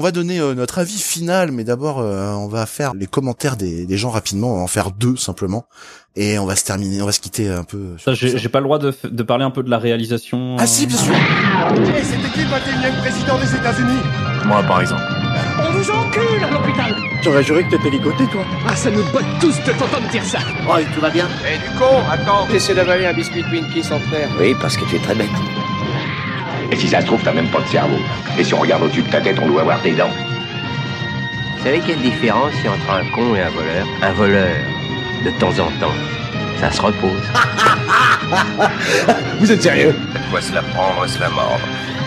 On 0.00 0.04
va 0.04 0.12
donner 0.12 0.38
euh, 0.38 0.54
notre 0.54 0.78
avis 0.78 1.00
final, 1.00 1.50
mais 1.50 1.64
d'abord 1.64 1.98
euh, 1.98 2.30
on 2.30 2.46
va 2.46 2.66
faire 2.66 2.94
les 2.94 3.08
commentaires 3.08 3.56
des, 3.56 3.84
des, 3.84 3.96
gens 3.96 4.10
rapidement. 4.10 4.52
On 4.52 4.58
va 4.58 4.62
en 4.62 4.68
faire 4.68 4.92
deux 4.92 5.16
simplement, 5.16 5.64
et 6.14 6.38
on 6.38 6.46
va 6.46 6.54
se 6.54 6.64
terminer, 6.64 7.02
on 7.02 7.06
va 7.06 7.10
se 7.10 7.18
quitter 7.18 7.48
un 7.48 7.64
peu. 7.64 7.96
Ça, 7.98 8.14
j'ai 8.14 8.48
pas 8.48 8.60
le 8.60 8.66
droit 8.66 8.78
de, 8.78 8.94
de, 9.02 9.22
parler 9.24 9.42
un 9.44 9.50
peu 9.50 9.64
de 9.64 9.70
la 9.70 9.78
réalisation. 9.78 10.54
Ah 10.56 10.68
si, 10.68 10.86
bien 10.86 10.96
sûr. 10.96 11.12
Et 11.12 12.04
c'était 12.04 12.30
qui 12.32 12.44
le 12.44 12.48
21 12.48 13.00
président 13.00 13.38
des 13.40 13.52
États-Unis 13.56 13.98
Moi, 14.46 14.62
par 14.62 14.82
exemple. 14.82 15.02
On 15.66 15.72
vous 15.72 15.90
encule 15.90 16.44
à 16.44 16.50
l'hôpital 16.52 16.94
J'aurais 17.24 17.42
juré 17.42 17.64
que 17.64 17.70
t'étais 17.70 17.90
ligoté, 17.90 18.24
toi. 18.30 18.44
Ah, 18.68 18.76
ça 18.76 18.92
nous 18.92 19.02
botte 19.12 19.24
tous 19.40 19.56
de 19.66 19.76
t'entendre 19.76 20.08
dire 20.12 20.24
ça. 20.24 20.38
Oh, 20.70 20.76
tout 20.94 21.00
va 21.00 21.10
bien 21.10 21.26
Eh, 21.44 21.58
du 21.58 21.76
con, 21.76 21.98
attends 22.08 22.46
T'essaies 22.46 22.76
d'avaler 22.76 23.06
un 23.06 23.14
biscuit 23.14 23.42
Twinkie 23.42 23.82
centenaire. 23.82 24.30
Oui, 24.38 24.54
parce 24.60 24.76
que 24.76 24.84
tu 24.84 24.94
es 24.94 25.00
très 25.00 25.16
bête. 25.16 25.26
Et 26.70 26.76
si 26.76 26.88
ça 26.88 27.00
se 27.00 27.06
trouve, 27.06 27.22
t'as 27.22 27.32
même 27.32 27.48
pas 27.48 27.60
de 27.60 27.68
cerveau. 27.68 27.98
Et 28.38 28.44
si 28.44 28.54
on 28.54 28.58
regarde 28.58 28.82
au-dessus 28.82 29.02
de 29.02 29.10
ta 29.10 29.20
tête, 29.20 29.38
on 29.42 29.46
doit 29.46 29.62
avoir 29.62 29.80
tes 29.80 29.92
dents. 29.92 30.10
Vous 31.56 31.64
savez 31.64 31.80
quelle 31.80 32.00
différence 32.00 32.52
il 32.58 32.64
y 32.66 32.68
a 32.68 32.72
entre 32.72 32.90
un 32.90 33.04
con 33.10 33.34
et 33.34 33.42
un 33.42 33.50
voleur? 33.50 33.86
Un 34.02 34.12
voleur, 34.12 34.56
de 35.24 35.30
temps 35.30 35.50
en 35.50 35.70
temps, 35.80 35.94
ça 36.60 36.70
se 36.70 36.80
repose. 36.80 37.22
Vous 39.40 39.50
êtes 39.50 39.62
sérieux? 39.62 39.94
Faites-moi 40.12 40.40
se 40.40 40.52
la 40.54 40.62
prendre, 40.62 41.06
se 41.06 41.18
la 41.18 41.28
mordre. 41.30 41.60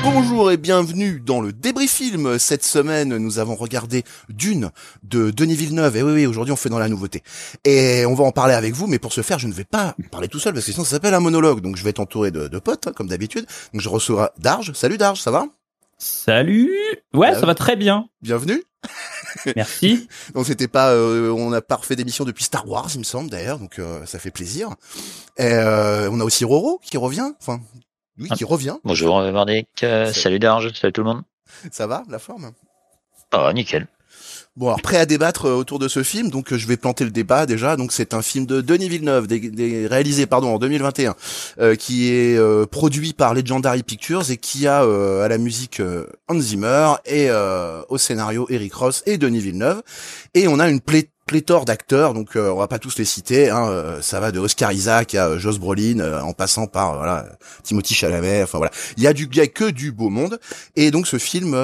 Bonjour 0.04 0.52
et 0.52 0.58
bienvenue 0.58 1.20
dans 1.20 1.42
le 1.42 1.54
débrief 1.54 1.92
film. 1.92 2.40
Cette 2.40 2.64
semaine, 2.64 3.18
nous 3.18 3.38
avons 3.38 3.56
regardé 3.56 4.04
Dune 4.30 4.72
de 5.04 5.30
Denis 5.30 5.56
Villeneuve. 5.56 5.96
Et 5.96 6.04
oui, 6.04 6.12
oui, 6.14 6.26
aujourd'hui, 6.26 6.52
on 6.52 6.56
fait 6.56 6.70
dans 6.70 6.80
la 6.80 6.90
nouveauté. 6.90 7.22
Et 7.66 8.06
on 8.08 8.16
va 8.16 8.24
en 8.24 8.32
parler 8.32 8.56
avec 8.56 8.74
vous, 8.74 8.88
mais 8.88 8.98
pour 8.98 9.14
ce 9.14 9.22
faire, 9.22 9.38
je 9.38 9.48
ne 9.48 9.54
vais 9.54 9.64
pas 9.64 9.96
parler 10.12 10.28
tout 10.28 10.40
seul 10.40 10.54
parce 10.54 10.66
que 10.66 10.72
sinon, 10.72 10.84
ça 10.84 10.92
s'appelle 10.92 11.14
un 11.14 11.20
monologue. 11.20 11.62
Donc, 11.62 11.76
je 11.76 11.84
vais 11.84 11.92
être 11.92 12.00
entouré 12.00 12.32
de, 12.32 12.48
de 12.48 12.60
potes, 12.60 12.88
hein, 12.88 12.94
comme 12.96 13.08
d'habitude. 13.08 13.46
Donc, 13.74 13.82
je 13.82 13.90
reçois 13.90 14.34
Darge. 14.40 14.74
Salut 14.74 14.98
Darge, 14.98 15.22
ça 15.22 15.30
va? 15.30 15.46
Salut. 16.00 16.72
Ouais, 17.14 17.34
ça 17.36 17.46
va 17.46 17.54
très 17.54 17.76
bien. 17.76 18.10
Bienvenue. 18.24 18.64
Merci. 19.56 20.08
donc 20.34 20.48
c'était 20.48 20.68
pas, 20.68 20.92
euh, 20.92 21.30
on 21.30 21.52
n'a 21.52 21.62
pas 21.62 21.76
refait 21.76 21.96
d'émission 21.96 22.26
depuis 22.26 22.44
Star 22.44 22.68
Wars, 22.68 22.90
il 22.94 23.00
me 23.00 23.04
semble 23.04 23.30
d'ailleurs, 23.30 23.60
donc 23.60 23.80
euh, 23.80 24.06
ça 24.06 24.20
fait 24.20 24.32
plaisir. 24.32 24.70
Et 25.38 25.46
euh, 25.46 26.10
on 26.12 26.20
a 26.20 26.24
aussi 26.24 26.44
Roro 26.44 26.80
qui 26.84 26.98
revient, 26.98 27.32
enfin, 27.40 27.62
oui, 28.20 28.30
qui 28.30 28.44
revient. 28.44 28.78
Bonjour 28.84 29.22
Marnik, 29.32 29.68
euh, 29.84 30.12
salut 30.12 30.40
Darge, 30.40 30.74
salut 30.74 30.94
tout 30.94 31.02
le 31.02 31.08
monde. 31.08 31.24
Ça 31.72 31.88
va, 31.88 32.04
la 32.10 32.20
forme? 32.20 32.52
Ah, 33.32 33.52
nickel. 33.54 33.88
Bon, 34.58 34.68
alors 34.68 34.82
prêt 34.82 34.98
à 34.98 35.06
débattre 35.06 35.46
autour 35.46 35.80
de 35.80 35.88
ce 35.88 36.04
film, 36.04 36.30
donc 36.30 36.54
je 36.54 36.68
vais 36.68 36.76
planter 36.76 37.06
le 37.06 37.12
débat 37.12 37.46
déjà. 37.46 37.78
Donc 37.78 37.94
c'est 37.94 38.14
un 38.14 38.22
film 38.22 38.46
de 38.46 38.60
Denis 38.60 38.90
Villeneuve, 38.90 39.26
des, 39.26 39.40
des, 39.40 39.88
réalisé 39.88 40.26
pardon 40.26 40.56
en 40.56 40.60
2021, 40.60 41.16
euh, 41.60 41.76
qui 41.76 42.12
est 42.12 42.38
euh, 42.38 42.66
produit 42.66 43.14
par 43.14 43.34
Legendary 43.34 43.82
Pictures 43.84 44.30
et 44.30 44.36
qui 44.36 44.68
a 44.68 44.84
euh, 44.84 45.24
à 45.24 45.30
la 45.30 45.38
musique 45.38 45.82
Hans 46.28 46.40
Zimmer 46.40 46.96
et 47.06 47.30
au 47.88 47.98
scénario 47.98 48.46
Eric 48.50 48.74
Ross 48.74 49.04
et 49.06 49.18
Denis 49.18 49.40
Villeneuve. 49.40 49.84
Et 50.34 50.50
on 50.50 50.60
a 50.60 50.70
une 50.70 50.82
plaie 50.82 51.08
pléthore 51.26 51.66
d'acteurs, 51.66 52.14
donc 52.14 52.32
on 52.36 52.56
va 52.56 52.68
pas 52.68 52.80
tous 52.80 52.98
les 52.98 53.06
citer. 53.06 53.50
Hein, 53.50 54.00
ça 54.02 54.20
va 54.20 54.32
de 54.32 54.40
Oscar 54.40 54.72
Isaac 54.72 55.16
à 55.16 55.38
Joss 55.38 55.60
Brolin, 55.60 56.22
en 56.22 56.34
passant 56.34 56.68
par 56.68 56.96
voilà 56.96 57.26
Timothy 57.64 57.94
Chalamet. 57.94 58.44
Enfin 58.44 58.58
voilà, 58.58 58.72
il 58.98 59.04
y 59.04 59.08
a 59.08 59.14
du, 59.14 59.30
il 59.32 59.38
y 59.38 59.42
a 59.42 59.48
que 59.48 59.70
du 59.70 59.92
beau 59.92 60.10
monde. 60.10 60.40
Et 60.76 60.92
donc 60.92 61.08
ce 61.08 61.18
film 61.18 61.56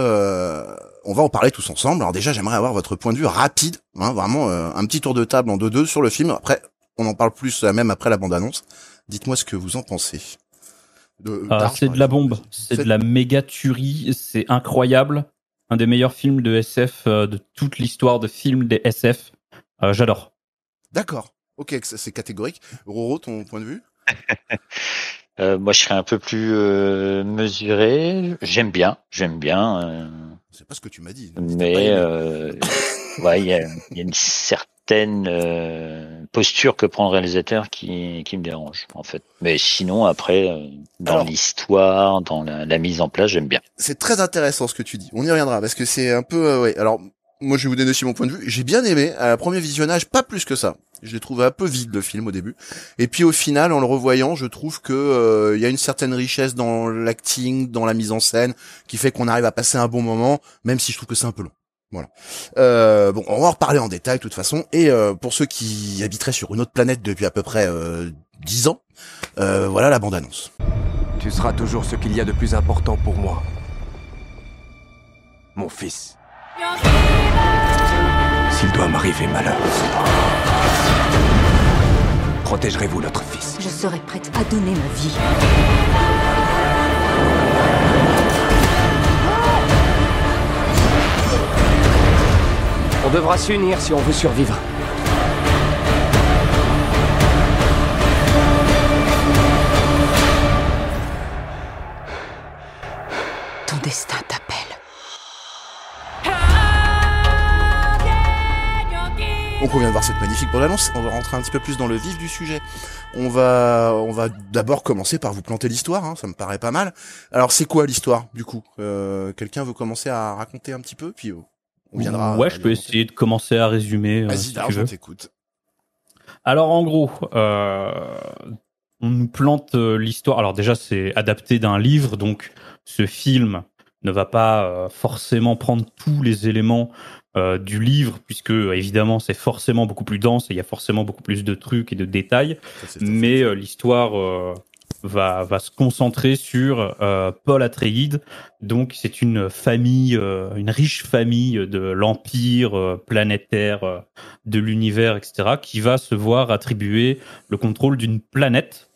on 1.07 1.13
va 1.13 1.23
en 1.23 1.29
parler 1.29 1.51
tous 1.51 1.69
ensemble. 1.69 2.01
Alors 2.01 2.11
déjà, 2.11 2.33
j'aimerais 2.33 2.57
avoir 2.57 2.73
votre 2.73 2.95
point 2.95 3.13
de 3.13 3.17
vue 3.17 3.25
rapide, 3.25 3.77
hein, 3.95 4.11
vraiment 4.11 4.49
euh, 4.49 4.69
un 4.75 4.85
petit 4.85 4.99
tour 4.99 5.13
de 5.13 5.23
table 5.23 5.49
en 5.49 5.57
2-2 5.57 5.85
sur 5.85 6.01
le 6.01 6.09
film. 6.09 6.31
Après, 6.31 6.61
on 6.97 7.07
en 7.07 7.13
parle 7.13 7.31
plus 7.31 7.63
euh, 7.63 7.71
même 7.71 7.89
après 7.89 8.09
la 8.09 8.17
bande-annonce. 8.17 8.65
Dites-moi 9.07 9.37
ce 9.37 9.45
que 9.45 9.55
vous 9.55 9.77
en 9.77 9.83
pensez. 9.83 10.19
Ah, 11.49 11.71
c'est 11.73 11.89
de 11.89 11.97
la 11.97 12.07
bombe, 12.07 12.37
c'est 12.51 12.77
de 12.77 12.83
la 12.83 12.99
méga 12.99 13.41
tuerie, 13.41 14.13
c'est 14.13 14.45
incroyable. 14.49 15.25
Un 15.69 15.77
des 15.77 15.87
meilleurs 15.87 16.13
films 16.13 16.41
de 16.41 16.55
SF 16.55 17.03
euh, 17.07 17.25
de 17.25 17.39
toute 17.55 17.79
l'histoire 17.79 18.19
de 18.19 18.27
films 18.27 18.67
des 18.67 18.81
SF. 18.83 19.31
J'adore. 19.81 20.33
D'accord. 20.91 21.33
Ok, 21.57 21.75
c'est 21.81 22.11
catégorique. 22.11 22.61
Roro, 22.85 23.17
ton 23.19 23.43
point 23.43 23.59
de 23.59 23.65
vue? 23.65 23.83
Euh, 25.39 25.59
moi, 25.59 25.71
je 25.71 25.83
serais 25.83 25.93
un 25.93 26.01
peu 26.01 26.17
plus 26.17 26.51
euh, 26.51 27.23
mesuré. 27.23 28.35
J'aime 28.41 28.71
bien, 28.71 28.97
j'aime 29.11 29.37
bien. 29.37 29.83
Euh... 29.83 30.07
C'est 30.51 30.65
pas 30.65 30.73
ce 30.73 30.81
que 30.81 30.89
tu 30.89 31.01
m'as 31.01 31.13
dit. 31.13 31.31
Mais 31.39 31.89
euh, 31.89 32.53
ouais, 33.19 33.39
il 33.39 33.45
y 33.45 33.53
a, 33.53 33.59
y 33.91 33.99
a, 33.99 34.01
une 34.01 34.15
certaine 34.15 35.27
euh, 35.29 36.25
posture 36.31 36.75
que 36.75 36.87
prend 36.87 37.03
le 37.05 37.11
réalisateur 37.11 37.69
qui, 37.69 38.23
qui 38.25 38.35
me 38.37 38.43
dérange, 38.43 38.87
en 38.95 39.03
fait. 39.03 39.21
Mais 39.41 39.59
sinon, 39.59 40.05
après, 40.05 40.49
euh, 40.49 40.67
dans 40.99 41.23
l'histoire, 41.23 42.23
dans 42.23 42.43
la, 42.43 42.65
la, 42.65 42.77
mise 42.79 43.01
en 43.01 43.09
place, 43.09 43.29
j'aime 43.29 43.47
bien. 43.47 43.61
C'est 43.75 43.99
très 43.99 44.21
intéressant 44.21 44.67
ce 44.67 44.73
que 44.73 44.81
tu 44.81 44.97
dis. 44.97 45.11
On 45.13 45.23
y 45.23 45.29
reviendra 45.29 45.61
parce 45.61 45.75
que 45.75 45.85
c'est 45.85 46.11
un 46.11 46.23
peu, 46.23 46.59
ouais. 46.61 46.75
Alors, 46.77 46.99
moi, 47.39 47.57
je 47.57 47.63
vais 47.63 47.69
vous 47.69 47.75
donner 47.75 47.91
aussi 47.91 48.05
mon 48.05 48.13
point 48.13 48.25
de 48.25 48.31
vue. 48.31 48.49
J'ai 48.49 48.63
bien 48.63 48.83
aimé. 48.83 49.13
À 49.17 49.27
la 49.27 49.37
premier 49.37 49.59
visionnage, 49.59 50.05
pas 50.05 50.23
plus 50.23 50.45
que 50.45 50.55
ça. 50.55 50.75
Je 51.03 51.13
l'ai 51.13 51.19
trouvé 51.19 51.45
un 51.45 51.51
peu 51.51 51.65
vide 51.65 51.93
le 51.93 52.01
film 52.01 52.25
au 52.27 52.31
début. 52.31 52.55
Et 52.97 53.07
puis 53.07 53.23
au 53.23 53.31
final, 53.31 53.71
en 53.71 53.79
le 53.79 53.85
revoyant, 53.85 54.35
je 54.35 54.47
trouve 54.47 54.81
que 54.81 54.93
euh, 54.93 55.55
il 55.55 55.61
y 55.61 55.65
a 55.65 55.69
une 55.69 55.77
certaine 55.77 56.13
richesse 56.13 56.55
dans 56.55 56.87
l'acting, 56.87 57.69
dans 57.69 57.85
la 57.85 57.93
mise 57.93 58.11
en 58.11 58.19
scène, 58.19 58.55
qui 58.87 58.97
fait 58.97 59.11
qu'on 59.11 59.27
arrive 59.27 59.45
à 59.45 59.51
passer 59.51 59.77
un 59.77 59.87
bon 59.87 60.01
moment, 60.01 60.39
même 60.63 60.79
si 60.79 60.91
je 60.91 60.97
trouve 60.97 61.07
que 61.07 61.15
c'est 61.15 61.25
un 61.25 61.31
peu 61.31 61.43
long. 61.43 61.51
Voilà. 61.91 62.09
Euh, 62.57 63.11
bon, 63.13 63.23
on 63.27 63.39
va 63.39 63.47
en 63.47 63.51
reparler 63.51 63.79
en 63.79 63.87
détail 63.87 64.17
de 64.17 64.21
toute 64.21 64.33
façon. 64.33 64.65
Et 64.73 64.89
euh, 64.89 65.13
pour 65.13 65.33
ceux 65.33 65.45
qui 65.45 66.01
habiteraient 66.03 66.31
sur 66.31 66.53
une 66.53 66.61
autre 66.61 66.71
planète 66.71 67.01
depuis 67.01 67.25
à 67.25 67.31
peu 67.31 67.43
près 67.43 67.67
euh, 67.67 68.09
10 68.45 68.67
ans, 68.67 68.81
euh, 69.39 69.67
voilà 69.67 69.89
la 69.89 69.99
bande-annonce. 69.99 70.51
Tu 71.19 71.31
seras 71.31 71.53
toujours 71.53 71.85
ce 71.85 71.95
qu'il 71.95 72.15
y 72.15 72.21
a 72.21 72.25
de 72.25 72.31
plus 72.31 72.55
important 72.55 72.97
pour 72.97 73.15
moi. 73.15 73.41
Mon 75.55 75.69
fils. 75.69 76.16
S'il 78.49 78.71
doit 78.71 78.87
m'arriver 78.87 79.27
malheur, 79.27 79.55
protégerez-vous 82.43 82.99
notre 83.01 83.21
fils 83.23 83.57
Je 83.59 83.69
serai 83.69 83.99
prête 83.99 84.31
à 84.39 84.43
donner 84.45 84.71
ma 84.71 84.87
vie. 84.95 85.15
On 93.05 93.09
devra 93.11 93.37
s'unir 93.37 93.79
si 93.79 93.93
on 93.93 93.99
veut 93.99 94.11
survivre. 94.11 94.57
Ton 103.67 103.77
destin 103.83 104.17
t'appelle. 104.27 104.46
Donc 109.59 109.73
on 109.73 109.79
vient 109.79 109.87
de 109.87 109.91
voir 109.91 110.03
cette 110.03 110.21
magnifique 110.21 110.51
bande-annonce. 110.51 110.91
On 110.93 111.01
va 111.01 111.09
rentrer 111.09 111.35
un 111.35 111.41
petit 111.41 111.49
peu 111.49 111.59
plus 111.59 111.77
dans 111.77 111.87
le 111.87 111.95
vif 111.95 112.17
du 112.19 112.27
sujet. 112.27 112.61
On 113.15 113.27
va, 113.27 113.91
on 113.95 114.11
va 114.11 114.29
d'abord 114.29 114.83
commencer 114.83 115.17
par 115.17 115.33
vous 115.33 115.41
planter 115.41 115.67
l'histoire. 115.67 116.05
Hein, 116.05 116.15
ça 116.15 116.27
me 116.27 116.33
paraît 116.33 116.59
pas 116.59 116.69
mal. 116.69 116.93
Alors 117.31 117.51
c'est 117.51 117.65
quoi 117.65 117.87
l'histoire 117.87 118.27
du 118.35 118.45
coup? 118.45 118.63
Euh, 118.77 119.33
Quelqu'un 119.33 119.63
veut 119.63 119.73
commencer 119.73 120.09
à 120.09 120.35
raconter 120.35 120.73
un 120.73 120.79
petit 120.79 120.93
peu, 120.93 121.11
puis 121.11 121.31
oh, 121.31 121.43
on 121.91 121.97
viendra. 121.97 122.37
Ouais, 122.37 122.51
je 122.51 122.59
peux 122.61 122.69
essayer 122.69 123.05
de 123.05 123.11
commencer 123.11 123.57
à 123.57 123.67
résumer. 123.67 124.25
Vas-y, 124.25 124.37
si 124.37 124.55
je 124.69 124.81
t'écoute. 124.81 125.31
Alors 126.43 126.69
en 126.69 126.83
gros, 126.83 127.09
euh, 127.33 128.15
on 129.01 129.09
nous 129.09 129.27
plante 129.27 129.73
l'histoire. 129.73 130.37
Alors 130.37 130.53
déjà, 130.53 130.75
c'est 130.75 131.15
adapté 131.15 131.57
d'un 131.57 131.79
livre, 131.79 132.15
donc 132.15 132.51
ce 132.85 133.07
film 133.07 133.63
ne 134.03 134.11
va 134.11 134.25
pas 134.25 134.65
euh, 134.65 134.89
forcément 134.89 135.55
prendre 135.55 135.83
tous 135.95 136.21
les 136.21 136.47
éléments 136.47 136.91
euh, 137.37 137.59
du 137.59 137.79
livre, 137.79 138.19
puisque 138.25 138.49
évidemment 138.49 139.19
c'est 139.19 139.35
forcément 139.35 139.85
beaucoup 139.85 140.03
plus 140.03 140.17
dense 140.17 140.49
et 140.49 140.53
il 140.53 140.57
y 140.57 140.59
a 140.59 140.63
forcément 140.63 141.03
beaucoup 141.03 141.21
plus 141.21 141.43
de 141.43 141.53
trucs 141.53 141.93
et 141.93 141.95
de 141.95 142.05
détails. 142.05 142.57
Ça, 142.87 142.99
mais 143.01 143.43
euh, 143.43 143.53
l'histoire 143.53 144.17
euh, 144.17 144.55
va, 145.03 145.43
va 145.43 145.59
se 145.59 145.69
concentrer 145.69 146.35
sur 146.35 146.95
Paul 147.45 147.61
Atreides. 147.61 148.21
Donc 148.61 148.93
c'est 148.95 149.21
une 149.21 149.49
famille, 149.51 150.15
une 150.15 150.69
riche 150.71 151.03
famille 151.03 151.67
de 151.67 151.79
l'empire 151.79 152.99
planétaire, 153.05 154.03
de 154.45 154.59
l'univers, 154.59 155.15
etc., 155.15 155.57
qui 155.61 155.79
va 155.79 155.99
se 155.99 156.15
voir 156.15 156.49
attribuer 156.49 157.19
le 157.49 157.57
contrôle 157.57 157.97
d'une 157.97 158.19
planète 158.19 158.89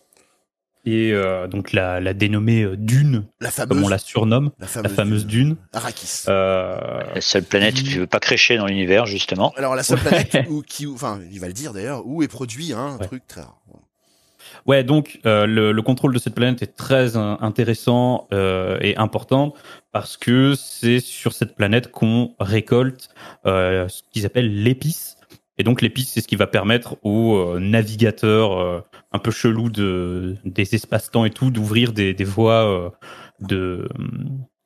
et 0.85 1.11
euh, 1.13 1.47
donc 1.47 1.73
la, 1.73 1.99
la 1.99 2.13
dénommée 2.13 2.65
Dune, 2.77 3.25
la 3.39 3.51
fameuse, 3.51 3.77
comme 3.77 3.85
on 3.85 3.89
la 3.89 3.97
surnomme, 3.97 4.51
la 4.59 4.67
fameuse, 4.67 4.89
la 4.89 4.95
fameuse 4.95 5.25
Dune. 5.25 5.55
Arrakis. 5.73 6.23
Euh, 6.27 7.01
la 7.13 7.21
seule 7.21 7.43
planète 7.43 7.75
qui 7.75 7.95
ne 7.95 7.99
veut 8.01 8.07
pas 8.07 8.19
crécher 8.19 8.57
dans 8.57 8.65
l'univers, 8.65 9.05
justement. 9.05 9.53
Alors 9.57 9.75
la 9.75 9.83
seule 9.83 9.99
planète 9.99 10.45
où, 10.49 10.61
qui, 10.61 10.87
enfin, 10.87 11.19
il 11.31 11.39
va 11.39 11.47
le 11.47 11.53
dire 11.53 11.73
d'ailleurs, 11.73 12.05
où 12.05 12.23
est 12.23 12.27
produit 12.27 12.73
hein, 12.73 12.95
un 12.95 12.97
ouais. 12.97 13.07
truc 13.07 13.27
très 13.27 13.41
rare. 13.41 13.61
Ouais, 14.65 14.83
donc 14.83 15.19
euh, 15.25 15.45
le, 15.45 15.71
le, 15.71 15.81
contrôle 15.81 16.13
de 16.13 16.19
cette 16.19 16.35
planète 16.35 16.61
est 16.61 16.75
très 16.75 17.15
intéressant 17.15 18.27
euh, 18.31 18.77
et 18.81 18.95
important 18.97 19.53
parce 19.91 20.17
que 20.17 20.53
c'est 20.55 20.99
sur 20.99 21.33
cette 21.33 21.55
planète 21.55 21.91
qu'on 21.91 22.35
récolte 22.39 23.09
euh, 23.45 23.87
ce 23.87 24.01
qu'ils 24.11 24.25
appellent 24.25 24.63
l'épice. 24.63 25.17
Et 25.57 25.63
donc 25.63 25.81
l'épice, 25.81 26.11
c'est 26.13 26.21
ce 26.21 26.27
qui 26.27 26.35
va 26.35 26.47
permettre 26.47 26.97
aux 27.03 27.35
euh, 27.35 27.59
navigateurs 27.59 28.59
euh, 28.59 28.81
un 29.11 29.19
peu 29.19 29.31
chelous 29.31 29.69
de, 29.69 30.37
des 30.45 30.73
espaces-temps 30.75 31.25
et 31.25 31.29
tout 31.31 31.51
d'ouvrir 31.51 31.93
des, 31.93 32.13
des 32.13 32.23
voies 32.23 32.65
euh, 32.65 32.89
de 33.39 33.87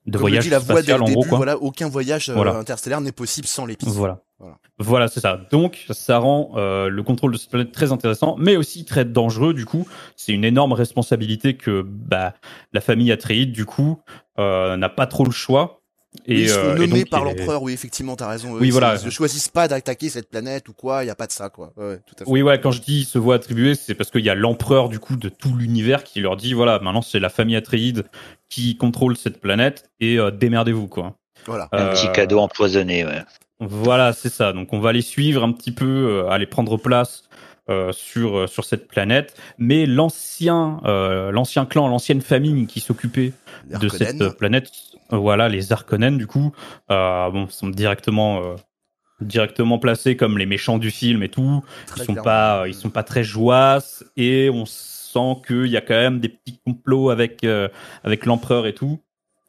de 0.05 0.19
voyage 0.19 0.43
dit 0.43 0.51
la 0.51 0.59
spatial 0.59 1.01
en 1.01 1.05
début, 1.05 1.15
gros 1.15 1.23
quoi. 1.23 1.37
voilà, 1.37 1.57
aucun 1.57 1.89
voyage 1.89 2.29
euh, 2.29 2.35
Voilà. 2.35 2.55
interstellaire 2.57 3.01
n'est 3.01 3.11
possible 3.11 3.47
sans 3.47 3.65
les 3.65 3.75
pistes. 3.75 3.91
Voilà. 3.91 4.21
Voilà. 4.37 4.57
Voilà, 4.77 5.07
c'est 5.07 5.21
ça. 5.21 5.39
Donc, 5.51 5.85
ça 5.89 6.17
rend 6.19 6.51
euh, 6.57 6.89
le 6.89 7.01
contrôle 7.01 7.31
de 7.31 7.37
cette 7.37 7.49
planète 7.49 7.71
très 7.71 7.91
intéressant, 7.91 8.35
mais 8.37 8.57
aussi 8.57 8.85
très 8.85 9.05
dangereux. 9.05 9.53
Du 9.53 9.65
coup, 9.65 9.87
c'est 10.15 10.33
une 10.33 10.43
énorme 10.43 10.73
responsabilité 10.73 11.55
que 11.55 11.81
bah, 11.87 12.33
la 12.73 12.81
famille 12.81 13.11
Atreides, 13.11 13.51
du 13.53 13.65
coup, 13.65 13.99
euh, 14.37 14.75
n'a 14.77 14.89
pas 14.89 15.07
trop 15.07 15.23
le 15.23 15.31
choix. 15.31 15.81
Et, 16.25 16.35
Oui, 16.35 16.41
ils 16.43 16.49
sont 16.49 16.59
euh, 16.59 16.75
et 16.75 16.79
nommés 16.87 16.99
donc, 17.01 17.09
par 17.09 17.23
l'empereur, 17.23 17.61
oui, 17.63 17.73
effectivement, 17.73 18.15
t'as 18.15 18.27
raison. 18.29 18.55
Eux, 18.55 18.59
Oui, 18.59 18.67
ils- 18.67 18.71
voilà. 18.71 18.95
Ils 18.99 19.05
ne 19.05 19.09
choisissent 19.11 19.49
pas 19.49 19.67
d'attaquer 19.67 20.09
cette 20.09 20.29
planète 20.29 20.67
ou 20.69 20.73
quoi, 20.73 21.03
il 21.03 21.07
y 21.07 21.09
a 21.09 21.15
pas 21.15 21.27
de 21.27 21.31
ça, 21.31 21.49
quoi. 21.49 21.71
Ouais, 21.77 21.85
ouais, 21.87 21.99
tout 22.05 22.15
à 22.19 22.25
fait. 22.25 22.29
Oui, 22.31 22.41
ouais, 22.41 22.59
quand 22.59 22.71
je 22.71 22.81
dis 22.81 23.03
se 23.05 23.17
voit 23.17 23.35
attribuer, 23.35 23.75
c'est 23.75 23.93
parce 23.95 24.09
qu'il 24.11 24.23
y 24.25 24.29
a 24.29 24.35
l'empereur 24.35 24.89
du 24.89 24.99
coup 24.99 25.15
de 25.15 25.29
tout 25.29 25.55
l'univers 25.55 26.03
qui 26.03 26.21
leur 26.21 26.35
dit 26.37 26.53
voilà, 26.53 26.79
maintenant 26.79 27.01
c'est 27.01 27.19
la 27.19 27.29
famille 27.29 27.55
Atreides 27.55 28.05
qui 28.49 28.77
contrôle 28.77 29.17
cette 29.17 29.39
planète 29.41 29.89
et 29.99 30.17
euh, 30.17 30.31
démerdez-vous 30.31 30.87
quoi. 30.87 31.15
Voilà. 31.45 31.67
Un 31.71 31.87
Euh, 31.87 31.91
petit 31.93 32.11
cadeau 32.11 32.39
empoisonné, 32.39 33.05
ouais. 33.05 33.21
Voilà, 33.59 34.11
c'est 34.13 34.29
ça. 34.33 34.51
Donc 34.51 34.73
on 34.73 34.79
va 34.79 34.91
les 34.91 35.01
suivre 35.01 35.43
un 35.43 35.51
petit 35.51 35.71
peu, 35.71 35.85
euh, 36.25 36.29
aller 36.29 36.45
prendre 36.45 36.77
place 36.77 37.23
euh, 37.69 37.91
sur 37.91 38.37
euh, 38.37 38.47
sur 38.47 38.63
cette 38.63 38.87
planète. 38.87 39.35
Mais 39.57 39.85
l'ancien 39.85 40.81
euh, 40.85 41.31
l'ancien 41.31 41.65
clan, 41.65 41.87
l'ancienne 41.87 42.21
famille 42.21 42.67
qui 42.67 42.79
s'occupait 42.79 43.33
de 43.67 43.89
cette 43.89 44.37
planète, 44.37 44.69
euh, 45.13 45.17
voilà, 45.17 45.49
les 45.49 45.71
Harkonnen 45.71 46.17
du 46.17 46.27
coup, 46.27 46.51
euh, 46.91 47.29
bon, 47.29 47.47
sont 47.49 47.69
directement 47.69 48.43
euh, 48.43 48.55
directement 49.21 49.79
placés 49.79 50.15
comme 50.17 50.37
les 50.37 50.45
méchants 50.45 50.77
du 50.77 50.91
film 50.91 51.23
et 51.23 51.29
tout. 51.29 51.63
Très 51.87 52.03
Ils 52.03 52.05
sont 52.05 52.15
pas 52.15 52.67
ils 52.67 52.73
sont 52.73 52.89
pas 52.89 53.03
très 53.03 53.23
joyeux 53.23 53.79
et 54.17 54.49
on 54.51 54.65
sent 54.65 55.41
qu'il 55.47 55.67
y 55.67 55.77
a 55.77 55.81
quand 55.81 55.95
même 55.95 56.19
des 56.19 56.29
petits 56.29 56.59
complots 56.65 57.09
avec 57.09 57.43
euh, 57.43 57.69
avec 58.03 58.25
l'empereur 58.25 58.67
et 58.67 58.73
tout. 58.73 58.99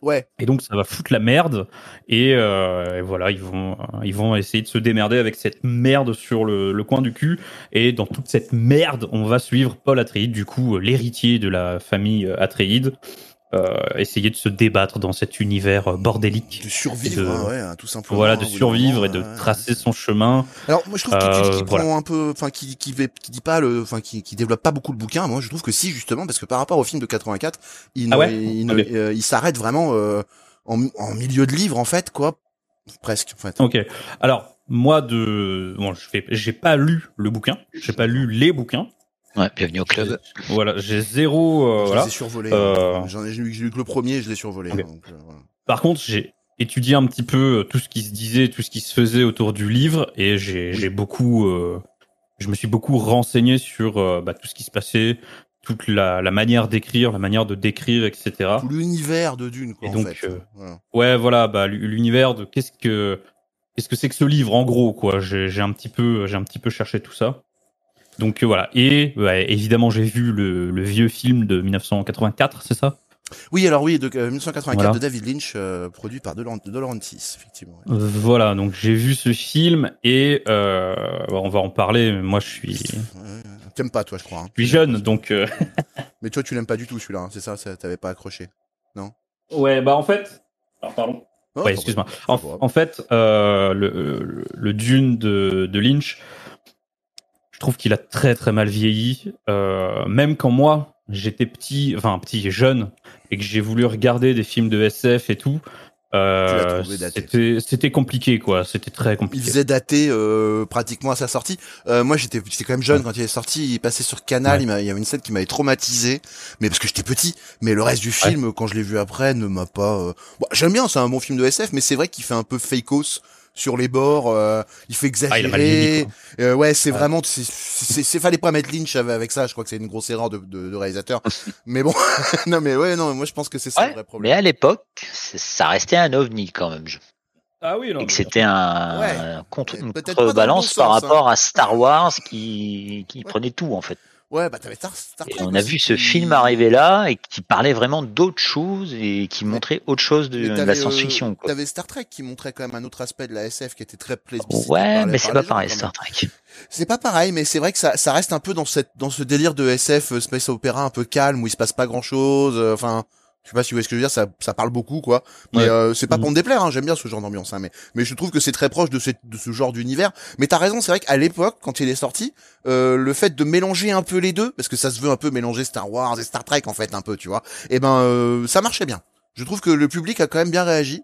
Ouais. 0.03 0.29
Et 0.39 0.47
donc 0.47 0.63
ça 0.63 0.77
va 0.77 0.85
foutre 0.85 1.13
la 1.13 1.19
merde. 1.19 1.67
Et, 2.09 2.35
euh, 2.35 3.03
voilà 3.03 3.31
ils 3.31 3.41
vont 3.41 3.77
ils 4.05 4.15
vont 4.15 4.37
essayer 4.37 4.63
de 4.63 4.69
se 4.69 4.79
démerder 4.79 5.17
avec 5.19 5.35
cette 5.37 5.65
merde 5.65 6.13
sur 6.13 6.45
le, 6.45 6.73
le 6.73 6.85
coin 6.85 7.01
du 7.01 7.13
cul. 7.13 7.39
Et 7.73 7.93
dans 7.93 8.07
toute 8.07 8.29
cette 8.29 8.53
merde 8.53 9.09
on 9.13 9.25
va 9.25 9.39
suivre 9.39 9.77
Paul 9.77 9.99
Atreides 9.99 10.33
du 10.33 10.45
coup 10.45 10.79
l'héritier 10.79 11.39
de 11.39 11.49
la 11.49 11.81
famille 11.81 12.27
euh, 12.27 12.41
Atreides 12.41 12.93
euh, 13.55 13.77
essayer 13.97 14.29
de 14.31 14.37
se 14.37 14.49
débattre 14.49 14.99
dans 14.99 15.13
cet 15.13 15.39
univers 15.39 15.89
euh, 15.89 15.97
bordélique 15.97 16.63
De 16.65 16.69
survivre, 16.69 17.23
de- 17.23 17.27
hein, 17.29 17.45
ouais, 17.47 17.61
hein, 17.61 17.75
tout 17.77 17.87
simplement. 17.87 18.17
voilà 18.17 18.37
de 18.37 18.45
survivre 18.45 18.95
moment, 18.95 19.05
et 19.05 19.09
de 19.09 19.21
ouais, 19.21 19.25
ouais. 19.25 19.37
tracer 19.37 19.75
son 19.77 19.93
chemin 19.93 20.45
Alors 20.67 20.83
moi 20.89 20.99
je 20.99 21.05
trouve 21.05 21.17
qu'il 21.19 21.31
qu'il- 21.31 21.43
qu'il 21.43 21.63
Euh, 21.63 21.65
prend 21.65 21.77
voilà. 21.79 21.95
un 21.95 22.03
peu, 22.03 22.31
enfin 22.33 22.51
qui 22.51 22.77
qui 22.77 22.93
dit 22.93 23.41
pas 23.41 23.61
le, 23.61 23.83
enfin 23.83 24.01
qui 24.01 24.23
qui 24.25 24.35
développe 24.35 24.63
pas 24.63 24.73
beaucoup 24.73 24.91
le 24.93 24.99
bouquin. 24.99 25.27
Moi 25.29 25.41
je 25.41 25.49
trouve 25.49 25.63
que 25.63 25.71
si 25.73 25.91
justement 25.91 26.27
parce 26.27 26.39
que 26.41 26.47
par 26.47 26.59
rapport 26.59 26.79
au 26.79 26.85
film 26.85 27.01
de 27.01 27.07
84, 27.07 27.61
il 27.95 28.13
Ah 28.13 28.27
il, 28.29 28.69
euh, 28.71 29.13
il 29.13 29.23
s'arrête 29.23 29.57
vraiment 29.57 29.95
euh, 29.95 30.23
en, 30.65 30.85
en 30.99 31.15
milieu 31.15 31.47
de 31.47 31.53
livre 31.55 31.79
en 31.79 31.85
fait 31.85 32.11
quoi, 32.11 32.39
presque 33.01 33.33
en 33.37 33.41
fait. 33.41 33.61
ok 33.61 33.79
alors 34.21 34.57
moi 34.69 35.01
de 35.03 35.77
bon 35.79 35.95
je 35.95 36.09
fais 36.09 36.25
j'ai 36.31 36.53
pas 36.53 36.75
lu 36.77 37.07
le 37.17 37.31
bouquin 37.31 37.57
j'ai 37.73 37.93
pas 37.93 38.09
lu 38.09 38.29
les 38.29 38.51
bouquins 38.51 38.89
Ouais, 39.37 39.51
bienvenue 39.55 39.81
au 39.81 39.85
club. 39.85 40.19
voilà 40.49 40.79
j'ai 40.79 41.01
zéro 41.03 41.67
euh, 41.69 41.81
je 41.83 41.87
voilà 41.89 42.03
les 42.03 42.09
ai 42.09 42.11
survolés. 42.11 42.51
Euh, 42.53 42.97
hein. 42.97 43.07
J'en 43.07 43.25
ai 43.25 43.33
j'ai 43.33 43.43
lu 43.43 43.71
que 43.71 43.77
le 43.79 43.85
premier, 43.85 44.23
je 44.23 44.29
l'ai 44.29 44.35
survolé. 44.35 44.71
Donc, 44.71 44.81
euh, 45.09 45.13
voilà. 45.25 45.41
Par 45.67 45.81
contre, 45.83 46.01
j'ai 46.01 46.33
étudié 46.59 46.95
un 46.95 47.05
petit 47.07 47.23
peu 47.23 47.59
euh, 47.61 47.65
tout 47.65 47.79
ce 47.79 47.89
qui 47.89 48.03
se 48.03 48.13
disait, 48.13 48.49
tout 48.49 48.63
ce 48.63 48.71
qui 48.71 48.81
se 48.81 48.95
faisait 48.95 49.25
autour 49.25 49.53
du 49.53 49.69
livre, 49.69 50.11
et 50.17 50.39
j'ai 50.39 50.73
j'ai 50.73 50.89
beaucoup, 50.89 51.47
euh, 51.49 51.83
je 52.39 52.49
me 52.49 52.55
suis 52.55 52.69
beaucoup 52.69 52.97
renseigné 52.99 53.59
sur 53.59 53.99
euh, 53.99 54.23
bah, 54.23 54.33
tout 54.33 54.47
ce 54.47 54.55
qui 54.55 54.63
se 54.63 54.71
passait, 54.71 55.19
toute 55.63 55.87
la, 55.89 56.23
la 56.23 56.31
manière 56.31 56.69
d'écrire, 56.69 57.13
la 57.13 57.19
manière 57.19 57.45
de 57.45 57.55
décrire, 57.55 58.05
etc. 58.07 58.33
Tout 58.61 58.69
l'univers 58.69 59.37
de 59.37 59.51
Dune 59.51 59.75
quoi 59.75 59.87
Et 59.89 59.91
en 59.91 59.95
donc, 59.95 60.09
fait. 60.15 60.29
euh, 60.29 60.39
Voilà. 60.55 60.79
Ouais, 60.95 61.17
voilà, 61.19 61.47
bah 61.49 61.67
l'u- 61.67 61.87
l'univers 61.89 62.35
de 62.35 62.45
qu'est-ce 62.47 62.73
que 62.73 63.21
qu'est-ce 63.75 63.89
que 63.91 63.97
c'est 63.97 64.09
que 64.09 64.15
ce 64.15 64.25
livre 64.25 64.55
en 64.55 64.65
gros, 64.65 64.95
quoi. 64.95 65.21
J'ai 65.21 65.49
j'ai 65.51 65.61
un 65.61 65.73
petit 65.73 65.91
peu, 65.91 66.27
j'ai 66.27 66.37
un 66.37 66.45
petit 66.45 66.59
peu 66.61 66.71
cherché 66.71 67.01
tout 67.01 67.13
ça. 67.13 67.43
Donc 68.19 68.43
euh, 68.43 68.47
voilà. 68.47 68.71
Et 68.75 69.13
ouais, 69.17 69.51
évidemment, 69.51 69.91
j'ai 69.91 70.03
vu 70.05 70.33
le, 70.33 70.71
le 70.71 70.83
vieux 70.83 71.09
film 71.09 71.45
de 71.47 71.61
1984, 71.61 72.63
c'est 72.63 72.75
ça? 72.75 72.99
Oui 73.51 73.67
alors 73.67 73.83
oui 73.83 73.99
de 73.99 74.07
euh, 74.17 74.27
1984 74.27 74.75
Voilà. 74.77 74.91
de 74.93 74.99
David 75.01 75.27
Lynch 75.27 75.55
euh, 75.57 75.89
produit 75.91 76.21
par 76.21 76.37
De, 76.37 76.45
Laurentiis 76.45 77.35
effectivement. 77.37 77.81
ouais. 77.87 77.97
Euh, 77.97 77.99
Voilà, 77.99 78.55
donc 78.55 78.73
j'ai 78.73 78.95
vu 78.95 79.17
ce 79.17 79.33
film 79.33 79.91
et 80.05 80.43
euh, 80.47 80.95
bah, 81.29 81.35
on 81.43 81.49
va 81.49 81.59
en 81.59 81.69
parler. 81.71 82.13
mais 82.13 82.23
Moi, 82.23 82.39
je 82.39 82.47
suis, 82.47 82.77
je. 82.77 82.97
T'aimes 83.75 83.91
pas 83.91 84.05
toi 84.05 84.17
je 84.19 84.23
crois. 84.23 84.43
hein. 84.43 84.47
suis 84.57 84.67
jeune, 84.67 84.99
donc. 84.99 85.33
euh, 85.33 85.47
Mais 86.23 86.31
toi 86.31 86.43
tu 86.45 86.55
l'aimes 86.55 86.67
pas 86.67 86.77
du 86.77 86.87
tout 86.87 87.01
celui-là, 87.01 87.21
hein, 87.23 87.29
c'est 87.33 87.41
ça, 87.41 87.57
ça 87.57 87.77
t'avais 87.77 87.97
pas 87.97 88.11
accroché. 88.11 88.47
Ouais, 89.53 89.81
bah 89.81 89.95
en 89.97 90.03
fait. 90.03 90.43
Alors, 90.83 90.95
pardon. 90.95 91.23
Oh, 91.57 91.63
ouais, 91.63 91.73
excuse-moi. 91.73 92.05
En, 92.29 92.69
fait, 92.69 93.03
euh, 93.13 93.73
le, 93.75 93.89
le, 94.23 94.45
le 94.53 94.73
Dune 94.73 95.17
de, 95.19 95.67
de 95.71 95.79
Lynch, 95.81 96.19
je 97.57 97.61
trouve 97.61 97.79
qu'il 97.79 97.95
a 97.95 97.97
très 97.97 98.35
très 98.35 98.53
mal 98.53 98.69
vieilli. 98.69 99.33
Euh, 99.49 100.05
même 100.07 100.37
quand 100.37 100.51
moi, 100.51 100.95
j'étais 101.09 101.47
petit, 101.47 101.95
enfin 101.97 102.19
petit, 102.19 102.51
jeune, 102.51 102.91
et 103.31 103.39
que 103.39 103.43
j'ai 103.43 103.63
voulu 103.63 103.87
regarder 103.87 104.35
des 104.35 104.43
films 104.43 104.69
de 104.69 104.83
SF 104.83 105.31
et 105.31 105.37
tout, 105.37 105.63
euh, 106.15 106.85
c'était 107.61 107.91
compliqué 107.91 108.39
quoi. 108.39 108.63
C'était 108.67 108.91
très 108.91 109.15
Il 109.15 109.17
compliqué. 109.17 109.47
faisait 109.47 109.65
dater 109.65 110.09
euh, 110.11 110.67
pratiquement 110.67 111.13
à 111.13 111.17
sa 111.17 111.29
sortie. 111.29 111.59
Euh, 111.87 112.05
moi, 112.05 112.19
j'étais, 112.19 112.43
j'étais 112.45 112.65
quand 112.65 112.75
même 112.75 112.83
jeune 112.83 113.03
quand 113.03 113.17
il 113.17 113.23
est 113.23 113.27
sorti. 113.27 113.73
Il 113.73 113.81
passait 113.81 114.03
sur 114.03 114.27
Canal. 114.27 114.61
Ouais. 114.61 114.65
Il, 114.65 114.83
il 114.83 114.87
y 114.87 114.91
avait 114.91 114.99
une 114.99 115.07
scène 115.07 115.23
qui 115.23 115.33
m'avait 115.33 115.47
traumatisé, 115.47 116.21
mais 116.61 116.69
parce 116.69 116.79
que 116.79 116.89
j'étais 116.89 117.03
petit. 117.03 117.35
Mais 117.63 117.73
le 117.73 117.83
reste 117.83 118.03
du 118.03 118.13
film, 118.13 118.53
quand 118.53 118.67
je 118.67 118.75
l'ai 118.75 118.83
vu 118.83 118.99
après, 118.99 119.33
ne 119.33 119.47
m'a 119.47 119.65
pas. 119.65 120.13
Bon, 120.41 120.47
j'aime 120.53 120.75
bien, 120.75 120.89
c'est 120.89 120.99
un 120.99 121.09
bon 121.09 121.21
film 121.21 121.39
de 121.39 121.45
SF, 121.47 121.73
mais 121.73 121.81
c'est 121.81 121.95
vrai 121.95 122.09
qu'il 122.09 122.23
fait 122.23 122.35
un 122.35 122.45
peu 122.45 122.59
fakeos 122.59 123.21
sur 123.57 123.77
les 123.77 123.89
bords. 123.89 124.31
euh, 124.31 124.63
il 124.89 124.95
fait 124.95 125.11
Ah, 125.31 125.41
il 125.41 125.47
a 125.47 125.49
mal 125.49 125.61
vieilli, 125.61 125.77
exagérer. 126.03 126.09
Euh, 126.41 126.55
ouais, 126.55 126.75
c'est 126.75 126.93
Ouais. 126.93 126.99
vraiment. 126.99 127.21
C'est, 127.25 127.43
c'est, 127.45 128.05
c'est- 128.05 128.21
fallait 128.21 128.39
pas 128.39 128.53
mettre 128.53 128.71
Lynch 128.73 128.95
avec, 128.95 129.33
ça. 129.33 129.49
Je 129.49 129.53
crois 129.53 129.65
que 129.65 129.71
c'est 129.71 129.77
une 129.79 129.89
grosse 129.89 130.09
erreur 130.11 130.31
de, 130.31 130.39
de, 130.39 130.71
de 130.71 130.77
réalisateur. 130.77 131.21
mais 131.67 131.83
bon, 131.83 131.93
non, 132.47 132.61
mais 132.61 132.77
ouais, 132.77 132.95
non, 132.95 133.13
moi 133.15 133.27
je 133.27 133.33
pense 133.33 133.49
que 133.49 133.59
c'est 133.59 133.71
ça 133.71 133.81
le 133.83 133.87
vrai 133.89 133.97
mais 133.97 134.05
problème. 134.05 134.39
à 134.39 134.41
l'époque, 134.43 134.85
ça 135.13 135.69
restait 135.69 135.97
un 135.97 136.13
ovni 136.13 136.53
quand 136.53 136.71
même. 136.71 136.87
je- 136.87 136.99
Ah 137.63 137.79
oui, 137.79 137.93
non. 137.93 138.01
Et 138.01 138.07
que 138.07 138.13
mais- 138.13 138.17
c'était 138.17 138.43
un, 138.43 139.01
Ouais. 139.01 139.11
un 139.17 139.45
contre, 139.51 139.75
Mais 139.75 139.81
une 139.81 139.93
contrebalance 139.93 140.75
bon 140.77 140.83
par 140.83 140.91
hein. 140.93 140.95
rapport 141.01 141.29
à 141.29 141.37
Star 141.37 141.75
Wars 141.79 142.13
qui, 142.29 143.07
qui 143.09 143.25
prenait 143.25 143.51
tout 143.51 143.75
en 143.75 143.81
fait. 143.81 143.99
Ouais, 144.31 144.51
bah 144.51 144.59
t'avais 144.59 144.75
Star, 144.75 144.95
Star 144.97 145.29
Et 145.29 145.35
Trek 145.35 145.45
on 145.47 145.55
a 145.55 145.61
aussi 145.61 145.69
vu 145.69 145.79
ce 145.79 145.97
film 145.97 146.33
arriver 146.33 146.69
là 146.69 147.07
et 147.07 147.17
qui 147.17 147.43
parlait 147.43 147.73
vraiment 147.73 148.03
d'autre 148.03 148.41
chose 148.43 148.93
et 148.99 149.29
qui 149.29 149.45
montrait 149.45 149.83
autre 149.87 150.03
chose 150.03 150.31
de, 150.31 150.49
la 150.49 150.63
euh, 150.63 150.75
science-fiction. 150.75 151.37
quoi. 151.37 151.49
T'avais 151.49 151.65
Star 151.65 151.87
Trek 151.87 152.07
qui 152.11 152.25
montrait 152.25 152.53
quand 152.53 152.67
même 152.67 152.75
un 152.75 152.85
autre 152.85 153.03
aspect 153.03 153.29
de 153.29 153.35
la 153.35 153.45
SF 153.45 153.77
qui 153.77 153.85
était 153.85 153.97
très 153.97 154.17
plébiscité. 154.17 154.69
Ouais, 154.69 155.07
mais 155.07 155.19
c'est 155.19 155.33
pas 155.33 155.43
gens, 155.43 155.49
pareil. 155.49 155.71
Star 155.71 155.93
Trek. 155.93 156.29
C'est 156.71 156.87
pas 156.87 156.99
pareil, 156.99 157.31
mais 157.31 157.45
c'est 157.45 157.61
vrai 157.61 157.71
que 157.71 157.79
ça, 157.79 157.97
ça 157.97 158.13
reste 158.13 158.33
un 158.33 158.41
peu 158.41 158.53
dans 158.53 158.65
cette, 158.65 158.91
dans 158.97 159.11
ce 159.11 159.23
délire 159.23 159.55
de 159.55 159.69
SF 159.69 160.13
euh, 160.13 160.21
space 160.21 160.49
opéra 160.49 160.83
un 160.83 160.91
peu 160.91 161.05
calme 161.05 161.41
où 161.43 161.47
il 161.47 161.51
se 161.51 161.57
passe 161.57 161.73
pas 161.73 161.87
grand 161.87 162.03
chose. 162.03 162.59
Enfin, 162.73 163.05
je 163.47 163.51
sais 163.51 163.55
pas 163.55 163.63
si 163.63 163.71
vous 163.71 163.77
voyez 163.77 163.85
ce 163.85 163.89
que 163.89 163.95
je 163.97 164.01
veux 164.01 164.03
dire. 164.07 164.11
Ça, 164.11 164.27
ça 164.41 164.53
parle 164.53 164.71
beaucoup, 164.71 165.01
quoi. 165.01 165.23
Mais 165.55 165.61
Ouais. 165.63 165.69
euh, 165.69 165.95
c'est 165.95 166.07
pas 166.09 166.17
Mhm. 166.17 166.21
pour 166.23 166.31
me 166.31 166.35
déplaire. 166.35 166.63
Hein, 166.63 166.71
J'aime 166.73 166.85
bien 166.85 166.97
ce 166.97 167.07
genre 167.09 167.21
d'ambiance, 167.23 167.53
hein, 167.55 167.59
mais, 167.61 167.71
mais 167.95 168.05
je 168.05 168.15
trouve 168.15 168.31
que 168.31 168.41
c'est 168.41 168.53
très 168.53 168.69
proche 168.69 168.91
de, 168.91 168.99
cette, 168.99 169.21
de 169.25 169.39
ce 169.39 169.53
genre 169.53 169.73
d'univers. 169.73 170.11
Mais 170.39 170.47
t'as 170.49 170.59
raison, 170.59 170.81
c'est 170.81 170.91
vrai 170.93 171.01
qu'à 171.01 171.17
l'époque, 171.17 171.57
quand 171.63 171.81
il 171.81 171.89
est 171.89 171.95
sorti, 171.95 172.35
euh, 172.67 172.97
le 172.97 173.13
fait 173.15 173.35
de 173.37 173.45
mélanger 173.45 173.93
un 173.93 174.03
peu 174.03 174.19
les 174.19 174.33
deux, 174.33 174.51
parce 174.53 174.69
que 174.69 174.77
ça 174.77 174.91
se 174.91 175.01
veut 175.01 175.11
un 175.11 175.17
peu 175.17 175.31
mélanger 175.31 175.65
Star 175.65 175.91
Wars 175.91 176.19
et 176.19 176.25
Star 176.25 176.43
Trek 176.45 176.63
en 176.67 176.75
fait 176.75 176.93
un 176.95 177.01
peu, 177.03 177.17
tu 177.17 177.29
vois. 177.29 177.43
Et 177.71 177.79
ben, 177.81 177.99
euh, 178.01 178.47
ça 178.49 178.61
marchait 178.61 178.87
bien. 178.87 179.01
Je 179.35 179.45
trouve 179.45 179.61
que 179.61 179.71
le 179.71 179.87
public 179.89 180.21
a 180.21 180.27
quand 180.27 180.39
même 180.39 180.51
bien 180.51 180.65
réagi. 180.65 181.03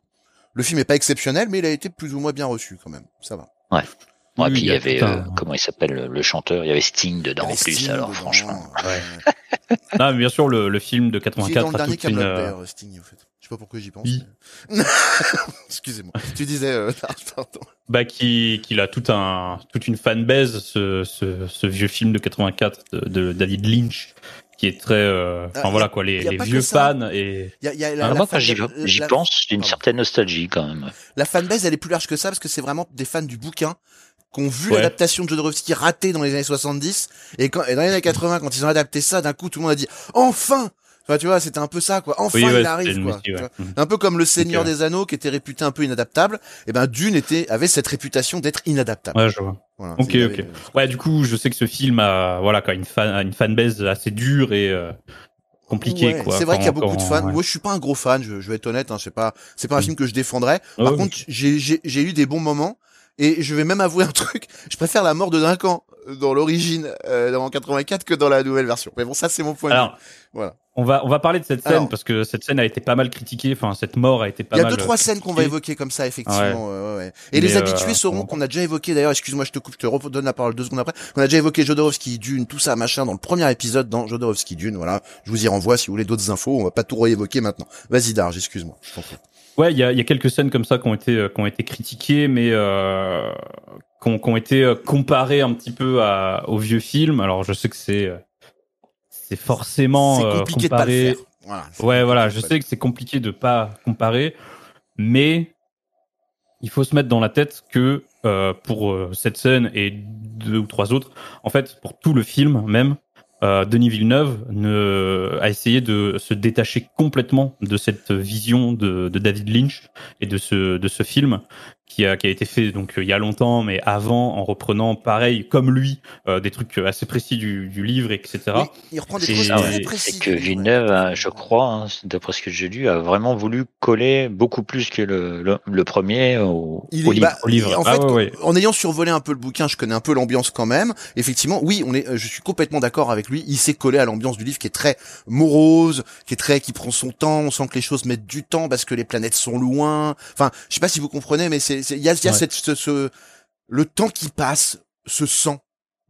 Le 0.54 0.62
film 0.62 0.78
est 0.80 0.84
pas 0.84 0.96
exceptionnel, 0.96 1.48
mais 1.48 1.60
il 1.60 1.66
a 1.66 1.70
été 1.70 1.88
plus 1.90 2.12
ou 2.14 2.20
moins 2.20 2.32
bien 2.32 2.46
reçu 2.46 2.78
quand 2.82 2.90
même. 2.90 3.04
Ça 3.22 3.36
va. 3.36 3.48
Ouais, 3.70 3.84
Oui, 4.38 4.50
puis 4.50 4.60
il 4.62 4.66
y 4.66 4.70
avait, 4.72 5.02
euh, 5.02 5.20
comment 5.36 5.54
il 5.54 5.58
s'appelle 5.58 5.92
le, 5.92 6.06
le 6.08 6.22
chanteur, 6.22 6.64
il 6.64 6.68
y 6.68 6.70
avait 6.70 6.80
Sting 6.80 7.22
dedans 7.22 7.44
en 7.44 7.54
plus. 7.56 7.72
Sting 7.74 7.90
alors 7.90 8.08
dedans, 8.08 8.18
franchement, 8.20 8.66
ouais. 8.84 9.02
Ah, 9.98 10.12
mais 10.12 10.18
bien 10.18 10.28
sûr, 10.28 10.48
le, 10.48 10.68
le 10.68 10.78
film 10.78 11.10
de 11.10 11.18
Qui 11.18 11.28
est 11.28 11.32
dans 11.36 11.46
84 11.46 11.70
le 11.70 11.74
a 11.74 11.78
dernier 11.78 11.96
toute 11.96 12.10
une. 12.10 12.16
Camelot 12.16 12.60
euh, 12.62 12.66
Sting, 12.66 12.98
au 13.00 13.02
fait. 13.02 13.16
Je 13.40 13.46
sais 13.46 13.48
pas 13.48 13.56
pourquoi 13.56 13.80
j'y 13.80 13.90
pense. 13.90 14.04
Oui. 14.04 14.22
mais- 14.70 14.84
Excusez-moi. 15.68 16.12
Tu 16.34 16.44
disais, 16.46 16.70
euh, 16.72 16.92
pardon. 17.36 17.60
bah, 17.88 18.04
qui, 18.04 18.60
qu'il 18.62 18.80
a 18.80 18.88
tout 18.88 19.02
un, 19.08 19.58
toute 19.72 19.86
une 19.88 19.96
fanbase, 19.96 20.60
ce, 20.60 21.04
ce, 21.04 21.46
ce 21.48 21.66
vieux 21.66 21.88
film 21.88 22.12
de 22.12 22.18
84 22.18 22.80
de, 22.92 23.00
de 23.08 23.32
David 23.32 23.66
Lynch, 23.66 24.14
qui 24.58 24.66
est 24.68 24.80
très, 24.80 24.94
euh, 24.94 25.48
enfin 25.48 25.62
Ah, 25.64 25.70
voilà 25.70 25.88
quoi, 25.88 26.04
les, 26.04 26.36
vieux 26.38 26.60
fans 26.62 27.10
et 27.10 27.52
Il 27.62 27.64
y 27.66 27.68
a, 27.68 27.74
il 27.74 27.80
y 27.80 27.84
a 27.84 27.94
la, 27.96 28.04
Alors 28.04 28.08
la 28.08 28.14
moi, 28.14 28.26
quand 28.30 28.38
fan- 28.40 28.68
j'y 28.86 28.98
la- 29.00 29.06
pense, 29.08 29.44
j'ai 29.48 29.56
une 29.56 29.64
certaine 29.64 29.96
nostalgie 29.96 30.48
quand 30.48 30.66
même. 30.66 30.90
La 31.16 31.24
fanbase, 31.24 31.66
elle 31.66 31.74
est 31.74 31.78
plus 31.78 31.90
large 31.90 32.06
que 32.06 32.16
ça 32.16 32.28
parce 32.28 32.38
que 32.38 32.48
c'est 32.48 32.60
vraiment 32.60 32.86
des 32.92 33.04
fans 33.04 33.22
du 33.22 33.38
bouquin 33.38 33.74
qui 34.32 34.40
ont 34.40 34.48
vu 34.48 34.70
Ouais. 34.70 34.76
l'adaptation 34.76 35.24
de 35.24 35.28
Jodorowsky 35.28 35.74
ratée 35.74 36.12
dans 36.12 36.22
les 36.22 36.32
années 36.34 36.42
70 36.42 37.08
et 37.38 37.48
quand 37.48 37.64
et 37.64 37.74
dans 37.74 37.82
les 37.82 37.88
années 37.88 38.00
80 38.00 38.40
quand 38.40 38.56
ils 38.56 38.64
ont 38.64 38.68
adapté 38.68 39.00
ça 39.00 39.20
d'un 39.22 39.32
coup 39.32 39.48
tout 39.48 39.58
le 39.58 39.62
monde 39.64 39.72
a 39.72 39.76
dit 39.76 39.86
enfin 40.14 40.70
Enfin, 41.04 41.18
tu 41.18 41.26
vois, 41.26 41.40
c'était 41.40 41.58
un 41.58 41.66
peu 41.66 41.80
ça, 41.80 42.00
quoi. 42.00 42.14
Enfin, 42.18 42.38
Oui, 42.38 42.44
ouais, 42.44 42.60
il 42.60 42.64
arrive, 42.66 43.02
quoi. 43.02 43.20
ouais. 43.26 43.48
Un 43.76 43.86
peu 43.86 43.96
comme 43.96 44.18
le 44.18 44.24
Seigneur 44.24 44.62
des 44.62 44.82
Anneaux, 44.82 45.04
qui 45.04 45.16
était 45.16 45.30
réputé 45.30 45.64
un 45.64 45.72
peu 45.72 45.82
inadaptable. 45.82 46.38
Et 46.68 46.72
ben, 46.72 46.86
Dune 46.86 47.16
était, 47.16 47.44
avait 47.50 47.66
cette 47.66 47.88
réputation 47.88 48.38
d'être 48.38 48.60
inadaptable. 48.66 49.18
ouais, 49.18 49.28
je 49.28 49.40
vois. 49.40 49.56
Voilà, 49.78 49.94
Ok, 49.94 50.10
ok. 50.10 50.14
avait- 50.14 50.48
Ouais, 50.76 50.86
du 50.86 50.96
coup, 50.98 51.24
je 51.24 51.34
sais 51.34 51.50
que 51.50 51.56
ce 51.56 51.66
film 51.66 51.98
a, 51.98 52.38
voilà, 52.40 52.62
quoi, 52.62 52.74
une 52.74 52.84
fan, 52.84 53.26
une 53.26 53.32
fanbase 53.32 53.82
assez 53.84 54.12
dure 54.12 54.52
et, 54.52 54.70
euh, 54.70 54.92
compliqué 55.68 56.14
Ouais, 56.14 56.22
quoi. 56.22 56.38
C'est 56.38 56.44
vrai 56.44 56.58
qu'il 56.58 56.66
y 56.66 56.68
a 56.68 56.72
beaucoup 56.72 56.94
de 56.96 57.02
fans. 57.02 57.22
Moi, 57.32 57.42
je 57.42 57.48
suis 57.50 57.58
pas 57.58 57.72
un 57.72 57.78
gros 57.80 57.96
fan. 57.96 58.22
Je, 58.22 58.40
je 58.40 58.48
vais 58.48 58.54
être 58.54 58.66
honnête. 58.68 58.92
Hein, 58.92 58.98
c'est 59.02 59.10
pas, 59.12 59.34
c'est 59.56 59.66
pas 59.66 59.76
un 59.76 59.80
Mm. 59.80 59.82
film 59.82 59.96
que 59.96 60.06
je 60.06 60.14
défendrais. 60.14 60.60
Par 60.76 60.94
contre, 60.94 61.16
j'ai 61.26 62.02
eu 62.02 62.12
des 62.12 62.26
bons 62.26 62.40
moments. 62.40 62.78
Et 63.18 63.42
je 63.42 63.54
vais 63.54 63.64
même 63.64 63.80
avouer 63.80 64.04
un 64.04 64.10
truc. 64.12 64.46
Je 64.70 64.76
préfère 64.76 65.02
la 65.02 65.14
mort 65.14 65.30
de 65.30 65.38
Duncan 65.40 65.84
dans 66.20 66.34
l'origine, 66.34 66.88
euh, 67.06 67.30
dans 67.30 67.48
84 67.50 68.04
que 68.04 68.14
dans 68.14 68.28
la 68.28 68.42
nouvelle 68.42 68.66
version. 68.66 68.90
Mais 68.96 69.04
bon, 69.04 69.14
ça, 69.14 69.28
c'est 69.28 69.42
mon 69.42 69.54
point 69.54 69.70
de 69.70 69.74
vue. 69.74 69.80
Alors, 69.80 69.98
Voilà. 70.32 70.56
on 70.74 70.82
va 70.82 71.04
on 71.04 71.08
va 71.08 71.20
parler 71.20 71.38
de 71.38 71.44
cette 71.44 71.62
scène 71.62 71.72
Alors- 71.74 71.88
parce 71.88 72.02
que 72.02 72.24
cette 72.24 72.42
scène 72.42 72.58
a 72.58 72.64
été 72.64 72.80
pas 72.80 72.96
mal 72.96 73.08
critiquée. 73.10 73.52
Enfin, 73.52 73.74
cette 73.78 73.96
mort 73.96 74.22
a 74.22 74.28
été 74.28 74.42
pas 74.42 74.56
Il 74.56 74.58
y 74.58 74.60
a 74.62 74.64
mal. 74.64 74.72
deux 74.72 74.78
trois 74.78 74.94
euh, 74.94 74.98
scènes 74.98 75.20
qu'on 75.20 75.34
va 75.34 75.44
évoquer 75.44 75.76
comme 75.76 75.90
ça 75.92 76.06
effectivement. 76.06 76.40
ouais, 76.68 76.80
ouais, 76.80 76.96
ouais. 76.96 77.12
Et 77.32 77.40
Mais, 77.40 77.46
les 77.46 77.56
habitués 77.56 77.90
euh, 77.90 77.94
sauront 77.94 78.20
on- 78.20 78.24
qu'on 78.26 78.40
a 78.40 78.48
déjà 78.48 78.62
évoqué 78.62 78.94
d'ailleurs. 78.94 79.10
Excuse-moi, 79.12 79.44
je 79.44 79.52
te 79.52 79.58
coupe, 79.60 79.74
je 79.74 79.78
te 79.78 79.86
redonne 79.86 80.24
la 80.24 80.32
parole 80.32 80.54
deux 80.54 80.64
secondes 80.64 80.80
après. 80.80 80.94
On 81.14 81.20
a 81.20 81.26
déjà 81.26 81.36
évoqué 81.38 81.64
Jodorowsky, 81.64 82.18
Dune, 82.18 82.46
tout 82.46 82.58
ça 82.58 82.74
machin 82.74 83.04
dans 83.04 83.12
le 83.12 83.18
premier 83.18 83.48
épisode 83.52 83.88
dans 83.90 84.06
Jodorowsky 84.08 84.56
Dune. 84.56 84.76
Voilà, 84.76 85.02
je 85.24 85.30
vous 85.30 85.44
y 85.44 85.48
renvoie 85.48 85.76
si 85.76 85.86
vous 85.88 85.92
voulez 85.92 86.04
d'autres 86.06 86.30
infos. 86.30 86.58
On 86.58 86.64
va 86.64 86.70
pas 86.72 86.82
tout 86.84 86.98
réévoquer 86.98 87.40
maintenant. 87.42 87.68
Vas-y 87.90 88.14
Darge, 88.14 88.38
excuse-moi. 88.38 88.76
Je. 88.80 89.00
Ouais, 89.58 89.72
il 89.72 89.78
y 89.78 89.82
a, 89.82 89.92
il 89.92 89.98
y 89.98 90.00
a 90.00 90.04
quelques 90.04 90.30
scènes 90.30 90.50
comme 90.50 90.64
ça 90.64 90.78
qui 90.78 90.88
ont 90.88 90.94
été, 90.94 91.16
euh, 91.16 91.28
qui 91.28 91.40
ont 91.40 91.46
été 91.46 91.62
critiquées, 91.62 92.26
mais 92.26 92.50
euh, 92.52 93.30
qui, 94.02 94.08
ont, 94.08 94.18
qui 94.18 94.28
ont 94.30 94.36
été 94.36 94.64
euh, 94.64 94.74
comparées 94.74 95.42
un 95.42 95.52
petit 95.52 95.72
peu 95.72 96.02
à, 96.02 96.44
au 96.48 96.58
vieux 96.58 96.80
film. 96.80 97.20
Alors, 97.20 97.44
je 97.44 97.52
sais 97.52 97.68
que 97.68 97.76
c'est 97.76 98.06
euh, 98.06 98.16
c'est 99.10 99.36
forcément 99.36 100.20
compliqué 100.38 100.68
de 100.68 100.68
pas 100.68 100.84
le 100.84 100.92
comparé. 100.92 101.14
faire. 101.14 101.24
Voilà. 101.44 101.64
Ouais, 101.80 102.04
voilà, 102.04 102.28
je 102.28 102.40
sais 102.40 102.58
que 102.58 102.64
c'est 102.64 102.78
compliqué 102.78 103.20
de 103.20 103.30
pas 103.30 103.70
comparer, 103.84 104.36
mais 104.96 105.52
il 106.60 106.70
faut 106.70 106.84
se 106.84 106.94
mettre 106.94 107.08
dans 107.08 107.20
la 107.20 107.28
tête 107.28 107.64
que 107.70 108.04
euh, 108.24 108.54
pour 108.54 108.96
cette 109.12 109.36
scène 109.36 109.70
et 109.74 109.90
deux 109.90 110.58
ou 110.58 110.66
trois 110.66 110.92
autres, 110.92 111.10
en 111.42 111.50
fait, 111.50 111.80
pour 111.80 111.98
tout 111.98 112.14
le 112.14 112.22
film 112.22 112.62
même, 112.66 112.96
euh, 113.42 113.64
Denis 113.64 113.88
Villeneuve 113.88 114.46
ne, 114.50 115.38
a 115.40 115.48
essayé 115.48 115.80
de 115.80 116.16
se 116.18 116.34
détacher 116.34 116.88
complètement 116.96 117.56
de 117.60 117.76
cette 117.76 118.12
vision 118.12 118.72
de, 118.72 119.08
de 119.08 119.18
David 119.18 119.48
Lynch 119.48 119.82
et 120.20 120.26
de 120.26 120.36
ce, 120.38 120.78
de 120.78 120.88
ce 120.88 121.02
film 121.02 121.40
qui 121.94 122.06
a, 122.06 122.16
qui 122.16 122.26
a 122.26 122.30
été 122.30 122.44
fait 122.44 122.72
donc 122.72 122.94
il 122.96 123.04
y 123.04 123.12
a 123.12 123.18
longtemps, 123.18 123.62
mais 123.62 123.80
avant, 123.84 124.36
en 124.36 124.44
reprenant 124.44 124.94
pareil 124.94 125.48
comme 125.48 125.70
lui 125.70 126.00
euh, 126.28 126.40
des 126.40 126.50
trucs 126.50 126.78
assez 126.78 127.06
précis 127.06 127.36
du, 127.36 127.68
du 127.68 127.84
livre, 127.84 128.12
etc. 128.12 128.40
Oui, 128.56 128.62
il 128.92 129.00
reprend 129.00 129.18
des 129.18 129.26
choses 129.34 129.48
très 129.48 129.76
ouais, 129.76 129.80
précises. 129.80 130.14
C'est 130.14 130.20
que 130.24 130.30
Villeneuve, 130.30 130.90
hein, 130.90 131.14
je 131.14 131.28
crois, 131.28 131.66
hein, 131.66 131.86
d'après 132.04 132.32
ce 132.32 132.42
que 132.42 132.50
j'ai 132.50 132.68
lu, 132.68 132.88
a 132.88 132.98
vraiment 132.98 133.34
voulu 133.34 133.64
coller 133.80 134.28
beaucoup 134.28 134.62
plus 134.62 134.88
que 134.90 135.02
le, 135.02 135.42
le, 135.42 135.58
le 135.64 135.84
premier 135.84 136.38
au, 136.38 136.86
Il 136.92 137.06
au 137.06 137.12
est- 137.12 137.14
livre. 137.14 137.26
bah, 137.26 137.36
au 137.42 137.48
livre. 137.48 137.78
En 137.78 137.82
Ah 137.84 137.92
fait, 137.94 138.04
ouais, 138.04 138.12
ouais. 138.12 138.32
en 138.42 138.56
ayant 138.56 138.72
survolé 138.72 139.10
un 139.10 139.20
peu 139.20 139.32
le 139.32 139.38
bouquin, 139.38 139.68
je 139.68 139.76
connais 139.76 139.94
un 139.94 140.00
peu 140.00 140.12
l'ambiance 140.14 140.50
quand 140.50 140.66
même. 140.66 140.92
Effectivement, 141.16 141.60
oui, 141.62 141.82
on 141.86 141.94
est, 141.94 142.08
euh, 142.08 142.16
je 142.16 142.26
suis 142.26 142.42
complètement 142.42 142.80
d'accord 142.80 143.10
avec 143.10 143.28
lui. 143.28 143.44
Il 143.46 143.56
s'est 143.56 143.74
collé 143.74 143.98
à 143.98 144.04
l'ambiance 144.04 144.36
du 144.38 144.44
livre 144.44 144.58
qui 144.58 144.66
est 144.66 144.70
très 144.70 144.96
morose, 145.26 146.04
qui 146.26 146.34
est 146.34 146.36
très, 146.36 146.60
qui 146.60 146.72
prend 146.72 146.90
son 146.90 147.10
temps. 147.10 147.40
On 147.40 147.50
sent 147.50 147.66
que 147.68 147.74
les 147.74 147.80
choses 147.80 148.04
mettent 148.04 148.26
du 148.26 148.42
temps 148.44 148.68
parce 148.68 148.84
que 148.84 148.94
les 148.94 149.04
planètes 149.04 149.34
sont 149.34 149.58
loin. 149.58 150.14
Enfin, 150.34 150.50
je 150.68 150.74
sais 150.74 150.80
pas 150.80 150.88
si 150.88 151.00
vous 151.00 151.08
comprenez, 151.08 151.48
mais 151.48 151.58
c'est- 151.58 151.81
il 151.90 151.98
y 151.98 152.08
a, 152.08 152.12
il 152.14 152.24
y 152.24 152.28
a 152.28 152.30
Ouais. 152.32 152.36
cette, 152.38 152.52
ce, 152.52 152.74
ce- 152.74 153.10
le 153.68 153.84
temps 153.84 154.08
qui 154.08 154.28
passe 154.28 154.78
se 155.06 155.26
sent 155.26 155.58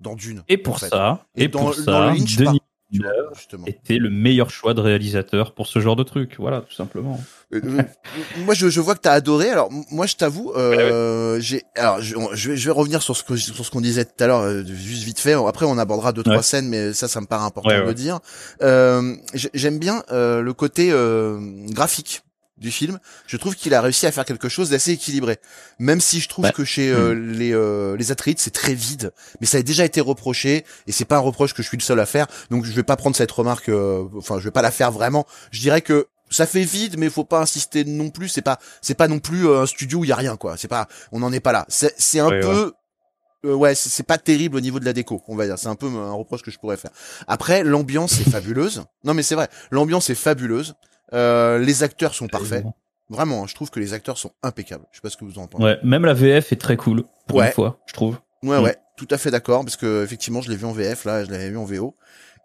dans 0.00 0.14
Dune. 0.14 0.43
Et 0.49 0.59
pour 0.59 0.75
en 0.75 0.79
fait. 0.79 0.88
ça, 0.88 1.25
Et 1.37 1.45
et, 1.45 1.49
dans- 1.49 1.61
pour 1.61 1.69
dans 1.76 1.83
ça, 1.85 2.00
le 2.11 2.19
Lynch, 2.19 2.37
Denis 2.37 2.61
Villeneuve 2.91 3.31
justement. 3.35 3.64
était 3.67 3.97
le 3.97 4.11
meilleur 4.11 4.50
choix 4.50 4.75
de 4.75 4.81
réalisateur 4.83 5.55
pour 5.55 5.67
ce 5.67 5.79
genre 5.79 5.97
de 5.97 6.02
truc. 6.02 6.35
Voilà, 6.38 6.61
tout 6.61 6.75
simplement. 6.75 7.19
Euh, 7.55 7.61
euh, 7.64 7.83
moi, 8.45 8.52
je, 8.55 8.69
je 8.69 8.81
vois 8.83 8.95
que 8.97 9.00
t'as 9.00 9.12
adoré. 9.12 9.49
Alors, 9.49 9.71
moi, 9.91 10.05
je 10.07 10.17
t'avoue, 10.17 10.52
euh, 10.57 11.41
j'ai. 11.41 11.62
Alors, 11.76 12.02
je, 12.02 12.17
je 12.35 12.50
vais, 12.50 12.57
je 12.57 12.64
vais 12.67 12.71
revenir 12.73 13.00
sur 13.00 13.17
ce 13.17 13.23
que 13.23 13.35
sur 13.37 13.64
ce 13.64 13.71
qu'on 13.71 13.81
disait 13.81 14.05
tout 14.05 14.12
à 14.23 14.26
l'heure, 14.26 14.41
euh, 14.41 14.62
juste 14.64 15.05
vite 15.05 15.21
fait. 15.21 15.33
Après, 15.33 15.64
on 15.64 15.79
abordera 15.79 16.12
deux 16.12 16.23
trois 16.23 16.43
scènes, 16.43 16.69
mais 16.69 16.93
ça, 16.93 17.09
ça 17.09 17.21
me 17.23 17.26
paraît 17.26 17.45
important 17.47 17.71
Ouais, 17.71 17.81
de 17.81 17.87
le 17.87 17.95
dire. 17.95 18.19
Euh, 18.61 19.17
j'ai- 19.33 19.50
J'aime 19.55 19.79
bien 19.79 20.02
euh, 20.11 20.43
le 20.43 20.52
côté 20.52 20.91
euh, 20.93 21.38
graphique 21.71 22.23
du 22.62 22.71
film. 22.71 22.99
Je 23.26 23.37
trouve 23.37 23.54
qu'il 23.54 23.75
a 23.75 23.81
réussi 23.83 24.07
à 24.07 24.12
faire 24.12 24.25
quelque 24.25 24.49
chose 24.49 24.71
d'assez 24.71 24.92
équilibré. 24.92 25.38
Même 25.78 26.00
si 26.00 26.21
je 26.21 26.28
trouve 26.28 26.47
Ouais. 26.47 26.52
que 26.52 26.64
chez 26.64 26.90
euh, 26.90 27.12
les 27.14 27.52
euh, 27.52 27.97
les 27.97 28.11
Atreides, 28.12 28.38
c'est 28.38 28.52
très 28.52 28.73
vide. 28.75 29.12
Mais 29.40 29.47
ça 29.47 29.59
a 29.59 29.62
déjà 29.62 29.85
été 29.85 30.00
reproché 30.00 30.64
et 30.87 30.92
c'est 30.92 31.04
pas 31.04 31.16
un 31.16 31.21
reproche 31.21 31.52
que 31.52 31.62
je 31.62 31.69
suis 31.69 31.76
le 31.76 31.83
seul 31.83 32.00
à 32.00 32.07
faire. 32.07 32.26
Donc, 32.50 32.64
je 32.64 32.73
vais 32.73 32.83
pas 32.83 32.97
prendre 32.97 33.14
cette 33.16 33.31
remarque. 33.33 33.69
euh, 33.69 34.04
Enfin, 34.16 34.38
je 34.38 34.45
vais 34.45 34.50
pas 34.50 34.62
la 34.62 34.71
faire 34.71 34.90
vraiment. 34.92 35.26
Je 35.50 35.61
dirais 35.61 35.83
que 35.83 36.07
ça 36.31 36.47
fait 36.47 36.62
vide, 36.64 36.97
mais 36.99 37.11
faut 37.11 37.25
pas 37.25 37.40
insister 37.40 37.85
non 37.85 38.09
plus. 38.11 38.28
C'est 38.28 38.40
pas, 38.42 38.59
c'est 38.81 38.95
pas 38.95 39.09
non 39.09 39.19
plus 39.19 39.47
euh, 39.47 39.61
un 39.62 39.66
studio 39.66 39.99
où 39.99 40.04
il 40.04 40.09
y 40.09 40.12
a 40.12 40.16
rien, 40.16 40.37
quoi. 40.38 40.57
C'est 40.57 40.69
pas, 40.69 40.88
on 41.12 41.19
n'en 41.19 41.31
est 41.33 41.40
pas 41.40 41.52
là. 41.52 41.66
C'est, 41.69 41.95
c'est 41.99 42.21
un 42.21 42.28
Ouais, 42.28 42.40
peu, 42.40 42.73
euh, 43.45 43.54
ouais, 43.54 43.75
c'est, 43.75 43.88
c'est 43.90 44.02
pas 44.02 44.16
terrible 44.19 44.57
au 44.57 44.61
niveau 44.61 44.78
de 44.81 44.85
la 44.87 44.92
déco, 44.95 45.23
on 45.28 45.37
va 45.37 45.45
dire. 45.47 45.59
C'est 45.59 45.69
un 45.69 45.75
peu 45.75 45.87
un 45.88 46.12
reproche 46.12 46.42
que 46.42 46.50
je 46.50 46.59
pourrais 46.59 46.76
faire. 46.78 46.92
Après, 47.26 47.64
l'ambiance 47.64 48.19
est 48.21 48.31
fabuleuse. 48.31 48.85
Non, 49.04 49.12
mais 49.14 49.23
c'est 49.23 49.35
vrai, 49.35 49.49
l'ambiance 49.71 50.09
est 50.11 50.14
fabuleuse. 50.14 50.75
Euh, 51.12 51.59
les 51.59 51.83
acteurs 51.83 52.14
sont 52.14 52.28
parfaits. 52.28 52.64
Vraiment, 53.09 53.42
hein, 53.42 53.47
je 53.47 53.54
trouve 53.54 53.71
que 53.71 53.78
les 53.81 53.92
acteurs 53.92 54.16
sont 54.16 54.33
impeccables. 54.42 54.85
Je 54.90 54.97
sais 54.97 55.02
pas 55.02 55.11
ce 55.11 55.16
que 55.16 55.25
vous 55.25 55.38
en 55.38 55.47
pensez. 55.47 55.62
Ouais, 55.64 55.78
même 55.83 56.04
la 56.07 56.14
VF 56.14 56.52
est 56.52 56.57
très 56.61 56.76
cool 56.76 57.04
pour 57.26 57.38
Ouais. 57.38 57.49
une 57.49 57.52
fois, 57.52 57.78
je 57.87 57.92
trouve. 57.92 58.19
Ouais, 58.42 58.59
Mm. 58.59 58.62
ouais, 58.64 58.76
tout 58.97 59.09
à 59.11 59.19
fait 59.19 59.31
d'accord, 59.31 59.64
parce 59.64 59.76
que 59.76 60.02
effectivement, 60.02 60.40
je 60.40 60.50
l'ai 60.50 60.57
vu 60.57 60.64
en 60.64 60.73
VF, 60.73 61.04
là, 61.04 61.25
je 61.25 61.31
l'avais 61.31 61.50
vu 61.50 61.57
en 61.59 61.64
VO. 61.64 61.95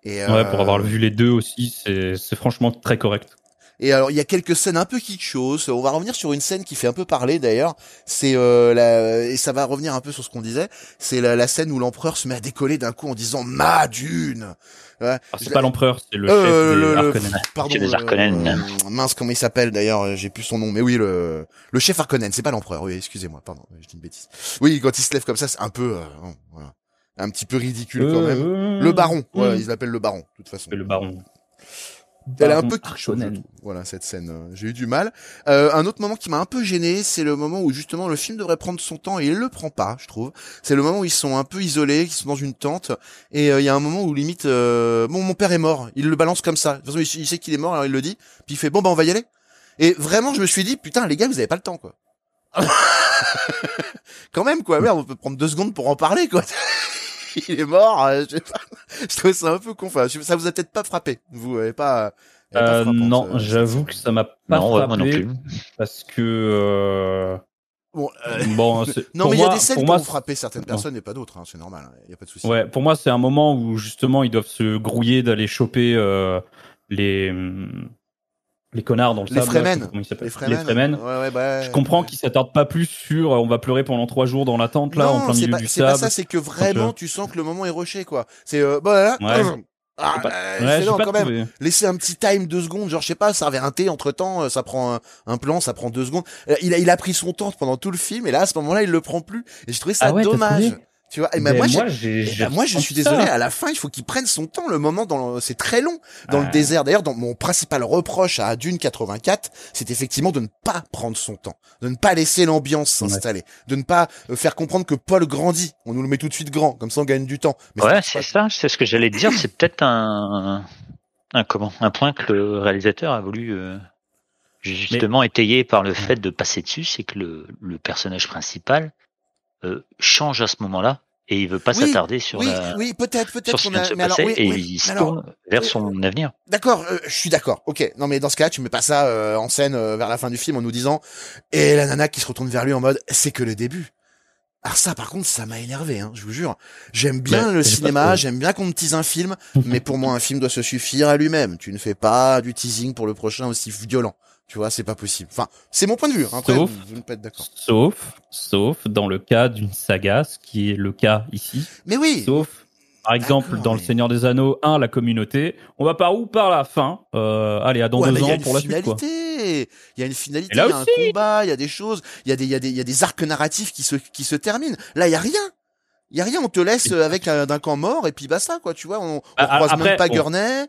Et, 0.03 0.19
Ouais, 0.25 0.25
pour 0.45 0.59
euh, 0.59 0.61
avoir 0.61 0.79
vu 0.81 0.97
les 0.99 1.09
deux 1.09 1.29
aussi, 1.29 1.73
c'est 1.85 2.35
franchement 2.35 2.71
très 2.71 2.97
correct. 2.97 3.35
Et 3.79 3.93
alors, 3.93 4.09
il 4.09 4.17
y 4.17 4.19
a 4.19 4.23
quelques 4.25 4.55
scènes 4.55 4.75
un 4.77 4.85
peu 4.85 4.97
kitschos. 4.99 5.69
On 5.69 5.81
va 5.81 5.91
revenir 5.91 6.15
sur 6.15 6.33
une 6.33 6.41
scène 6.41 6.63
qui 6.63 6.73
fait 6.73 6.87
un 6.87 6.93
peu 6.93 7.05
parler 7.05 7.37
d'ailleurs. 7.37 7.75
C'est 8.07 8.33
euh, 8.35 8.73
la... 8.73 9.23
et 9.25 9.37
ça 9.37 9.51
va 9.51 9.65
revenir 9.65 9.93
un 9.93 10.01
peu 10.01 10.11
sur 10.11 10.23
ce 10.23 10.29
qu'on 10.31 10.41
disait. 10.41 10.67
C'est 10.97 11.21
la, 11.21 11.35
la 11.35 11.47
scène 11.47 11.71
où 11.71 11.77
l'empereur 11.77 12.17
se 12.17 12.27
met 12.27 12.33
à 12.35 12.39
décoller 12.39 12.79
d'un 12.79 12.91
coup 12.91 13.07
en 13.07 13.13
disant 13.13 13.43
ma 13.43 13.87
dune. 13.87 14.55
Ouais. 14.99 15.07
Alors, 15.09 15.19
Je 15.39 15.43
c'est 15.45 15.53
pas 15.53 15.61
l'empereur, 15.61 15.99
c'est 15.99 16.17
le 16.17 16.27
Euh, 16.27 16.43
chef 16.73 16.75
le- 16.75 16.81
des 16.81 17.01
le- 17.01 17.07
Harkonnen. 17.07 17.41
Pardon. 17.53 17.69
C'est 17.73 17.77
les 17.79 17.93
Harkonnen. 17.93 18.47
euh, 18.47 18.89
mince, 18.89 19.13
comment 19.13 19.29
il 19.29 19.35
s'appelle 19.35 19.69
d'ailleurs 19.69 20.15
J'ai 20.15 20.31
plus 20.31 20.41
son 20.43 20.57
nom. 20.57 20.71
Mais 20.71 20.81
oui, 20.81 20.95
le 20.97 21.45
le 21.71 21.79
chef 21.79 21.99
Harkonnen. 21.99 22.31
C'est 22.31 22.41
pas 22.41 22.49
l'empereur. 22.51 22.81
Oui, 22.81 22.93
excusez-moi. 22.93 23.41
Pardon, 23.45 23.61
je 23.79 23.87
dis 23.87 23.93
une 23.93 23.99
bêtise. 24.01 24.27
Oui, 24.59 24.79
quand 24.81 24.97
il 24.97 25.03
se 25.03 25.13
lève 25.13 25.23
comme 25.23 25.37
ça, 25.37 25.47
c'est 25.47 25.61
un 25.61 25.69
peu, 25.69 25.97
euh, 25.97 26.31
voilà, 26.51 26.73
un 27.19 27.29
petit 27.29 27.45
peu 27.45 27.57
ridicule 27.57 28.11
quand 28.11 28.21
même. 28.21 28.41
Euh, 28.41 28.79
Le 28.81 28.91
baron. 28.91 29.23
Voilà, 29.35 29.53
mm. 29.55 29.59
ils 29.59 29.67
l'appellent 29.67 29.89
le 29.89 29.99
baron. 29.99 30.17
De 30.19 30.23
toute 30.37 30.49
façon. 30.49 30.71
Le 30.71 30.83
baron. 30.83 31.23
Elle 32.39 32.51
est 32.51 32.53
un 32.53 32.61
peu 32.61 32.77
Harkonnen. 32.83 33.33
trouve. 33.33 33.45
Voilà 33.63 33.85
cette 33.85 34.03
scène. 34.03 34.29
euh, 34.29 34.49
J'ai 34.55 34.67
eu 34.67 34.73
du 34.73 34.85
mal. 34.87 35.13
Euh, 35.47 35.71
un 35.73 35.85
autre 35.85 36.01
moment 36.01 36.15
qui 36.15 36.29
m'a 36.29 36.37
un 36.39 36.45
peu 36.45 36.63
gêné, 36.63 37.03
c'est 37.03 37.23
le 37.23 37.35
moment 37.35 37.61
où 37.61 37.71
justement 37.71 38.07
le 38.07 38.15
film 38.15 38.37
devrait 38.37 38.57
prendre 38.57 38.79
son 38.79 38.97
temps 38.97 39.19
et 39.19 39.27
il 39.27 39.33
le 39.33 39.49
prend 39.49 39.69
pas, 39.69 39.95
je 39.99 40.07
trouve. 40.07 40.31
C'est 40.63 40.75
le 40.75 40.83
moment 40.83 40.99
où 40.99 41.05
ils 41.05 41.09
sont 41.09 41.37
un 41.37 41.43
peu 41.43 41.61
isolés, 41.61 42.05
qu'ils 42.05 42.13
sont 42.13 42.29
dans 42.29 42.35
une 42.35 42.53
tente 42.53 42.91
et 43.31 43.51
euh, 43.51 43.61
il 43.61 43.63
y 43.63 43.69
a 43.69 43.75
un 43.75 43.79
moment 43.79 44.03
où 44.03 44.13
limite, 44.13 44.45
euh, 44.45 45.07
bon 45.07 45.21
mon 45.23 45.33
père 45.33 45.51
est 45.51 45.57
mort. 45.57 45.89
Il 45.95 46.09
le 46.09 46.15
balance 46.15 46.41
comme 46.41 46.57
ça. 46.57 46.73
De 46.73 46.77
toute 46.77 46.85
façon, 46.87 46.99
il, 46.99 47.21
il 47.21 47.27
sait 47.27 47.37
qu'il 47.37 47.53
est 47.53 47.57
mort, 47.57 47.73
alors 47.73 47.85
il 47.85 47.91
le 47.91 48.01
dit. 48.01 48.17
Puis 48.45 48.55
il 48.55 48.57
fait 48.57 48.69
bon 48.69 48.81
bah 48.81 48.89
on 48.89 48.95
va 48.95 49.03
y 49.03 49.11
aller. 49.11 49.23
Et 49.79 49.93
vraiment, 49.97 50.33
je 50.33 50.41
me 50.41 50.45
suis 50.47 50.63
dit 50.63 50.75
putain 50.77 51.07
les 51.07 51.15
gars, 51.17 51.27
vous 51.27 51.37
avez 51.37 51.47
pas 51.47 51.55
le 51.55 51.61
temps 51.61 51.77
quoi. 51.77 51.95
Quand 54.33 54.43
même 54.43 54.63
quoi, 54.63 54.79
merde, 54.81 54.97
on 54.99 55.03
peut 55.03 55.15
prendre 55.15 55.37
deux 55.37 55.47
secondes 55.47 55.73
pour 55.73 55.87
en 55.89 55.95
parler 55.95 56.27
quoi. 56.27 56.43
il 57.49 57.59
est 57.59 57.65
mort. 57.65 58.03
euh, 58.05 58.23
je 58.29 58.35
sais 58.35 58.41
pas. 58.41 58.59
Je 59.01 59.15
trouvais 59.17 59.33
ça 59.33 59.53
un 59.53 59.57
peu 59.59 59.73
con. 59.73 59.87
Enfin, 59.87 60.07
je- 60.07 60.19
ça 60.21 60.35
vous 60.35 60.47
a 60.47 60.51
peut-être 60.51 60.71
pas 60.71 60.83
frappé. 60.83 61.19
Vous 61.31 61.57
avez 61.57 61.73
pas. 61.73 62.13
elle 62.51 62.57
est 62.59 62.61
pas 62.61 62.71
Euh, 62.73 62.83
frappante, 62.83 62.95
non, 63.01 63.37
j'avoue 63.39 63.83
que 63.83 63.93
ça 63.93 64.11
m'a 64.11 64.23
pas 64.23 64.59
Non, 64.59 64.73
ouais, 64.75 64.87
moi 64.87 64.97
non 64.97 65.05
frappé 65.05 65.23
plus. 65.23 65.27
parce 65.77 66.03
que 66.03 66.21
euh, 66.21 67.37
Bon, 67.93 68.09
euh, 68.27 68.43
bon, 68.55 68.85
c'est- 68.85 69.13
non, 69.15 69.23
pour 69.23 69.31
mais 69.31 69.37
il 69.37 69.41
y 69.41 69.43
a 69.45 69.49
des 69.53 69.59
scènes 69.59 69.83
qui 69.83 69.89
ont 69.91 69.99
frappé 69.99 70.35
certaines 70.35 70.61
Non. 70.61 70.67
personnes 70.67 70.95
et 70.95 71.01
pas 71.01 71.13
d'autres. 71.13 71.37
hein, 71.37 71.43
c'est 71.45 71.57
normal. 71.57 71.89
Il 72.05 72.11
y 72.11 72.13
a 72.13 72.17
pas 72.17 72.25
de 72.25 72.29
souci. 72.29 72.45
Ouais, 72.47 72.67
pour 72.67 72.81
moi, 72.81 72.95
c'est 72.95 73.09
un 73.09 73.17
moment 73.17 73.55
où 73.55 73.77
justement 73.77 74.23
ils 74.23 74.29
doivent 74.31 74.45
se 74.47 74.77
grouiller 74.77 75.23
d'aller 75.23 75.47
choper 75.47 75.95
euh, 75.95 76.39
les 76.89 77.29
hum, 77.31 77.89
les 78.73 78.83
connards 78.83 79.15
dans 79.15 79.23
le 79.23 79.29
Les 79.29 79.41
sable. 79.41 79.53
là, 79.63 79.75
comment 79.77 79.91
ils. 79.93 80.17
Les 80.49 80.55
Fremen. 80.57 80.95
Ouais, 80.95 81.19
ouais, 81.19 81.31
bah, 81.31 81.61
Je 81.61 81.71
comprends 81.71 82.03
qu'ils 82.03 82.19
s'attardent 82.19 82.53
pas 82.53 82.65
plus 82.65 82.85
sur 82.85 83.31
euh, 83.33 83.37
on 83.37 83.47
va 83.47 83.59
pleurer 83.59 83.83
pendant 83.83 84.05
trois 84.07 84.25
jours 84.25 84.45
dans 84.45 84.57
la 84.57 84.67
tente 84.67 84.95
là 84.95 85.09
en 85.11 85.21
plein 85.21 85.33
c'est 85.33 85.39
milieu 85.41 85.51
pas, 85.51 85.57
du 85.57 85.67
c'est 85.67 85.81
pas 85.81 85.89
sable. 85.91 85.99
ça. 85.99 86.09
C'est 86.09 86.25
que 86.25 86.37
vraiment, 86.37 86.93
tu 86.93 87.05
tu 87.05 87.07
sens 87.07 87.29
que 87.31 87.37
le 87.37 87.43
moment 87.43 87.65
est 87.65 87.69
rushé, 87.69 88.03
quoi. 88.05 88.25
C'est 88.45 88.59
euh, 88.61 88.79
bon, 88.81 88.91
là, 88.91 89.17
Ouais. 89.21 89.43
ah, 89.97 90.19
Pas- 90.21 90.29
euh, 90.31 90.59
ouais, 90.79 90.85
non, 90.85 90.97
quand 90.97 91.11
même. 91.13 91.21
trouvé. 91.23 91.45
Laisser 91.61 91.85
un 91.85 91.95
petit 91.95 92.15
time 92.17 92.45
deux 92.45 92.61
secondes, 92.61 92.89
genre 92.89 93.01
je 93.01 93.07
sais 93.07 93.15
pas, 93.15 93.33
servir 93.33 93.63
un 93.63 93.71
thé 93.71 93.87
entre 93.89 94.11
temps, 94.11 94.49
ça 94.49 94.61
prend 94.63 94.95
un, 94.95 94.99
un 95.25 95.37
plan, 95.37 95.61
ça 95.61 95.73
prend 95.73 95.89
deux 95.89 96.05
secondes. 96.05 96.25
Euh, 96.49 96.55
Il 96.61 96.73
a, 96.73 96.77
il 96.77 96.89
a 96.89 96.97
pris 96.97 97.13
son 97.13 97.31
temps 97.33 97.51
pendant 97.57 97.77
tout 97.77 97.89
le 97.91 97.97
film 97.97 98.27
et 98.27 98.31
là 98.31 98.41
à 98.41 98.45
ce 98.45 98.57
moment-là 98.59 98.83
il 98.83 98.91
le 98.91 99.01
prend 99.01 99.21
plus. 99.21 99.45
Et 99.67 99.73
j'ai 99.73 99.79
trouvé 99.79 99.95
ça 99.95 100.07
Ah 100.09 100.13
ouais, 100.13 100.23
dommage. 100.23 100.73
Tu 101.09 101.21
vois, 101.21 101.29
et 101.35 101.39
ben 101.39 101.53
Ben, 101.53 101.57
moi, 101.57 101.67
moi, 101.67 101.87
je 101.87 102.49
ressenti 102.73 102.81
suis 102.81 102.95
désolé. 102.95 103.25
ça. 103.25 103.33
À 103.33 103.37
la 103.37 103.49
fin, 103.49 103.69
il 103.69 103.75
faut 103.77 103.87
qu'il 103.87 104.03
prenne 104.03 104.25
son 104.25 104.45
temps. 104.45 104.67
Le 104.67 104.77
moment, 104.77 105.05
dans 105.05 105.35
le- 105.35 105.39
c'est 105.39 105.53
très 105.55 105.79
long 105.79 105.97
dans 106.29 106.41
le 106.41 106.51
désert. 106.51 106.83
D'ailleurs, 106.83 107.01
dans 107.03 107.13
mon 107.13 107.33
principal 107.33 107.81
reproche 107.83 108.39
à 108.39 108.57
Dune 108.57 108.77
84, 108.77 109.49
c'est 109.71 109.89
effectivement 109.89 110.31
de 110.31 110.41
ne 110.41 110.47
pas 110.65 110.83
prendre 110.91 111.15
son 111.15 111.37
temps, 111.37 111.57
de 111.81 111.87
ne 111.87 111.95
pas 111.95 112.13
laisser 112.13 112.45
l'ambiance 112.45 112.89
s'installer, 112.91 113.43
de 113.67 113.75
ne 113.77 113.83
pas 113.83 114.09
euh, 114.29 114.35
faire 114.35 114.53
comprendre 114.55 114.85
que 114.85 114.95
Paul 114.95 115.25
grandit. 115.25 115.71
On 115.85 115.93
nous 115.93 116.01
le 116.01 116.09
met 116.09 116.17
tout 116.17 116.27
de 116.27 116.33
suite 116.33 116.51
grand, 116.51 116.73
comme 116.73 116.91
ça 116.91 116.99
on 117.01 117.05
gagne 117.05 117.25
du 117.25 117.39
temps. 117.39 117.55
Mais 117.75 117.83
Ouais, 117.83 118.01
c'est 118.03 118.21
ça, 118.21 118.47
c'est 118.49 118.67
ce 118.67 118.77
que 118.77 118.83
j'allais 118.85 119.09
te 119.09 119.17
dire. 119.17 119.31
C'est 119.31 119.55
peut-être 119.55 119.83
un, 119.83 120.65
un 121.33 121.43
comment, 121.45 121.71
un 121.79 121.89
point 121.89 122.11
que 122.11 122.33
le 122.33 122.59
réalisateur 122.59 123.13
a 123.13 123.21
voulu 123.21 123.53
euh, 123.53 123.77
justement 124.61 125.23
étayer 125.23 125.63
par 125.63 125.83
le 125.83 125.93
fait 125.93 126.15
de 126.17 126.29
passer 126.29 126.61
dessus, 126.61 126.83
c'est 126.83 127.03
que 127.03 127.17
le, 127.17 127.47
le 127.61 127.77
personnage 127.77 128.27
principal 128.27 128.91
euh, 129.63 129.85
change 129.99 130.41
à 130.41 130.47
ce 130.47 130.57
moment-là 130.59 131.01
et 131.29 131.41
il 131.41 131.49
veut 131.49 131.59
pas 131.59 131.71
Oui, 131.75 131.87
s'attarder 131.87 132.19
sur 132.19 132.39
oui, 132.39 132.45
la 132.45 132.77
oui, 132.77 132.93
peut-être, 132.93 133.31
peut-être 133.33 133.49
sur 133.49 133.59
ce 133.59 133.67
qu'on 133.67 133.75
a. 133.75 133.83
se 133.83 133.93
mais 133.93 134.03
alors, 134.03 134.17
oui, 134.19 134.33
et 134.37 134.49
oui, 134.49 134.65
il 134.75 134.79
se 134.79 134.91
alors, 134.91 135.07
tourne 135.07 135.33
vers 135.51 135.61
euh, 135.61 135.65
son 135.65 136.03
avenir. 136.03 136.31
D'accord, 136.47 136.85
euh, 136.89 136.97
je 137.05 137.13
suis 137.13 137.29
d'accord. 137.29 137.63
Ok, 137.65 137.91
non 137.97 138.07
mais 138.07 138.19
dans 138.19 138.29
ce 138.29 138.37
cas, 138.37 138.49
tu 138.49 138.61
mets 138.61 138.69
pas 138.69 138.81
ça 138.81 139.07
euh, 139.07 139.35
en 139.35 139.49
scène 139.49 139.75
euh, 139.75 139.97
vers 139.97 140.07
la 140.07 140.17
fin 140.17 140.29
du 140.29 140.37
film 140.37 140.55
en 140.57 140.61
nous 140.61 140.71
disant 140.71 141.01
et 141.51 141.75
la 141.75 141.85
nana 141.85 142.07
qui 142.07 142.21
se 142.21 142.27
retourne 142.27 142.47
vers 142.47 142.63
lui 142.63 142.73
en 142.73 142.79
mode 142.79 142.99
c'est 143.09 143.31
que 143.31 143.43
le 143.43 143.55
début. 143.55 143.91
Alors 144.63 144.77
ça, 144.77 144.95
par 144.95 145.09
contre, 145.09 145.25
ça 145.27 145.45
m'a 145.45 145.59
énervé, 145.59 145.99
hein, 145.99 146.11
je 146.13 146.23
vous 146.23 146.31
jure. 146.31 146.57
J'aime 146.91 147.21
bien 147.21 147.47
Mais 147.47 147.53
le 147.53 147.63
cinéma, 147.63 148.15
j'aime 148.15 148.39
bien 148.39 148.53
qu'on 148.53 148.65
me 148.65 148.73
tease 148.73 148.95
un 148.95 149.03
film, 149.03 149.35
mais 149.65 149.79
pour 149.79 149.97
moi, 149.97 150.13
un 150.13 150.19
film 150.19 150.39
doit 150.39 150.49
se 150.49 150.61
suffire 150.61 151.07
à 151.09 151.15
lui-même. 151.15 151.57
Tu 151.57 151.71
ne 151.71 151.77
fais 151.77 151.93
pas 151.95 152.41
du 152.41 152.53
teasing 152.53 152.93
pour 152.93 153.05
le 153.07 153.13
prochain 153.13 153.47
aussi 153.47 153.71
violent. 153.71 154.15
Tu 154.47 154.57
vois, 154.57 154.69
c'est 154.69 154.83
pas 154.83 154.95
possible. 154.95 155.29
Enfin, 155.31 155.47
c'est 155.71 155.87
mon 155.87 155.95
point 155.97 156.07
de 156.09 156.13
vue. 156.13 156.25
hein. 156.25 156.29
Après, 156.37 156.53
Sauf- 156.53 156.69
vous, 156.69 156.77
vous 156.87 156.95
ne 156.95 157.01
pas 157.01 157.13
être 157.13 157.21
d'accord. 157.21 157.47
Sauf, 157.53 158.13
sauf 158.31 158.87
dans 158.87 159.07
le 159.07 159.19
cas 159.19 159.49
d'une 159.49 159.73
saga, 159.73 160.23
ce 160.23 160.37
qui 160.39 160.71
est 160.71 160.75
le 160.75 160.93
cas 160.93 161.25
ici. 161.33 161.65
Mais 161.85 161.97
oui. 161.97 162.23
Sauf, 162.25 162.47
par 163.03 163.13
exemple, 163.13 163.59
dans 163.59 163.73
Le 163.73 163.79
Seigneur 163.79 164.07
des 164.07 164.23
Anneaux 164.25 164.57
1, 164.63 164.79
la 164.79 164.87
communauté, 164.87 165.55
on 165.77 165.85
va 165.85 165.95
par 165.95 166.15
où? 166.15 166.27
Par 166.27 166.49
la 166.49 166.63
fin. 166.63 167.01
Euh, 167.13 167.59
allez, 167.61 167.81
à 167.81 167.89
dans 167.89 167.99
Ouais, 168.01 168.09
deux 168.11 168.19
il 168.19 168.21
y 168.25 168.29
a 168.29 168.33
ans 168.33 168.35
une 168.35 168.41
pour 168.41 168.53
la 168.53 168.59
suite, 168.61 168.71
quoi. 168.83 168.97
finalité. 168.97 169.69
Il 169.97 170.01
y 170.01 170.03
a 170.03 170.05
une 170.07 170.13
finalité, 170.13 170.49
il 170.53 170.57
y 170.57 170.59
a 170.61 170.77
un 170.77 170.85
combat, 170.95 171.45
il 171.45 171.49
y 171.49 171.51
a 171.51 171.55
des 171.57 171.67
choses, 171.67 172.01
il 172.25 172.29
y 172.29 172.31
a 172.31 172.35
des, 172.37 172.45
il 172.45 172.49
y 172.49 172.55
a 172.55 172.59
des, 172.59 172.69
il 172.69 172.75
y 172.75 172.81
a 172.81 172.83
des 172.85 173.03
arcs 173.03 173.21
narratifs 173.23 173.73
qui 173.73 173.83
se, 173.83 173.95
qui 173.97 174.23
se 174.23 174.35
terminent. 174.37 174.75
Là, 174.95 175.07
il 175.07 175.11
y 175.11 175.15
a 175.15 175.19
rien. 175.19 175.39
Il 176.11 176.17
y 176.17 176.21
a 176.21 176.23
rien. 176.23 176.39
On 176.41 176.47
te 176.47 176.61
laisse 176.61 176.91
avec 176.93 177.27
un, 177.27 177.45
d'un 177.45 177.59
camp 177.59 177.75
mort 177.75 178.07
et 178.07 178.13
puis 178.13 178.27
basta, 178.27 178.59
quoi. 178.63 178.73
Tu 178.73 178.87
vois, 178.87 178.99
on, 179.01 179.17
on 179.17 179.21
Ah, 179.35 179.57
croise 179.57 179.71
après, 179.73 179.89
même 179.89 179.97
pas 179.97 180.05
on- 180.09 180.13
Gurney, 180.13 180.65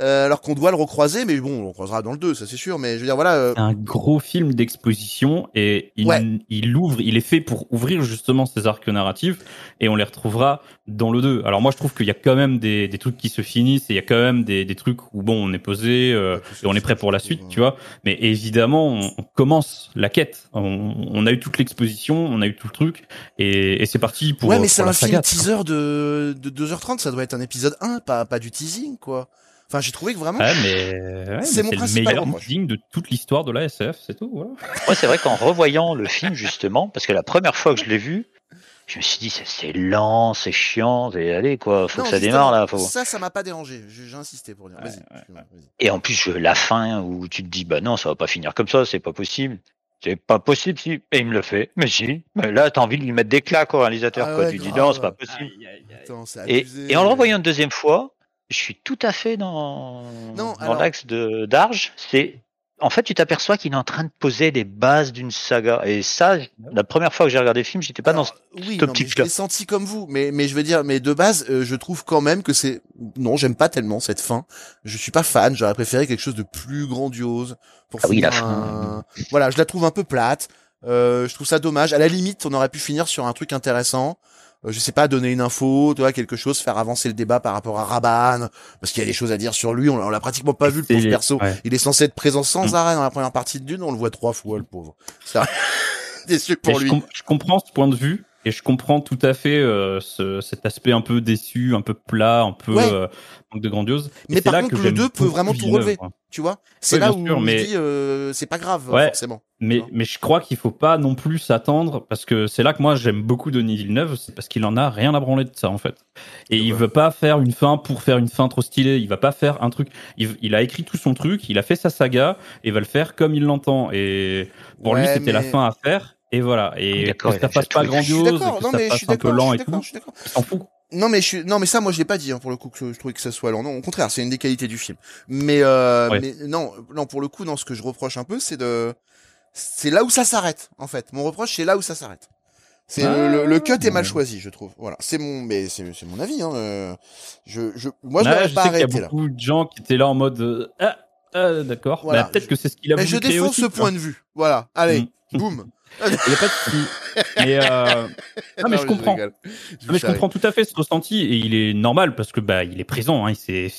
euh, 0.00 0.26
alors 0.26 0.40
qu'on 0.40 0.54
doit 0.54 0.70
le 0.70 0.76
recroiser, 0.76 1.24
mais 1.24 1.38
bon, 1.40 1.62
on 1.62 1.66
le 1.66 1.72
croisera 1.72 2.02
dans 2.02 2.12
le 2.12 2.18
2, 2.18 2.34
ça 2.34 2.46
c'est 2.46 2.56
sûr. 2.56 2.78
Mais 2.78 2.94
je 2.94 3.00
veux 3.00 3.06
dire, 3.06 3.14
voilà. 3.14 3.34
euh, 3.34 3.54
un 3.56 3.72
gros 3.74 4.18
film 4.20 4.54
d'exposition 4.54 5.48
et 5.54 5.92
il, 5.96 6.06
Ouais. 6.06 6.22
il 6.48 6.74
ouvre, 6.76 7.00
il 7.00 7.16
est 7.16 7.20
fait 7.20 7.40
pour 7.40 7.70
ouvrir 7.72 8.02
justement 8.02 8.46
ces 8.46 8.66
arcs 8.66 8.88
narratifs 8.88 9.38
et 9.80 9.88
on 9.88 9.96
les 9.96 10.04
retrouvera 10.04 10.62
dans 10.88 11.12
le 11.12 11.20
2. 11.20 11.42
Alors 11.44 11.60
moi 11.60 11.70
je 11.70 11.76
trouve 11.76 11.94
qu'il 11.94 12.06
y 12.06 12.10
a 12.10 12.14
quand 12.14 12.34
même 12.34 12.58
des, 12.58 12.88
des 12.88 12.98
trucs 12.98 13.16
qui 13.16 13.28
se 13.28 13.42
finissent 13.42 13.90
et 13.90 13.94
il 13.94 13.96
y 13.96 14.00
a 14.00 14.02
quand 14.02 14.20
même 14.20 14.44
des, 14.44 14.64
des 14.64 14.74
trucs 14.74 15.12
où 15.14 15.22
bon 15.22 15.48
on 15.48 15.52
est 15.52 15.58
posé 15.58 16.12
euh, 16.12 16.38
et 16.62 16.66
on 16.66 16.74
est 16.74 16.80
prêt 16.80 16.96
pour 16.96 17.12
la 17.12 17.18
suite, 17.18 17.42
tu 17.48 17.60
vois. 17.60 17.76
Mais 18.04 18.16
évidemment 18.20 18.88
on, 18.88 19.10
on 19.18 19.22
commence 19.22 19.90
la 19.94 20.08
quête. 20.08 20.48
On, 20.54 20.94
on 21.10 21.26
a 21.26 21.32
eu 21.32 21.38
toute 21.38 21.58
l'exposition, 21.58 22.26
on 22.26 22.40
a 22.42 22.46
eu 22.46 22.56
tout 22.56 22.66
le 22.66 22.72
truc 22.72 23.04
et, 23.38 23.82
et 23.82 23.86
c'est 23.86 23.98
parti 23.98 24.32
pour. 24.32 24.48
ouais, 24.48 24.58
mais 24.58 24.68
c'est 24.68 24.82
un 24.82 24.92
film 24.92 25.10
saga, 25.10 25.22
teaser 25.22 25.64
de, 25.64 26.34
de 26.38 26.50
2h30, 26.66 26.98
ça 26.98 27.10
doit 27.12 27.22
être 27.22 27.34
un 27.34 27.40
épisode 27.40 27.76
1, 27.80 28.00
pas, 28.00 28.24
pas 28.24 28.38
du 28.38 28.50
teasing, 28.50 28.96
quoi. 28.98 29.28
Enfin, 29.72 29.80
j'ai 29.80 29.90
trouvé 29.92 30.12
que 30.12 30.18
vraiment. 30.18 30.38
Ouais, 30.38 30.52
mais 30.62 31.36
ouais, 31.36 31.42
C'est 31.44 31.62
le 31.62 31.70
meilleur 32.04 32.24
teasing 32.38 32.66
de 32.66 32.78
toute 32.92 33.08
l'histoire 33.08 33.42
de 33.44 33.52
la 33.52 33.64
SF, 33.64 33.96
c'est 34.06 34.14
tout. 34.18 34.30
Voilà. 34.34 34.50
Moi, 34.86 34.94
c'est 34.94 35.06
vrai 35.06 35.16
qu'en 35.16 35.34
revoyant 35.34 35.94
le 35.94 36.06
film, 36.06 36.34
justement, 36.34 36.88
parce 36.88 37.06
que 37.06 37.12
la 37.14 37.22
première 37.22 37.56
fois 37.56 37.74
que 37.74 37.80
je 37.80 37.86
l'ai 37.88 37.96
vu, 37.96 38.26
je 38.86 38.98
me 38.98 39.02
suis 39.02 39.18
dit, 39.18 39.30
c'est- 39.30 39.72
lent, 39.72 40.34
c'est 40.34 40.52
chiant, 40.52 41.10
et 41.12 41.32
allez, 41.32 41.56
quoi, 41.56 41.88
faut 41.88 42.00
Non, 42.00 42.04
que 42.04 42.10
ça 42.10 42.20
démarre, 42.20 42.52
là. 42.52 42.66
Faut... 42.66 42.76
Ça, 42.76 43.06
ça 43.06 43.18
m'a 43.18 43.30
pas 43.30 43.42
dérangé. 43.42 43.82
J'ai 43.88 44.14
insisté 44.14 44.54
pour 44.54 44.68
dire. 44.68 44.76
Vas-y. 44.78 44.98
excuse-moi, 45.10 45.42
vas-y. 45.50 45.62
Et 45.80 45.88
en 45.90 46.00
plus, 46.00 46.12
je- 46.12 46.32
la 46.32 46.54
fin 46.54 47.00
où 47.00 47.26
tu 47.28 47.42
te 47.42 47.48
dis, 47.48 47.64
bah 47.64 47.80
non, 47.80 47.96
ça 47.96 48.10
va 48.10 48.14
pas 48.14 48.26
finir 48.26 48.52
comme 48.52 48.68
ça, 48.68 48.84
c'est 48.84 49.00
pas 49.00 49.14
possible. 49.14 49.58
C'est 50.04 50.16
pas 50.16 50.38
possible, 50.40 50.78
si. 50.78 50.90
Et 51.12 51.18
il 51.20 51.26
me 51.26 51.32
le 51.32 51.40
fait. 51.42 51.70
Mais 51.76 51.86
si. 51.86 52.24
Mais 52.34 52.50
là, 52.52 52.70
t'as 52.70 52.80
envie 52.82 52.98
de 52.98 53.04
lui 53.04 53.12
mettre 53.12 53.30
des 53.30 53.40
claques 53.40 53.72
au 53.72 53.78
réalisateur, 53.78 54.26
Ah 54.28 54.34
quoi. 54.34 54.44
ouais, 54.44 54.50
tu 54.50 54.58
dis, 54.58 54.72
non, 54.72 54.92
c'est 54.92 55.00
pas 55.00 55.12
possible. 55.12 55.48
Attends, 56.02 56.26
c'est 56.26 56.40
Et, 56.48 56.60
abusé. 56.62 56.92
et 56.92 56.96
en 56.96 57.04
le 57.04 57.08
revoyant 57.08 57.36
une 57.36 57.42
deuxième 57.42 57.70
fois, 57.70 58.12
je 58.52 58.58
suis 58.58 58.74
tout 58.84 58.98
à 59.02 59.12
fait 59.12 59.36
dans, 59.36 60.02
Non, 60.36 60.52
dans 60.52 60.54
alors- 60.56 60.74
l'axe 60.76 61.06
de 61.06 61.46
d'Arge. 61.46 61.92
C'est 61.96 62.40
en 62.80 62.90
fait, 62.90 63.04
tu 63.04 63.14
t'aperçois 63.14 63.56
qu'il 63.56 63.74
est 63.74 63.76
en 63.76 63.84
train 63.84 64.02
de 64.02 64.10
poser 64.18 64.50
les 64.50 64.64
bases 64.64 65.12
d'une 65.12 65.30
saga. 65.30 65.82
Et 65.84 66.02
ça, 66.02 66.36
la 66.72 66.82
première 66.82 67.14
fois 67.14 67.26
que 67.26 67.30
j'ai 67.30 67.38
regardé 67.38 67.60
le 67.60 67.64
film, 67.64 67.80
j'étais 67.80 68.02
pas 68.02 68.10
Alors, 68.10 68.34
dans 68.56 68.60
oui, 68.66 68.76
cette 68.80 68.88
mais 69.00 69.06
je 69.08 69.22
l'ai 69.22 69.28
senti 69.28 69.66
comme 69.66 69.84
vous, 69.84 70.06
mais 70.08 70.32
mais 70.32 70.48
je 70.48 70.54
veux 70.56 70.64
dire, 70.64 70.82
mais 70.82 70.98
de 70.98 71.12
base, 71.12 71.46
euh, 71.48 71.64
je 71.64 71.76
trouve 71.76 72.04
quand 72.04 72.20
même 72.20 72.42
que 72.42 72.52
c'est 72.52 72.82
non, 73.16 73.36
j'aime 73.36 73.54
pas 73.54 73.68
tellement 73.68 74.00
cette 74.00 74.20
fin. 74.20 74.46
Je 74.84 74.96
suis 74.98 75.12
pas 75.12 75.22
fan. 75.22 75.54
J'aurais 75.54 75.74
préféré 75.74 76.08
quelque 76.08 76.18
chose 76.18 76.34
de 76.34 76.42
plus 76.42 76.88
grandiose 76.88 77.56
pour 77.88 78.00
Ah 78.02 78.08
oui, 78.08 78.20
la 78.20 78.32
fin. 78.32 79.04
Voilà, 79.30 79.50
je 79.50 79.58
la 79.58 79.64
trouve 79.64 79.84
un 79.84 79.92
peu 79.92 80.02
plate. 80.02 80.48
Euh, 80.84 81.28
je 81.28 81.34
trouve 81.36 81.46
ça 81.46 81.60
dommage. 81.60 81.92
À 81.92 81.98
la 81.98 82.08
limite, 82.08 82.44
on 82.46 82.52
aurait 82.52 82.68
pu 82.68 82.80
finir 82.80 83.06
sur 83.06 83.26
un 83.28 83.32
truc 83.32 83.52
intéressant. 83.52 84.18
Euh, 84.64 84.70
je 84.72 84.78
sais 84.78 84.92
pas, 84.92 85.08
donner 85.08 85.32
une 85.32 85.40
info, 85.40 85.92
tu 85.94 86.02
vois, 86.02 86.12
quelque 86.12 86.36
chose, 86.36 86.58
faire 86.60 86.78
avancer 86.78 87.08
le 87.08 87.14
débat 87.14 87.40
par 87.40 87.52
rapport 87.54 87.80
à 87.80 87.84
Raban, 87.84 88.46
parce 88.80 88.92
qu'il 88.92 89.00
y 89.02 89.04
a 89.04 89.06
des 89.06 89.12
choses 89.12 89.32
à 89.32 89.36
dire 89.36 89.54
sur 89.54 89.74
lui. 89.74 89.88
On, 89.90 89.94
on 89.96 90.08
l'a 90.10 90.20
pratiquement 90.20 90.54
pas 90.54 90.68
vu 90.68 90.80
le 90.80 90.86
pauvre 90.86 91.08
perso. 91.08 91.38
ouais. 91.40 91.60
Il 91.64 91.74
est 91.74 91.78
censé 91.78 92.04
être 92.04 92.14
présent 92.14 92.42
sans 92.42 92.70
Mm. 92.72 92.74
arrêt 92.74 92.94
dans 92.94 93.02
la 93.02 93.10
première 93.10 93.32
partie 93.32 93.58
de 93.60 93.64
Dune. 93.64 93.82
On 93.82 93.90
le 93.92 93.98
voit 93.98 94.10
trois 94.10 94.32
fois, 94.32 94.58
le 94.58 94.64
pauvre. 94.64 94.94
Ça... 95.24 95.44
Déçu 96.28 96.56
pour 96.56 96.74
Mais 96.74 96.78
je, 96.78 96.84
lui. 96.84 96.90
com- 96.90 97.02
je 97.12 97.22
comprends 97.24 97.58
ce 97.58 97.72
point 97.72 97.88
de 97.88 97.96
vue 97.96 98.24
et 98.44 98.50
je 98.50 98.62
comprends 98.62 99.00
tout 99.00 99.18
à 99.22 99.34
fait 99.34 99.58
euh, 99.58 100.00
ce, 100.00 100.40
cet 100.40 100.66
aspect 100.66 100.92
un 100.92 101.00
peu 101.00 101.20
déçu, 101.20 101.74
un 101.74 101.80
peu 101.82 101.94
plat, 101.94 102.42
un 102.42 102.52
peu 102.52 102.74
Ouais. 102.74 102.92
euh, 102.92 103.06
manque 103.52 103.62
de 103.62 103.68
grandiose. 103.68 104.06
Et 104.06 104.10
Mais 104.30 104.34
c'est 104.36 104.42
par 104.42 104.52
là 104.54 104.60
contre, 104.62 104.72
que 104.72 104.76
le 104.78 104.82
j'aime 104.84 104.94
2 104.94 105.08
peut 105.10 105.24
vraiment 105.24 105.52
tout 105.54 105.66
relever. 105.70 105.96
Tu 106.30 106.40
vois 106.40 106.56
C'est 106.80 106.96
Oui, 106.96 107.00
là 107.00 107.12
où 107.12 107.26
sûr, 107.26 107.38
je 107.40 107.44
mais- 107.44 107.64
dis 107.64 107.76
euh, 107.76 108.32
c'est 108.32 108.46
pas 108.46 108.56
grave 108.58 108.88
Ouais. 108.90 109.06
forcément. 109.08 109.42
Mais, 109.60 109.82
mais 109.92 110.04
je 110.04 110.18
crois 110.18 110.40
qu'il 110.40 110.56
faut 110.56 110.70
pas 110.72 110.98
non 110.98 111.14
plus 111.14 111.38
s'attendre 111.38 112.04
parce 112.08 112.24
que 112.24 112.46
c'est 112.48 112.64
là 112.64 112.72
que 112.72 112.82
moi 112.82 112.96
j'aime 112.96 113.22
beaucoup 113.22 113.50
Denis 113.52 113.76
Villeneuve, 113.76 114.16
c'est 114.16 114.34
parce 114.34 114.48
qu'il 114.48 114.64
en 114.64 114.76
a 114.76 114.90
rien 114.90 115.14
à 115.14 115.20
branler 115.20 115.44
de 115.44 115.50
ça 115.54 115.68
en 115.68 115.78
fait. 115.78 115.98
Et 116.50 116.56
il 116.56 116.74
veut 116.74 116.88
pas 116.88 117.10
faire 117.12 117.38
une 117.38 117.52
fin 117.52 117.76
pour 117.76 118.02
faire 118.02 118.18
une 118.18 118.26
fin 118.28 118.48
trop 118.48 118.62
stylée. 118.62 118.96
Il 118.96 119.08
va 119.08 119.18
pas 119.18 119.30
faire 119.30 119.62
un 119.62 119.70
truc. 119.70 119.88
Il, 120.16 120.30
il 120.42 120.54
a 120.56 120.62
écrit 120.62 120.82
tout 120.82 120.96
son 120.96 121.14
truc, 121.14 121.48
il 121.48 121.58
a 121.58 121.62
fait 121.62 121.76
sa 121.76 121.90
saga 121.90 122.38
et 122.64 122.70
va 122.72 122.80
le 122.80 122.86
faire 122.86 123.14
comme 123.14 123.34
il 123.36 123.44
l'entend. 123.44 123.90
Et 123.92 124.48
pour 124.82 124.96
lui 124.96 125.02
Ouais, 125.02 125.14
c'était 125.14 125.32
la 125.32 125.42
fin 125.42 125.64
à 125.66 125.70
faire. 125.84 126.16
Et 126.32 126.40
voilà. 126.40 126.72
Et 126.78 127.04
D'accord, 127.04 127.32
que 127.32 127.36
il 127.36 127.40
ça 127.40 127.48
fasse 127.50 127.66
pas 127.66 127.84
grandiose, 127.84 128.38
que 128.40 128.62
Non 128.62 128.88
ça 128.88 128.96
suis 128.96 129.06
un 129.08 129.16
peu 129.16 129.30
lent 129.30 129.52
et 129.52 129.58
tout. 129.58 129.80
il 130.24 130.30
s'en 130.30 130.42
fout. 130.42 130.62
Non 130.94 131.08
mais 131.08 131.20
je 131.22 131.26
suis 131.26 131.44
non 131.44 131.58
mais 131.58 131.64
ça 131.66 131.80
moi 131.80 131.90
je 131.92 131.96
l'ai 131.98 132.04
pas 132.04 132.18
dit 132.18 132.32
hein, 132.32 132.38
pour 132.38 132.50
le 132.50 132.56
coup 132.58 132.68
que 132.68 132.92
je 132.92 132.98
trouvais 132.98 133.14
que 133.14 133.20
ça 133.20 133.30
soit 133.32 133.50
lent. 133.50 133.62
Non 133.62 133.76
au 133.76 133.80
contraire 133.80 134.10
c'est 134.10 134.22
une 134.22 134.28
des 134.30 134.36
qualités 134.38 134.68
du 134.68 134.76
film. 134.76 134.98
Mais 135.28 135.62
euh, 135.62 136.10
Ouais. 136.10 136.20
mais 136.20 136.34
non 136.48 136.72
non 136.94 137.06
pour 137.06 137.20
le 137.22 137.28
coup 137.28 137.44
non 137.46 137.56
ce 137.56 137.64
que 137.64 137.72
je 137.74 137.82
reproche 137.82 138.16
un 138.18 138.24
peu 138.24 138.38
c'est 138.40 138.56
de 138.58 138.92
c'est 139.54 139.88
là 139.90 140.04
où 140.04 140.10
ça 140.10 140.24
s'arrête 140.24 140.68
en 140.78 140.86
fait. 140.86 141.12
Mon 141.12 141.24
reproche 141.24 141.54
c'est 141.56 141.64
là 141.64 141.76
où 141.78 141.82
ça 141.82 141.94
s'arrête. 141.94 142.28
C'est 142.86 143.04
Ah, 143.04 143.28
le, 143.28 143.46
le 143.46 143.60
cut 143.60 143.72
est 143.72 143.90
mal 143.90 144.02
ouais. 144.02 144.08
choisi 144.08 144.38
je 144.40 144.50
trouve. 144.50 144.72
Voilà 144.76 144.96
c'est 145.00 145.16
mon 145.16 145.40
mais 145.42 145.68
c'est 145.70 145.84
mon 146.04 146.20
avis 146.20 146.42
hein. 146.42 146.52
euh, 146.54 146.94
Je 147.46 147.72
je 147.74 147.88
moi 148.02 148.22
je 148.22 148.28
l'aurais 148.28 148.48
je 148.50 148.54
pas 148.54 148.64
sais 148.64 148.68
qu'il 148.70 148.78
y 148.78 148.82
arrêté 148.82 148.98
a 148.98 149.00
là. 149.02 149.08
beaucoup 149.08 149.28
de 149.30 149.40
gens 149.40 149.64
qui 149.66 149.80
étaient 149.80 149.96
là 149.96 150.08
en 150.08 150.14
mode 150.14 150.40
euh, 150.42 150.68
ah, 150.78 150.98
ah, 151.32 151.52
d'accord. 151.62 152.00
Voilà. 152.04 152.24
Bah, 152.24 152.28
peut-être 152.32 152.48
que 152.48 152.56
c'est 152.56 152.68
ce 152.68 152.76
qu'il 152.76 152.92
a 152.92 152.96
Mais 152.96 153.04
voulu 153.06 153.14
je 153.16 153.20
défends 153.20 153.50
ce 153.52 153.64
point 153.64 153.92
de 153.92 153.98
vue. 153.98 154.22
Voilà 154.34 154.68
allez 154.74 155.08
Mm. 155.34 155.38
boum. 155.38 155.64
Il 156.06 156.12
y 156.12 156.34
a 156.34 156.36
pas 156.36 156.46
de 156.46 156.52
souci. 156.52 156.84
Mais, 157.36 157.58
euh... 157.70 158.08
non, 158.62 158.68
mais 158.68 158.78
je 158.78 158.86
comprends. 158.86 159.16
Je 159.16 159.24
Non, 159.24 159.92
mais 159.92 159.98
je 159.98 160.06
comprends 160.06 160.28
tout 160.28 160.40
à 160.42 160.52
fait 160.52 160.64
ce 160.64 160.74
ressenti 160.74 161.20
et 161.22 161.34
il 161.36 161.54
est 161.54 161.74
normal 161.74 162.14
parce 162.14 162.32
que 162.32 162.40
bah 162.40 162.64
il 162.64 162.80
est 162.80 162.84
présent. 162.84 163.26
Hein, 163.26 163.34
c'est 163.34 163.70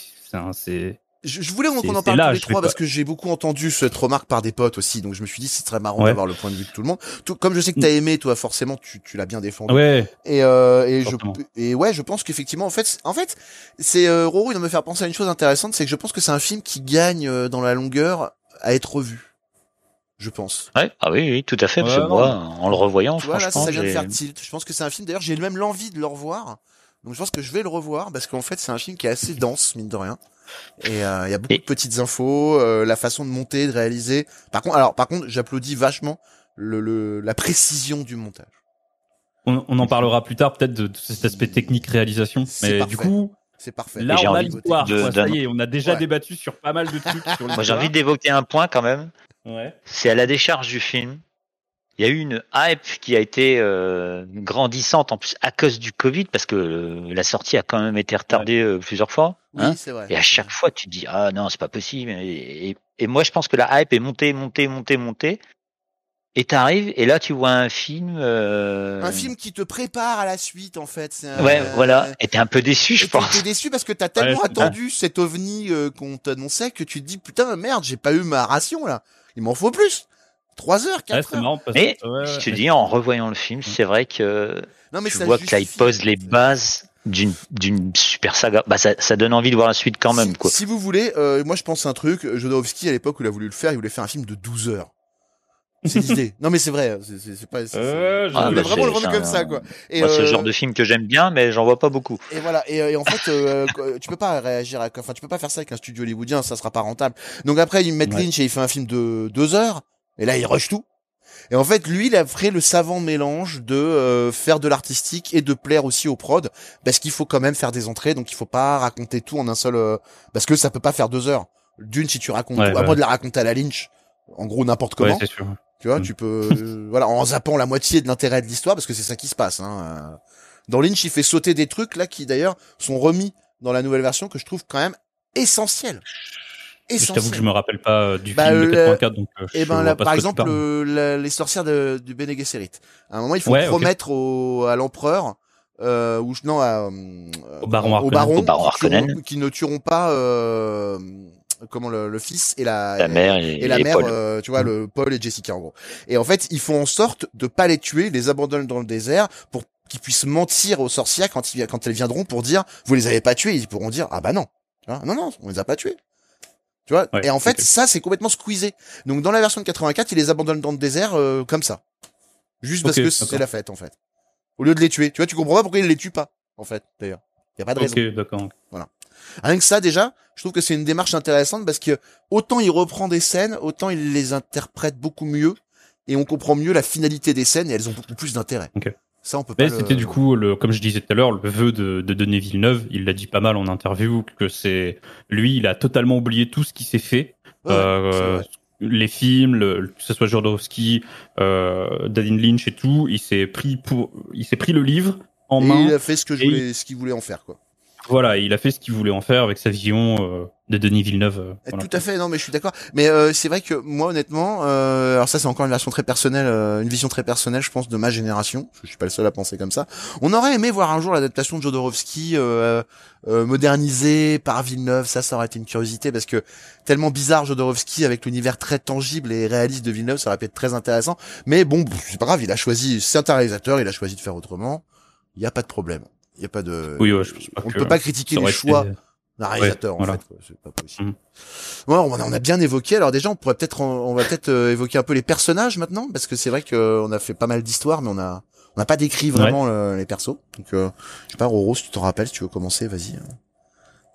c'est 0.54 0.99
Je, 1.23 1.54
voulais 1.54 1.69
qu'on 1.69 1.95
en 1.95 2.04
parle 2.04 2.17
là, 2.17 2.28
tous 2.30 2.34
les 2.34 2.39
trois 2.39 2.62
parce 2.62 2.73
que 2.73 2.86
j'ai 2.86 3.04
beaucoup 3.04 3.30
entendu 3.30 3.71
cette 3.71 3.95
remarque 3.95 4.26
par 4.26 4.41
des 4.41 4.52
potes 4.52 4.78
aussi, 4.78 5.02
donc 5.02 5.13
je 5.13 5.21
me 5.21 5.28
suis 5.28 5.41
dit 5.41 5.47
c'est 5.47 5.63
très 5.63 5.80
marrant 5.80 5.99
Ouais. 6.04 6.10
d'avoir 6.10 6.26
le 6.26 6.34
point 6.34 6.49
de 6.49 6.56
vue 6.56 6.65
de 6.65 6.69
tout 6.69 6.82
le 6.82 6.88
monde. 6.88 6.97
Tout, 7.23 7.36
comme 7.36 7.54
je 7.54 7.62
sais 7.62 7.71
que 7.73 7.80
t'as 7.80 7.89
aimé, 7.89 8.17
toi 8.17 8.36
forcément 8.36 8.78
tu, 8.78 8.99
tu 9.02 9.17
l'as 9.17 9.26
bien 9.26 9.41
défendu. 9.41 9.73
ouais. 9.73 10.08
Et, 10.26 10.43
euh, 10.43 10.88
et 10.88 11.02
je 11.04 11.15
et 11.56 11.76
ouais, 11.76 11.93
je 11.93 12.02
pense 12.02 12.23
qu'effectivement 12.23 12.65
en 12.65 12.69
fait 12.71 12.97
en 13.04 13.13
fait 13.13 13.36
c'est 13.80 14.08
euh, 14.08 14.28
Roro 14.28 14.52
il 14.52 14.56
va 14.56 14.60
me 14.60 14.69
faire 14.69 14.84
penser 14.84 15.04
à 15.04 15.08
une 15.08 15.13
chose 15.13 15.28
intéressante, 15.30 15.73
c'est 15.76 15.86
que 15.86 15.91
je 15.91 15.95
pense 15.95 16.12
que 16.12 16.21
c'est 16.21 16.32
un 16.32 16.39
film 16.39 16.62
qui 16.62 16.82
gagne 16.82 17.28
euh, 17.28 17.47
dans 17.47 17.62
la 17.62 17.73
longueur 17.73 18.32
à 18.62 18.73
être 18.73 18.93
revu. 18.95 19.33
Je 20.23 20.29
pense. 20.29 20.71
Ouais. 20.75 20.89
Ah 21.01 21.12
oui, 21.12 21.29
oui, 21.31 21.43
tout 21.43 21.57
à 21.59 21.67
fait. 21.67 21.81
Parce 21.81 21.97
que 21.97 22.07
moi, 22.07 22.29
en 22.29 22.69
le 22.69 22.75
revoyant, 22.75 23.17
Tu 23.17 23.25
vois 23.25 23.36
là 23.39 23.51
franchement, 23.51 23.65
ça 23.65 23.71
vient 23.71 23.83
de 23.83 23.89
faire 23.89 24.07
tilt. 24.07 24.39
Je 24.41 24.49
pense 24.49 24.63
que 24.63 24.71
c'est 24.71 24.86
un 24.86 24.89
film 24.89 25.05
d'ailleurs 25.05 25.21
j'ai 25.21 25.36
même 25.36 25.57
l'envie 25.57 25.89
de 25.91 25.99
le 25.99 26.05
revoir. 26.05 26.57
Donc 27.03 27.13
je 27.13 27.19
pense 27.19 27.31
que 27.31 27.41
je 27.41 27.51
vais 27.51 27.62
le 27.62 27.67
revoir 27.67 28.09
parce 28.13 28.27
qu'en 28.27 28.41
fait 28.41 28.57
c'est 28.57 28.71
un 28.71 28.77
film 28.77 28.95
qui 28.95 29.07
est 29.07 29.09
assez 29.09 29.33
dense 29.33 29.75
mine 29.75 29.89
de 29.89 29.97
rien. 29.97 30.17
Et 30.83 31.03
euh, 31.03 31.27
il 31.27 31.31
y 31.31 31.33
a 31.33 31.38
beaucoup 31.39 31.53
Et- 31.53 31.57
de 31.57 31.63
petites 31.63 31.99
infos, 31.99 32.57
euh, 32.59 32.86
la 32.86 32.95
façon 32.95 33.25
de 33.25 33.29
monter, 33.29 33.67
de 33.67 33.73
réaliser. 33.73 34.25
Par 34.53 34.62
contre, 34.62 34.77
alors 34.77 34.95
par 34.95 35.07
contre, 35.09 35.27
j'applaudis 35.27 35.75
vachement 35.75 36.17
le, 36.55 36.79
le 36.79 37.19
la 37.19 37.33
précision 37.33 38.03
du 38.03 38.15
montage. 38.15 38.45
On, 39.45 39.65
on 39.67 39.79
en 39.79 39.88
parlera 39.88 40.23
plus 40.23 40.38
tard 40.38 40.53
peut-être 40.53 40.73
de, 40.73 40.88
de 40.88 40.97
cet 40.97 41.25
aspect 41.25 41.47
technique 41.47 41.88
réalisation. 41.88 42.45
Mais 42.62 42.77
parfait. 42.79 42.89
du 42.89 42.95
coup 42.97 43.33
C'est 43.57 43.73
parfait. 43.73 44.01
là 44.01 44.15
on 44.25 44.33
a 44.33 44.41
l'histoire. 44.41 44.88
Ça 45.13 45.27
y 45.27 45.39
est, 45.41 45.47
on 45.47 45.59
a 45.59 45.65
déjà 45.65 45.93
Ouais. 45.93 45.97
débattu 45.97 46.36
sur 46.38 46.55
pas 46.62 46.71
mal 46.71 46.88
de 46.89 46.97
trucs. 46.99 47.23
Sur 47.36 47.47
Moi, 47.47 47.63
j'ai 47.63 47.73
envie 47.73 47.89
d'évoquer 47.89 48.29
un 48.29 48.43
point 48.43 48.67
quand 48.69 48.81
même. 48.81 49.12
Ouais. 49.45 49.73
C'est 49.86 50.10
à 50.10 50.15
la 50.15 50.25
décharge 50.25 50.67
du 50.67 50.79
film. 50.79 51.19
Il 51.97 52.06
y 52.06 52.08
a 52.08 52.12
eu 52.12 52.17
une 52.17 52.41
hype 52.56 52.82
qui 53.01 53.15
a 53.15 53.19
été 53.19 53.60
euh, 53.60 54.25
grandissante 54.27 55.12
en 55.12 55.17
plus 55.19 55.36
à 55.41 55.51
cause 55.51 55.79
du 55.79 55.91
Covid 55.93 56.25
parce 56.25 56.47
que 56.47 56.56
euh, 56.56 57.13
la 57.13 57.23
sortie 57.23 57.56
a 57.56 57.62
quand 57.62 57.79
même 57.79 57.97
été 57.97 58.15
retardée 58.15 58.62
euh, 58.62 58.79
plusieurs 58.79 59.12
fois. 59.12 59.38
Oui, 59.53 59.63
hein. 59.65 59.75
c'est 59.77 59.91
vrai. 59.91 60.08
et 60.10 60.17
à 60.17 60.21
chaque 60.21 60.49
fois, 60.49 60.71
tu 60.71 60.86
te 60.86 60.89
dis 60.89 61.06
ah 61.08 61.32
non, 61.32 61.49
c'est 61.49 61.60
pas 61.60 61.67
possible. 61.67 62.10
Et, 62.12 62.69
et- 62.69 62.77
et 62.99 63.08
moi, 63.08 63.23
je 63.23 63.32
pense 63.32 63.47
que 63.47 63.56
la 63.58 63.82
hype 63.82 63.91
est 63.93 63.99
montée, 63.99 64.34
montée, 64.34 64.67
montée, 64.67 64.97
montée. 64.97 65.39
Et 66.36 66.45
t'arrives 66.45 66.91
et 66.95 67.06
là, 67.06 67.19
tu 67.19 67.32
vois 67.34 67.51
un 67.51 67.69
film. 67.69 68.15
euh, 68.17 69.03
Un 69.03 69.12
film 69.12 69.36
qui 69.36 69.53
te 69.53 69.62
prépare 69.62 70.17
à 70.19 70.25
la 70.25 70.38
suite 70.39 70.77
en 70.77 70.88
fait. 70.88 71.15
Un- 71.23 71.43
Ouais, 71.43 71.62
voilà. 71.75 72.08
Et 72.19 72.27
t'es 72.27 72.39
un 72.39 72.47
peu 72.47 72.63
déçu, 72.63 72.95
je 72.95 73.06
Et 73.06 73.08
pense. 73.08 73.29
T'es 73.32 73.43
déçu 73.43 73.69
parce 73.69 73.84
que 73.84 73.93
t'as 73.93 74.10
tellement 74.10 74.39
Ouais, 74.39 74.45
attendu 74.45 74.89
cet 74.89 75.19
ovni 75.19 75.67
euh, 75.69 75.91
qu'on 75.91 76.17
t'annonçait 76.17 76.71
que 76.71 76.84
tu 76.84 77.01
te 77.01 77.06
dis 77.08 77.19
putain 77.19 77.56
merde 77.56 77.84
j'ai 77.84 77.97
pas 77.97 78.13
eu 78.13 78.23
ma 78.23 78.47
ration 78.47 78.88
là. 78.88 79.03
Il 79.36 79.43
m'en 79.43 79.56
faut 79.56 79.72
plus. 79.72 80.08
3 80.56 80.88
heures, 80.88 81.04
4 81.04 81.17
Ouais, 81.17 81.24
c'est 81.30 81.36
heures. 81.36 81.41
marrant 81.41 81.58
parce 81.58 81.74
Mais 81.76 81.98
que 82.02 82.08
ouais, 82.08 82.26
je 82.28 82.39
te 82.39 82.50
dis, 82.52 82.69
en 82.69 82.86
revoyant 82.86 83.28
le 83.30 83.34
film, 83.36 83.62
c'est 83.63 83.84
vrai 83.84 84.06
que 84.06 84.62
Non, 84.93 85.02
mais 85.02 85.10
tu 85.10 85.17
ça 85.17 85.26
vois 85.26 85.38
que 85.39 85.43
là, 85.52 85.60
il 85.60 85.63
justifie- 85.65 85.78
pose 85.80 86.04
les 86.04 86.15
bases 86.15 86.88
d'une 87.08 87.34
d'une 87.52 87.91
super 87.96 88.36
saga. 88.36 88.63
Bah, 88.67 88.78
ça, 88.78 88.93
ça 89.00 89.15
donne 89.15 89.34
envie 89.34 89.50
de 89.50 89.56
voir 89.56 89.67
la 89.67 89.74
suite 89.74 89.96
quand 90.00 90.13
même, 90.13 90.30
si, 90.30 90.34
quoi. 90.36 90.52
si 90.52 90.63
vous 90.65 90.78
voulez, 90.80 91.12
euh, 91.17 91.43
moi 91.43 91.56
je 91.56 91.63
pense 91.63 91.86
un 91.88 91.93
truc, 91.93 92.22
Jodorowsky 92.36 92.88
à 92.88 92.91
l'époque 92.91 93.19
où 93.19 93.24
il 93.24 93.28
a 93.28 93.32
voulu 93.32 93.48
le 93.48 93.52
faire, 93.52 93.72
il 93.72 93.76
voulait 93.76 93.89
faire 93.89 94.04
un 94.04 94.08
film 94.08 94.26
de 94.26 94.36
12 94.36 94.69
heures. 94.69 94.92
C'est 95.86 96.00
l'idée. 96.00 96.34
non 96.41 96.50
mais 96.50 96.60
c'est 96.60 96.72
vrai, 96.72 96.98
c'est- 97.02 97.19
c'est 97.19 97.36
c'est 97.36 97.50
pas... 97.50 97.65
c'est- 97.67 97.78
Euh, 97.78 98.30
Ah, 98.36 98.52
bah, 98.52 98.62
vraiment 98.62 98.86
le 98.86 98.93
c'est 98.96 99.02
comme 99.04 99.15
un- 99.22 99.26
ça, 99.26 99.46
quoi. 99.46 99.62
Et, 99.89 100.00
Moi, 100.00 100.10
c'est 100.10 100.19
le 100.19 100.24
euh, 100.28 100.32
genre 100.32 100.43
de 100.43 100.52
film 100.52 100.74
que 100.74 100.84
j'aime 100.84 101.06
bien, 101.08 101.30
mais 101.32 101.52
j'en 101.52 101.63
vois 101.65 101.80
pas 101.80 101.89
beaucoup. 101.89 102.17
Et 102.32 102.39
voilà. 102.39 102.63
Et, 102.69 102.82
euh, 102.82 102.91
et 102.91 102.96
en 102.96 103.04
fait, 103.04 103.30
euh, 103.32 103.65
quoi, 103.76 103.86
tu 104.00 104.08
peux 104.10 104.15
pas 104.15 104.39
réagir, 104.39 104.82
à, 104.82 104.89
enfin, 104.98 105.13
tu 105.13 105.22
peux 105.22 105.28
pas 105.28 105.38
faire 105.39 105.52
ça 105.52 105.60
avec 105.60 105.72
un 105.72 105.78
studio 105.78 106.04
hollywoodien, 106.04 106.41
ça 106.41 106.56
sera 106.56 106.72
pas 106.72 106.82
rentable. 106.82 107.15
Donc 107.46 107.60
après, 107.60 107.84
ils 107.84 107.93
mettent 107.93 108.13
Ouais. 108.13 108.24
Lynch 108.24 108.39
et 108.39 108.43
il 108.43 108.50
fait 108.50 108.60
un 108.62 108.67
film 108.67 108.86
de 108.86 109.30
deux 109.34 109.56
heures, 109.56 109.82
et 110.17 110.26
là, 110.26 110.38
il 110.38 110.46
rush 110.46 110.69
tout. 110.69 110.86
Et 111.52 111.56
en 111.56 111.63
fait, 111.63 111.86
lui, 111.88 112.08
il 112.08 112.15
a 112.15 112.26
fait 112.26 112.52
le 112.52 112.62
savant 112.62 113.00
mélange 113.02 113.63
de 113.63 113.76
euh, 113.76 114.32
faire 114.32 114.60
de 114.62 114.67
l'artistique 114.69 115.34
et 115.34 115.41
de 115.41 115.54
plaire 115.54 115.84
aussi 115.84 116.08
au 116.08 116.15
prod, 116.15 116.50
parce 116.86 117.00
qu'il 117.00 117.12
faut 117.12 117.26
quand 117.26 117.39
même 117.41 117.56
faire 117.56 117.72
des 117.74 117.88
entrées, 117.89 118.13
donc 118.13 118.32
il 118.32 118.36
faut 118.36 118.46
pas 118.46 118.78
raconter 118.78 119.19
tout 119.19 119.38
en 119.39 119.48
un 119.50 119.56
seul, 119.56 119.76
euh, 119.76 119.98
parce 120.32 120.46
que 120.46 120.56
ça 120.56 120.69
peut 120.69 120.80
pas 120.80 120.91
faire 120.93 121.10
deux 121.10 121.28
heures. 121.28 121.46
D'une, 121.80 122.08
si 122.08 122.19
tu 122.19 122.32
racontes, 122.32 122.60
Ouais, 122.60 122.72
tout, 122.72 122.78
à 122.78 122.82
ouais. 122.82 122.86
moins 122.86 122.96
de 122.96 123.00
la 123.02 123.08
raconter 123.08 123.39
à 123.39 123.43
la 123.43 123.54
Lynch, 123.56 123.89
en 124.38 124.46
gros 124.46 124.63
n'importe 124.63 124.93
comment. 124.96 125.17
Ouais, 125.17 125.26
sûr. 125.26 125.46
Tu 125.84 125.89
vois, 125.89 126.00
Mm. 126.00 126.04
tu 126.04 126.13
peux, 126.13 126.48
euh, 126.50 126.88
voilà, 126.89 127.10
en 127.10 127.26
zappant 127.26 127.58
la 127.58 127.65
moitié 127.65 128.00
de 128.00 128.08
l'intérêt 128.08 128.41
de 128.41 128.48
l'histoire, 128.48 128.74
parce 128.74 128.86
que 128.86 128.93
c'est 128.93 129.04
ça 129.04 129.17
qui 129.17 129.28
se 129.28 129.36
passe. 129.36 129.60
Hein. 129.60 130.13
euh. 130.13 130.15
Dans 130.69 130.80
Lynch, 130.80 131.04
il 131.04 131.10
fait 131.10 131.24
sauter 131.24 131.54
des 131.54 131.67
trucs 131.67 131.98
là 131.98 132.08
qui 132.08 132.26
d'ailleurs 132.26 132.56
sont 132.80 132.98
remis 132.98 133.34
dans 133.60 133.74
la 133.74 133.82
nouvelle 133.82 134.02
version 134.02 134.30
que 134.30 134.39
je 134.39 134.46
trouve 134.46 134.63
quand 134.65 134.78
même 134.80 134.96
essentiels. 135.36 136.00
Je 136.89 137.12
t'avoue 137.12 137.32
que 137.32 137.36
je 137.36 137.41
me 137.41 137.52
rappelle 137.52 137.80
pas 137.82 138.02
euh, 138.04 138.17
du 138.17 138.34
Bah, 138.34 138.46
film 138.48 138.62
de 138.62 138.65
le- 138.67 138.72
84, 138.76 139.13
donc 139.13 139.28
euh, 139.41 139.46
je 139.54 139.58
Et 139.58 139.65
ben 139.65 139.84
vois 139.84 139.96
pas 139.98 140.06
par 140.06 140.13
exemple, 140.13 140.41
les 140.46 141.30
sorcières 141.30 141.65
de, 141.65 142.00
du 142.02 142.15
Bene 142.15 142.32
Gesserit. 142.38 142.72
À 143.10 143.17
un 143.17 143.22
moment, 143.22 143.36
il 143.36 143.41
faut 143.41 143.52
Ouais, 143.52 143.67
promettre 143.67 144.10
au, 144.10 144.63
à 144.67 144.78
l'empereur, 144.78 145.36
euh, 145.82 146.19
ou 146.19 146.34
non, 146.46 146.62
à, 146.62 146.89
euh, 146.89 147.60
Au 147.62 147.67
baron 147.67 147.98
au 148.00 148.10
baron, 148.10 148.38
Au 148.38 148.41
baron 148.41 148.69
qui, 148.72 148.78
tueront- 148.86 148.93
Harkonnen. 148.96 149.22
qui 149.24 149.36
ne 149.36 149.50
tueront 149.50 149.80
pas, 149.80 150.12
euh, 150.12 150.98
comment 151.69 151.89
le, 151.89 152.10
le 152.10 152.19
fils 152.19 152.54
et 152.58 152.63
la, 152.63 152.97
La 152.97 153.08
mère 153.08 153.36
et, 153.38 153.56
et 153.56 153.67
la 153.67 153.80
et 153.80 153.84
mère, 153.84 153.97
Paul. 153.97 154.06
euh, 154.08 154.41
tu 154.41 154.52
vois, 154.52 154.63
le 154.63 154.88
Paul 154.88 155.13
et 155.13 155.21
Jessica 155.21 155.56
en 155.56 155.60
gros. 155.60 155.73
Et 156.08 156.17
en 156.17 156.23
fait, 156.23 156.47
ils 156.52 156.60
font 156.60 156.82
en 156.82 156.86
sorte 156.86 157.26
de 157.34 157.47
pas 157.47 157.67
les 157.67 157.78
tuer, 157.78 158.10
les 158.10 158.30
abandonnent 158.30 158.67
dans 158.67 158.80
le 158.80 158.86
désert 158.86 159.28
pour 159.52 159.63
qu'ils 159.89 159.99
puissent 159.99 160.26
mentir 160.26 160.80
aux 160.80 160.89
sorcières 160.89 161.30
quand 161.30 161.54
ils 161.56 161.67
quand 161.67 161.86
elles 161.88 161.93
viendront 161.93 162.26
pour 162.26 162.41
dire 162.43 162.63
vous 162.86 162.95
les 162.95 163.08
avez 163.08 163.21
pas 163.21 163.36
tués, 163.36 163.56
ils 163.56 163.67
pourront 163.67 163.89
dire 163.89 164.08
ah 164.12 164.21
bah 164.21 164.34
non, 164.34 164.45
Tu 164.82 164.89
vois, 164.91 165.02
non 165.06 165.15
non, 165.15 165.32
on 165.41 165.49
les 165.49 165.60
a 165.60 165.63
pas 165.63 165.76
tués. 165.76 165.97
Tu 166.86 166.93
vois 166.93 167.08
Ouais, 167.13 167.21
Et 167.26 167.30
en 167.30 167.39
fait, 167.39 167.62
ça 167.62 167.88
c'est 167.88 168.02
complètement 168.02 168.30
squeezé. 168.30 168.73
Donc 169.06 169.21
dans 169.21 169.32
la 169.32 169.39
version 169.39 169.62
de 169.62 169.65
84, 169.65 170.12
ils 170.12 170.15
les 170.15 170.30
abandonnent 170.30 170.62
dans 170.62 170.71
le 170.71 170.78
désert 170.78 171.13
euh, 171.13 171.43
comme 171.45 171.63
ça, 171.63 171.84
juste 172.62 172.84
parce 172.84 172.95
que 172.95 173.10
c'est 173.10 173.38
la 173.38 173.47
fête 173.47 173.69
en 173.69 173.76
fait. 173.76 173.93
Au 174.58 174.63
lieu 174.63 174.76
de 174.76 174.80
les 174.82 174.89
tuer, 174.89 175.12
tu 175.12 175.17
vois, 175.21 175.26
tu 175.28 175.36
comprends 175.36 175.56
pas 175.56 175.62
pourquoi 175.63 175.80
ils 175.80 175.88
les 175.88 175.95
tuent 175.95 176.12
pas 176.12 176.32
en 176.58 176.63
fait 176.63 176.84
d'ailleurs. 176.99 177.19
Y 177.60 177.62
a 177.62 177.65
pas 177.65 177.73
de 177.76 177.80
raison. 177.82 177.95
Ok, 177.95 178.15
d'accord. 178.15 178.49
Rien 179.43 179.57
que 179.57 179.63
ça, 179.63 179.81
déjà, 179.81 180.13
je 180.36 180.41
trouve 180.43 180.51
que 180.51 180.62
c'est 180.62 180.73
une 180.73 180.83
démarche 180.86 181.13
intéressante 181.13 181.65
parce 181.65 181.79
que 181.79 181.97
autant 182.31 182.59
il 182.59 182.69
reprend 182.71 183.07
des 183.07 183.19
scènes, 183.19 183.57
autant 183.62 183.89
il 183.89 184.13
les 184.13 184.33
interprète 184.33 184.97
beaucoup 184.99 185.25
mieux 185.25 185.53
et 186.07 186.15
on 186.15 186.25
comprend 186.25 186.55
mieux 186.55 186.73
la 186.73 186.81
finalité 186.81 187.33
des 187.33 187.45
scènes 187.45 187.69
et 187.69 187.73
elles 187.73 187.88
ont 187.89 187.93
beaucoup 187.93 188.15
plus 188.15 188.33
d'intérêt. 188.33 188.69
Ça, 189.25 189.39
on 189.39 189.43
peut. 189.45 189.55
Mais 189.57 189.69
le- 189.69 189.77
c'était 189.77 189.95
du 189.95 190.05
coup, 190.05 190.36
le, 190.36 190.57
comme 190.57 190.71
je 190.73 190.81
disais 190.81 190.99
tout 190.99 191.07
à 191.12 191.13
l'heure, 191.13 191.31
le 191.31 191.49
vœu 191.49 191.71
de, 191.71 192.01
de 192.01 192.13
Denis 192.13 192.39
Villeneuve. 192.41 192.86
Il 192.91 193.05
l'a 193.05 193.13
dit 193.13 193.27
pas 193.27 193.39
mal 193.39 193.55
en 193.55 193.67
interview 193.67 194.25
que 194.38 194.49
c'est 194.49 194.99
lui, 195.29 195.55
il 195.55 195.65
a 195.67 195.75
totalement 195.75 196.17
oublié 196.17 196.49
tout 196.49 196.63
ce 196.65 196.73
qui 196.73 196.83
s'est 196.83 196.99
fait. 196.99 197.36
Ouais, 197.63 197.71
Euh, 197.73 198.41
les 198.81 199.07
films, 199.07 199.55
le- 199.55 199.88
que 199.88 200.03
ce 200.03 200.13
soit 200.13 200.27
Jodorowsky, 200.27 201.03
euh, 201.39 202.09
David 202.09 202.38
Lynch 202.43 202.67
et 202.67 202.73
tout, 202.73 203.07
il 203.09 203.19
s'est 203.19 203.47
pris 203.47 203.77
pour, 203.77 204.12
il 204.33 204.43
s'est 204.43 204.57
pris 204.57 204.73
le 204.73 204.83
livre 204.83 205.19
en 205.47 205.62
Et 205.62 205.67
main. 205.67 205.86
il 205.88 205.93
a 205.93 205.99
fait 205.99 206.17
ce 206.17 206.25
que 206.25 206.36
je 206.36 206.43
voulais, 206.43 206.73
ce 206.73 206.83
qu'il 206.83 206.97
voulait 206.97 207.13
en 207.13 207.21
faire, 207.21 207.45
quoi. 207.45 207.59
Voilà, 208.10 208.36
il 208.38 208.52
a 208.52 208.58
fait 208.58 208.72
ce 208.72 208.82
qu'il 208.82 208.94
voulait 208.94 209.12
en 209.12 209.22
faire 209.22 209.44
avec 209.44 209.58
sa 209.58 209.70
vision 209.70 210.18
euh, 210.20 210.46
de 210.68 210.78
Denis 210.78 211.04
Villeneuve. 211.04 211.39
euh, 211.39 211.54
Eh, 211.66 211.70
voilà. 211.70 211.86
Tout 211.88 211.96
à 211.96 212.02
fait, 212.02 212.18
non, 212.18 212.28
mais 212.28 212.38
je 212.38 212.44
suis 212.44 212.52
d'accord. 212.52 212.74
Mais 212.94 213.08
euh, 213.08 213.32
c'est 213.32 213.48
vrai 213.48 213.62
que 213.62 213.76
moi, 213.76 214.08
honnêtement, 214.08 214.60
euh, 214.63 215.16
alors 215.16 215.30
ça, 215.30 215.39
c'est 215.39 215.48
encore 215.48 215.66
une 215.66 215.70
version 215.72 215.89
très 215.89 216.04
personnelle, 216.04 216.46
euh, 216.46 216.82
une 216.82 216.89
vision 216.89 217.08
très 217.08 217.24
personnelle, 217.24 217.62
je 217.62 217.72
pense, 217.72 217.88
de 217.88 217.96
ma 217.96 218.10
génération. 218.10 218.70
Je 218.84 218.89
suis 218.89 218.98
pas 218.98 219.06
le 219.06 219.10
seul 219.10 219.26
à 219.26 219.32
penser 219.32 219.58
comme 219.58 219.72
ça. 219.72 219.88
On 220.22 220.34
aurait 220.34 220.54
aimé 220.54 220.70
voir 220.70 220.92
un 220.92 221.00
jour 221.00 221.13
l'adaptation 221.13 221.58
de 221.60 221.63
Jodorowsky 221.63 222.32
euh, 222.36 222.84
euh, 223.30 223.46
modernisée 223.46 224.38
par 224.38 224.63
Villeneuve. 224.63 225.08
Ça, 225.08 225.22
ça 225.22 225.38
aurait 225.38 225.46
été 225.46 225.58
une 225.58 225.66
curiosité 225.66 226.12
parce 226.12 226.26
que 226.26 226.44
tellement 226.84 227.10
bizarre 227.10 227.46
Jodorowsky 227.46 228.04
avec 228.04 228.26
l'univers 228.26 228.58
très 228.58 228.80
tangible 228.80 229.32
et 229.32 229.48
réaliste 229.48 229.86
de 229.86 229.92
Villeneuve, 229.92 230.18
ça 230.18 230.30
aurait 230.30 230.38
pu 230.38 230.46
être 230.46 230.54
très 230.54 230.74
intéressant. 230.74 231.16
Mais 231.46 231.63
bon, 231.63 231.86
c'est 232.06 232.20
pas 232.20 232.26
grave. 232.26 232.44
Il 232.44 232.52
a 232.52 232.58
choisi, 232.58 233.00
c'est 233.00 233.30
un 233.30 233.36
réalisateur, 233.36 233.80
il 233.80 233.88
a 233.88 233.94
choisi 233.94 234.16
de 234.16 234.20
faire 234.22 234.36
autrement. 234.36 234.84
Il 235.38 235.42
y 235.42 235.46
a 235.46 235.52
pas 235.52 235.62
de 235.62 235.68
problème. 235.68 236.04
Il 236.38 236.41
y 236.41 236.46
a 236.46 236.50
pas 236.50 236.62
de. 236.63 236.98
Oui, 237.00 237.12
ouais, 237.13 237.24
je 237.24 237.34
pense 237.34 237.48
pas 237.50 237.62
on 237.65 237.69
ne 237.69 237.74
peut 237.74 237.88
pas 237.88 238.00
critiquer 238.00 238.38
les 238.38 238.52
choix 238.52 238.86
été- 238.86 238.96
d'un 239.39 239.48
réalisateur 239.48 239.98
voilà. 239.98 240.13
en 240.13 240.17
fait 240.17 240.28
quoi. 240.28 240.38
c'est 240.48 240.58
pas 240.60 240.72
possible 240.72 241.10
Mhm. 241.10 241.13
Ouais, 241.88 241.96
on, 241.98 242.13
a, 242.13 242.24
on 242.24 242.34
a 242.34 242.39
bien 242.39 242.60
évoqué 242.60 242.96
alors 242.98 243.12
déjà 243.12 243.30
on 243.30 243.36
pourrait 243.36 243.56
peut-être 243.56 243.82
on 243.82 244.13
va 244.13 244.24
peut-être 244.24 244.50
euh, 244.50 244.72
évoquer 244.72 244.98
un 245.00 245.04
peu 245.04 245.13
les 245.13 245.22
personnages 245.24 245.78
maintenant 245.78 246.08
parce 246.12 246.28
que 246.28 246.36
c'est 246.36 246.50
vrai 246.52 246.62
que 246.62 246.76
euh, 246.76 247.12
a 247.12 247.19
fait 247.19 247.34
pas 247.34 247.48
mal 247.48 247.63
d'histoires 247.63 248.02
mais 248.04 248.10
on 248.12 248.19
a 248.19 248.43
on 248.76 248.80
n'a 248.80 248.86
pas 248.86 248.96
décrit 248.98 249.32
vraiment 249.32 249.65
euh, 249.67 249.96
les 249.98 250.06
persos 250.06 250.38
donc 250.58 250.67
euh, 250.74 250.89
je 251.28 251.32
sais 251.32 251.38
pas 251.38 251.46
Roro 251.48 251.74
si 251.76 251.84
tu 251.84 251.89
t'en 251.89 252.02
rappelles 252.02 252.28
si 252.28 252.34
tu 252.34 252.43
veux 252.43 252.48
commencer 252.48 252.88
vas-y 252.88 253.15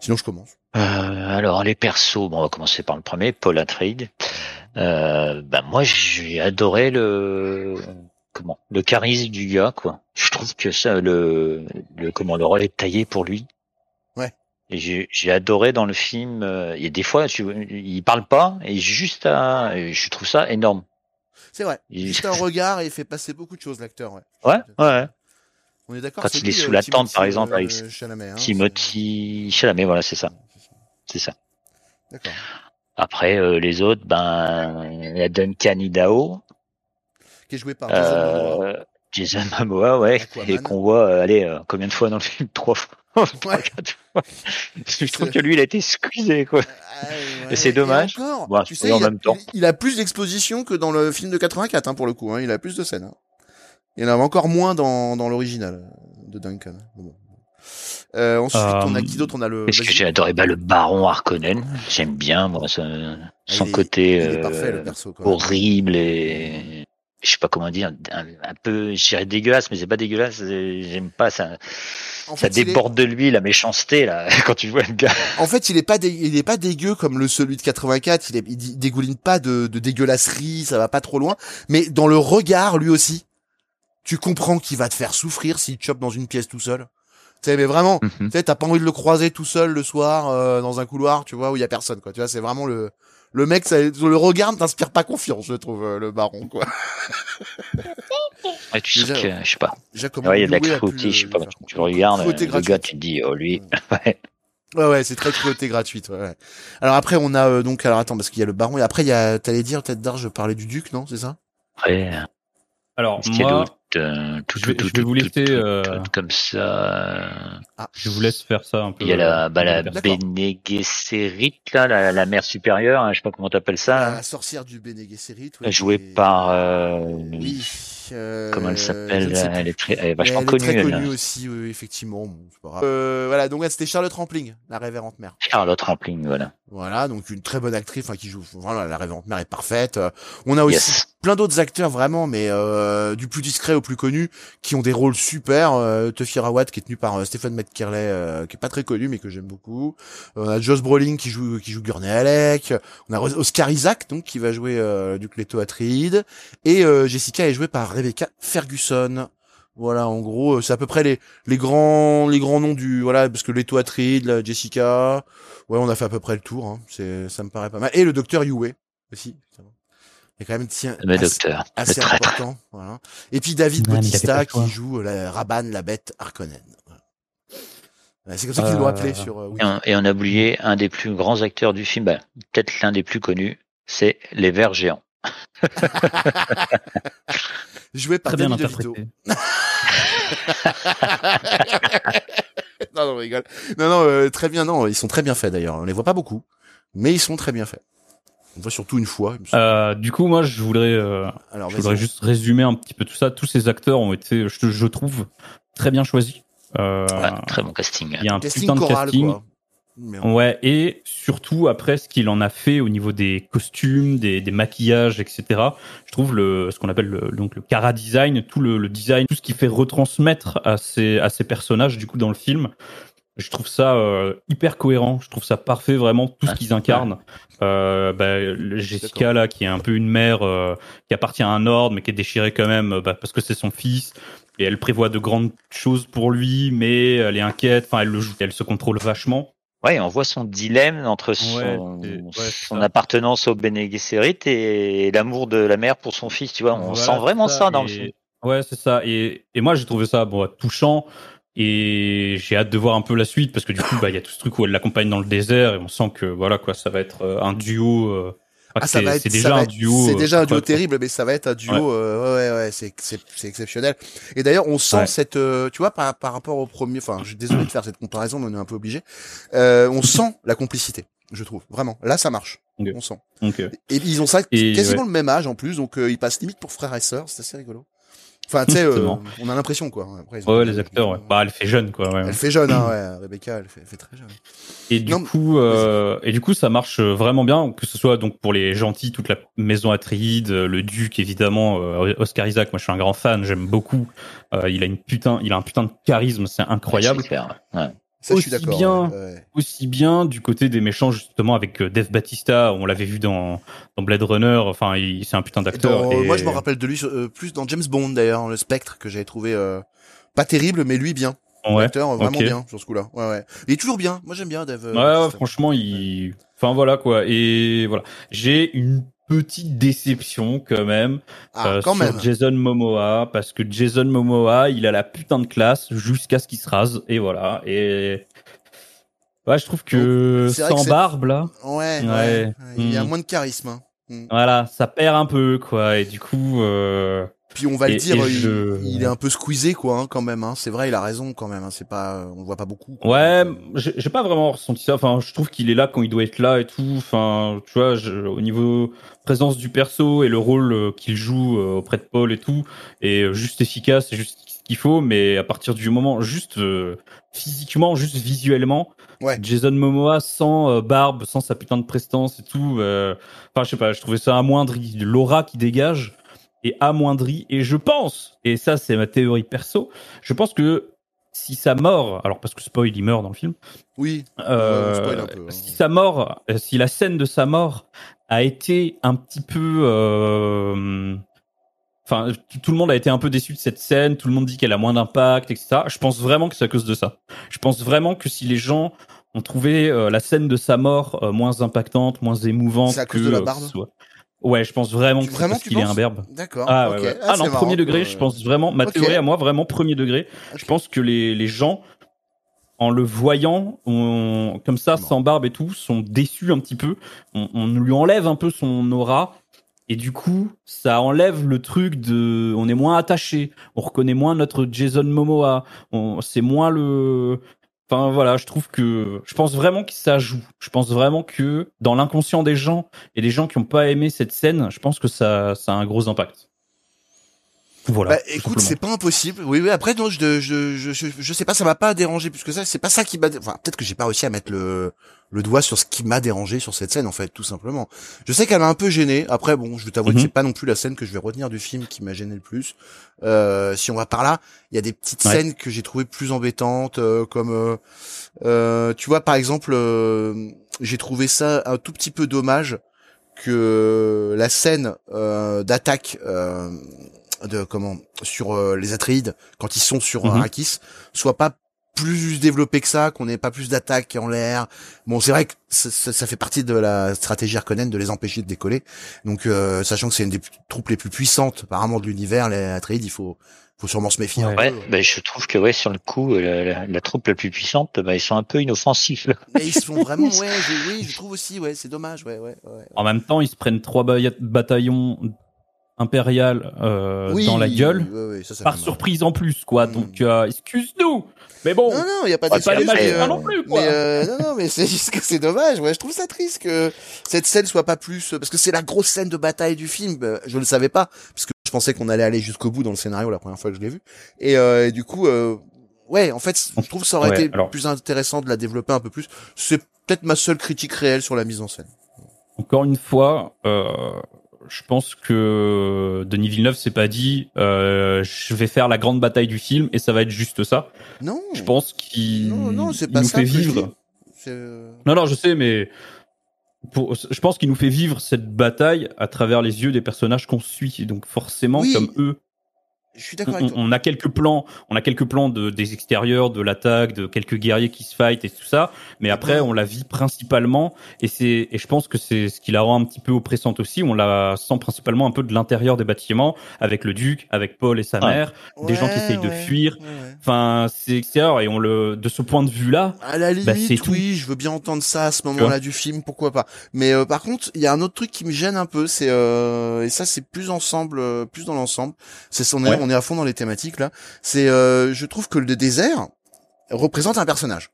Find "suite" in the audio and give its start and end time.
253.24-253.52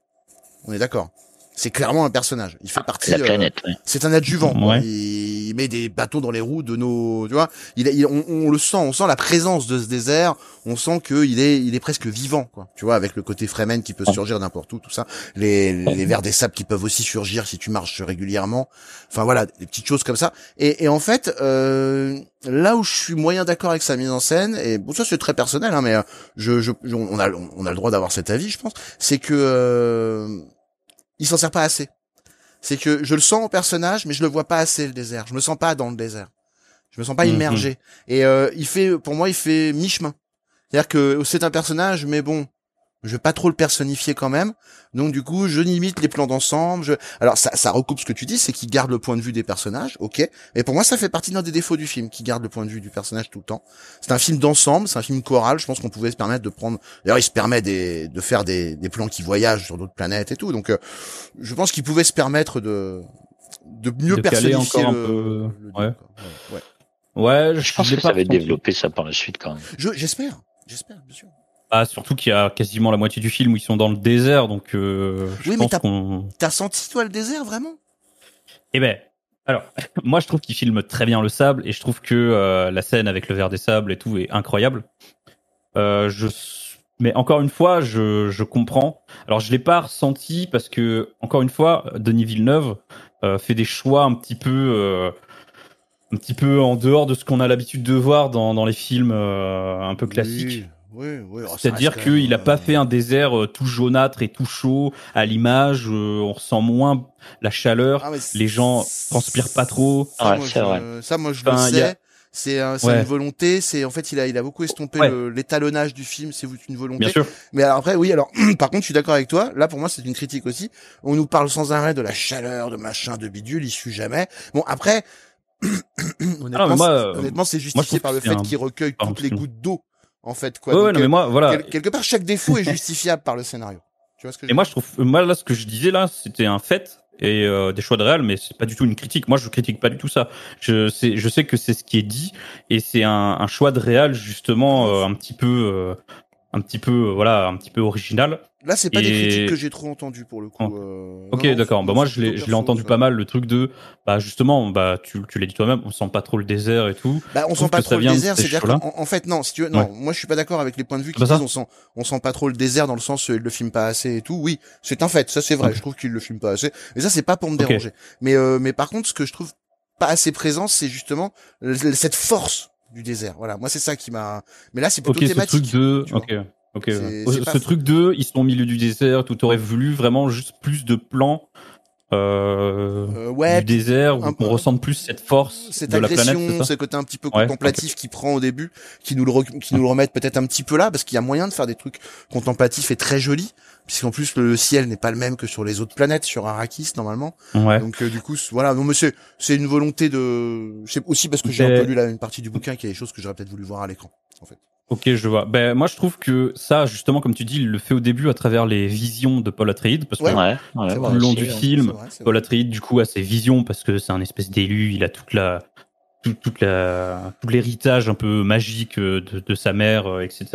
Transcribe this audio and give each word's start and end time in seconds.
On 0.67 0.73
est 0.73 0.79
d'accord. 0.79 1.11
C'est 1.55 1.71
clairement 1.71 2.05
un 2.05 2.11
personnage. 2.11 2.59
Il 2.63 2.71
fait 2.71 2.83
partie. 2.83 3.13
La 3.13 3.19
euh, 3.19 3.25
planète, 3.25 3.55
ouais. 3.65 3.75
c'est 3.85 4.05
un 4.05 4.13
adjuvant. 4.13 4.53
Ouais. 4.69 4.81
Il, 4.83 5.34
il 5.55 5.57
met 5.57 5.69
des 5.69 5.89
bâtons 5.89 6.21
dans 6.21 6.33
les 6.33 6.41
roues 6.41 6.63
de 6.65 6.75
nos, 6.75 7.29
tu 7.29 7.35
vois. 7.35 7.49
Il, 7.77 7.87
il- 7.87 8.07
on, 8.07 8.25
on 8.29 8.51
le 8.51 8.59
sent, 8.59 8.77
on 8.77 8.93
sent 8.93 9.07
la 9.07 9.15
présence 9.17 9.67
de 9.69 9.79
ce 9.79 9.87
désert. 9.87 10.35
On 10.67 10.77
sent 10.77 11.01
que 11.01 11.25
il 11.25 11.39
est, 11.39 11.61
il 11.61 11.75
est 11.75 11.81
presque 11.81 12.07
vivant, 12.07 12.45
quoi. 12.45 12.69
Tu 12.77 12.85
vois, 12.85 12.97
avec 12.97 13.15
le 13.17 13.23
côté 13.23 13.47
Fremen 13.47 13.83
qui 13.83 13.93
peut 13.93 14.05
surgir 14.07 14.41
n'importe 14.41 14.73
où, 14.73 14.79
tout 14.81 14.91
ça. 14.91 15.07
Les, 15.37 15.73
les 15.73 16.07
vers 16.07 16.23
des 16.23 16.33
sables 16.33 16.55
qui 16.55 16.65
peuvent 16.65 16.83
aussi 16.83 17.03
surgir 17.03 17.47
si 17.47 17.59
tu 17.59 17.71
marches 17.71 18.03
régulièrement. 18.03 18.69
Enfin 19.11 19.23
voilà, 19.25 19.47
des 19.47 19.67
petites 19.67 19.87
choses 19.87 20.03
comme 20.03 20.17
ça. 20.17 20.33
Et, 20.59 20.85
et 20.85 20.89
en 20.89 20.99
fait, 20.99 21.33
euh, 21.41 22.19
là 22.45 22.77
où 22.77 22.83
je 22.83 22.95
suis 22.95 23.15
moyen 23.15 23.45
d'accord 23.45 23.71
avec 23.71 23.83
sa 23.83 23.97
mise 23.97 24.11
en 24.11 24.21
scène, 24.21 24.57
et 24.57 24.79
bon 24.79 24.93
ça 24.93 25.05
c'est 25.05 25.19
très 25.19 25.35
personnel, 25.35 25.73
hein, 25.75 25.83
mais 25.83 25.95
euh, 25.95 26.03
je, 26.37 26.61
je, 26.61 26.73
je- 26.83 26.95
on 26.97 27.19
a, 27.19 27.31
on 27.31 27.67
a 27.67 27.71
le 27.71 27.77
droit 27.77 27.91
d'avoir 27.91 28.11
cet 28.11 28.31
avis, 28.31 28.49
je 28.51 28.59
pense. 28.59 28.73
C'est 28.99 29.19
que 29.19 29.35
euh, 29.37 30.27
il 31.19 31.27
s'en 31.27 31.37
sert 31.37 31.51
pas 31.51 31.63
assez 31.63 31.89
c'est 32.65 32.77
que 32.79 33.05
je 33.05 33.15
le 33.15 33.21
sens 33.21 33.45
au 33.45 33.49
personnage, 33.49 34.07
mais 34.07 34.15
je 34.15 34.23
le 34.23 34.29
vois 34.29 34.45
pas 34.49 34.59
assez 34.59 34.87
le 34.87 34.93
désert. 34.93 35.27
Je 35.29 35.35
me 35.35 35.41
sens 35.41 35.57
pas 35.59 35.75
dans 35.75 35.91
le 35.91 35.97
désert. 35.97 36.29
Je 36.91 37.01
me 37.01 37.05
sens 37.05 37.15
pas 37.17 37.27
Mhm. 37.27 37.35
immergé. 37.35 37.77
Et 38.09 38.25
euh, 38.25 38.51
il 38.57 38.67
fait, 38.67 38.97
pour 38.99 39.15
moi, 39.15 39.29
il 39.29 39.35
fait 39.35 39.73
mi-chemin. 39.73 40.15
C'est-à-dire 40.71 40.89
que 40.89 41.23
c'est 41.25 41.45
un 41.45 41.51
personnage, 41.51 42.07
mais 42.07 42.23
bon, 42.23 42.47
je 43.05 43.11
vais 43.13 43.19
pas 43.19 43.33
trop 43.33 43.49
le 43.49 43.55
personnifier 43.55 44.15
quand 44.15 44.29
même. 44.31 44.53
Donc 44.95 45.13
du 45.13 45.23
coup, 45.23 45.47
je 45.47 45.61
limite 45.61 46.01
les 46.01 46.09
plans 46.09 46.27
d'ensemble. 46.27 46.83
Je... 46.85 46.95
Alors 47.21 47.37
ça, 47.39 47.51
ça 47.55 47.71
recoupe 47.71 48.01
ce 48.01 48.05
que 48.05 48.13
tu 48.13 48.25
dis, 48.27 48.39
c'est 48.39 48.53
qu'il 48.53 48.71
garde 48.71 48.91
le 48.91 48.99
point 48.99 49.17
de 49.17 49.21
vue 49.23 49.33
des 49.33 49.43
personnages, 49.43 49.97
ok. 50.01 50.29
Mais 50.55 50.63
pour 50.65 50.75
moi, 50.75 50.83
ça 50.85 50.97
fait 50.97 51.09
partie 51.09 51.31
d'un 51.31 51.43
des 51.43 51.53
défauts 51.53 51.77
du 51.77 51.87
film, 51.87 52.11
qui 52.11 52.23
garde 52.23 52.43
le 52.43 52.49
point 52.49 52.65
de 52.65 52.71
vue 52.71 52.81
du 52.81 52.91
personnage 52.91 53.31
tout 53.31 53.39
le 53.41 53.45
temps. 53.45 53.63
C'est 54.01 54.13
un 54.13 54.19
film 54.19 54.39
d'ensemble, 54.39 54.89
c'est 54.89 54.99
un 54.99 55.03
film 55.03 55.23
choral. 55.23 55.59
Je 55.59 55.67
pense 55.67 55.81
qu'on 55.81 55.91
pouvait 55.91 56.11
se 56.11 56.17
permettre 56.17 56.43
de 56.43 56.49
prendre. 56.49 56.79
D'ailleurs, 57.05 57.19
il 57.19 57.23
se 57.23 57.31
permet 57.31 57.63
des, 57.63 58.09
de 58.09 58.21
faire 58.21 58.45
des, 58.45 58.75
des 58.77 58.89
plans 58.89 59.09
qui 59.09 59.23
voyagent 59.23 59.65
sur 59.67 59.77
d'autres 59.79 59.95
planètes 59.95 60.33
et 60.33 60.37
tout. 60.37 60.51
Donc, 60.53 60.71
euh, 60.71 60.79
je 61.41 61.55
pense 61.55 61.73
qu'il 61.73 61.83
pouvait 61.85 62.05
se 62.05 62.13
permettre 62.13 62.61
de 62.61 63.03
de 63.67 63.91
mieux 63.91 64.17
De 64.17 64.21
caler 64.21 64.51
personnifier 64.51 64.85
encore 64.85 64.89
un 64.91 64.93
le, 64.93 65.07
peu, 65.07 65.51
le 65.61 65.71
ouais. 65.75 65.93
Ouais, 66.53 66.61
ouais. 67.17 67.53
ouais, 67.55 67.61
Je 67.61 67.75
pense 67.75 67.91
que 67.91 68.01
ça 68.01 68.13
va 68.13 68.25
développé 68.25 68.73
ça 68.73 68.91
par 68.91 69.05
la 69.05 69.13
suite 69.13 69.39
quand 69.39 69.55
même. 69.55 69.63
Je- 69.79 69.93
J'espère, 69.95 70.41
j'espère, 70.67 70.99
bien 71.07 71.15
sûr. 71.15 71.29
Ah, 71.77 71.85
surtout 71.87 72.15
qu'il 72.15 72.31
y 72.31 72.33
a 72.33 72.51
quasiment 72.51 72.93
la 72.93 72.97
moitié 72.97 73.21
du 73.21 73.31
film 73.31 73.53
où 73.53 73.57
ils 73.57 73.61
sont 73.61 73.77
dans 73.77 73.89
le 73.89 73.97
désert, 73.97 74.47
donc 74.47 74.75
euh, 74.77 75.29
je 75.43 75.51
Oui, 75.51 75.57
mais 75.57 75.65
pense 75.65 75.71
t'as- 75.73 75.79
qu'on. 75.81 76.29
T'as 76.39 76.51
senti 76.51 76.89
toi 76.89 77.03
le 77.03 77.09
désert 77.11 77.45
vraiment? 77.45 77.75
Eh 78.73 78.79
ben, 78.79 78.97
alors, 79.47 79.63
moi 80.05 80.21
je 80.21 80.29
trouve 80.29 80.41
qu'il 80.41 80.55
filme 80.55 80.85
très 80.85 81.05
bien 81.05 81.21
le 81.21 81.29
sable 81.29 81.63
et 81.67 81.73
je 81.73 81.81
trouve 81.81 82.01
que 82.01 82.15
euh, 82.15 82.71
la 82.71 82.81
scène 82.83 83.09
avec 83.09 83.29
le 83.29 83.35
verre 83.35 83.49
des 83.49 83.57
sables 83.57 83.91
et 83.91 83.99
tout 83.99 84.17
est 84.19 84.31
incroyable. 84.31 84.85
Euh, 85.77 86.09
je, 86.11 86.29
mais 87.01 87.13
encore 87.17 87.41
une 87.41 87.49
fois, 87.49 87.81
je, 87.81 88.31
je 88.31 88.45
comprends. 88.45 89.03
Alors 89.27 89.41
je 89.41 89.51
l'ai 89.51 89.59
pas 89.59 89.81
ressenti 89.81 90.47
parce 90.47 90.69
que 90.69 91.09
encore 91.21 91.43
une 91.43 91.49
fois, 91.51 91.91
Denis 91.97 92.25
Villeneuve 92.25 92.77
euh, 93.25 93.37
fait 93.39 93.55
des 93.55 93.65
choix 93.65 94.05
un 94.05 94.15
petit 94.15 94.37
peu. 94.37 94.51
euh, 94.77 95.11
un 96.13 96.17
petit 96.17 96.35
peu 96.35 96.61
en 96.61 96.77
dehors 96.77 97.07
de 97.07 97.15
ce 97.15 97.25
qu'on 97.25 97.41
a 97.41 97.49
l'habitude 97.49 97.83
de 97.83 97.95
voir 97.95 98.31
dans, 98.31 98.55
dans 98.55 98.65
les 98.67 98.73
films 98.73 99.11
euh, 99.13 99.81
un 99.81 99.97
peu 99.97 100.07
classiques. 100.07 100.47
Oui, 100.47 100.65
oui, 100.95 101.07
oui. 101.31 101.43
oh, 101.49 101.57
C'est-à-dire 101.59 101.97
qu'il 101.97 102.33
a 102.33 102.37
euh, 102.39 102.41
pas 102.43 102.57
fait 102.57 102.75
un 102.77 102.85
désert 102.85 103.37
euh, 103.37 103.47
tout 103.47 103.67
jaunâtre 103.67 104.23
et 104.23 104.29
tout 104.29 104.47
chaud 104.47 104.93
à 105.15 105.27
l'image. 105.27 105.87
euh, 105.89 106.21
on 106.21 106.33
ressent 106.33 106.61
moins 106.61 107.07
la 107.43 107.51
chaleur. 107.51 108.03
Ah, 108.05 108.11
les 108.35 108.49
gens 108.49 108.85
transpirent 109.11 109.53
pas 109.53 109.67
trop. 109.67 110.09
Ça, 110.19 110.31
Ouais, 110.33 110.37
moi, 110.39 110.47
c'est 110.47 110.61
je, 110.61 110.65
vrai. 110.65 110.83
ça, 111.03 111.19
moi, 111.19 111.33
je 111.33 111.41
Enfin, 111.47 111.71
le 111.71 111.83
a- 111.83 111.89
sais. 111.89 111.97
C'est 112.37 112.59
un- 112.61 112.77
Ouais. 112.79 112.99
une 112.99 113.05
volonté. 113.05 113.61
C'est 113.61 113.85
en 113.85 113.91
fait, 113.91 114.11
il 114.11 114.19
a, 114.19 114.27
il 114.27 114.37
a 114.37 114.43
beaucoup 114.43 114.65
estompé 114.65 114.99
Ouais. 114.99 115.31
l'étalonnage 115.33 115.95
du 115.95 116.03
film. 116.03 116.33
C'est 116.33 116.49
une 116.69 116.77
volonté. 116.77 116.99
Bien 116.99 117.09
sûr. 117.11 117.27
Mais 117.53 117.63
alors 117.63 117.77
après, 117.79 117.95
oui. 117.95 118.11
Alors, 118.13 118.29
par 118.59 118.71
contre, 118.71 118.81
je 118.83 118.87
suis 118.87 118.95
d'accord 118.95 119.15
avec 119.15 119.29
toi. 119.29 119.53
Là, 119.55 119.69
pour 119.69 119.79
moi, 119.79 119.89
c'est 119.89 120.03
une 120.05 120.15
critique 120.15 120.45
aussi. 120.47 120.69
On 121.05 121.15
nous 121.15 121.27
parle 121.27 121.49
sans 121.49 121.71
arrêt 121.71 121.95
de 121.95 122.03
la 122.03 122.13
chaleur, 122.13 122.71
de 122.71 122.77
machin, 122.77 123.17
de 123.19 123.29
bidule. 123.29 123.65
Il 123.65 123.71
suit 123.71 123.93
jamais. 123.93 124.27
Bon, 124.53 124.65
après, 124.67 125.05
honnêtement, 126.41 126.77
Ah 126.85 126.91
euh, 126.91 127.15
honnêtement, 127.15 127.45
c'est 127.45 127.61
justifié 127.61 128.01
par 128.01 128.13
le 128.13 128.21
fait 128.21 128.31
un- 128.31 128.43
qu'il 128.43 128.59
recueille 128.59 128.95
toutes 128.99 129.21
les 129.21 129.31
gouttes 129.31 129.61
d'eau, 129.61 129.83
en 130.25 130.35
fait, 130.35 130.59
quoi. 130.59 130.75
Ouais, 130.75 130.81
Donc, 130.87 130.95
non, 130.95 130.99
mais 131.01 131.05
euh, 131.07 131.09
moi, 131.09 131.27
voilà. 131.27 131.57
quel- 131.57 131.67
quelque 131.67 131.89
part, 131.91 132.03
chaque 132.03 132.25
défaut 132.25 132.57
est 132.59 132.65
justifiable 132.65 133.23
par 133.23 133.37
le 133.37 133.43
scénario. 133.43 133.79
Tu 134.19 134.27
vois 134.27 134.33
ce 134.33 134.39
que 134.39 134.47
je 134.47 134.51
Et 134.51 134.55
moi, 134.55 134.65
je 134.65 134.71
trouve, 134.71 134.85
moi, 134.99 135.23
là, 135.23 135.35
ce 135.35 135.45
que 135.45 135.55
je 135.55 135.67
disais 135.67 135.91
là, 135.91 136.09
c'était 136.09 136.47
un 136.47 136.59
fait. 136.59 136.99
et 137.21 137.45
euh, 137.47 137.73
des 137.73 137.81
choix 137.81 137.97
de 137.97 138.03
réal, 138.03 138.23
mais 138.23 138.37
c'est 138.37 138.59
pas 138.59 138.67
du 138.67 138.75
tout 138.75 138.85
une 138.85 138.97
critique. 138.97 139.29
Moi, 139.29 139.39
je 139.39 139.49
critique 139.49 139.79
pas 139.79 139.89
du 139.89 139.99
tout 139.99 140.09
ça. 140.09 140.29
Je 140.61 140.89
sais, 140.89 141.17
je 141.17 141.29
sais 141.29 141.45
que 141.45 141.57
c'est 141.57 141.73
ce 141.73 141.85
qui 141.85 141.97
est 141.99 142.03
dit 142.03 142.33
et 142.71 142.81
c'est 142.81 143.05
un, 143.05 143.37
un 143.39 143.47
choix 143.47 143.71
de 143.71 143.79
réal 143.79 144.15
justement 144.15 144.89
euh, 144.89 145.05
un 145.05 145.15
petit 145.15 145.33
peu, 145.33 145.47
euh, 145.47 145.95
un 146.57 146.61
petit 146.61 146.79
peu, 146.79 146.91
euh, 147.09 147.13
voilà, 147.13 147.47
un 147.49 147.57
petit 147.57 147.71
peu 147.71 147.81
original. 147.81 148.39
Là, 148.67 148.77
c'est 148.77 148.89
pas 148.89 149.03
des 149.03 149.11
critiques 149.13 149.49
que 149.51 149.57
j'ai 149.57 149.69
trop 149.69 149.91
entendues 149.91 150.25
pour 150.25 150.41
le 150.41 150.49
coup. 150.49 150.63
Oh. 150.65 150.75
euh, 150.75 151.29
Ok, 151.33 151.47
d'accord. 151.55 151.83
c'est- 151.83 151.87
Bah 151.87 151.93
moi, 151.93 152.07
c'est 152.07 152.13
je 152.13 152.21
l'ai, 152.23 152.37
je 152.39 152.47
l'ai 152.47 152.55
entendu 152.55 152.81
ça. 152.81 152.87
pas 152.89 152.97
mal 152.97 153.13
le 153.13 153.25
truc 153.27 153.45
de, 153.45 153.71
bah 154.07 154.19
justement, 154.19 154.71
bah 154.71 154.97
tu, 155.03 155.21
tu 155.29 155.39
l'as 155.39 155.45
dit 155.47 155.53
toi-même, 155.53 155.83
on 155.85 155.91
sent 155.91 156.09
pas 156.11 156.23
trop 156.23 156.39
le 156.39 156.45
désert 156.45 156.89
et 156.89 156.95
tout. 156.95 157.23
Bah, 157.35 157.45
on 157.51 157.55
sent 157.55 157.69
pas 157.69 157.83
trop 157.83 157.97
le 157.97 158.03
désert, 158.07 158.37
ces 158.37 158.43
c'est-à-dire 158.43 158.61
shows-là. 158.63 158.79
qu'en 158.79 158.95
en 158.97 159.05
fait, 159.05 159.27
non, 159.27 159.43
si 159.43 159.53
tu 159.53 159.63
veux, 159.65 159.69
non, 159.69 159.81
Ouais. 159.81 159.91
moi 159.93 160.13
je 160.15 160.19
suis 160.19 160.27
pas 160.27 160.37
d'accord 160.37 160.61
avec 160.61 160.79
les 160.79 160.85
points 160.85 160.99
de 160.99 161.03
vue 161.03 161.13
qui 161.13 161.21
Bah, 161.21 161.27
disent 161.27 161.43
on 161.43 161.49
sent, 161.49 161.67
on 161.97 162.05
sent 162.05 162.21
pas 162.21 162.33
trop 162.33 162.49
le 162.49 162.55
désert 162.55 162.87
dans 162.87 162.95
le 162.95 163.01
sens 163.01 163.29
où 163.29 163.35
il 163.35 163.41
le 163.43 163.51
filme 163.51 163.71
pas 163.71 163.87
assez 163.87 164.17
et 164.17 164.23
tout. 164.23 164.37
Oui, 164.41 164.59
c'est 164.81 165.03
un 165.03 165.09
fait, 165.09 165.29
ça 165.29 165.43
c'est 165.43 165.57
vrai, 165.57 165.75
je 165.75 165.81
trouve 165.83 165.95
qu'il 165.95 166.11
le 166.13 166.21
filme 166.21 166.39
pas 166.39 166.53
assez. 166.53 166.71
Mais 166.97 167.03
ça 167.03 167.11
c'est 167.11 167.23
pas 167.23 167.37
pour 167.37 167.51
me 167.51 167.59
déranger. 167.59 167.91
Mais, 168.23 168.35
euh, 168.35 168.59
mais 168.59 168.73
par 168.73 168.89
contre, 168.89 169.07
ce 169.09 169.13
que 169.13 169.27
je 169.27 169.33
trouve 169.35 169.53
pas 169.99 170.07
assez 170.07 170.33
présent, 170.33 170.69
c'est 170.69 170.89
justement 170.89 171.35
cette 171.93 172.15
force 172.15 172.71
du 172.95 173.03
désert. 173.03 173.35
Voilà, 173.37 173.57
moi 173.59 173.69
c'est 173.69 173.79
ça 173.79 173.97
qui 173.97 174.11
m'a. 174.11 174.43
Mais 174.73 174.81
là 174.81 174.89
c'est 174.91 175.03
plutôt 175.03 175.19
Ok, 175.19 175.25
ce 175.27 175.33
thématique. 175.33 175.63
truc 175.71 175.73
de, 175.75 176.05
ok. 176.13 176.35
C'est- 176.87 177.25
c'est 177.31 177.45
pas 177.45 177.53
Ce 177.53 177.59
fou. 177.59 177.65
truc 177.65 177.83
de, 177.83 178.15
ils 178.17 178.25
sont 178.25 178.41
au 178.41 178.43
milieu 178.43 178.67
du 178.67 178.77
désert, 178.79 179.25
tout 179.25 179.45
aurait 179.45 179.57
voulu 179.57 179.93
vraiment 179.95 180.29
juste 180.29 180.55
plus 180.63 180.85
de 180.85 180.97
plans. 180.97 181.49
Euh, 182.13 183.07
Euh, 183.17 183.29
ouais, 183.31 183.61
du 183.63 183.77
désert 183.77 184.19
où 184.19 184.25
on 184.39 184.49
ressente 184.49 184.81
plus 184.81 184.95
cette 184.95 185.21
force 185.21 185.69
cette 185.73 185.91
de 185.91 185.97
la 185.99 186.07
planète, 186.07 186.29
agression, 186.29 186.59
c'est 186.59 186.73
ce 186.75 186.75
côté 186.75 186.97
un 186.97 187.03
petit 187.03 187.19
peu 187.19 187.29
Ouais, 187.35 187.47
contemplatif 187.47 187.95
qui 187.95 188.09
prend 188.09 188.35
au 188.35 188.41
début, 188.41 188.71
qui 189.03 189.17
nous 189.17 189.25
le 189.25 189.33
re- 189.33 189.59
qui 189.59 189.75
nous 189.75 189.83
le 189.83 189.89
remettent 189.89 190.13
peut-être 190.13 190.37
un 190.37 190.47
petit 190.47 190.63
peu 190.63 190.77
là, 190.77 190.91
parce 190.91 191.03
qu'il 191.03 191.15
y 191.17 191.19
a 191.19 191.23
moyen 191.23 191.49
de 191.49 191.53
faire 191.53 191.67
des 191.67 191.75
trucs 191.75 191.99
contemplatifs 192.33 192.91
et 192.91 192.97
très 192.97 193.19
jolis, 193.19 193.55
puisqu'en 193.87 194.11
plus 194.11 194.37
le 194.37 194.57
ciel 194.57 194.89
n'est 194.89 194.97
pas 194.97 195.11
le 195.11 195.17
même 195.17 195.37
que 195.37 195.47
sur 195.47 195.65
les 195.65 195.81
autres 195.81 195.95
planètes, 195.95 196.25
sur 196.25 196.47
Arrakis 196.47 196.93
normalement. 196.97 197.37
Ouais. 197.55 197.81
Donc 197.81 198.03
euh, 198.03 198.09
du 198.09 198.21
coup 198.21 198.37
voilà, 198.53 198.75
non 198.75 198.85
mais 198.85 198.95
c'est 198.95 199.15
c'est 199.39 199.57
une 199.57 199.67
volonté 199.67 200.09
de, 200.09 200.73
c'est 200.87 201.03
aussi 201.07 201.29
parce 201.29 201.43
que 201.43 201.51
j'ai 201.51 201.65
un 201.65 201.81
peu 201.81 201.87
lu 201.87 201.95
là 201.95 202.05
une 202.05 202.19
partie 202.19 202.43
du 202.43 202.51
bouquin 202.51 202.77
qu'il 202.77 202.89
y 202.89 202.91
a 202.91 202.93
des 202.93 202.99
choses 202.99 203.13
que 203.13 203.21
j'aurais 203.21 203.35
peut-être 203.35 203.51
voulu 203.51 203.65
voir 203.65 203.83
à 203.83 203.87
l'écran. 203.87 204.11
En 204.41 204.47
fait. 204.47 204.59
Ok, 204.91 205.15
je 205.15 205.29
vois. 205.29 205.47
Ben 205.47 205.73
moi, 205.73 205.87
je 205.87 205.97
trouve 205.97 206.19
que 206.19 206.53
ça, 206.57 206.85
justement, 206.85 207.23
comme 207.23 207.35
tu 207.35 207.47
dis, 207.47 207.57
il 207.57 207.69
le 207.69 207.79
fait 207.79 207.95
au 207.95 208.01
début 208.01 208.29
à 208.29 208.35
travers 208.35 208.67
les 208.67 208.87
visions 208.87 209.41
de 209.41 209.51
Paul 209.51 209.71
Atreides, 209.71 210.05
parce 210.05 210.21
que 210.21 210.27
Ouais. 210.27 210.35
Ouais, 210.35 210.57
ouais, 210.75 210.91
C'est 210.91 210.99
moi 210.99 211.09
vrai, 211.09 211.15
le 211.15 211.21
long 211.21 211.33
du 211.33 211.47
film, 211.47 211.87
vrai, 211.91 212.09
Paul. 212.23 212.37
Atreides, 212.37 212.69
du 212.69 212.83
coup, 212.83 213.01
a 213.01 213.07
ses 213.07 213.23
visions 213.23 213.65
parce 213.65 213.83
que 213.83 213.97
c'est 213.97 214.13
un 214.13 214.21
espèce 214.21 214.51
d'élu. 214.51 214.93
Il 214.93 215.03
a 215.03 215.09
toute 215.09 215.33
la, 215.33 215.63
tout, 216.23 216.35
toute 216.35 216.61
la, 216.61 217.33
tout 217.41 217.49
l'héritage 217.49 218.11
un 218.11 218.15
peu 218.15 218.43
magique 218.43 218.99
euh, 218.99 219.23
de, 219.23 219.41
de 219.41 219.55
sa 219.55 219.73
mère, 219.73 220.07
euh, 220.07 220.21
etc. 220.21 220.47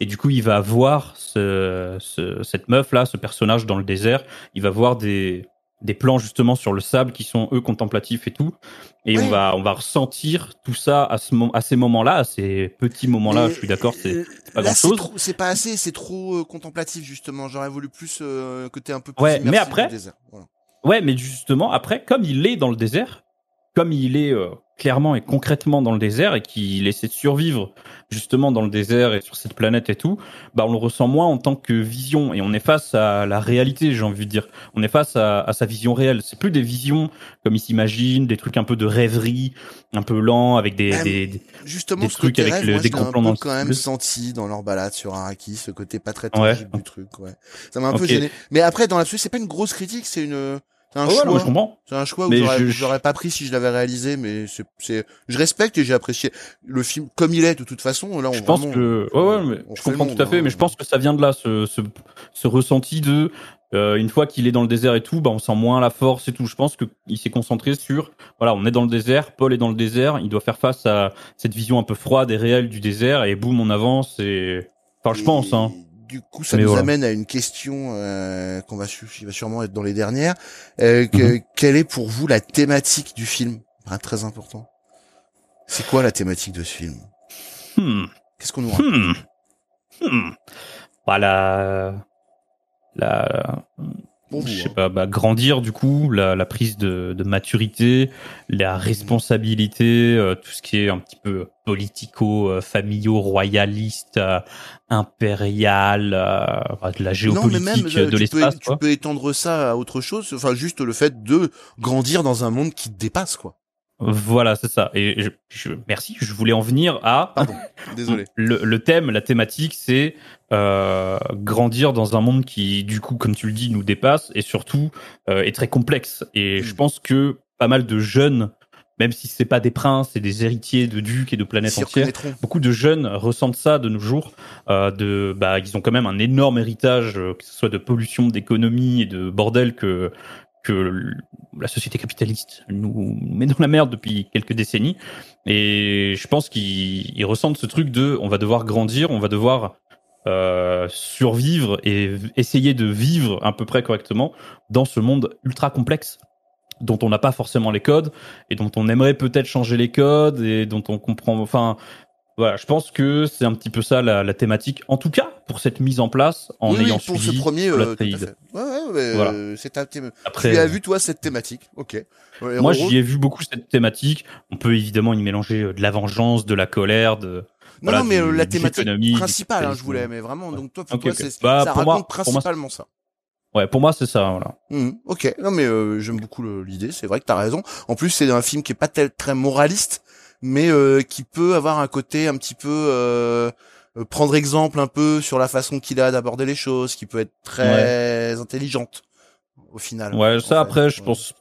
Et 0.00 0.06
du 0.06 0.16
coup, 0.16 0.30
il 0.30 0.42
va 0.42 0.60
voir 0.60 1.14
ce, 1.16 1.96
ce- 2.00 2.42
cette 2.42 2.68
meuf 2.68 2.92
là, 2.92 3.06
ce 3.06 3.16
personnage 3.16 3.66
dans 3.66 3.76
le 3.78 3.84
désert. 3.84 4.22
Il 4.54 4.62
va 4.62 4.70
voir 4.70 4.96
des, 4.96 5.46
des 5.82 5.94
plans 5.94 6.18
justement 6.18 6.54
sur 6.54 6.72
le 6.74 6.80
sable 6.80 7.12
qui 7.12 7.24
sont 7.24 7.48
eux 7.52 7.60
contemplatifs 7.62 8.26
et 8.28 8.30
tout. 8.32 8.52
Et 9.06 9.16
Ouais. 9.16 9.24
on 9.24 9.28
va, 9.28 9.54
on 9.56 9.62
va 9.62 9.72
ressentir 9.72 10.52
tout 10.64 10.74
ça 10.74 11.04
à 11.04 11.16
ce 11.18 11.34
à 11.54 11.60
ces 11.60 11.76
moments-là, 11.76 12.16
à 12.16 12.24
ces 12.24 12.68
petits 12.78 13.08
moments-là. 13.08 13.48
Je 13.48 13.54
suis 13.54 13.68
d'accord, 13.68 13.94
c'est 13.94 14.14
euh, 14.16 14.24
pas 14.52 14.60
là, 14.60 14.66
grand-chose. 14.72 14.96
trop- 14.98 15.12
C'est 15.16 15.36
pas 15.36 15.48
assez, 15.48 15.76
c'est 15.76 15.92
trop 15.92 16.40
euh, 16.40 16.44
contemplatif 16.44 17.02
justement. 17.04 17.48
J'aurais 17.48 17.68
voulu 17.70 17.88
plus 17.88 18.18
euh, 18.20 18.68
côté 18.68 18.92
un 18.92 19.00
peu 19.00 19.12
plus 19.12 19.22
Ouais, 19.22 19.40
mais 19.44 19.56
après- 19.58 19.86
du 19.86 19.92
désert. 19.94 20.14
Voilà. 20.30 20.46
Ouais, 20.84 21.00
mais 21.00 21.16
justement, 21.16 21.72
après, 21.72 22.04
comme 22.04 22.22
il 22.24 22.46
est 22.46 22.56
dans 22.56 22.68
le 22.70 22.76
désert, 22.76 23.22
comme 23.74 23.92
il 23.92 24.16
est 24.16 24.32
euh, 24.32 24.50
clairement 24.78 25.14
et 25.16 25.22
concrètement 25.22 25.80
dans 25.80 25.92
le 25.92 25.98
désert 25.98 26.34
et 26.34 26.42
qu'il 26.42 26.86
essaie 26.86 27.06
de 27.06 27.12
survivre 27.12 27.72
justement 28.10 28.52
dans 28.52 28.60
le 28.62 28.68
désert 28.68 29.14
et 29.14 29.22
sur 29.22 29.34
cette 29.34 29.54
planète 29.54 29.88
et 29.88 29.94
tout, 29.96 30.18
bah 30.54 30.64
on 30.68 30.70
le 30.72 30.76
ressent 30.78 31.08
moins 31.08 31.26
en 31.26 31.38
tant 31.38 31.56
que 31.56 31.72
vision 31.72 32.34
et 32.34 32.42
on 32.42 32.52
est 32.52 32.60
face 32.60 32.94
à 32.94 33.24
la 33.26 33.40
réalité, 33.40 33.92
j'ai 33.94 34.02
envie 34.02 34.26
de 34.26 34.30
dire. 34.30 34.48
On 34.74 34.82
est 34.82 34.88
face 34.88 35.16
à, 35.16 35.40
à 35.40 35.52
sa 35.54 35.64
vision 35.64 35.94
réelle. 35.94 36.20
C'est 36.22 36.38
plus 36.38 36.50
des 36.50 36.60
visions 36.60 37.10
comme 37.42 37.54
il 37.54 37.58
s'imagine, 37.58 38.26
des 38.26 38.36
trucs 38.36 38.58
un 38.58 38.64
peu 38.64 38.76
de 38.76 38.84
rêverie, 38.84 39.54
un 39.94 40.02
peu 40.02 40.20
lent 40.20 40.56
avec 40.58 40.76
des, 40.76 40.90
Même 40.90 41.04
des, 41.04 41.26
des- 41.26 41.42
Justement, 41.64 42.02
des 42.02 42.08
ce 42.10 42.18
trucs 42.18 42.38
avec 42.38 42.52
rêve, 42.52 42.66
le- 42.66 42.72
moi, 42.74 42.82
des 42.82 42.90
gros 42.90 43.06
plans 43.06 43.22
dans 43.22 43.34
quand 43.34 43.54
même 43.54 43.72
senti 43.72 44.32
dans 44.34 44.46
leur 44.46 44.62
balade 44.62 44.92
sur 44.92 45.14
Arrakis, 45.14 45.56
ce 45.56 45.70
côté 45.70 45.98
pas 45.98 46.12
très 46.12 46.26
Ouais. 46.38 46.52
tangible 46.54 46.70
du 46.74 46.82
truc, 46.82 47.18
ouais. 47.18 47.32
Ça 47.70 47.80
m'a 47.80 47.88
un 47.88 47.94
peu 47.94 48.06
gêné. 48.06 48.30
Mais 48.50 48.60
après, 48.60 48.88
dans 48.88 48.98
l'absolu, 48.98 49.18
c'est 49.18 49.30
pas 49.30 49.38
une 49.38 49.46
grosse 49.46 49.72
critique, 49.72 50.04
c'est 50.06 50.22
une, 50.24 50.60
c'est 50.96 51.02
un 51.02 51.06
Oh, 51.06 51.08
ouais, 51.26 51.30
choix. 51.30 51.38
je 51.40 51.44
comprends. 51.44 51.78
C'est 51.88 51.94
un 51.94 52.04
choix 52.04 52.26
où 52.26 52.30
Mais 52.30 52.38
j'aurais, 52.38 52.58
je- 52.58 52.66
j'aurais 52.66 52.98
pas 53.00 53.12
pris 53.12 53.30
si 53.30 53.46
je 53.46 53.52
l'avais 53.52 53.70
réalisé, 53.70 54.16
mais 54.16 54.46
c'est, 54.46 54.64
c'est, 54.78 55.06
je 55.28 55.38
respecte 55.38 55.76
et 55.78 55.84
j'ai 55.84 55.94
apprécié 55.94 56.30
le 56.64 56.82
film 56.82 57.08
comme 57.16 57.32
il 57.34 57.44
est 57.44 57.54
de 57.58 57.64
toute 57.64 57.80
façon. 57.80 58.20
Là, 58.20 58.30
on 58.30 58.32
Je 58.32 58.42
pense 58.42 58.60
vraiment, 58.60 58.74
que, 58.74 59.08
ouais, 59.12 59.20
ouais, 59.36 59.42
mais 59.44 59.74
je 59.76 59.82
comprends 59.82 60.06
tout 60.06 60.20
à 60.20 60.26
fait, 60.26 60.38
hein. 60.38 60.42
mais 60.42 60.50
je 60.50 60.56
pense 60.56 60.74
que 60.76 60.84
ça 60.84 60.98
vient 60.98 61.14
de 61.14 61.22
là, 61.22 61.32
ce, 61.32 61.66
ce, 61.66 61.80
ce 62.34 62.48
ressenti 62.48 63.00
de, 63.00 63.30
euh, 63.74 63.96
une 63.96 64.08
fois 64.08 64.26
qu'il 64.26 64.46
est 64.46 64.52
dans 64.52 64.62
le 64.62 64.68
désert 64.68 64.94
et 64.94 65.02
tout, 65.02 65.20
bah, 65.20 65.30
on 65.30 65.38
sent 65.38 65.54
moins 65.56 65.80
la 65.80 65.90
force 65.90 66.28
et 66.28 66.32
tout. 66.32 66.46
Je 66.46 66.54
pense 66.54 66.76
qu'il 66.76 67.18
s'est 67.18 67.30
concentré 67.30 67.74
sur, 67.74 68.12
voilà, 68.38 68.54
on 68.54 68.64
est 68.64 68.70
dans 68.70 68.82
le 68.82 68.88
désert, 68.88 69.32
Paul 69.32 69.52
est 69.52 69.58
dans 69.58 69.68
le 69.68 69.74
désert, 69.74 70.20
il 70.22 70.28
doit 70.28 70.40
faire 70.40 70.56
face 70.58 70.86
à 70.86 71.12
cette 71.36 71.54
vision 71.54 71.78
un 71.78 71.82
peu 71.82 71.94
froide 71.94 72.30
et 72.30 72.36
réelle 72.36 72.68
du 72.68 72.80
désert, 72.80 73.24
et 73.24 73.34
boum, 73.34 73.60
on 73.60 73.70
avance, 73.70 74.18
et, 74.20 74.68
enfin, 75.04 75.18
je 75.18 75.24
pense, 75.24 75.52
hein. 75.52 75.72
Du 76.08 76.20
coup, 76.22 76.44
ça 76.44 76.56
Mais 76.56 76.62
nous 76.62 76.68
voilà. 76.68 76.82
amène 76.82 77.02
à 77.04 77.10
une 77.10 77.26
question 77.26 77.90
euh, 77.94 78.60
qu'on 78.62 78.76
va, 78.76 78.86
qui 78.86 79.24
va 79.24 79.32
sûrement 79.32 79.62
être 79.62 79.72
dans 79.72 79.82
les 79.82 79.92
dernières. 79.94 80.34
Euh, 80.80 81.06
que- 81.06 81.34
Mhm. 81.36 81.40
Quelle 81.56 81.76
est 81.76 81.84
pour 81.84 82.08
vous 82.08 82.26
la 82.26 82.40
thématique 82.40 83.14
du 83.16 83.26
film? 83.26 83.60
Enfin, 83.84 83.98
Très 83.98 84.24
important. 84.24 84.68
C'est 85.66 85.86
quoi 85.86 86.02
la 86.02 86.12
thématique 86.12 86.54
de 86.54 86.62
ce 86.62 86.72
film? 86.74 86.94
Hmm. 87.76 88.04
Qu'est-ce 88.38 88.52
qu'on 88.52 88.62
nous 88.62 88.70
raconte? 88.70 88.86
Hmm. 88.86 89.12
Hmm. 90.02 90.30
Voilà. 91.06 91.94
La, 92.94 93.64
Pour 94.30 94.40
vous, 94.40 94.48
je 94.48 94.62
sais 94.62 94.68
hein. 94.68 94.72
pas, 94.74 94.88
bah, 94.88 95.06
grandir 95.06 95.60
du 95.60 95.70
coup, 95.70 96.10
la, 96.10 96.34
la 96.34 96.46
prise 96.46 96.76
de, 96.76 97.14
de 97.16 97.24
maturité, 97.24 98.10
la 98.48 98.76
responsabilité, 98.76 100.16
euh, 100.16 100.34
tout 100.34 100.50
ce 100.50 100.62
qui 100.62 100.78
est 100.78 100.88
un 100.88 100.98
petit 100.98 101.16
peu 101.22 101.46
politico, 101.64 102.50
euh, 102.50 102.60
euh, 104.16 104.40
impérial, 104.88 106.14
euh, 106.14 106.90
de 106.98 107.04
la 107.04 107.10
Non, 107.10 107.14
géopolitique 107.14 107.62
mais 107.64 107.76
même 107.76 107.86
euh, 107.96 108.10
de 108.10 108.16
l'espace. 108.16 108.58
tu 108.58 108.76
peux 108.76 108.90
étendre 108.90 109.32
ça 109.32 109.70
à 109.70 109.76
autre 109.76 110.00
chose. 110.00 110.32
Enfin, 110.32 110.54
juste 110.54 110.80
le 110.80 110.92
fait 110.92 111.22
de 111.22 111.50
grandir 111.78 112.22
dans 112.22 112.44
un 112.44 112.50
monde 112.50 112.74
qui 112.74 112.90
te 112.90 112.98
dépasse, 112.98 113.36
quoi. 113.36 113.58
Voilà, 113.98 114.56
c'est 114.56 114.70
ça. 114.70 114.90
Et 114.94 115.22
je, 115.22 115.30
je- 115.48 115.72
merci, 115.88 116.16
je 116.20 116.32
voulais 116.34 116.52
en 116.52 116.60
venir 116.60 117.00
à 117.02 117.32
Pardon, 117.34 117.54
désolé. 117.96 118.24
le, 118.34 118.60
le 118.62 118.78
thème, 118.80 119.10
la 119.10 119.22
thématique, 119.22 119.74
c'est 119.74 120.14
euh, 120.52 121.18
grandir 121.32 121.92
dans 121.94 122.16
un 122.16 122.20
monde 122.20 122.44
qui, 122.44 122.84
du 122.84 123.00
coup, 123.00 123.16
comme 123.16 123.34
tu 123.34 123.46
le 123.46 123.52
dis, 123.52 123.70
nous 123.70 123.82
dépasse 123.82 124.30
et 124.34 124.42
surtout 124.42 124.90
euh, 125.30 125.42
est 125.42 125.52
très 125.54 125.68
complexe. 125.68 126.24
Et 126.34 126.62
je 126.62 126.74
pense 126.74 126.98
que 126.98 127.38
pas 127.58 127.68
mal 127.68 127.86
de 127.86 127.98
jeunes, 127.98 128.50
même 128.98 129.12
si 129.12 129.28
c'est 129.28 129.44
pas 129.46 129.60
des 129.60 129.70
princes 129.70 130.14
et 130.16 130.20
des 130.20 130.44
héritiers 130.44 130.86
de 130.86 131.00
ducs 131.00 131.32
et 131.32 131.36
de 131.38 131.44
planètes 131.44 131.72
entières, 131.78 132.06
beaucoup 132.42 132.60
de 132.60 132.70
jeunes 132.72 133.06
ressentent 133.06 133.56
ça 133.56 133.78
de 133.78 133.88
nos 133.88 133.98
jours. 133.98 134.32
Euh, 134.68 134.90
de, 134.90 135.34
bah, 135.36 135.58
ils 135.58 135.74
ont 135.76 135.80
quand 135.80 135.90
même 135.92 136.06
un 136.06 136.18
énorme 136.18 136.58
héritage, 136.58 137.14
euh, 137.18 137.32
que 137.34 137.44
ce 137.44 137.52
soit 137.52 137.68
de 137.70 137.78
pollution, 137.78 138.28
d'économie 138.28 139.02
et 139.02 139.06
de 139.06 139.28
bordel 139.30 139.74
que 139.74 140.12
que 140.66 141.14
la 141.58 141.68
société 141.68 141.98
capitaliste 141.98 142.64
nous 142.68 143.16
met 143.22 143.46
dans 143.46 143.56
la 143.58 143.68
merde 143.68 143.90
depuis 143.90 144.28
quelques 144.32 144.52
décennies. 144.52 144.96
Et 145.46 146.14
je 146.16 146.28
pense 146.28 146.48
qu'ils 146.48 147.16
ils 147.16 147.24
ressentent 147.24 147.56
ce 147.56 147.66
truc 147.66 147.90
de, 147.90 148.18
on 148.20 148.28
va 148.28 148.38
devoir 148.38 148.64
grandir, 148.64 149.10
on 149.10 149.20
va 149.20 149.28
devoir 149.28 149.76
euh, 150.26 150.88
survivre 150.90 151.78
et 151.84 152.16
essayer 152.36 152.74
de 152.74 152.86
vivre 152.86 153.38
à 153.44 153.56
peu 153.56 153.64
près 153.64 153.82
correctement 153.82 154.32
dans 154.70 154.84
ce 154.84 154.98
monde 154.98 155.36
ultra 155.44 155.70
complexe 155.70 156.18
dont 156.80 156.98
on 157.02 157.08
n'a 157.08 157.18
pas 157.18 157.32
forcément 157.32 157.70
les 157.70 157.80
codes 157.80 158.12
et 158.50 158.54
dont 158.54 158.70
on 158.76 158.88
aimerait 158.88 159.14
peut-être 159.14 159.46
changer 159.46 159.76
les 159.76 159.90
codes 159.90 160.40
et 160.40 160.66
dont 160.66 160.82
on 160.88 160.98
comprend. 160.98 161.38
Enfin, 161.38 161.76
voilà, 162.36 162.56
je 162.56 162.66
pense 162.66 162.90
que 162.90 163.26
c'est 163.26 163.44
un 163.44 163.54
petit 163.54 163.70
peu 163.70 163.80
ça 163.82 164.02
la, 164.02 164.22
la 164.22 164.34
thématique. 164.34 164.82
En 164.88 164.96
tout 164.98 165.10
cas, 165.10 165.30
pour 165.46 165.58
cette 165.60 165.80
mise 165.80 166.00
en 166.00 166.08
place, 166.08 166.52
en 166.60 166.72
oui, 166.72 166.78
oui, 166.80 166.84
ayant 166.86 166.98
pour 166.98 167.16
suivi 167.20 167.36
ce 167.36 167.40
premier, 167.42 167.68
euh, 167.68 167.76
tout 167.76 167.80
à 167.80 167.92
Atreides. 167.92 168.18
fait. 168.18 168.36
Ouais, 168.58 168.62
ouais, 168.62 168.92
ouais, 168.92 169.14
Voilà. 169.14 169.30
euh, 169.32 169.56
c'est 169.56 169.70
ta 169.70 169.86
thème. 169.86 170.10
Après, 170.24 170.50
tu 170.52 170.58
as 170.58 170.62
euh, 170.62 170.66
vu 170.66 170.80
toi 170.80 170.98
cette 170.98 171.20
thématique 171.20 171.70
Ok. 171.76 172.04
Ouais, 172.42 172.60
Moi, 172.60 172.72
j'y 172.74 172.98
ai 172.98 173.02
vu 173.02 173.16
beaucoup 173.16 173.42
cette 173.42 173.68
thématique. 173.68 174.24
On 174.50 174.56
peut 174.58 174.74
évidemment 174.74 175.14
y 175.14 175.22
mélanger 175.22 175.62
euh, 175.62 175.72
de 175.72 175.80
la 175.80 175.90
vengeance, 175.90 176.44
de 176.44 176.54
la 176.54 176.66
colère, 176.66 177.16
de. 177.16 177.44
Non, 177.82 177.90
voilà, 177.90 177.98
non, 178.00 178.04
mais 178.04 178.16
du- 178.16 178.22
euh, 178.22 178.32
la 178.32 178.46
thématique 178.46 178.88
principale, 179.14 179.64
hein, 179.66 179.74
je 179.74 179.82
voulais, 179.82 180.06
mais 180.08 180.20
vraiment, 180.20 180.52
donc 180.52 180.72
toi, 180.72 180.84
pour 180.84 180.96
Ok, 180.96 181.02
toi, 181.02 181.10
ok. 181.12 181.16
c'est, 181.18 181.42
Bah, 181.42 181.62
ça 181.64 181.72
pour 181.72 181.78
raconte 181.80 181.86
moi- 181.94 182.06
principalement 182.08 182.68
ça. 182.68 182.86
Ouais, 183.54 183.66
pour 183.66 183.80
moi, 183.80 183.92
c'est 183.94 184.06
ça. 184.06 184.28
Voilà. 184.30 184.58
Mhm, 184.70 184.98
ok, 185.06 185.34
non 185.42 185.50
mais 185.50 185.64
euh, 185.64 185.98
j'aime 186.00 186.20
beaucoup 186.20 186.42
l'idée, 186.62 186.92
c'est 186.92 187.06
vrai 187.06 187.20
que 187.20 187.24
t'as 187.24 187.36
raison. 187.36 187.62
En 187.88 187.94
plus, 187.94 188.10
c'est 188.10 188.30
un 188.30 188.42
film 188.42 188.62
qui 188.62 188.72
est 188.72 188.74
pas 188.76 188.88
tel, 188.88 189.10
très 189.10 189.34
moraliste, 189.34 190.02
mais 190.42 190.68
euh, 190.68 191.02
qui 191.02 191.24
peut 191.24 191.54
avoir 191.54 191.78
un 191.78 191.88
côté 191.88 192.28
un 192.28 192.36
petit 192.36 192.54
peu 192.54 192.68
euh, 192.68 193.50
euh, 193.96 194.04
prendre 194.04 194.34
exemple 194.36 194.78
un 194.80 194.86
peu 194.86 195.20
sur 195.20 195.38
la 195.38 195.48
façon 195.48 195.80
qu'il 195.80 196.00
a 196.00 196.10
d'aborder 196.10 196.44
les 196.44 196.54
choses, 196.54 196.94
qui 196.96 197.06
peut 197.06 197.18
être 197.20 197.32
très 197.42 198.38
intelligente 198.40 199.02
au 199.72 199.78
final. 199.78 200.14
Ouais, 200.14 200.40
ça 200.40 200.48
fait. 200.48 200.54
après, 200.56 200.90
je 200.90 201.00
Ouais. 201.00 201.06
pense 201.06 201.34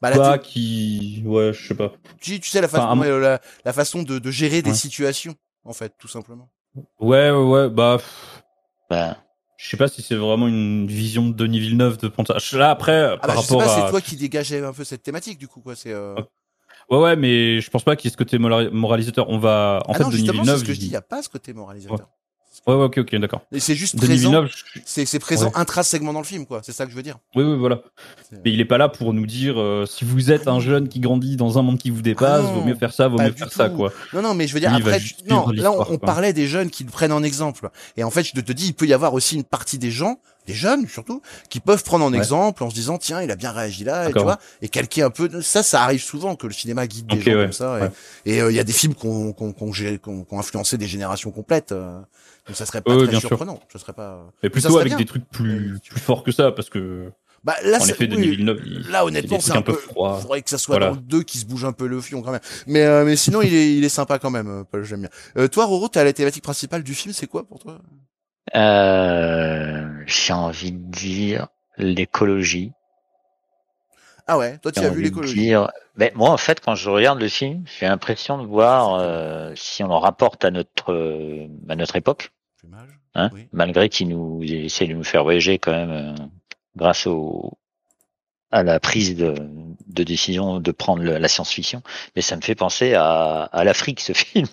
Bah, 0.00 0.10
la 0.10 0.16
pas 0.16 0.38
qui. 0.38 1.22
Ouais, 1.24 1.52
je 1.52 1.68
sais 1.68 1.74
pas. 1.74 1.92
tu, 2.20 2.38
tu 2.40 2.48
sais 2.50 2.60
la 2.60 2.68
façon, 2.68 2.86
Enfin, 2.88 3.18
la, 3.18 3.40
la 3.64 3.72
façon 3.72 4.02
de, 4.02 4.18
de 4.18 4.30
gérer 4.30 4.60
des 4.62 4.74
situations, 4.74 5.34
en 5.64 5.72
fait, 5.72 5.94
tout 5.98 6.08
simplement. 6.08 6.50
Ouais, 7.00 7.30
ouais, 7.30 7.42
ouais. 7.42 7.68
Bah, 7.70 7.98
Bah, 8.90 9.16
je 9.56 9.70
sais 9.70 9.76
pas 9.76 9.88
si 9.88 10.02
c'est 10.02 10.16
vraiment 10.16 10.46
une 10.48 10.86
vision 10.86 11.28
de 11.28 11.32
Denis 11.32 11.60
Villeneuve 11.60 11.96
de 11.98 12.08
prendre 12.08 12.38
ça. 12.38 12.58
Là 12.58 12.70
après, 12.70 13.16
Ah 13.22 13.26
par 13.26 13.36
bah, 13.36 13.40
je 13.40 13.46
sais 13.46 13.56
pas, 13.56 13.64
à 13.64 13.84
c'est 13.86 13.90
toi 13.90 14.00
qui 14.00 14.16
dégageais 14.16 14.62
un 14.62 14.72
peu 14.72 14.84
cette 14.84 15.02
thématique 15.02 15.38
du 15.38 15.48
coup 15.48 15.60
quoi. 15.60 15.74
C'est. 15.74 15.92
euh, 15.92 16.14
Ouais, 16.90 16.98
ouais, 16.98 17.16
mais 17.16 17.60
je 17.60 17.70
pense 17.70 17.82
pas 17.84 17.96
qu'il 17.96 18.08
y 18.08 18.08
ait 18.08 18.12
ce 18.12 18.16
côté 18.16 18.38
mora- 18.38 18.70
moralisateur. 18.70 19.28
On 19.30 19.38
va, 19.38 19.82
en 19.86 19.92
ah 19.92 19.96
fait, 19.98 20.02
non, 20.04 20.10
justement, 20.10 20.42
Villeneuve. 20.42 20.60
ce 20.60 20.64
que 20.64 20.72
je 20.74 20.78
dis. 20.80 20.86
il- 20.86 20.90
Il 20.90 20.92
y 20.92 20.96
a 20.96 21.02
pas 21.02 21.22
ce 21.22 21.28
côté 21.28 21.52
moralisateur. 21.52 22.08
Ouais, 22.66 22.74
ouais, 22.76 22.84
ok, 22.84 22.98
ok, 22.98 23.16
d'accord. 23.16 23.42
C'est 23.58 23.74
juste 23.74 23.96
Denis 23.96 24.22
présent. 24.22 24.46
C'est 24.86 25.18
présent 25.18 25.46
Ouais. 25.48 25.52
intrinsèquement 25.56 26.14
dans 26.14 26.20
le 26.20 26.24
film 26.24 26.46
quoi. 26.46 26.60
C'est 26.62 26.72
ça 26.72 26.86
que 26.86 26.90
je 26.92 26.96
veux 26.96 27.02
dire. 27.02 27.18
Oui, 27.34 27.42
oui, 27.44 27.58
voilà. 27.58 27.82
Mais 28.44 28.52
il 28.52 28.60
est 28.60 28.64
pas 28.64 28.78
là 28.78 28.88
pour 28.88 29.12
nous 29.12 29.26
dire 29.26 29.60
euh, 29.60 29.84
si 29.86 30.04
vous 30.06 30.30
êtes 30.30 30.48
un 30.48 30.60
jeune 30.60 30.88
qui 30.88 31.00
grandit 31.00 31.36
dans 31.36 31.58
un 31.58 31.62
monde 31.62 31.78
qui 31.78 31.90
vous 31.90 32.00
dépasse, 32.00 32.40
Ah 32.40 32.42
non, 32.42 32.60
vaut 32.60 32.64
mieux 32.64 32.74
faire 32.76 32.94
ça, 32.94 33.08
vaut 33.08 33.18
mieux 33.18 33.32
faire 33.32 33.52
ça, 33.52 33.68
quoi. 33.68 33.92
Non, 34.14 34.22
non, 34.22 34.32
mais 34.34 34.46
je 34.46 34.54
veux 34.54 34.60
dire, 34.60 34.70
Lui, 34.70 34.78
après, 34.78 34.98
non, 35.28 35.48
là, 35.50 35.72
on, 35.72 35.84
on 35.94 35.98
parlait 35.98 36.32
des 36.32 36.46
jeunes 36.46 36.70
qui 36.70 36.84
le 36.84 36.90
prennent 36.90 37.12
en 37.12 37.22
exemple. 37.22 37.68
Et 37.98 38.04
en 38.04 38.10
fait, 38.10 38.22
je 38.22 38.32
te 38.40 38.52
dis, 38.52 38.68
il 38.68 38.74
peut 38.74 38.86
y 38.86 38.94
avoir 38.94 39.12
aussi 39.12 39.34
une 39.36 39.44
partie 39.44 39.76
des 39.76 39.90
gens, 39.90 40.18
des 40.46 40.54
jeunes 40.54 40.86
surtout, 40.88 41.22
qui 41.48 41.60
peuvent 41.60 41.82
prendre 41.84 42.04
en 42.04 42.12
Ouais. 42.12 42.18
exemple 42.18 42.62
en 42.64 42.70
se 42.70 42.74
disant, 42.74 42.98
tiens, 42.98 43.22
il 43.22 43.30
a 43.30 43.36
bien 43.36 43.50
réagi 43.52 43.84
là, 43.84 44.08
et 44.08 44.12
tu 44.12 44.18
vois, 44.20 44.38
et 44.62 44.68
calquer 44.68 45.02
un 45.02 45.10
peu. 45.10 45.40
Ça, 45.42 45.62
ça 45.62 45.82
arrive 45.82 46.02
souvent 46.02 46.36
que 46.36 46.46
le 46.46 46.52
cinéma 46.52 46.86
guide 46.86 47.06
des 47.06 47.20
gens 47.20 47.32
ouais, 47.32 47.42
comme 47.44 47.52
ça. 47.52 47.74
ouais. 47.74 47.90
Et 48.26 48.40
euh, 48.42 48.50
il 48.50 48.54
y 48.54 48.60
a 48.60 48.64
des 48.64 48.72
films 48.72 48.94
qui 48.94 49.06
ont, 49.06 49.32
qui 49.32 49.42
ont- 49.42 49.52
qui 49.52 50.00
ont 50.34 50.38
influencé 50.38 50.76
des 50.78 50.86
générations 50.86 51.30
complètes. 51.30 51.72
euh, 51.72 51.98
donc 52.46 52.56
ça 52.56 52.66
serait 52.66 52.82
pas 52.82 52.94
très 52.94 53.06
bien 53.06 53.20
sûr. 53.20 53.28
surprenant. 53.30 53.58
Ça 53.72 53.78
serait 53.78 53.94
pas. 53.94 54.30
Mais 54.42 54.50
plutôt 54.50 54.76
avec 54.76 54.88
bien. 54.88 54.96
des 54.98 55.06
trucs 55.06 55.26
plus, 55.30 55.78
plus 55.88 56.00
forts 56.00 56.22
que 56.22 56.30
ça, 56.32 56.52
parce 56.52 56.68
que, 56.68 57.10
Bah, 57.42 57.54
là, 57.64 57.78
en 57.80 57.86
effet, 57.86 58.06
oui, 58.10 58.36
il, 58.38 58.44
Là, 58.90 59.00
il 59.02 59.06
honnêtement, 59.08 59.36
est 59.38 59.40
c'est 59.40 59.52
un 59.56 59.62
peu 59.62 59.72
peu. 59.72 59.78
froid. 59.78 60.18
Faudrait 60.20 60.42
que 60.42 60.50
ça 60.50 60.58
soit 60.58 60.76
Voilà. 60.76 60.90
dans 60.90 60.96
le 60.96 61.00
2 61.02 61.22
qui 61.22 61.38
se 61.38 61.46
bouge 61.46 61.64
un 61.64 61.72
peu 61.72 61.86
le 61.86 62.00
fion 62.02 62.20
quand 62.22 62.32
même. 62.32 62.40
Mais, 62.66 62.82
euh, 62.84 63.04
mais 63.06 63.16
sinon, 63.16 63.40
il 63.42 63.54
est, 63.54 63.76
il 63.76 63.84
est 63.84 63.88
sympa 63.90 64.18
quand 64.18 64.30
même. 64.30 64.48
euh, 64.48 64.64
Paul, 64.64 64.84
j'aime 64.84 65.00
bien. 65.00 65.10
Euh, 65.38 65.48
toi, 65.48 65.64
Roro, 65.66 65.88
t'as 65.88 66.04
la 66.04 66.12
thématique 66.12 66.42
principale 66.44 66.82
du 66.82 66.94
film, 66.94 67.12
c'est 67.14 67.26
quoi 67.26 67.44
pour 67.46 67.58
toi? 67.58 67.80
J'ai 68.52 70.32
envie 70.32 70.72
de 70.72 70.90
dire 70.90 71.48
l'écologie. 71.76 72.72
Ah 74.26 74.38
ouais, 74.38 74.56
toi, 74.58 74.72
tu 74.72 74.80
as 74.80 74.88
vu 74.88 75.02
l'écologie. 75.02 75.34
dire- 75.34 75.70
Ben, 75.96 76.10
moi, 76.14 76.30
en 76.30 76.36
fait, 76.38 76.60
quand 76.60 76.74
je 76.74 76.88
regarde 76.88 77.20
le 77.20 77.28
film, 77.28 77.64
j'ai 77.78 77.86
l'impression 77.86 78.38
de 78.38 78.46
voir, 78.46 78.94
euh, 78.94 79.52
si 79.54 79.84
on 79.84 79.88
le 79.88 79.94
rapporte 79.96 80.44
à 80.44 80.50
notre, 80.50 80.92
euh, 80.92 81.46
à 81.68 81.76
notre 81.76 81.96
époque, 81.96 82.32
hein, 83.14 83.30
Oui. 83.34 83.48
malgré 83.52 83.88
qu'il 83.90 84.08
nous 84.08 84.40
essaie 84.42 84.86
de 84.86 84.94
nous 84.94 85.04
faire 85.04 85.24
voyager 85.24 85.58
quand 85.58 85.72
même, 85.72 85.90
euh, 85.90 86.14
grâce 86.74 87.06
au, 87.06 87.52
à 88.54 88.62
la 88.62 88.80
prise 88.80 89.16
de, 89.16 89.34
de 89.88 90.04
décision 90.04 90.60
de 90.60 90.72
prendre 90.72 91.02
la 91.04 91.28
science-fiction, 91.28 91.82
mais 92.16 92.22
ça 92.22 92.36
me 92.36 92.42
fait 92.42 92.54
penser 92.54 92.94
à, 92.94 93.44
à 93.52 93.64
l'Afrique, 93.64 94.00
ce 94.00 94.12
film, 94.14 94.46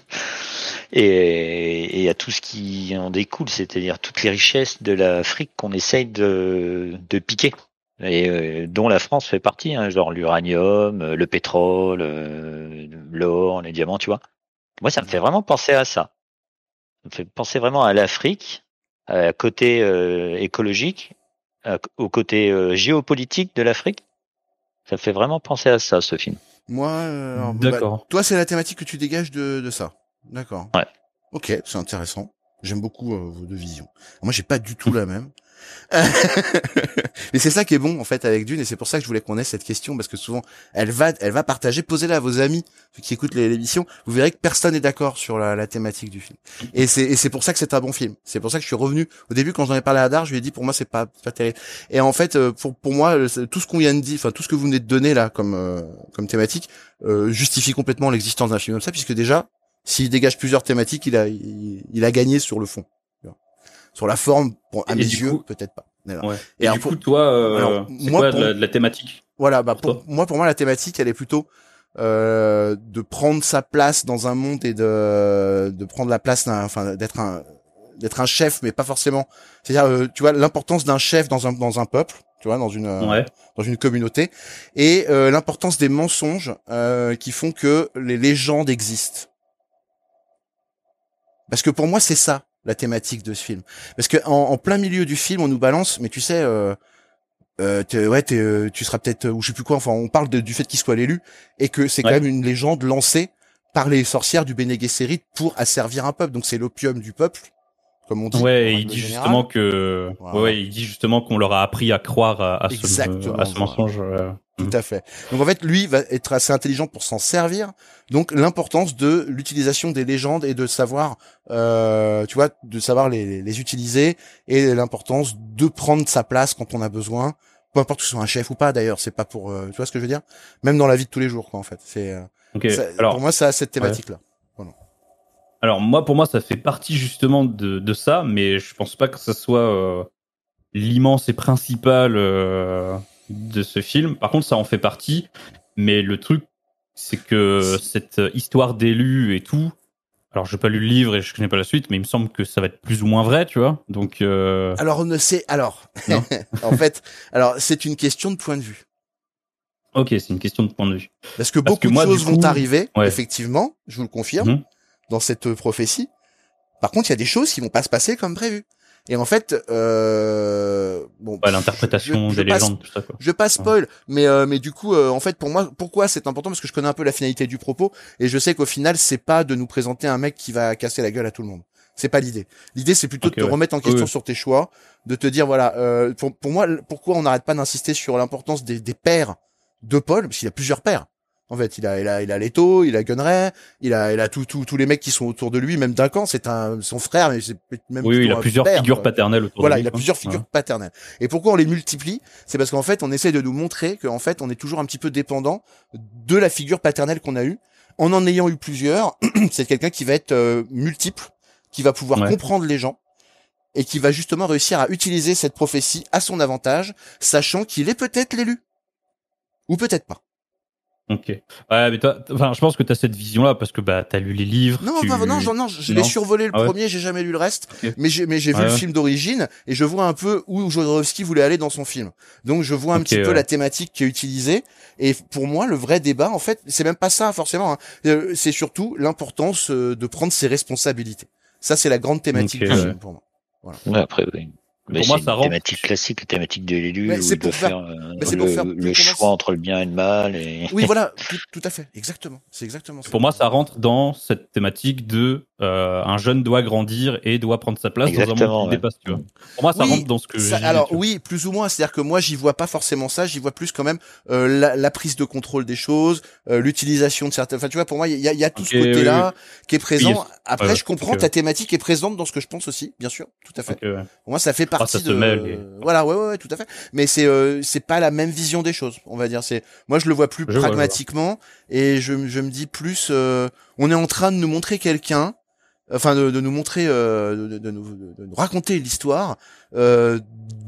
et, 0.91 2.03
et 2.03 2.09
à 2.09 2.13
tout 2.13 2.31
ce 2.31 2.41
qui 2.41 2.95
en 2.97 3.09
découle, 3.09 3.49
c'est-à-dire 3.49 3.99
toutes 3.99 4.23
les 4.23 4.29
richesses 4.29 4.81
de 4.83 4.93
l'Afrique 4.93 5.51
qu'on 5.55 5.71
essaye 5.71 6.05
de, 6.05 6.97
de 7.09 7.19
piquer 7.19 7.51
et 8.03 8.29
euh, 8.29 8.67
dont 8.67 8.87
la 8.87 8.99
France 8.99 9.27
fait 9.27 9.39
partie, 9.39 9.75
hein, 9.75 9.89
genre 9.89 10.11
l'uranium, 10.11 11.01
euh, 11.01 11.15
le 11.15 11.27
pétrole, 11.27 12.01
euh, 12.01 12.87
l'or, 13.11 13.61
les 13.61 13.71
diamants, 13.71 13.99
tu 13.99 14.07
vois. 14.07 14.19
Moi, 14.81 14.91
ça 14.91 15.01
me 15.01 15.07
fait 15.07 15.19
vraiment 15.19 15.43
penser 15.43 15.73
à 15.73 15.85
ça. 15.85 16.13
Ça 17.03 17.09
me 17.09 17.15
fait 17.15 17.25
penser 17.25 17.59
vraiment 17.59 17.83
à 17.83 17.93
l'Afrique, 17.93 18.63
à 19.07 19.33
côté 19.33 19.81
euh, 19.83 20.37
écologique, 20.39 21.13
à- 21.13 21.20
au 21.97 22.09
côté 22.09 22.51
euh, 22.51 22.76
géopolitique 22.76 23.55
de 23.55 23.62
l'Afrique. 23.62 24.03
Ça 24.86 24.95
me 24.95 24.97
fait 24.97 25.12
vraiment 25.12 25.39
penser 25.39 25.70
à 25.70 25.80
ça, 25.80 26.01
ce 26.01 26.18
film. 26.18 26.38
Moi, 26.68 26.89
euh, 26.89 27.38
alors, 27.38 27.53
bah, 27.53 27.72
D'accord. 27.72 28.07
toi, 28.09 28.24
c'est 28.24 28.36
la 28.36 28.45
thématique 28.45 28.80
que 28.80 28.84
tu 28.84 28.97
dégages 28.97 29.32
de, 29.32 29.62
de 29.64 29.70
ça. 29.70 29.93
D'accord. 30.32 30.70
Ouais. 30.76 30.86
Ok, 31.32 31.53
c'est 31.66 31.78
intéressant. 31.78 32.34
J'aime 32.64 32.82
beaucoup 32.82 33.14
euh, 33.14 33.30
vos 33.30 33.45
deux 33.45 33.55
visions. 33.55 33.88
Moi, 34.22 34.34
j'ai 34.34 34.43
pas 34.43 34.59
du 34.59 34.76
tout 34.76 34.91
la 34.93 35.05
même. 35.05 35.30
Mais 37.34 37.39
c'est 37.39 37.49
ça 37.49 37.66
qui 37.66 37.76
est 37.76 37.80
bon 37.80 37.99
en 37.99 38.03
fait 38.03 38.26
avec 38.26 38.45
Dune 38.45 38.59
et 38.59 38.66
c'est 38.66 38.76
pour 38.76 38.88
ça 38.88 38.97
que 38.97 39.03
je 39.03 39.07
voulais 39.07 39.22
qu'on 39.22 39.38
ait 39.38 39.43
cette 39.43 39.64
question 39.64 39.95
parce 39.95 40.07
que 40.07 40.18
souvent 40.18 40.41
elle 40.74 40.91
va 40.91 41.14
elle 41.20 41.32
va 41.32 41.43
partager. 41.43 41.82
Posez-la 41.82 42.18
à 42.18 42.20
vos 42.20 42.39
amis 42.39 42.64
ceux 42.95 43.01
qui 43.01 43.14
écoutent 43.14 43.36
l'émission. 43.36 43.86
Vous 44.05 44.14
verrez 44.14 44.32
que 44.32 44.38
personne 44.38 44.74
n'est 44.74 44.80
d'accord 44.80 45.18
sur 45.18 45.38
la, 45.38 45.68
thématique 45.68 46.09
du 46.09 46.20
film. 46.20 46.38
Et 46.74 46.88
c'est 46.88 47.03
et 47.03 47.16
c'est 47.16 47.30
pour 47.30 47.43
ça 47.43 47.53
que 47.53 47.59
c'est 47.59 47.74
un 47.74 47.80
bon 47.80 47.93
film. 47.93 48.16
C'est 48.24 48.39
pour 48.39 48.51
ça 48.51 48.57
que 48.57 48.64
je 48.64 48.68
suis 48.68 48.76
revenu. 48.76 49.07
Au 49.30 49.34
début 49.34 49.53
quand 49.53 49.66
j'en 49.66 49.76
ai 49.76 49.82
parlé 49.82 49.99
à 49.99 50.09
Dar 50.09 50.26
je 50.26 50.32
lui 50.32 50.38
ai 50.38 50.41
dit 50.41 50.51
pour 50.51 50.64
moi 50.64 50.74
c'est 50.74 50.86
pas 50.86 51.05
pas 51.05 51.32
terrible. 51.32 51.57
Et 51.89 52.01
en 52.01 52.14
fait 52.14 52.36
euh, 52.36 52.51
pour 52.51 52.76
pour 52.76 52.93
moi 52.93 53.16
euh, 53.16 53.45
tout 53.45 53.59
ce 53.59 53.68
qu'on 53.68 53.78
vient 53.78 53.93
de 53.93 53.99
dire 54.01 54.16
enfin 54.16 54.32
tout 54.32 54.43
ce 54.43 54.47
que 54.47 54.55
vous 54.55 54.64
venez 54.64 54.80
de 54.80 54.86
donner 54.86 55.14
là 55.14 55.30
comme 55.30 55.53
euh, 55.53 55.82
comme 56.14 56.28
thématique 56.28 56.70
euh, 57.03 57.32
justifie 57.32 57.74
complètement 57.74 58.09
l'existence 58.09 58.49
d'un 58.51 58.59
film 58.59 58.76
comme 58.76 58.82
ça 58.82 58.91
puisque 58.91 59.14
déjà 59.14 59.47
s'il 59.84 60.09
dégage 60.09 60.38
plusieurs 60.38 60.64
thématiques 60.64 61.05
il 61.05 61.16
a 61.16 61.28
il 61.28 62.05
a 62.05 62.12
gagné 62.12 62.39
sur 62.39 62.59
le 62.59 62.66
fond 62.66 62.86
sur 63.93 64.07
la 64.07 64.15
forme 64.15 64.53
bon, 64.71 64.81
à 64.87 64.93
Et 64.93 64.95
mes 64.95 65.03
yeux 65.03 65.39
peut-être 65.45 65.73
pas. 65.75 65.85
Ouais. 66.07 66.35
Et 66.59 66.63
Et, 66.63 66.67
alors, 66.67 66.75
du 66.75 66.79
pour- 66.81 66.91
coup, 66.91 66.97
toi, 66.97 67.21
euh, 67.21 67.57
alors, 67.57 67.85
moi, 67.89 68.19
quoi 68.21 68.31
pour- 68.31 68.39
la, 68.39 68.67
thématique 68.67 69.23
Voilà, 69.37 69.61
bah 69.63 69.75
Pour 69.75 70.03
pour, 70.03 70.03
moi 70.11 70.25
pour 70.25 70.37
moi 70.37 70.45
la 70.45 70.55
thématique 70.55 70.99
elle 70.99 71.07
est 71.07 71.13
plutôt 71.13 71.45
euh, 71.99 72.75
de 72.79 73.01
prendre 73.01 73.43
sa 73.43 73.61
place 73.61 74.05
dans 74.05 74.27
un 74.27 74.33
monde 74.35 74.63
et 74.65 74.73
de 74.73 75.71
de 75.75 75.85
prendre 75.85 76.09
la 76.09 76.19
place 76.19 76.45
d'un 76.45 76.63
enfin 76.63 76.95
d'être 76.95 77.19
un 77.19 77.43
d'être 77.99 78.19
un 78.21 78.25
chef 78.25 78.61
mais 78.63 78.71
pas 78.71 78.83
forcément. 78.83 79.27
C'est-à-dire 79.61 79.85
euh, 79.91 80.07
tu 80.15 80.23
vois 80.23 80.31
l'importance 80.31 80.85
d'un 80.85 80.97
chef 80.97 81.27
dans 81.27 81.45
un 81.47 81.53
dans 81.53 81.79
un 81.79 81.85
peuple 81.85 82.15
tu 82.39 82.47
vois 82.47 82.57
dans 82.57 82.69
une 82.69 82.87
euh, 82.87 83.05
Ouais. 83.07 83.25
dans 83.57 83.63
une 83.63 83.77
communauté 83.77 84.31
et 84.75 85.05
euh, 85.09 85.29
l'importance 85.29 85.77
des 85.77 85.89
mensonges 85.89 86.55
euh, 86.69 87.13
qui 87.15 87.31
font 87.31 87.51
que 87.51 87.89
les 87.95 88.17
légendes 88.17 88.69
existent. 88.71 89.27
Parce 91.49 91.61
que 91.61 91.69
pour 91.69 91.87
moi 91.87 91.99
c'est 91.99 92.15
ça 92.15 92.43
la 92.66 92.76
thématique 92.76 93.24
de 93.24 93.34
ce 93.34 93.43
film 93.43 93.62
parce 93.95 94.07
que 94.07 94.18
en, 94.26 94.32
en 94.51 94.57
plein 94.57 94.78
milieu 94.78 95.05
du 95.05 95.16
film 95.16 95.41
on 95.41 95.47
nous 95.47 95.57
balance 95.59 95.99
mais 95.99 96.09
tu 96.09 96.22
sais 96.22 96.41
euh, 96.41 96.76
euh, 97.59 97.84
ouais, 98.07 98.24
euh, 98.32 98.70
tu 98.70 98.84
seras 98.86 98.97
peut-être, 98.97 99.26
euh, 99.26 99.32
ou 99.32 99.41
je 99.41 99.47
sais 99.47 99.53
plus 99.53 99.64
quoi. 99.64 99.78
Enfin, 99.78 99.91
on 99.91 100.07
parle 100.07 100.30
de- 100.30 100.39
du 100.39 100.53
fait 100.53 100.64
qu'il 100.64 100.80
soit 100.80 100.95
l'élu 100.95 101.22
et 101.59 101.70
que 101.70 101.88
c'est 101.88 102.01
quand 102.01 102.09
même 102.16 102.26
une 102.26 102.43
légende 102.43 102.82
lancée 102.82 103.30
par 103.74 103.88
les 103.88 104.03
sorcières 104.03 104.45
du 104.45 104.55
Bene 104.55 104.80
Gesserit 104.80 105.22
pour 105.36 105.53
asservir 105.57 106.05
un 106.05 106.14
peuple. 106.14 106.34
Donc 106.34 106.45
c'est 106.45 106.57
l'opium 106.57 106.99
du 106.99 107.14
peuple, 107.14 107.41
comme 108.07 108.23
on 108.23 108.29
dit. 108.29 108.41
Ouais, 108.41 108.73
il 108.73 108.85
dit 108.87 108.97
justement 108.99 109.43
que, 109.43 110.11
Voilà. 110.19 110.39
ouais, 110.39 110.61
il 110.61 110.69
dit 110.69 110.83
justement 110.85 111.21
qu'on 111.21 111.37
leur 111.37 111.53
a 111.53 111.63
appris 111.63 111.91
à 111.91 111.99
croire 111.99 112.41
à, 112.41 112.65
à 112.65 112.69
ce, 112.69 112.85
à 113.39 113.45
ce 113.45 113.57
mensonge. 113.59 113.99
euh. 113.99 114.31
Tout 114.57 114.69
à 114.73 114.81
fait. 114.83 115.03
Donc 115.31 115.41
en 115.41 115.45
fait, 115.45 115.63
lui 115.63 115.87
va 115.87 115.99
être 116.11 116.33
assez 116.33 116.53
intelligent 116.53 116.85
pour 116.85 117.01
s'en 117.03 117.17
servir. 117.17 117.71
Donc 118.11 118.31
l'importance 118.31 118.95
de 118.95 119.25
l'utilisation 119.27 119.89
des 119.91 120.05
légendes 120.05 120.45
et 120.45 120.53
de 120.53 120.67
savoir, 120.67 121.17
euh, 121.49 122.25
tu 122.27 122.35
vois, 122.35 122.49
de 122.63 122.79
savoir 122.79 123.09
les, 123.09 123.41
les 123.41 123.59
utiliser 123.59 124.17
et 124.47 124.75
l'importance 124.75 125.35
de 125.37 125.67
prendre 125.67 126.07
sa 126.07 126.23
place 126.23 126.53
quand 126.53 126.75
on 126.75 126.81
a 126.83 126.89
besoin. 126.89 127.33
Peu 127.73 127.79
importe 127.79 128.01
que 128.01 128.05
ce 128.05 128.11
soit 128.11 128.21
un 128.21 128.25
chef 128.27 128.51
ou 128.51 128.55
pas 128.55 128.71
d'ailleurs, 128.73 128.99
c'est 128.99 129.15
pas 129.15 129.25
pour, 129.25 129.49
euh, 129.49 129.67
tu 129.71 129.77
vois 129.77 129.85
ce 129.87 129.91
que 129.91 129.97
je 129.97 130.01
veux 130.03 130.07
dire? 130.09 130.21
Même 130.61 130.77
dans 130.77 130.87
la 130.87 130.95
vie 130.97 131.05
de 131.05 131.09
tous 131.09 131.21
les 131.21 131.29
jours, 131.29 131.49
quoi, 131.49 131.59
en 131.59 131.63
fait. 131.63 131.79
C'est, 131.83 132.11
euh, 132.11 132.21
Ok. 132.53 132.69
ça- 132.69 132.83
Alors, 132.99 133.13
pour 133.13 133.21
moi, 133.21 133.31
ça 133.31 133.47
a 133.47 133.51
cette 133.53 133.71
thématique-là. 133.71 134.19
Alors 135.62 135.80
moi, 135.82 136.05
pour 136.05 136.16
moi, 136.16 136.26
ça 136.26 136.41
fait 136.41 136.57
partie 136.57 136.95
justement 136.97 137.45
de, 137.45 137.80
de 137.80 137.93
ça, 137.93 138.24
mais 138.26 138.59
je 138.59 138.74
pense 138.74 138.95
pas 138.95 139.07
que 139.07 139.20
ce 139.20 139.34
soit 139.34 139.59
euh, 139.59 140.03
l'immense 140.74 141.30
et 141.30 141.34
principal 141.34 142.16
euh, 142.16 142.97
de 143.30 143.62
ce 143.64 143.82
film. 143.82 144.16
Par 144.16 144.32
contre, 144.32 144.45
ça 144.47 144.55
en 144.57 144.64
fait 144.64 144.78
partie, 144.78 145.28
mais 145.78 146.01
le 146.01 146.20
truc, 146.20 146.43
c'est 146.95 147.18
que 147.18 147.78
cette 147.82 148.22
histoire 148.34 148.74
d'élu 148.74 149.36
et 149.36 149.41
tout. 149.41 149.72
Alors, 150.34 150.45
j'ai 150.45 150.57
pas 150.57 150.70
lu 150.70 150.80
le 150.80 150.86
livre 150.86 151.16
et 151.18 151.22
je 151.22 151.34
connais 151.34 151.49
pas 151.49 151.57
la 151.57 151.64
suite, 151.66 151.89
mais 151.89 151.97
il 151.97 152.01
me 152.01 152.05
semble 152.05 152.30
que 152.30 152.45
ça 152.45 152.62
va 152.62 152.68
être 152.68 152.80
plus 152.80 153.03
ou 153.03 153.05
moins 153.05 153.22
vrai, 153.24 153.45
tu 153.45 153.59
vois. 153.59 153.84
Donc, 153.89 154.22
euh, 154.22 154.76
Alors 154.80 154.99
on 154.99 155.05
ne 155.05 155.18
sait. 155.18 155.43
Alors, 155.49 155.88
Non. 156.07 156.24
en 156.64 156.72
fait, 156.78 157.03
alors 157.34 157.55
c'est 157.59 157.84
une 157.86 157.97
question 157.97 158.32
de 158.32 158.38
point 158.38 158.55
de 158.55 158.62
vue. 158.62 158.84
ok, 159.93 160.07
c'est 160.12 160.30
une 160.30 160.39
question 160.39 160.64
de 160.64 160.72
point 160.72 160.88
de 160.89 160.95
vue. 160.95 161.09
Parce 161.36 161.51
que 161.51 161.59
Parce 161.59 161.76
beaucoup 161.76 161.88
que 161.89 161.93
moi, 161.93 162.05
de 162.05 162.12
choses 162.12 162.24
coup- 162.24 162.32
vont 162.36 162.43
arriver, 162.45 162.88
Ouais. 162.95 163.07
effectivement, 163.07 163.76
je 163.88 163.97
vous 163.97 164.03
le 164.03 164.07
confirme, 164.07 164.49
Mhm. 164.49 164.64
Dans 165.12 165.20
cette 165.20 165.53
prophétie. 165.53 166.09
Par 166.82 166.89
contre, 166.89 167.09
il 167.09 167.12
y 167.12 167.14
a 167.14 167.18
des 167.18 167.26
choses 167.26 167.51
qui 167.53 167.62
vont 167.62 167.70
pas 167.70 167.84
se 167.84 167.89
passer 167.89 168.18
comme 168.18 168.34
prévu. 168.34 168.66
Et 169.09 169.16
en 169.16 169.26
fait, 169.26 169.55
euh, 169.70 171.05
bon, 171.20 171.39
Ouais, 171.43 171.51
l'interprétation 171.51 172.30
des 172.30 172.45
passe- 172.45 172.62
légendes, 172.62 172.80
tout 172.80 172.91
ça, 172.91 173.01
quoi. 173.01 173.16
Je 173.20 173.26
vais 173.26 173.34
pas 173.34 173.49
spoil, 173.49 173.88
mais 174.07 174.28
euh, 174.28 174.45
mais 174.45 174.59
du 174.59 174.72
coup, 174.72 174.93
euh, 174.93 175.09
en 175.09 175.20
fait, 175.20 175.38
pour 175.38 175.49
moi, 175.49 175.72
pourquoi 175.78 176.07
c'est 176.07 176.28
important? 176.28 176.49
Parce 176.51 176.62
que 176.62 176.68
je 176.68 176.74
connais 176.74 176.88
un 176.88 176.93
peu 176.93 177.03
la 177.03 177.12
finalité 177.12 177.47
du 177.47 177.57
propos 177.57 177.91
et 178.20 178.28
je 178.28 178.38
sais 178.38 178.53
qu'au 178.53 178.66
final, 178.68 178.97
c'est 178.97 179.18
pas 179.18 179.43
de 179.43 179.55
nous 179.55 179.66
présenter 179.68 180.07
un 180.07 180.18
mec 180.20 180.36
qui 180.36 180.51
va 180.51 180.76
casser 180.76 181.01
la 181.01 181.09
gueule 181.12 181.26
à 181.26 181.32
tout 181.32 181.41
le 181.41 181.47
monde. 181.47 181.62
C'est 181.95 182.09
pas 182.09 182.20
l'idée. 182.20 182.47
L'idée, 182.76 182.93
c'est 182.95 183.07
plutôt 183.07 183.30
de 183.30 183.36
te 183.36 183.41
ouais. 183.43 183.49
remettre 183.49 183.74
en 183.76 183.80
question 183.80 184.03
Oui. 184.05 184.07
sur 184.09 184.24
tes 184.24 184.36
choix, 184.36 184.70
de 185.07 185.16
te 185.16 185.28
dire 185.28 185.45
voilà, 185.47 185.76
euh, 185.78 186.14
pour, 186.14 186.36
pour 186.36 186.51
moi, 186.51 186.68
pourquoi 186.88 187.16
on 187.18 187.24
n'arrête 187.24 187.43
pas 187.43 187.53
d'insister 187.55 187.93
sur 187.93 188.18
l'importance 188.18 188.64
des, 188.64 188.80
des 188.80 188.93
pères 188.93 189.36
de 189.84 189.97
Paul, 189.99 190.28
parce 190.28 190.38
qu'il 190.38 190.47
a 190.47 190.51
plusieurs 190.51 190.82
pères. 190.82 191.07
En 191.53 191.57
fait, 191.57 191.77
il 191.77 191.85
a, 191.85 191.99
il 191.99 192.07
a, 192.07 192.21
il 192.23 192.31
a 192.31 192.37
Leto, 192.37 192.85
il 192.85 192.95
a 192.95 193.03
Gunray, 193.03 193.51
il 193.81 193.93
a, 193.93 194.13
il 194.13 194.21
a 194.21 194.29
tous, 194.29 194.45
tous, 194.45 194.63
tous 194.63 194.77
les 194.77 194.85
mecs 194.85 195.01
qui 195.01 195.11
sont 195.11 195.25
autour 195.25 195.51
de 195.51 195.59
lui, 195.59 195.75
même 195.75 195.93
Duncan, 195.93 196.25
c'est 196.25 196.47
un, 196.47 196.79
son 196.79 196.97
frère, 196.97 197.29
mais 197.29 197.41
c'est 197.41 197.57
même 197.89 198.05
Oui, 198.05 198.17
oui, 198.19 198.25
il 198.25 198.31
a 198.31 198.37
plusieurs 198.37 198.63
père, 198.63 198.77
figures 198.77 199.01
paternelles 199.01 199.43
autour 199.43 199.59
Voilà, 199.61 199.75
de 199.75 199.81
lui. 199.81 199.85
il 199.85 199.87
a 199.89 199.91
plusieurs 199.91 200.15
figures 200.15 200.39
Ouais. 200.39 200.45
paternelles. 200.49 200.91
Et 201.19 201.27
pourquoi 201.27 201.51
on 201.51 201.55
les 201.57 201.65
multiplie? 201.65 202.21
C'est 202.45 202.57
parce 202.57 202.71
qu'en 202.71 202.83
fait, 202.83 203.03
on 203.03 203.11
essaie 203.11 203.33
de 203.33 203.41
nous 203.41 203.51
montrer 203.51 203.97
qu'en 203.97 204.17
fait, 204.17 204.41
on 204.41 204.49
est 204.49 204.55
toujours 204.55 204.79
un 204.79 204.85
petit 204.85 204.97
peu 204.97 205.11
dépendant 205.11 205.61
de 205.93 206.37
la 206.37 206.49
figure 206.49 206.79
paternelle 206.79 207.19
qu'on 207.19 207.35
a 207.35 207.43
eue. 207.43 207.59
En 207.97 208.13
en 208.13 208.25
ayant 208.25 208.47
eu 208.47 208.55
plusieurs, 208.55 209.17
c'est 209.51 209.65
quelqu'un 209.65 209.89
qui 209.89 210.05
va 210.05 210.13
être 210.13 210.31
euh, 210.31 210.63
multiple, 210.71 211.29
qui 211.69 211.83
va 211.83 211.91
pouvoir 211.91 212.21
Ouais. 212.21 212.29
comprendre 212.29 212.63
les 212.63 212.77
gens 212.79 212.97
et 213.75 213.83
qui 213.83 213.99
va 213.99 214.13
justement 214.13 214.47
réussir 214.47 214.79
à 214.79 214.87
utiliser 214.89 215.35
cette 215.35 215.53
prophétie 215.53 216.05
à 216.13 216.21
son 216.21 216.39
avantage, 216.39 216.93
sachant 217.19 217.65
qu'il 217.65 217.89
est 217.89 217.95
peut-être 217.95 218.33
l'élu. 218.33 218.63
Ou 219.67 219.75
peut-être 219.75 220.05
pas. 220.05 220.21
Ok. 221.09 221.27
Ouais, 221.27 221.91
mais 221.91 221.99
toi, 221.99 222.19
enfin, 222.31 222.53
je 222.53 222.59
pense 222.61 222.77
que 222.77 222.83
tu 222.83 222.91
as 222.91 222.95
cette 222.95 223.15
vision-là 223.15 223.55
parce 223.55 223.71
que 223.73 223.81
bah, 223.81 224.05
tu 224.09 224.15
as 224.15 224.19
lu 224.19 224.31
les 224.31 224.45
livres. 224.45 224.79
Non, 224.81 225.01
tu... 225.01 225.07
non, 225.07 225.17
non, 225.17 225.53
non, 225.53 225.67
je 225.67 225.93
l'ai 225.93 226.03
survolé 226.03 226.45
le 226.45 226.51
Ah 226.53 226.59
ouais. 226.59 226.65
premier, 226.65 226.87
j'ai 226.87 226.99
jamais 226.99 227.21
lu 227.21 227.31
le 227.31 227.37
reste, 227.37 227.67
mais 227.97 228.07
j'ai, 228.07 228.25
mais 228.25 228.39
j'ai 228.39 228.53
vu 228.53 228.59
Ouais, 228.59 228.65
le 228.65 228.71
film 228.71 228.93
d'origine 228.93 229.47
et 229.67 229.75
je 229.75 229.83
vois 229.83 230.05
un 230.05 230.13
peu 230.13 230.43
où 230.47 230.69
Jodorowsky 230.69 231.23
voulait 231.23 231.41
aller 231.41 231.57
dans 231.57 231.69
son 231.69 231.83
film. 231.83 232.11
Donc 232.45 232.63
je 232.63 232.73
vois 232.75 232.95
un 232.95 233.01
petit 233.01 233.17
peu 233.21 233.33
la 233.33 233.43
thématique 233.43 233.91
qui 233.93 234.03
est 234.03 234.07
utilisée 234.07 234.63
et 234.99 235.13
pour 235.31 235.47
moi 235.47 235.67
le 235.67 235.75
vrai 235.75 235.99
débat 235.99 236.29
en 236.29 236.39
fait, 236.39 236.61
c'est 236.67 236.83
même 236.83 236.95
pas 236.95 237.09
ça 237.09 237.33
forcément, 237.33 237.73
hein. 237.73 237.77
Euh, 238.05 238.31
c'est 238.35 238.51
surtout 238.53 238.95
l'importance 238.97 239.69
euh, 239.69 239.95
de 239.95 240.07
prendre 240.07 240.31
ses 240.31 240.47
responsabilités. 240.47 241.27
Ça 241.59 241.75
c'est 241.75 241.89
la 241.89 241.97
grande 241.97 242.21
thématique 242.21 242.61
du 242.63 242.69
ouais. 242.69 242.75
film 242.75 242.95
pour 242.99 243.11
moi. 243.11 243.23
Ouais, 243.85 243.99
après, 243.99 244.25
oui. 244.33 244.49
Mais 244.91 244.99
Pour 244.99 245.07
moi, 245.09 245.17
c'est 245.19 245.23
ça 245.25 245.31
une 245.31 245.37
rentre- 245.37 245.49
thématique 245.49 245.81
classique, 245.81 246.19
la 246.21 246.25
thématique 246.25 246.65
de 246.65 246.75
l'élu, 246.75 247.17
où 247.17 247.21
c'est 247.21 247.37
pour 247.37 247.53
faire- 247.55 247.69
faire, 247.69 247.77
euh, 247.79 248.13
le, 248.19 248.37
pour 248.37 248.47
faire 248.49 248.65
le 248.65 248.93
choix 248.93 249.29
entre 249.29 249.51
le 249.51 249.57
bien 249.57 249.79
et 249.81 249.85
le 249.85 249.91
mal. 249.91 250.35
Et... 250.35 250.67
Oui 250.73 250.85
voilà, 250.85 251.13
tout, 251.29 251.37
tout 251.51 251.61
à 251.63 251.69
fait, 251.69 251.87
exactement, 251.93 252.41
c'est 252.51 252.65
exactement 252.65 253.01
ça. 253.01 253.09
Pour 253.09 253.21
moi, 253.21 253.31
ça 253.31 253.47
rentre 253.47 253.79
dans 253.79 254.13
cette 254.13 254.51
thématique 254.51 255.07
de 255.07 255.45
euh, 255.62 256.03
un 256.03 256.18
jeune 256.18 256.43
doit 256.43 256.62
grandir 256.64 257.20
et 257.24 257.38
doit 257.39 257.59
prendre 257.59 257.78
sa 257.78 257.89
place 257.89 258.12
dans 258.12 258.22
un 258.22 258.26
monde 258.26 258.38
qui 258.38 258.43
ouais. 258.43 258.70
dépasse. 258.76 258.95
Tu 259.05 259.12
vois. 259.12 259.22
Pour 259.55 259.64
moi, 259.64 259.74
ça 259.74 259.84
Oui, 259.84 259.89
rentre 259.91 260.05
dans 260.05 260.18
ce 260.18 260.28
que 260.28 260.39
Ça- 260.39 260.57
j'ai. 260.57 260.66
alors 260.66 260.88
oui, 260.91 261.20
plus 261.20 261.45
ou 261.45 261.51
moins. 261.51 261.70
C'est-à-dire 261.70 261.93
que 261.93 262.01
moi, 262.01 262.20
j'y 262.20 262.36
vois 262.36 262.55
pas 262.55 262.68
forcément 262.68 263.09
ça. 263.09 263.26
J'y 263.28 263.39
vois 263.39 263.51
plus 263.51 263.72
quand 263.72 263.84
même 263.84 263.99
euh, 264.30 264.47
la, 264.59 264.76
la 264.76 264.91
prise 264.91 265.16
de 265.16 265.24
contrôle 265.24 265.66
des 265.66 265.76
choses, 265.76 266.22
euh, 266.49 266.59
l'utilisation 266.59 267.28
de 267.28 267.34
certaines. 267.34 267.57
Enfin, 267.57 267.70
tu 267.70 267.78
vois, 267.78 267.86
pour 267.86 267.97
moi, 267.97 268.07
il 268.07 268.20
y 268.20 268.28
a, 268.28 268.34
il 268.34 268.39
y 268.39 268.43
a 268.43 268.49
tout 268.49 268.66
ce 268.66 268.76
côté-là 268.76 269.34
qui 269.68 269.76
est 269.76 269.80
présent. 269.80 270.12
Oui, 270.12 270.18
Après, 270.45 270.70
ouais, 270.70 270.76
je 270.76 270.84
comprends 270.84 271.14
ok, 271.14 271.20
ta 271.20 271.30
thématique 271.30 271.72
est 271.74 271.78
présente 271.78 272.18
dans 272.18 272.26
ce 272.26 272.32
que 272.32 272.39
je 272.41 272.47
pense 272.47 272.68
aussi, 272.68 272.93
bien 272.99 273.09
sûr, 273.09 273.28
tout 273.45 273.53
à 273.57 273.64
fait. 273.64 273.76
Pour 273.80 274.32
moi, 274.32 274.39
ça 274.39 274.53
fait 274.53 274.66
partie 274.66 274.97
Ah, 274.97 274.99
ça 274.99 275.05
se 275.05 275.09
de. 275.09 275.14
mêle, 275.14 275.45
et- 275.47 275.59
Voilà, 275.82 276.05
ouais, 276.05 276.16
ouais, 276.16 276.28
ouais, 276.30 276.38
tout 276.38 276.49
à 276.51 276.57
fait. 276.57 276.68
Mais 276.93 277.07
c'est 277.07 277.26
euh, 277.26 277.62
c'est 277.62 277.86
pas 277.86 277.99
la 277.99 278.09
même 278.12 278.30
vision 278.32 278.62
des 278.64 278.74
choses, 278.74 278.97
on 279.05 279.18
va 279.18 279.28
dire. 279.28 279.43
C'est 279.43 279.64
moi, 279.88 279.99
je 279.99 280.07
le 280.07 280.14
vois 280.16 280.28
plus 280.30 280.43
Je 280.43 280.45
vois, 280.45 280.53
je 280.53 280.59
vois. 280.59 280.68
pragmatiquement 280.70 281.39
et 281.70 282.01
je, 282.01 282.28
je 282.28 282.39
me 282.39 282.49
dis 282.49 282.66
plus. 282.66 283.07
euh, 283.12 283.47
on 283.78 283.89
est 283.91 283.95
en 283.95 284.07
train 284.07 284.32
de 284.32 284.38
nous 284.38 284.47
montrer 284.47 284.78
quelqu'un. 284.80 285.34
Enfin, 285.93 286.15
de, 286.15 286.31
de 286.31 286.39
nous 286.41 286.51
montrer, 286.51 286.85
euh, 286.87 287.47
de, 287.47 287.57
de 287.57 287.71
nous, 287.71 287.95
de 287.95 288.25
nous 288.25 288.35
raconter 288.35 288.79
l'histoire 288.79 289.37
euh, 289.75 290.19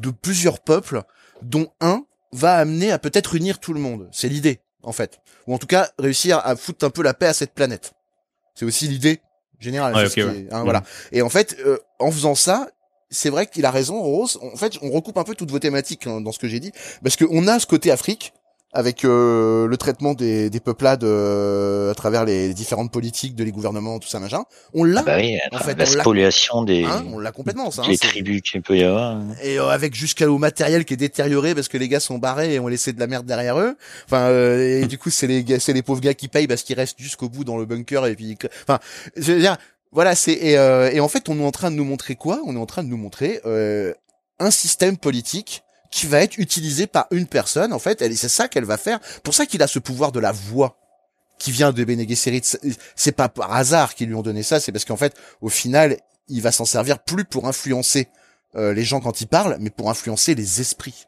de 0.02 0.10
plusieurs 0.12 0.60
peuples, 0.60 1.02
dont 1.42 1.68
un 1.82 2.06
va 2.32 2.56
amener 2.56 2.92
à 2.92 3.00
peut-être 3.00 3.36
unir 3.36 3.60
tout 3.60 3.74
le 3.74 3.80
monde. 3.80 4.10
C'est 4.12 4.28
l'idée, 4.30 4.60
en 4.82 4.92
fait. 4.92 5.20
Ou 5.48 5.54
en 5.54 5.58
tout 5.58 5.68
cas, 5.68 5.90
réussir 6.00 6.40
à 6.44 6.56
foutre 6.56 6.86
un 6.86 6.90
peu 6.90 7.04
la 7.04 7.14
paix 7.14 7.28
à 7.28 7.34
cette 7.34 7.54
planète. 7.54 7.94
C'est 8.56 8.66
aussi 8.66 8.88
l'idée 8.88 9.22
générale. 9.60 9.96
Ouais, 9.96 10.10
c'est 10.10 10.22
ce 10.22 10.26
ok, 10.28 10.34
qui 10.34 10.40
ouais. 10.42 10.46
est- 10.50 10.54
hein. 10.54 10.64
Voilà. 10.64 10.84
Et 11.12 11.22
en 11.22 11.30
fait, 11.30 11.58
euh, 11.66 11.78
en 12.00 12.12
faisant 12.12 12.36
ça, 12.36 12.68
c'est 13.10 13.30
vrai 13.30 13.46
qu'il 13.46 13.66
a 13.66 13.72
raison, 13.72 14.02
Rose. 14.02 14.40
En 14.42 14.56
fait, 14.58 14.74
on 14.82 14.90
recoupe 14.90 15.18
un 15.18 15.24
peu 15.24 15.36
toutes 15.36 15.52
vos 15.52 15.60
thématiques 15.60 16.08
hein, 16.08 16.20
dans 16.22 16.32
ce 16.32 16.40
que 16.40 16.48
j'ai 16.48 16.60
dit, 16.60 16.72
parce 17.04 17.16
qu'on 17.16 17.48
a 17.48 17.60
ce 17.60 17.66
côté 17.68 17.92
Afrique 17.92 18.34
avec 18.76 19.06
euh, 19.06 19.68
le 19.68 19.78
traitement 19.78 20.14
des, 20.16 20.50
des 20.50 20.60
peuplades 20.60 21.04
euh, 21.04 21.92
à 21.92 21.96
travers 21.96 22.26
les 22.26 22.54
différentes 22.54 22.92
politiques 22.92 23.36
de 23.36 23.44
les 23.44 23.52
gouvernements, 23.52 24.00
tout 24.00 24.08
ça 24.08 24.20
machin. 24.20 24.44
On 24.74 24.84
l'a. 24.84 25.02
Ah 25.02 25.04
bah 25.04 25.18
oui, 25.18 25.38
en 25.52 25.60
fait, 25.60 25.78
la 25.78 25.86
on 25.86 25.94
l'a- 25.94 26.02
spoliation 26.02 26.64
des 26.64 26.84
hein, 26.84 27.06
on 27.14 27.20
l'a 27.20 27.32
complètement 27.32 27.70
ça. 27.72 27.84
hein, 27.84 27.94
tribus 28.02 28.42
qu'il 28.42 28.62
peut 28.64 28.78
y 28.78 28.84
avoir. 28.84 29.20
et 29.44 29.60
euh, 29.60 29.68
avec 29.70 29.94
jusqu'au 29.94 30.38
matériel 30.38 30.86
qui 30.86 30.96
est 30.96 30.98
détérioré 30.98 31.54
parce 31.54 31.68
que 31.68 31.78
les 31.78 31.88
gars 31.88 32.00
sont 32.00 32.18
barrés 32.18 32.56
et 32.56 32.60
ont 32.60 32.68
laissé 32.68 32.94
de 32.94 33.00
la 33.00 33.08
merde 33.08 33.26
derrière 33.26 33.60
eux. 33.60 33.76
Enfin, 34.06 34.30
euh, 34.30 34.82
et 34.82 34.88
du 34.88 34.98
coup, 34.98 35.10
c'est 35.12 35.28
les 35.28 35.44
gars, 35.44 35.60
c'est 35.60 35.74
les 35.74 35.84
pauvres 35.84 36.02
gars 36.02 36.16
qui 36.16 36.28
payent 36.28 36.48
parce 36.48 36.64
qu'ils 36.64 36.76
restent 36.76 37.00
jusqu'au 37.00 37.30
bout 37.30 37.44
dans 37.44 37.58
le 37.58 37.66
bunker 37.66 38.08
et 38.08 38.16
puis, 38.16 38.38
enfin, 38.64 38.80
je 39.16 39.34
veux 39.34 39.40
dire, 39.40 39.58
voilà, 39.92 40.16
c'est 40.16 40.34
et, 40.34 40.58
euh, 40.58 40.90
et 40.92 41.00
en 41.00 41.08
fait, 41.08 41.30
on 41.30 41.40
est 41.40 41.46
en 41.46 41.52
train 41.52 41.70
de 41.70 41.76
nous 41.76 41.86
montrer 41.86 42.16
quoi? 42.16 42.42
On 42.48 42.56
est 42.56 42.60
en 42.60 42.66
train 42.66 42.84
de 42.84 42.88
nous 42.90 42.98
montrer 42.98 43.40
euh, 43.46 43.94
un 44.40 44.50
système 44.50 44.98
politique 44.98 45.62
qui 45.94 46.08
va 46.08 46.22
être 46.22 46.40
utilisé 46.40 46.88
par 46.88 47.06
une 47.12 47.28
personne. 47.28 47.72
En 47.72 47.78
fait, 47.78 48.02
elle, 48.02 48.18
c'est 48.18 48.28
ça 48.28 48.48
qu'elle 48.48 48.66
va 48.66 48.78
faire. 48.78 49.00
Pour 49.24 49.36
ça 49.36 49.46
qu'il 49.46 49.62
a 49.62 49.68
ce 49.68 49.78
pouvoir 49.78 50.12
de 50.12 50.20
la 50.20 50.32
voix 50.32 50.76
qui 51.38 51.52
vient 51.52 51.72
de 51.72 51.84
Bene 51.84 52.08
Gesserit. 52.10 52.42
C'est 52.96 53.12
pas 53.12 53.30
par 53.30 53.54
hasard 53.54 53.94
qu'ils 53.94 54.08
lui 54.08 54.16
ont 54.16 54.24
donné 54.24 54.42
ça. 54.42 54.60
C'est 54.60 54.72
parce 54.72 54.86
qu'en 54.86 54.98
fait, 54.98 55.16
au 55.42 55.50
final, 55.50 55.98
il 56.30 56.42
va 56.42 56.52
s'en 56.52 56.66
servir 56.66 56.98
plus 56.98 57.26
pour 57.26 57.48
influencer 57.48 58.08
euh, 58.56 58.74
les 58.74 58.84
gens 58.84 59.02
quand 59.02 59.22
ils 59.22 59.28
parlent, 59.28 59.58
mais 59.60 59.70
pour 59.70 59.92
influencer 59.92 60.34
les 60.34 60.62
esprits. 60.62 61.06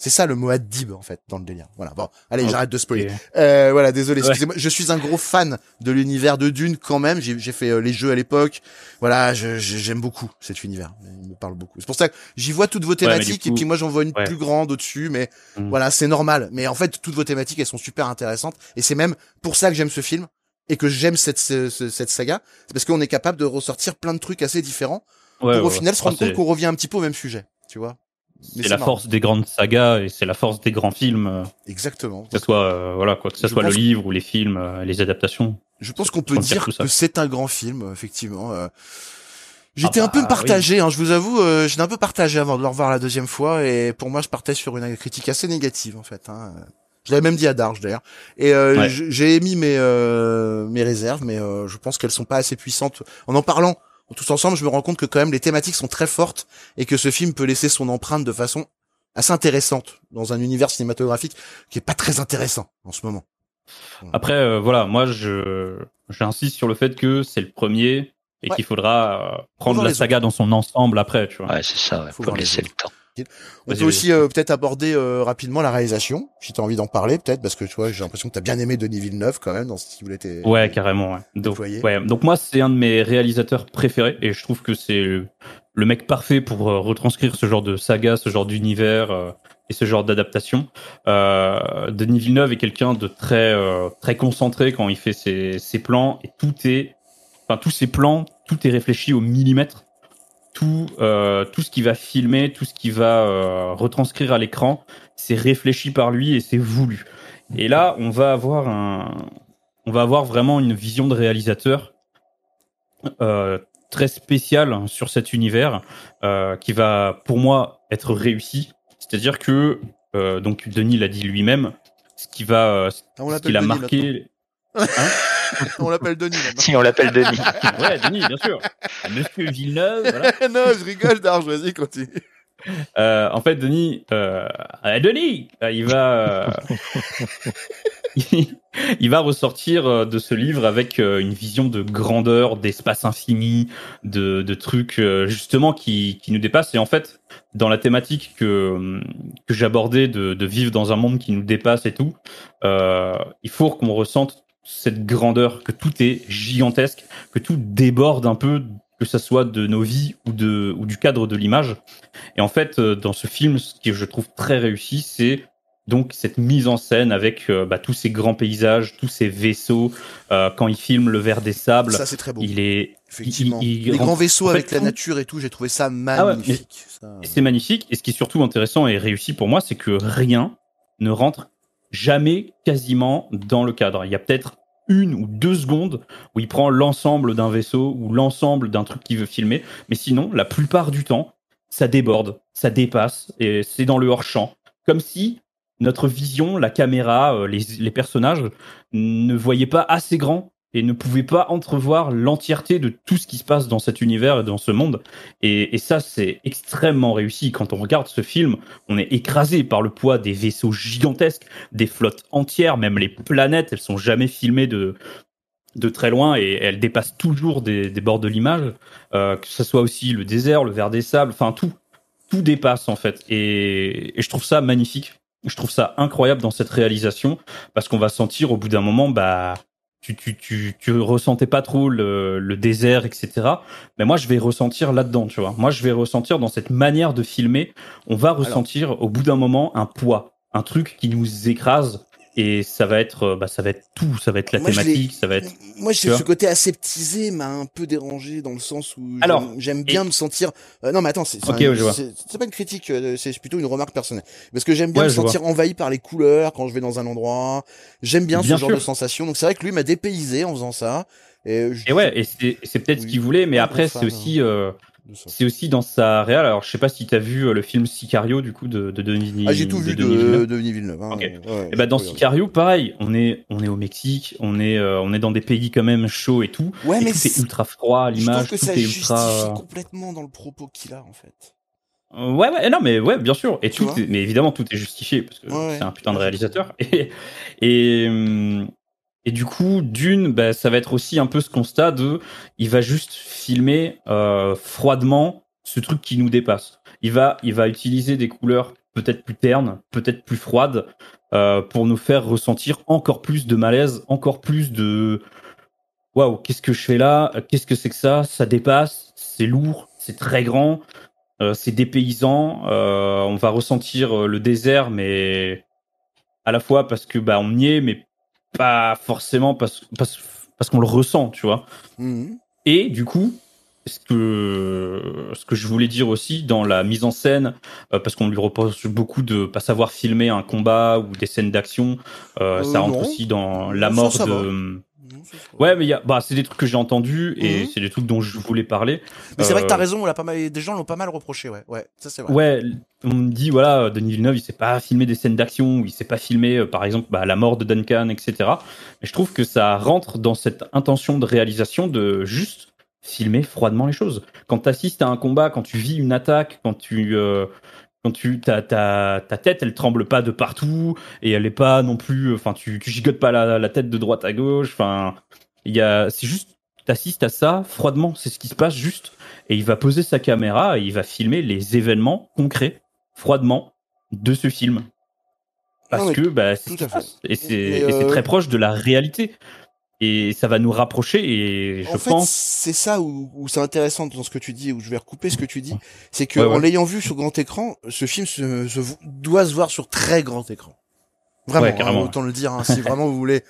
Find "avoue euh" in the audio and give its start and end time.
41.12-41.68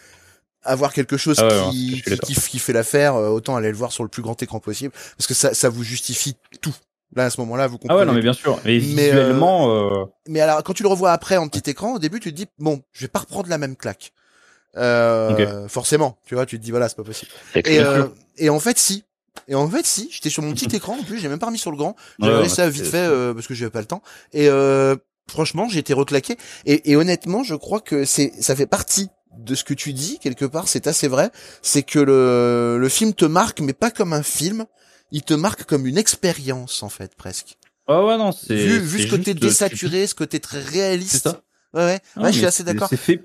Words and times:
avoir 0.62 0.92
quelque 0.94 1.16
chose 1.18 1.38
Ah 1.38 1.68
qui, 1.70 2.00
qui, 2.02 2.10
d'accord. 2.10 2.26
qui, 2.28 2.34
qui 2.34 2.58
fait 2.58 2.72
l'affaire, 2.72 3.14
euh, 3.16 3.28
autant 3.28 3.54
aller 3.56 3.70
le 3.70 3.76
voir 3.76 3.92
sur 3.92 4.02
le 4.02 4.08
plus 4.08 4.22
grand 4.22 4.42
écran 4.42 4.58
possible, 4.60 4.92
parce 5.18 5.26
que 5.26 5.34
ça, 5.34 5.52
ça 5.52 5.68
vous 5.68 5.82
justifie 5.82 6.34
tout. 6.62 6.74
Là, 7.14 7.24
à 7.26 7.30
ce 7.30 7.40
moment-là, 7.42 7.66
vous 7.66 7.76
Ah 7.76 7.78
comprenez. 7.82 8.00
ouais, 8.00 8.06
non, 8.06 8.12
mais 8.14 8.20
bien 8.22 8.32
sûr. 8.34 8.58
Mais, 8.64 8.80
Mais, 8.94 9.10
euh, 9.10 9.20
visuellement, 9.20 9.70
euh, 9.70 10.04
Mais 10.26 10.40
alors, 10.40 10.62
quand 10.62 10.72
tu 10.74 10.82
le 10.82 10.88
revois 10.88 11.12
après 11.12 11.36
en 11.36 11.48
petit 11.48 11.68
écran, 11.70 11.94
au 11.94 11.98
début, 11.98 12.20
tu 12.20 12.30
te 12.30 12.34
dis, 12.36 12.46
bon, 12.58 12.80
je 12.92 13.02
vais 13.02 13.08
pas 13.08 13.20
reprendre 13.20 13.48
la 13.50 13.58
même 13.58 13.76
claque. 13.76 14.12
Euh, 14.76 15.68
Forcément, 15.68 16.18
tu 16.26 16.34
vois, 16.34 16.46
tu 16.46 16.58
te 16.58 16.64
dis, 16.64 16.70
voilà, 16.70 16.88
c'est 16.88 16.96
pas 16.96 17.04
possible. 17.04 17.30
Et, 17.54 17.80
euh, 17.80 18.06
et 18.36 18.48
en 18.50 18.60
fait, 18.60 18.78
si. 18.78 19.04
Et 19.48 19.54
en 19.54 19.68
fait, 19.68 19.86
si. 19.86 20.08
J'étais 20.12 20.30
sur 20.30 20.42
mon 20.42 20.52
petit 20.52 20.66
écran, 20.76 20.98
en 20.98 21.02
plus, 21.02 21.18
j'ai 21.18 21.28
même 21.28 21.38
pas 21.38 21.46
remis 21.46 21.58
sur 21.58 21.70
le 21.70 21.76
grand. 21.76 21.96
J'ai 22.18 22.24
Ouais, 22.26 22.28
regardé 22.30 22.48
ouais, 22.48 22.54
ça 22.54 22.68
vite 22.68 22.84
fait, 22.86 22.96
euh, 22.98 23.34
parce 23.34 23.46
que 23.46 23.54
j'avais 23.54 23.70
pas 23.70 23.80
le 23.80 23.86
temps. 23.86 24.02
Et, 24.32 24.48
euh, 24.48 24.96
franchement, 25.30 25.68
j'ai 25.68 25.78
été 25.80 25.94
reclaqué. 25.94 26.36
Et, 26.66 26.90
et 26.90 26.96
honnêtement, 26.96 27.42
je 27.42 27.54
crois 27.54 27.80
que 27.80 28.04
c'est, 28.04 28.32
ça 28.40 28.54
fait 28.54 28.66
partie 28.66 29.08
de 29.38 29.54
ce 29.54 29.62
que 29.64 29.74
tu 29.74 29.92
dis, 29.92 30.18
quelque 30.18 30.44
part, 30.44 30.68
c'est 30.68 30.86
assez 30.86 31.06
vrai. 31.08 31.30
C'est 31.62 31.82
que 31.82 31.98
le, 31.98 32.78
le 32.78 32.88
film 32.88 33.14
te 33.14 33.24
marque, 33.24 33.60
mais 33.60 33.72
pas 33.72 33.90
comme 33.90 34.12
un 34.12 34.22
film. 34.22 34.66
Il 35.10 35.22
te 35.22 35.32
marque 35.32 35.64
comme 35.64 35.86
une 35.86 35.96
expérience, 35.96 36.82
en 36.82 36.90
fait, 36.90 37.14
presque. 37.14 37.56
ouais, 37.88 37.96
ouais, 37.96 38.18
non, 38.18 38.30
c'est. 38.32 38.54
Vu, 38.54 38.78
vu 38.80 39.02
ce 39.02 39.08
côté 39.08 39.32
désaturé, 39.32 40.06
ce 40.06 40.14
côté 40.14 40.38
très 40.40 40.60
réaliste. 40.60 41.12
C'est 41.12 41.30
ça. 41.30 41.40
Ouais, 41.72 41.84
ouais. 41.84 42.00
Non, 42.16 42.24
Ouais, 42.24 42.32
je 42.32 42.38
suis 42.38 42.46
assez 42.46 42.62
d'accord. 42.64 42.88
C'est 42.90 42.96
fait. 42.98 43.22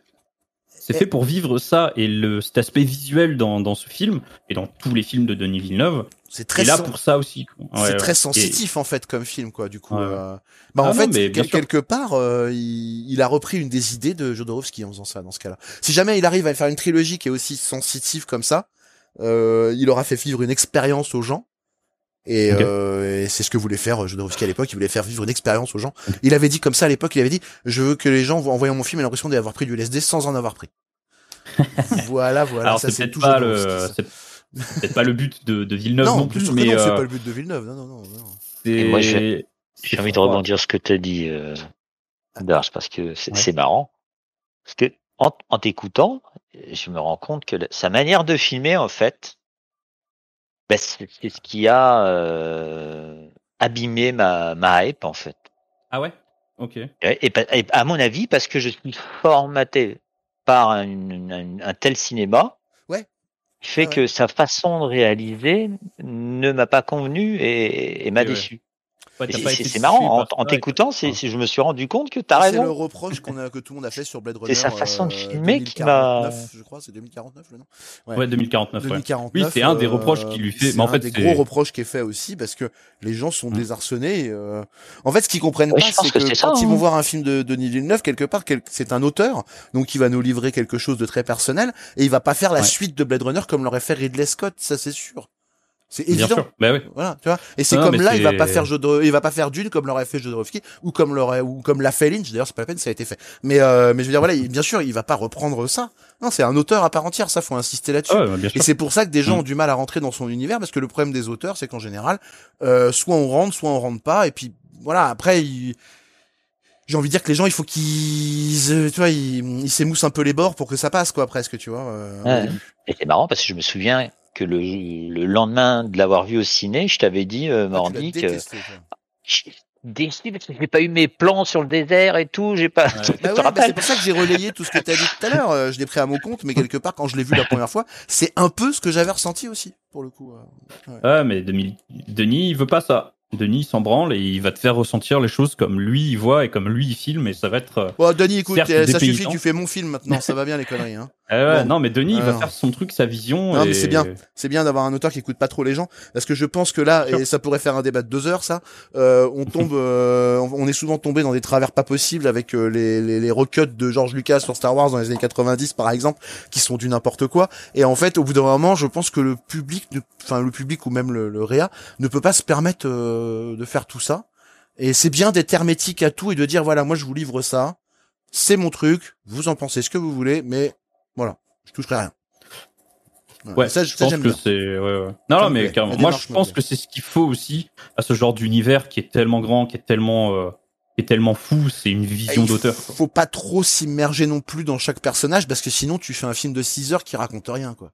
C'est 0.87 0.93
fait 0.93 1.05
pour 1.05 1.23
vivre 1.23 1.57
ça 1.59 1.93
et 1.95 2.07
le 2.07 2.41
cet 2.41 2.57
aspect 2.57 2.83
visuel 2.83 3.37
dans, 3.37 3.59
dans 3.61 3.75
ce 3.75 3.87
film 3.87 4.21
et 4.49 4.53
dans 4.53 4.67
tous 4.67 4.93
les 4.93 5.03
films 5.03 5.25
de 5.25 5.33
Denis 5.33 5.59
Villeneuve. 5.59 6.05
C'est 6.29 6.45
très 6.47 6.63
là 6.63 6.77
sen- 6.77 6.85
pour 6.85 6.97
ça 6.97 7.17
aussi. 7.17 7.45
Ouais, 7.59 7.67
c'est 7.75 7.81
ouais. 7.81 7.97
très 7.97 8.13
sensitif 8.15 8.75
en 8.77 8.83
fait 8.83 9.05
comme 9.05 9.23
film 9.23 9.51
quoi 9.51 9.69
du 9.69 9.79
coup 9.79 9.95
Ouais, 9.95 10.01
euh, 10.01 10.35
bah 10.73 10.83
Ah 10.85 10.89
en 10.89 10.93
non, 10.93 10.93
fait 10.93 11.31
quel- 11.31 11.47
quelque 11.47 11.77
part 11.77 12.13
euh, 12.13 12.49
il, 12.51 13.05
il 13.11 13.21
a 13.21 13.27
repris 13.27 13.59
une 13.59 13.69
des 13.69 13.93
idées 13.95 14.13
de 14.15 14.33
Jodorowsky 14.33 14.83
en 14.83 14.89
faisant 14.89 15.05
ça 15.05 15.21
dans 15.21 15.31
ce 15.31 15.39
cas-là 15.39 15.57
si 15.81 15.93
jamais 15.93 16.17
il 16.17 16.25
arrive 16.25 16.47
à 16.47 16.53
faire 16.55 16.67
une 16.67 16.75
trilogie 16.75 17.17
qui 17.19 17.27
est 17.27 17.31
aussi 17.31 17.55
sensitive 17.55 18.25
comme 18.25 18.43
ça 18.43 18.67
euh, 19.19 19.75
il 19.77 19.89
aura 19.91 20.03
fait 20.03 20.15
vivre 20.21 20.41
une 20.41 20.49
expérience 20.49 21.13
aux 21.13 21.21
gens 21.21 21.45
Et, 22.25 22.51
euh, 22.53 23.23
et 23.23 23.27
c'est 23.27 23.43
ce 23.43 23.49
que 23.49 23.57
voulait 23.57 23.75
faire 23.77 24.07
Jodorowsky 24.07 24.43
à 24.45 24.47
l'époque. 24.47 24.71
Il 24.71 24.75
voulait 24.75 24.87
faire 24.87 25.03
vivre 25.03 25.23
une 25.23 25.29
expérience 25.29 25.75
aux 25.75 25.79
gens. 25.79 25.93
Il 26.21 26.33
avait 26.33 26.47
dit 26.49 26.59
comme 26.61 26.73
ça 26.73 26.85
à 26.85 26.89
l'époque. 26.89 27.15
Il 27.15 27.19
avait 27.19 27.29
dit 27.29 27.41
je 27.65 27.81
veux 27.81 27.95
que 27.95 28.07
les 28.09 28.23
gens 28.23 28.37
en 28.39 28.57
voyant 28.57 28.75
mon 28.75 28.83
film 28.83 28.99
aient 29.01 29.03
l'impression 29.03 29.27
d'avoir 29.29 29.53
pris 29.53 29.65
du 29.65 29.73
LSD 29.75 29.99
sans 29.99 30.25
en 30.27 30.35
avoir 30.35 30.53
pris. 30.53 30.69
voilà, 32.07 32.45
voilà. 32.45 32.69
Alors 32.69 32.79
ça 32.79 32.89
c'est 32.91 33.07
peut-être 33.07 33.19
pas 33.19 33.39
le, 33.39 33.89
c'est 33.95 34.05
c'est 34.55 34.79
peut-être 34.81 34.93
pas 34.93 35.03
le 35.03 35.13
but 35.13 35.45
de, 35.45 35.63
de 35.63 35.75
Villeneuve 35.75 36.05
non, 36.05 36.17
Non, 36.17 36.27
plus, 36.27 36.51
mais 36.51 36.65
non, 36.65 36.71
c'est 36.77 36.89
euh, 36.91 36.95
pas 36.95 37.01
le 37.01 37.07
but 37.07 37.23
de 37.23 37.31
Villeneuve. 37.31 37.65
Non, 37.65 37.73
non, 37.75 37.85
non. 37.87 38.01
non. 38.03 38.25
Et 38.65 38.83
moi, 38.85 39.01
j'ai- 39.01 39.45
c'est- 39.75 39.87
J'ai 39.87 39.99
envie 39.99 40.11
de 40.11 40.19
rebondir 40.19 40.57
sur 40.57 40.63
ce 40.63 40.67
que 40.67 40.77
tu 40.77 40.93
as 40.93 40.97
dit, 40.99 41.27
euh, 41.27 41.55
Darge, 42.39 42.71
parce 42.71 42.87
que 42.87 43.15
c'est 43.15 43.31
Ouais. 43.33 43.37
c'est 43.39 43.51
marrant. 43.51 43.91
Parce 44.63 44.75
que 44.75 44.95
en, 45.17 45.31
en 45.49 45.57
t'écoutant, 45.59 46.21
je 46.71 46.89
me 46.91 46.99
rends 46.99 47.17
compte 47.17 47.45
que 47.45 47.55
la- 47.57 47.67
sa 47.71 47.89
manière 47.89 48.23
de 48.23 48.37
filmer, 48.37 48.77
en 48.77 48.87
fait, 48.89 49.37
ben, 50.69 50.77
c'est 50.77 51.07
ce 51.29 51.41
qui 51.41 51.67
a 51.67 52.05
euh, 52.05 53.27
abîmé 53.59 54.11
ma, 54.11 54.55
ma 54.55 54.85
hype, 54.85 55.03
en 55.03 55.13
fait. 55.13 55.35
Ah 55.91 56.01
ouais, 56.01 56.11
ok. 56.57 56.77
Et, 56.77 56.89
et 57.25 57.29
pa- 57.29 57.45
et 57.51 57.65
à 57.71 57.83
mon 57.83 57.99
avis, 57.99 58.27
parce 58.27 58.47
que 58.47 58.59
je 58.59 58.69
suis 58.69 58.93
formaté 59.21 59.97
par 60.45 60.71
un, 60.71 60.87
un- 61.31 61.59
un 61.61 61.73
tel 61.73 61.95
cinéma, 61.95 62.57
Ouais. 62.89 63.05
qui 63.61 63.69
fait 63.69 63.83
Ah 63.83 63.89
ouais. 63.89 63.95
que 63.95 64.07
sa 64.07 64.27
façon 64.27 64.79
de 64.81 64.85
réaliser 64.85 65.69
ne 65.99 66.51
m'a 66.51 66.67
pas 66.67 66.81
convenu 66.81 67.35
et, 67.37 68.07
et 68.07 68.11
m'a 68.11 68.21
ouais. 68.21 68.59
Ouais, 69.19 69.27
c'est- 69.31 69.79
marrant, 69.79 70.21
en, 70.21 70.25
en 70.37 70.45
t'écoutant, 70.45 70.89
je 70.91 71.37
me 71.37 71.45
suis 71.45 71.61
rendu 71.61 71.87
compte 71.87 72.09
que 72.09 72.19
t'as 72.19 72.41
C'est 72.45 72.53
le 72.53 72.59
raison. 72.61 72.73
reproche 72.73 73.19
qu'on 73.19 73.37
a, 73.37 73.49
que 73.49 73.59
tout 73.59 73.73
le 73.73 73.77
monde 73.79 73.85
a 73.85 73.91
fait 73.91 74.03
sur 74.03 74.21
Blade 74.21 74.37
Runner. 74.37 74.53
C'est 74.55 74.61
sa 74.61 74.71
façon 74.71 75.05
de 75.05 75.13
filmer 75.13 75.63
qui 75.63 75.83
m'a- 75.83 76.21
2049, 76.23 76.49
Je 76.57 76.63
crois, 76.63 76.79
c'est 76.81 76.91
2049 76.91 77.45
le 77.51 77.57
nom. 77.59 77.65
Ouais, 78.07 78.27
2049. 78.27 78.83
ouais. 78.83 78.89
2049. 78.89 79.31
Oui, 79.35 79.45
c'est 79.53 79.61
un 79.61 79.75
des 79.75 79.85
reproches 79.87 80.25
euh, 80.25 80.29
qu'il 80.31 80.41
lui 80.41 80.51
fait. 80.51 80.71
c'est 80.71 80.77
Mais 80.77 80.81
en 80.83 80.87
un 80.87 80.91
fait, 80.91 80.99
des 80.99 81.11
c'est- 81.11 81.21
gros 81.21 81.33
reproches 81.35 81.71
qui 81.71 81.81
est 81.81 81.85
fait 81.85 82.01
aussi 82.01 82.35
parce 82.35 82.55
que 82.55 82.71
les 83.01 83.13
gens 83.13 83.29
sont 83.31 83.49
Mm. 83.49 83.53
désarçonnés. 83.53 84.29
euh. 84.29 84.63
En 85.05 85.11
fait, 85.11 85.21
ce 85.21 85.29
qu'ils 85.29 85.41
comprennent 85.41 85.71
Oui, 85.73 85.81
pas, 85.81 85.87
c'est 86.03 86.09
que 86.09 86.19
que, 86.19 86.19
c'est 86.27 86.35
ça, 86.35 86.47
quand 86.47 86.55
ils 86.59 86.65
hein. 86.65 86.69
vont 86.69 86.75
voir 86.75 86.95
un 86.95 87.03
film 87.03 87.21
de 87.23 87.43
Denis 87.43 87.69
Villeneuve, 87.69 88.01
quelque 88.01 88.23
part, 88.25 88.43
quel- 88.45 88.61
c'est 88.69 88.91
un 88.93 89.03
auteur, 89.03 89.43
donc 89.73 89.93
il 89.95 89.99
va 89.99 90.09
nous 90.09 90.21
livrer 90.21 90.51
quelque 90.51 90.77
chose 90.77 90.97
de 90.97 91.05
très 91.05 91.23
personnel 91.23 91.71
et 91.97 92.03
il 92.03 92.09
va 92.09 92.19
pas 92.19 92.33
faire 92.33 92.51
la 92.51 92.61
Ouais. 92.61 92.65
suite 92.65 92.97
de 92.97 93.03
Blade 93.03 93.21
Runner 93.23 93.41
comme 93.47 93.63
l'aurait 93.63 93.79
fait 93.79 93.93
Ridley 93.93 94.25
Scott, 94.25 94.55
ça 94.57 94.77
c'est 94.77 94.91
sûr. 94.91 95.29
C'est 95.95 96.05
Bien 96.05 96.13
évident. 96.25 96.35
sûr. 96.35 96.51
Bah 96.59 96.71
ouais. 96.71 96.81
Voilà, 96.95 97.17
tu 97.21 97.29
vois. 97.29 97.37
Et 97.55 97.63
c'est 97.63 97.75
comme 97.75 97.95
là, 98.01 98.15
il 98.15 98.23
va 98.23 98.33
pas 98.33 98.47
faire 98.47 98.65
Jodor- 98.65 99.03
il 99.03 99.11
va 99.11 99.21
pas 99.21 99.29
faire 99.29 99.51
Dune 99.51 99.69
comme 99.69 99.85
l'aurait 99.85 100.05
fait 100.05 100.17
Jodorowsky 100.17 100.61
ou 100.81 100.91
comme 100.91 101.13
l'aurait 101.13 101.41
ou 101.41 101.61
comme 101.61 101.81
l'a 101.83 101.91
fait 101.91 102.09
Lynch. 102.09 102.31
D'ailleurs, 102.31 102.47
c'est 102.47 102.55
pas 102.55 102.63
la 102.63 102.65
peine, 102.65 102.79
ça 102.79 102.89
a 102.89 102.91
été 102.93 103.05
fait. 103.05 103.19
Mais 103.43 103.59
euh, 103.59 103.93
mais 103.93 104.01
je 104.01 104.07
veux 104.07 104.11
dire 104.13 104.19
voilà, 104.21 104.33
il- 104.33 104.49
bien 104.49 104.63
sûr, 104.63 104.81
il 104.81 104.91
va 104.91 105.03
pas 105.03 105.13
reprendre 105.13 105.67
ça. 105.67 105.91
Non, 106.21 106.31
c'est 106.31 106.41
un 106.41 106.55
auteur 106.55 106.83
à 106.83 106.89
part 106.89 107.05
entière, 107.05 107.29
ça 107.29 107.41
faut 107.43 107.53
insister 107.55 107.93
là-dessus. 107.93 108.15
Ouais, 108.15 108.37
bien 108.37 108.49
sûr. 108.49 108.59
Et 108.59 108.63
c'est 108.63 108.73
pour 108.73 108.91
ça 108.91 109.05
que 109.05 109.11
des 109.11 109.21
gens 109.21 109.35
Mm. 109.35 109.39
ont 109.39 109.43
du 109.43 109.53
mal 109.53 109.69
à 109.69 109.75
rentrer 109.75 109.99
dans 109.99 110.11
son 110.11 110.29
univers 110.29 110.57
parce 110.57 110.71
que 110.71 110.79
le 110.79 110.87
problème 110.87 111.13
des 111.13 111.29
auteurs, 111.29 111.57
c'est 111.57 111.67
qu'en 111.67 111.79
général, 111.79 112.17
euh, 112.63 112.91
soit 112.91 113.15
on 113.15 113.27
rentre, 113.27 113.53
soit 113.53 113.69
on 113.69 113.79
rentre 113.79 114.01
pas. 114.01 114.25
Et 114.25 114.31
puis 114.31 114.51
voilà, 114.81 115.09
après, 115.09 115.43
il- 115.43 115.75
j'ai 116.87 116.97
envie 116.97 117.07
de 117.09 117.11
dire 117.11 117.21
que 117.23 117.27
les 117.29 117.35
gens, 117.35 117.45
il 117.45 117.51
faut 117.51 117.63
qu'ils, 117.63 118.71
euh, 118.71 118.89
tu 118.89 118.97
vois, 118.99 119.09
ils 119.09 119.61
ils 119.61 119.69
s'émoussent 119.69 120.03
un 120.03 120.09
peu 120.09 120.21
les 120.23 120.33
bords 120.33 120.55
pour 120.55 120.67
que 120.67 120.75
ça 120.75 120.89
passe, 120.89 121.11
quoi, 121.11 121.27
presque, 121.27 121.57
tu 121.57 121.69
vois. 121.69 121.81
euh. 121.81 122.47
Et 122.87 122.95
c'est 122.97 123.05
marrant 123.05 123.27
parce 123.27 123.41
que 123.41 123.47
je 123.47 123.53
me 123.53 123.61
souviens 123.61 124.09
que 124.33 124.43
le, 124.43 124.59
le 124.59 125.25
lendemain 125.25 125.83
de 125.83 125.97
l'avoir 125.97 126.25
vu 126.25 126.37
au 126.37 126.43
ciné, 126.43 126.87
je 126.87 126.97
t'avais 126.99 127.25
dit, 127.25 127.49
euh, 127.49 127.65
Ah, 127.65 127.69
Mordi, 127.69 128.11
que 128.11 128.19
détesté, 128.19 128.57
toi. 128.57 128.97
j'ai 129.23 129.53
décidé 129.83 130.31
parce 130.31 130.45
que 130.45 130.53
j'ai 130.59 130.67
pas 130.67 130.79
eu 130.81 130.87
mes 130.87 131.07
plans 131.07 131.43
sur 131.45 131.61
le 131.61 131.67
désert 131.67 132.15
et 132.17 132.25
tout, 132.25 132.55
j'ai 132.55 132.69
pas. 132.69 132.85
Ouais. 132.87 132.91
tu 133.03 133.11
Bah 133.11 133.17
te 133.17 133.27
ouais, 133.27 133.33
bah 133.35 133.41
rappelles 133.43 133.63
c'est 133.67 133.73
pour 133.73 133.83
ça 133.83 133.95
que 133.95 134.01
j'ai 134.01 134.11
relayé 134.13 134.51
tout 134.53 134.63
ce 134.63 134.71
que 134.71 134.79
tu 134.79 134.91
as 134.91 134.95
dit 134.95 135.03
tout 135.19 135.25
à 135.25 135.29
l'heure. 135.29 135.51
euh, 135.51 135.71
je 135.71 135.79
l'ai 135.79 135.85
pris 135.85 135.99
à 135.99 136.05
mon 136.05 136.17
compte, 136.19 136.43
mais 136.45 136.53
quelque 136.53 136.77
part, 136.77 136.95
quand 136.95 137.07
je 137.07 137.17
l'ai 137.17 137.23
vu 137.23 137.35
la 137.35 137.43
première 137.45 137.69
fois, 137.69 137.85
c'est 138.07 138.31
un 138.35 138.49
peu 138.49 138.71
ce 138.71 138.79
que 138.81 138.91
j'avais 138.91 139.11
ressenti 139.11 139.47
aussi, 139.47 139.73
pour 139.91 140.03
le 140.03 140.09
coup. 140.09 140.33
euh. 140.33 140.99
Ouais, 141.03 141.23
mais 141.25 141.41
Denis, 141.41 141.75
Denis, 142.07 142.49
il 142.51 142.55
veut 142.57 142.65
pas 142.67 142.81
ça. 142.81 143.15
Denis, 143.33 143.61
il 143.61 143.63
s'en 143.63 143.81
branle 143.81 144.13
et 144.13 144.19
il 144.19 144.41
va 144.43 144.51
te 144.51 144.59
faire 144.59 144.75
ressentir 144.75 145.19
les 145.19 145.27
choses 145.27 145.55
comme 145.55 145.81
lui 145.81 146.11
il 146.11 146.17
voit 146.17 146.45
et 146.45 146.49
comme 146.49 146.69
lui 146.69 146.85
il 146.85 146.93
filme 146.93 147.27
et 147.27 147.33
ça 147.33 147.49
va 147.49 147.57
être. 147.57 147.77
euh, 147.79 147.89
Bon, 147.97 148.13
Denis, 148.15 148.37
écoute, 148.37 148.59
euh, 148.69 148.85
ça 148.85 148.99
suffit, 148.99 149.25
tu 149.25 149.39
fais 149.39 149.53
mon 149.53 149.65
film 149.65 149.87
maintenant, 149.87 150.21
ça 150.21 150.35
va 150.35 150.45
bien 150.45 150.55
les 150.55 150.65
conneries. 150.65 150.93
Hein. 150.93 151.09
Bon. 151.29 151.65
Non, 151.65 151.79
mais 151.79 151.89
Denis, 151.89 152.15
il 152.15 152.21
va 152.21 152.33
Ouais. 152.33 152.37
faire 152.37 152.51
son 152.51 152.69
truc, 152.69 152.91
sa 152.91 153.05
vision. 153.05 153.53
Non, 153.53 153.63
et... 153.63 153.67
mais 153.67 153.73
c'est 153.73 153.87
bien. 153.87 154.05
C'est 154.35 154.49
bien 154.49 154.63
d'avoir 154.65 154.85
un 154.85 154.93
auteur 154.93 155.11
qui 155.11 155.19
écoute 155.19 155.37
pas 155.37 155.47
trop 155.47 155.63
les 155.63 155.73
gens, 155.73 155.87
parce 156.13 156.25
que 156.25 156.35
je 156.35 156.45
pense 156.45 156.71
que 156.71 156.81
là, 156.81 157.07
et 157.09 157.25
ça 157.25 157.39
pourrait 157.39 157.59
faire 157.59 157.75
un 157.75 157.81
débat 157.81 158.01
de 158.01 158.07
deux 158.09 158.27
heures, 158.27 158.43
ça, 158.43 158.61
euh, 158.95 159.29
on 159.33 159.45
tombe, 159.45 159.73
euh, 159.73 160.37
on 160.39 160.67
est 160.67 160.73
souvent 160.73 160.97
tombé 160.97 161.23
dans 161.23 161.31
des 161.33 161.41
travers 161.41 161.71
pas 161.71 161.83
possibles 161.83 162.27
avec 162.27 162.53
euh, 162.53 162.67
les, 162.67 163.01
les, 163.01 163.19
les 163.19 163.31
recuts 163.31 163.65
de 163.67 163.89
George 163.89 164.13
Lucas 164.13 164.41
sur 164.41 164.55
Star 164.55 164.75
Wars 164.75 164.91
dans 164.91 164.97
les 164.99 165.07
années 165.07 165.17
90, 165.17 165.73
par 165.73 165.89
exemple, 165.89 166.19
qui 166.51 166.59
sont 166.59 166.77
du 166.77 166.87
n'importe 166.89 167.25
quoi. 167.27 167.49
Et 167.73 167.83
en 167.85 167.95
fait, 167.95 168.17
au 168.17 168.23
bout 168.23 168.33
d'un 168.33 168.41
moment, 168.41 168.75
je 168.75 168.85
pense 168.85 169.09
que 169.09 169.21
le 169.21 169.35
public, 169.35 169.87
enfin 170.23 170.41
le 170.41 170.51
public 170.51 170.85
ou 170.85 170.89
même 170.91 171.11
le, 171.11 171.29
le 171.29 171.43
réa, 171.43 171.71
ne 171.99 172.07
peut 172.07 172.21
pas 172.21 172.33
se 172.33 172.43
permettre 172.43 172.85
euh, 172.87 173.55
de 173.55 173.65
faire 173.65 173.85
tout 173.85 173.99
ça. 174.01 174.25
Et 174.77 174.93
c'est 174.93 175.09
bien 175.09 175.31
d'être 175.31 175.53
hermétique 175.53 176.03
à 176.03 176.11
tout 176.11 176.31
et 176.31 176.35
de 176.35 176.45
dire 176.45 176.63
voilà, 176.63 176.83
moi 176.83 176.95
je 176.95 177.05
vous 177.05 177.13
livre 177.13 177.41
ça, 177.41 177.75
c'est 178.31 178.57
mon 178.57 178.69
truc, 178.71 179.15
vous 179.25 179.47
en 179.47 179.55
pensez 179.55 179.81
ce 179.83 179.89
que 179.89 179.97
vous 179.99 180.11
voulez, 180.11 180.41
mais 180.43 180.73
je 181.65 181.71
toucherai 181.71 181.95
rien. 181.95 182.11
Ouais, 183.57 183.67
ça, 183.67 183.83
je 183.83 183.95
ça, 183.95 184.05
pense 184.05 184.15
que 184.17 184.31
c'est. 184.31 184.51
Ouais, 184.55 184.79
ouais. 184.79 185.15
Non, 185.29 185.41
non, 185.41 185.49
mais 185.49 185.69
carrément. 185.71 185.97
Moi, 185.97 186.11
je 186.11 186.31
pense 186.31 186.53
que 186.53 186.61
c'est 186.61 186.77
ce 186.77 186.87
qu'il 186.87 187.01
faut 187.01 187.25
aussi 187.25 187.69
à 187.97 188.01
ce 188.01 188.13
genre 188.13 188.33
d'univers 188.33 188.87
qui 188.87 189.01
est 189.01 189.11
tellement 189.11 189.41
grand, 189.41 189.65
qui 189.65 189.75
est 189.75 189.85
tellement, 189.85 190.33
euh, 190.33 190.51
qui 190.95 191.01
est 191.01 191.05
tellement 191.05 191.33
fou. 191.33 191.67
C'est 191.69 191.91
une 191.91 192.05
vision 192.05 192.45
Et 192.45 192.47
d'auteur. 192.47 192.73
Il 192.89 192.95
faut 192.95 193.07
pas 193.07 193.25
trop 193.25 193.61
s'immerger 193.61 194.27
non 194.27 194.39
plus 194.39 194.63
dans 194.63 194.77
chaque 194.77 195.01
personnage 195.01 195.45
parce 195.45 195.59
que 195.61 195.69
sinon 195.69 195.97
tu 195.97 196.13
fais 196.13 196.25
un 196.25 196.33
film 196.33 196.53
de 196.53 196.61
6 196.61 196.93
heures 196.93 197.03
qui 197.03 197.17
raconte 197.17 197.49
rien 197.49 197.73
quoi. 197.73 197.91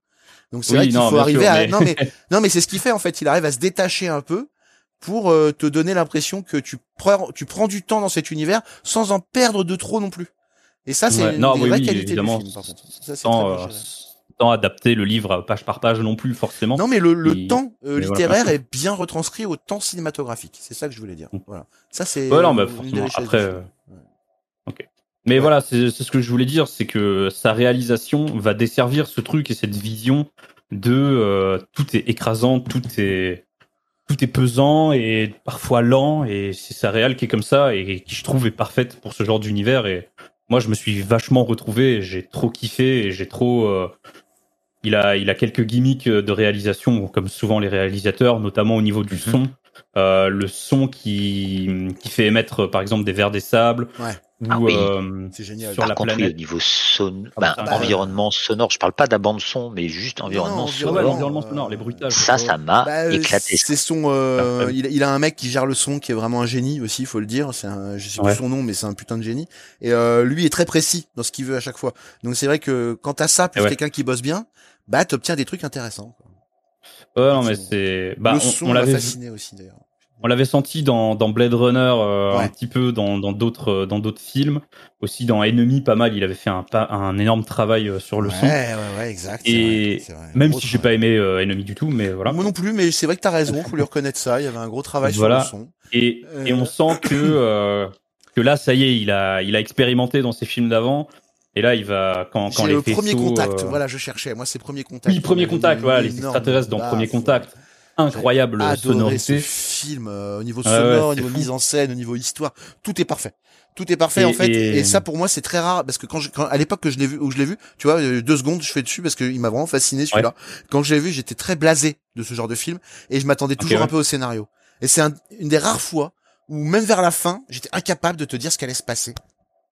Donc 0.52 0.64
c'est 0.66 0.74
Oui, 0.74 0.78
vrai 0.78 0.88
qu'il 0.90 0.96
faut 1.10 1.18
arriver 1.18 1.40
sûr, 1.46 1.52
à 1.52 1.56
mais- 1.56 1.68
non 1.68 1.80
mais 1.82 1.96
non 2.32 2.42
mais 2.42 2.50
c'est 2.50 2.62
ce 2.62 2.68
qu'il 2.68 2.80
fait 2.80 2.92
en 2.92 3.00
fait, 3.00 3.20
il 3.22 3.28
arrive 3.28 3.46
à 3.46 3.52
se 3.52 3.58
détacher 3.58 4.08
un 4.08 4.22
peu 4.22 4.50
pour 5.00 5.32
euh, 5.32 5.52
te 5.52 5.66
donner 5.66 5.96
l'impression 5.96 6.44
que 6.44 6.58
tu 6.58 6.78
prends 6.98 7.32
tu 7.32 7.46
prends 7.48 7.68
du 7.68 7.82
temps 7.82 8.02
dans 8.02 8.10
cet 8.10 8.30
univers 8.30 8.62
sans 8.84 9.12
en 9.12 9.20
perdre 9.20 9.64
de 9.64 9.76
trop 9.76 10.00
non 10.00 10.12
plus. 10.12 10.28
Et 10.86 10.94
ça 10.94 11.12
c'est 11.12 11.24
Ouais. 11.24 11.36
une 11.36 11.42
Non, 11.42 11.54
des 11.56 11.62
oui, 11.62 11.70
vraies 11.70 11.80
oui, 11.80 11.86
qualités 11.86 12.06
évidemment, 12.08 12.38
du 12.38 12.44
film 12.46 12.54
par 12.54 12.64
contre. 12.66 12.84
Ça 12.92 13.00
c'est 13.02 13.16
sans, 13.16 13.56
très 13.58 13.64
euh, 13.66 13.78
sans 14.40 14.50
adapter 14.52 14.96
le 14.96 15.04
livre 15.06 15.42
page 15.48 15.66
par 15.66 15.80
page 15.80 16.00
non 16.00 16.16
plus 16.16 16.34
forcément. 16.34 16.78
Non 16.78 16.88
mais 16.88 17.00
le, 17.00 17.14
le 17.14 17.38
Et- 17.38 17.48
temps 17.48 17.74
euh, 17.86 17.92
voilà, 18.00 18.06
littéraire 18.08 18.50
est 18.50 18.72
bien 18.72 18.94
retranscrit 18.94 19.46
au 19.46 19.56
temps 19.56 19.80
cinématographique. 19.80 20.58
C'est 20.60 20.74
ça 20.74 20.88
que 20.88 20.94
je 20.96 21.00
voulais 21.00 21.16
dire. 21.16 21.30
Voilà. 21.48 21.66
Ça 21.92 22.06
c'est 22.06 22.30
Ouais, 22.32 22.42
non, 22.42 22.56
bah, 22.56 22.66
forcément, 22.68 23.06
après, 23.16 23.38
euh, 23.42 23.62
Ok. 24.68 24.88
Mais 25.26 25.36
Ouais. 25.36 25.40
voilà, 25.40 25.62
c'est 25.62 25.90
ce 25.92 26.12
que 26.12 26.22
je 26.22 26.30
voulais 26.30 26.46
dire, 26.46 26.68
c'est 26.68 26.86
que 26.86 27.30
sa 27.30 27.54
réalisation 27.54 28.26
va 28.38 28.54
desservir 28.54 29.08
ce 29.08 29.20
truc 29.22 29.52
et 29.52 29.54
cette 29.54 29.76
vision 29.76 30.28
de 30.72 30.94
euh, 30.94 31.60
tout 31.74 31.96
est 31.96 32.08
écrasant, 32.10 32.60
tout 32.60 32.82
est 32.98 33.46
tout 34.08 34.24
est 34.24 34.28
pesant 34.28 34.92
et 34.92 35.36
parfois 35.44 35.82
lent 35.84 36.24
et 36.24 36.52
c'est 36.54 36.74
sa 36.74 36.90
réal 36.90 37.16
qui 37.16 37.26
est 37.26 37.28
comme 37.28 37.44
ça 37.44 37.76
et 37.76 38.00
qui 38.02 38.16
je 38.16 38.24
trouve 38.24 38.48
est 38.48 38.52
parfaite 38.52 39.00
pour 39.02 39.14
ce 39.14 39.24
genre 39.24 39.40
d'univers 39.40 39.86
et 39.86 40.10
moi 40.50 40.60
je 40.60 40.68
me 40.68 40.74
suis 40.76 41.02
vachement 41.02 41.44
retrouvé, 41.44 41.98
et 41.98 42.02
j'ai 42.02 42.24
trop 42.24 42.50
kiffé 42.50 43.06
et 43.06 43.12
j'ai 43.12 43.28
trop 43.28 43.68
euh, 43.68 43.90
il 44.84 44.96
a 44.96 45.16
il 45.18 45.30
a 45.30 45.36
quelques 45.36 45.64
gimmicks 45.64 46.08
de 46.08 46.32
réalisation 46.32 47.08
comme 47.08 47.28
souvent 47.28 47.60
les 47.60 47.68
réalisateurs, 47.68 48.40
notamment 48.40 48.76
au 48.76 48.82
niveau 48.82 49.04
du 49.04 49.16
Mhm. 49.16 49.20
son. 49.20 49.44
Euh, 49.98 50.28
le 50.30 50.48
son 50.48 50.88
qui, 50.88 51.70
qui 52.02 52.10
fait 52.10 52.26
émettre 52.26 52.68
par 52.70 52.82
exemple 52.82 53.06
des 53.06 53.14
vers 53.14 53.32
des 53.32 53.40
sables 53.40 53.88
Ouais. 54.00 54.14
Ou 54.42 54.48
Ah 54.50 54.58
oui. 54.60 54.74
euh, 54.76 55.28
C'est 55.34 55.44
génial. 55.44 55.74
sur 55.74 55.82
Par 55.82 55.90
la 55.90 55.96
contre, 55.96 56.12
oui, 56.14 56.18
planète. 56.18 56.34
au 56.36 56.38
niveau 56.38 56.58
son... 56.62 57.24
Ah, 57.36 57.54
ben, 57.58 57.64
bah, 57.66 57.76
environnement 57.76 58.32
sonore, 58.32 58.72
je 58.72 58.78
parle 58.80 58.94
pas 58.94 59.06
de 59.06 59.12
la 59.12 59.18
bande 59.18 59.42
son, 59.42 59.70
mais 59.70 59.90
juste 59.90 60.22
environnement 60.22 60.60
non, 60.60 60.66
Ouais, 60.66 60.72
sonore. 60.72 61.12
environnement, 61.14 61.44
euh, 61.46 61.50
sonore, 61.50 61.70
les 61.70 61.76
bruitages. 61.78 62.14
Ça, 62.14 62.38
ça 62.38 62.58
m'a 62.58 62.86
Bah, 62.86 62.98
euh, 63.06 63.12
éclaté. 63.12 63.58
C'est 63.58 63.76
son. 63.76 64.04
euh, 64.06 64.62
Ah, 64.62 64.66
ouais. 64.68 64.76
il, 64.76 64.86
il 64.88 65.04
a 65.04 65.12
un 65.14 65.20
mec 65.20 65.36
qui 65.36 65.50
gère 65.50 65.66
le 65.66 65.74
son, 65.74 66.00
qui 66.00 66.12
est 66.14 66.16
vraiment 66.16 66.42
un 66.42 66.46
génie 66.46 66.80
aussi, 66.80 67.02
il 67.02 67.06
faut 67.06 67.20
le 67.20 67.26
dire. 67.26 67.54
C'est 67.54 67.68
un, 67.68 67.98
je 67.98 68.08
sais 68.08 68.22
Ouais. 68.22 68.32
plus 68.32 68.38
son 68.38 68.48
nom, 68.50 68.64
mais 68.64 68.74
c'est 68.74 68.86
un 68.86 68.94
putain 68.94 69.18
de 69.18 69.24
génie. 69.24 69.48
Et 69.82 69.92
euh, 69.92 70.24
lui 70.24 70.46
est 70.46 70.50
très 70.50 70.66
précis 70.66 71.08
dans 71.16 71.24
ce 71.24 71.32
qu'il 71.34 71.46
veut 71.46 71.58
à 71.58 71.60
chaque 71.62 71.78
fois. 71.78 71.94
Donc 72.24 72.36
c'est 72.38 72.46
vrai 72.46 72.60
que 72.60 72.98
quand 73.02 73.16
t'as 73.16 73.28
ça 73.28 73.50
plus 73.50 73.62
ouais. 73.62 73.68
quelqu'un 73.70 73.90
qui 73.90 74.04
bosse 74.04 74.22
bien, 74.22 74.46
bah 74.88 75.04
t'obtiens 75.04 75.36
des 75.36 75.46
trucs 75.46 75.64
intéressants. 75.66 76.16
quoi. 76.18 76.26
Ouais, 77.18 77.34
non, 77.34 77.44
mais 77.44 77.56
c'est. 77.56 78.16
Bah, 78.20 78.32
le 78.34 78.38
on- 78.38 78.40
son 78.40 78.68
on, 78.68 78.74
l'avait 78.74 78.94
fasciné 78.94 79.30
aussi 79.30 79.56
d'ailleurs. 79.56 79.76
On 80.22 80.28
l'avait 80.28 80.46
senti 80.46 80.84
dans, 80.84 81.16
dans 81.16 81.30
Blade 81.30 81.54
Runner 81.54 81.80
euh, 81.80 82.38
Ouais. 82.38 82.44
un 82.44 82.48
petit 82.50 82.68
peu 82.68 82.92
dans 82.92 83.18
d'autres 83.32 83.72
euh, 83.72 83.86
dans 83.86 84.00
d'autres 84.00 84.22
films 84.22 84.60
aussi 85.02 85.26
dans 85.26 85.44
Enemy 85.44 85.82
pas 85.82 85.96
mal 85.96 86.16
il 86.16 86.24
avait 86.24 86.34
fait 86.34 86.50
un 86.50 86.64
pas 86.64 86.88
un 86.92 87.18
énorme 87.18 87.44
travail 87.46 87.88
euh, 87.88 88.00
sur 88.00 88.22
le 88.22 88.30
ouais, 88.30 88.36
son 88.40 88.46
ouais, 88.46 88.76
ouais, 88.98 89.10
exact. 89.10 89.48
et 89.48 89.96
vrai, 89.96 90.00
c'est 90.06 90.14
vrai. 90.14 90.26
même 90.36 90.52
Gros 90.52 90.60
si 90.60 90.68
j'ai 90.68 90.78
pas 90.78 90.94
aimé 90.94 91.16
euh, 91.16 91.42
Enemy 91.42 91.64
du 91.64 91.76
tout 91.76 91.90
mais 91.90 92.10
voilà 92.10 92.32
Moi 92.34 92.44
non 92.44 92.52
plus, 92.52 92.74
mais 92.74 92.92
c'est 92.92 93.06
vrai 93.06 93.16
que 93.16 93.22
t'as 93.22 93.30
raison, 93.32 93.64
faut 93.64 93.76
lui 93.76 93.84
reconnaître 93.84 94.20
ça. 94.20 94.42
Il 94.42 94.44
y 94.44 94.48
avait 94.48 94.58
un 94.58 94.68
gros 94.68 94.82
travail 94.82 95.14
Voilà. 95.14 95.44
sur 95.44 95.58
le 95.58 95.64
son. 95.66 95.70
et 95.94 96.24
Euh. 96.36 96.46
et 96.46 96.54
on 96.54 96.66
sent 96.66 97.00
que 97.02 97.16
euh, 97.16 97.88
que 98.36 98.42
là 98.42 98.58
ça 98.58 98.74
y 98.74 98.84
est 98.84 98.98
il 99.00 99.12
a 99.12 99.42
il 99.42 99.56
a 99.56 99.60
expérimenté 99.60 100.22
dans 100.22 100.32
ses 100.34 100.46
films 100.46 100.70
d'avant 100.70 101.08
et 101.56 101.62
là 101.62 101.76
il 101.76 101.84
va 101.86 102.28
quand 102.32 102.54
quand 102.56 102.66
les 102.68 102.74
le 102.74 102.82
premier 102.82 103.14
contact, 103.14 103.64
euh, 103.64 103.68
voilà, 103.68 103.88
je 103.88 103.98
cherchais. 103.98 104.36
Moi, 104.36 104.46
c'est 104.46 104.60
premier 104.60 104.84
contact. 104.84 105.14
oui 105.16 105.20
premier 105.22 105.48
contact 105.48 105.82
voilà 105.82 106.02
les 106.02 106.16
extraterrestres 106.16 106.70
dans 106.70 106.78
baffe, 106.78 106.90
premier 106.90 107.08
contact 107.08 107.56
incroyable 108.04 108.62
Adoré 108.62 108.78
sonorité. 108.94 109.40
ce 109.40 109.46
film 109.48 110.08
euh, 110.08 110.40
au 110.40 110.44
niveau 110.44 110.62
ouais, 110.62 110.70
sonore, 110.70 111.10
au 111.10 111.16
niveau 111.16 111.28
fou. 111.30 111.38
mise 111.38 111.50
en 111.50 111.60
scène, 111.60 111.92
au 111.92 111.96
niveau 111.96 112.16
histoire, 112.16 112.54
tout 112.84 113.00
est 113.02 113.06
parfait. 113.06 113.34
Tout 113.76 113.92
est 113.92 113.98
parfait 113.98 114.22
Et- 114.22 114.26
en 114.26 114.34
fait, 114.34 114.48
et- 114.50 114.78
et... 114.80 114.84
ça 114.84 115.00
pour 115.02 115.16
moi 115.18 115.28
c'est 115.28 115.42
très 115.42 115.60
rare 115.60 115.86
parce 115.86 115.98
que 115.98 116.06
quand, 116.06 116.20
je, 116.20 116.30
quand 116.30 116.46
à 116.46 116.58
l'époque 116.58 116.82
que 116.82 116.90
je 116.90 116.98
l'ai 116.98 117.08
vu, 117.08 117.18
où 117.20 117.32
je 117.32 117.38
l'ai 117.38 117.46
vu, 117.46 117.58
tu 117.78 117.88
vois, 117.88 118.00
euh, 118.00 118.22
deux 118.22 118.36
secondes 118.38 118.62
je 118.62 118.72
fais 118.72 118.82
dessus 118.82 119.02
parce 119.02 119.16
qu'il 119.16 119.40
m'a 119.40 119.50
vraiment 119.50 119.68
fasciné 119.68 120.06
celui-là. 120.06 120.34
Quand 120.70 120.84
je 120.84 120.94
l'ai 120.96 121.00
vu, 121.00 121.12
j'étais 121.12 121.36
très 121.36 121.56
blasé 121.56 121.98
de 122.16 122.24
ce 122.24 122.34
genre 122.34 122.48
de 122.48 122.56
film 122.56 122.80
et 123.10 123.20
je 123.20 123.26
m'attendais 123.28 123.56
toujours 123.56 123.78
ouais. 123.78 123.84
un 123.84 123.88
peu 123.88 123.98
au 123.98 124.04
scénario. 124.04 124.48
Et 124.82 124.88
c'est 124.88 125.02
un- 125.02 125.14
une 125.40 125.50
des 125.50 125.58
rares 125.60 125.82
fois 125.82 126.14
où 126.50 126.56
même 126.64 126.84
vers 126.84 127.02
la 127.02 127.12
fin, 127.12 127.44
j'étais 127.50 127.70
incapable 127.72 128.18
de 128.18 128.26
te 128.26 128.36
dire 128.36 128.52
ce 128.52 128.58
qu'allait 128.58 128.74
se 128.74 128.84
passer. 128.84 129.14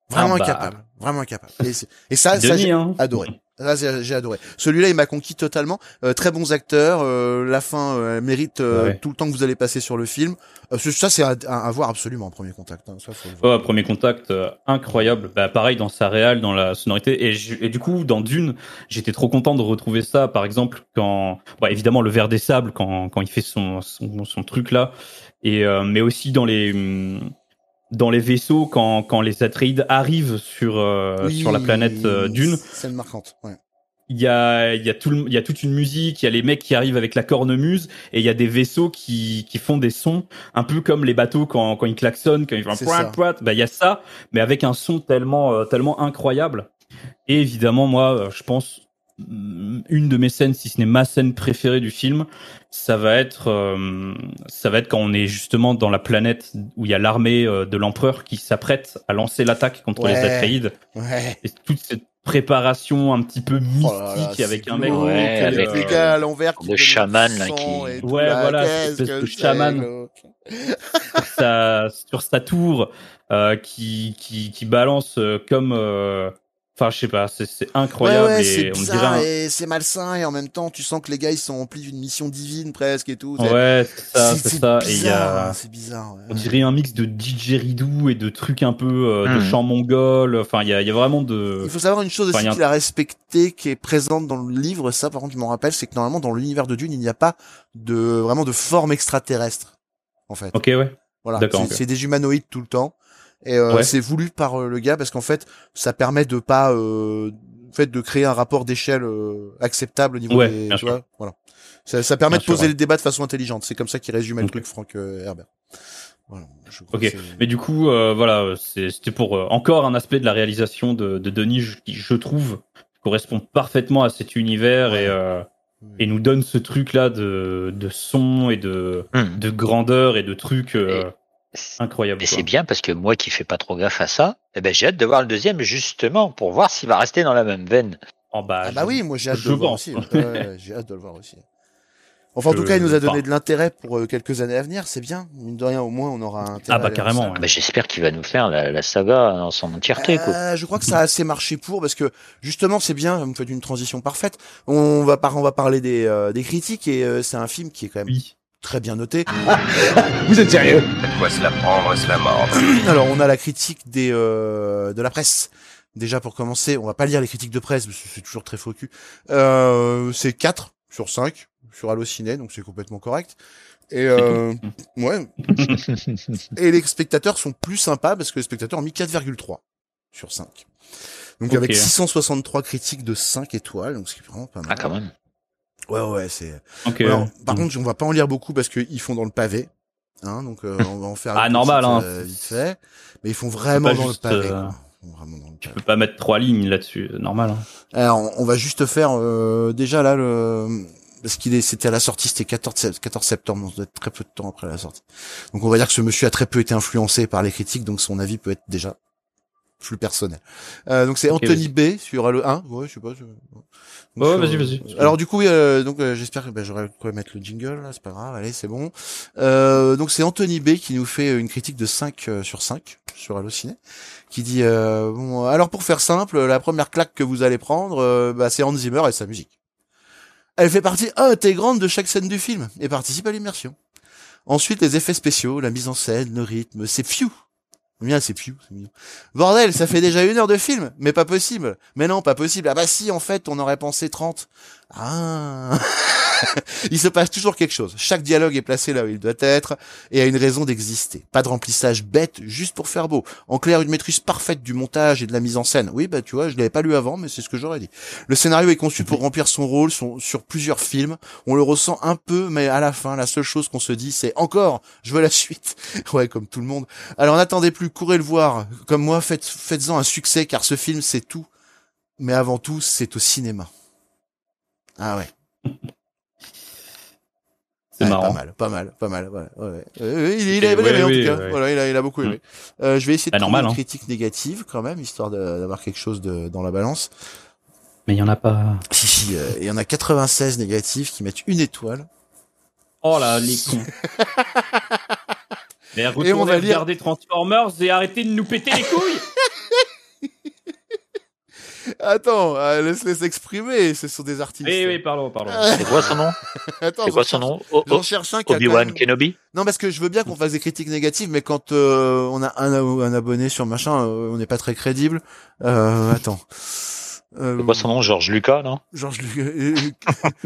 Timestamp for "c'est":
11.10-11.24, 42.76-43.12, 77.28-77.48, 77.48-77.70, 78.44-78.70, 79.50-79.66, 83.96-84.06, 84.36-84.50, 85.54-85.72, 95.74-95.88, 101.72-101.86, 103.84-104.00, 113.64-113.74, 118.58-118.90, 132.26-132.44, 144.86-145.02, 152.80-152.94, 157.24-157.38, 168.08-168.22, 170.14-170.34, 172.52-172.62, 184.10-184.26, 186.30-186.62, 211.20-211.30, 217.94-218.02, 218.52-218.68, 220.12-220.24, 228.50-228.64, 236.88-237.06, 238.20-238.34, 238.68-238.76, 257.30-257.42, 264.12-264.34, 271.02-271.22, 272.82-273.16, 277.98-278.04, 305.78-305.84, 307.06-307.12, 317.58-317.66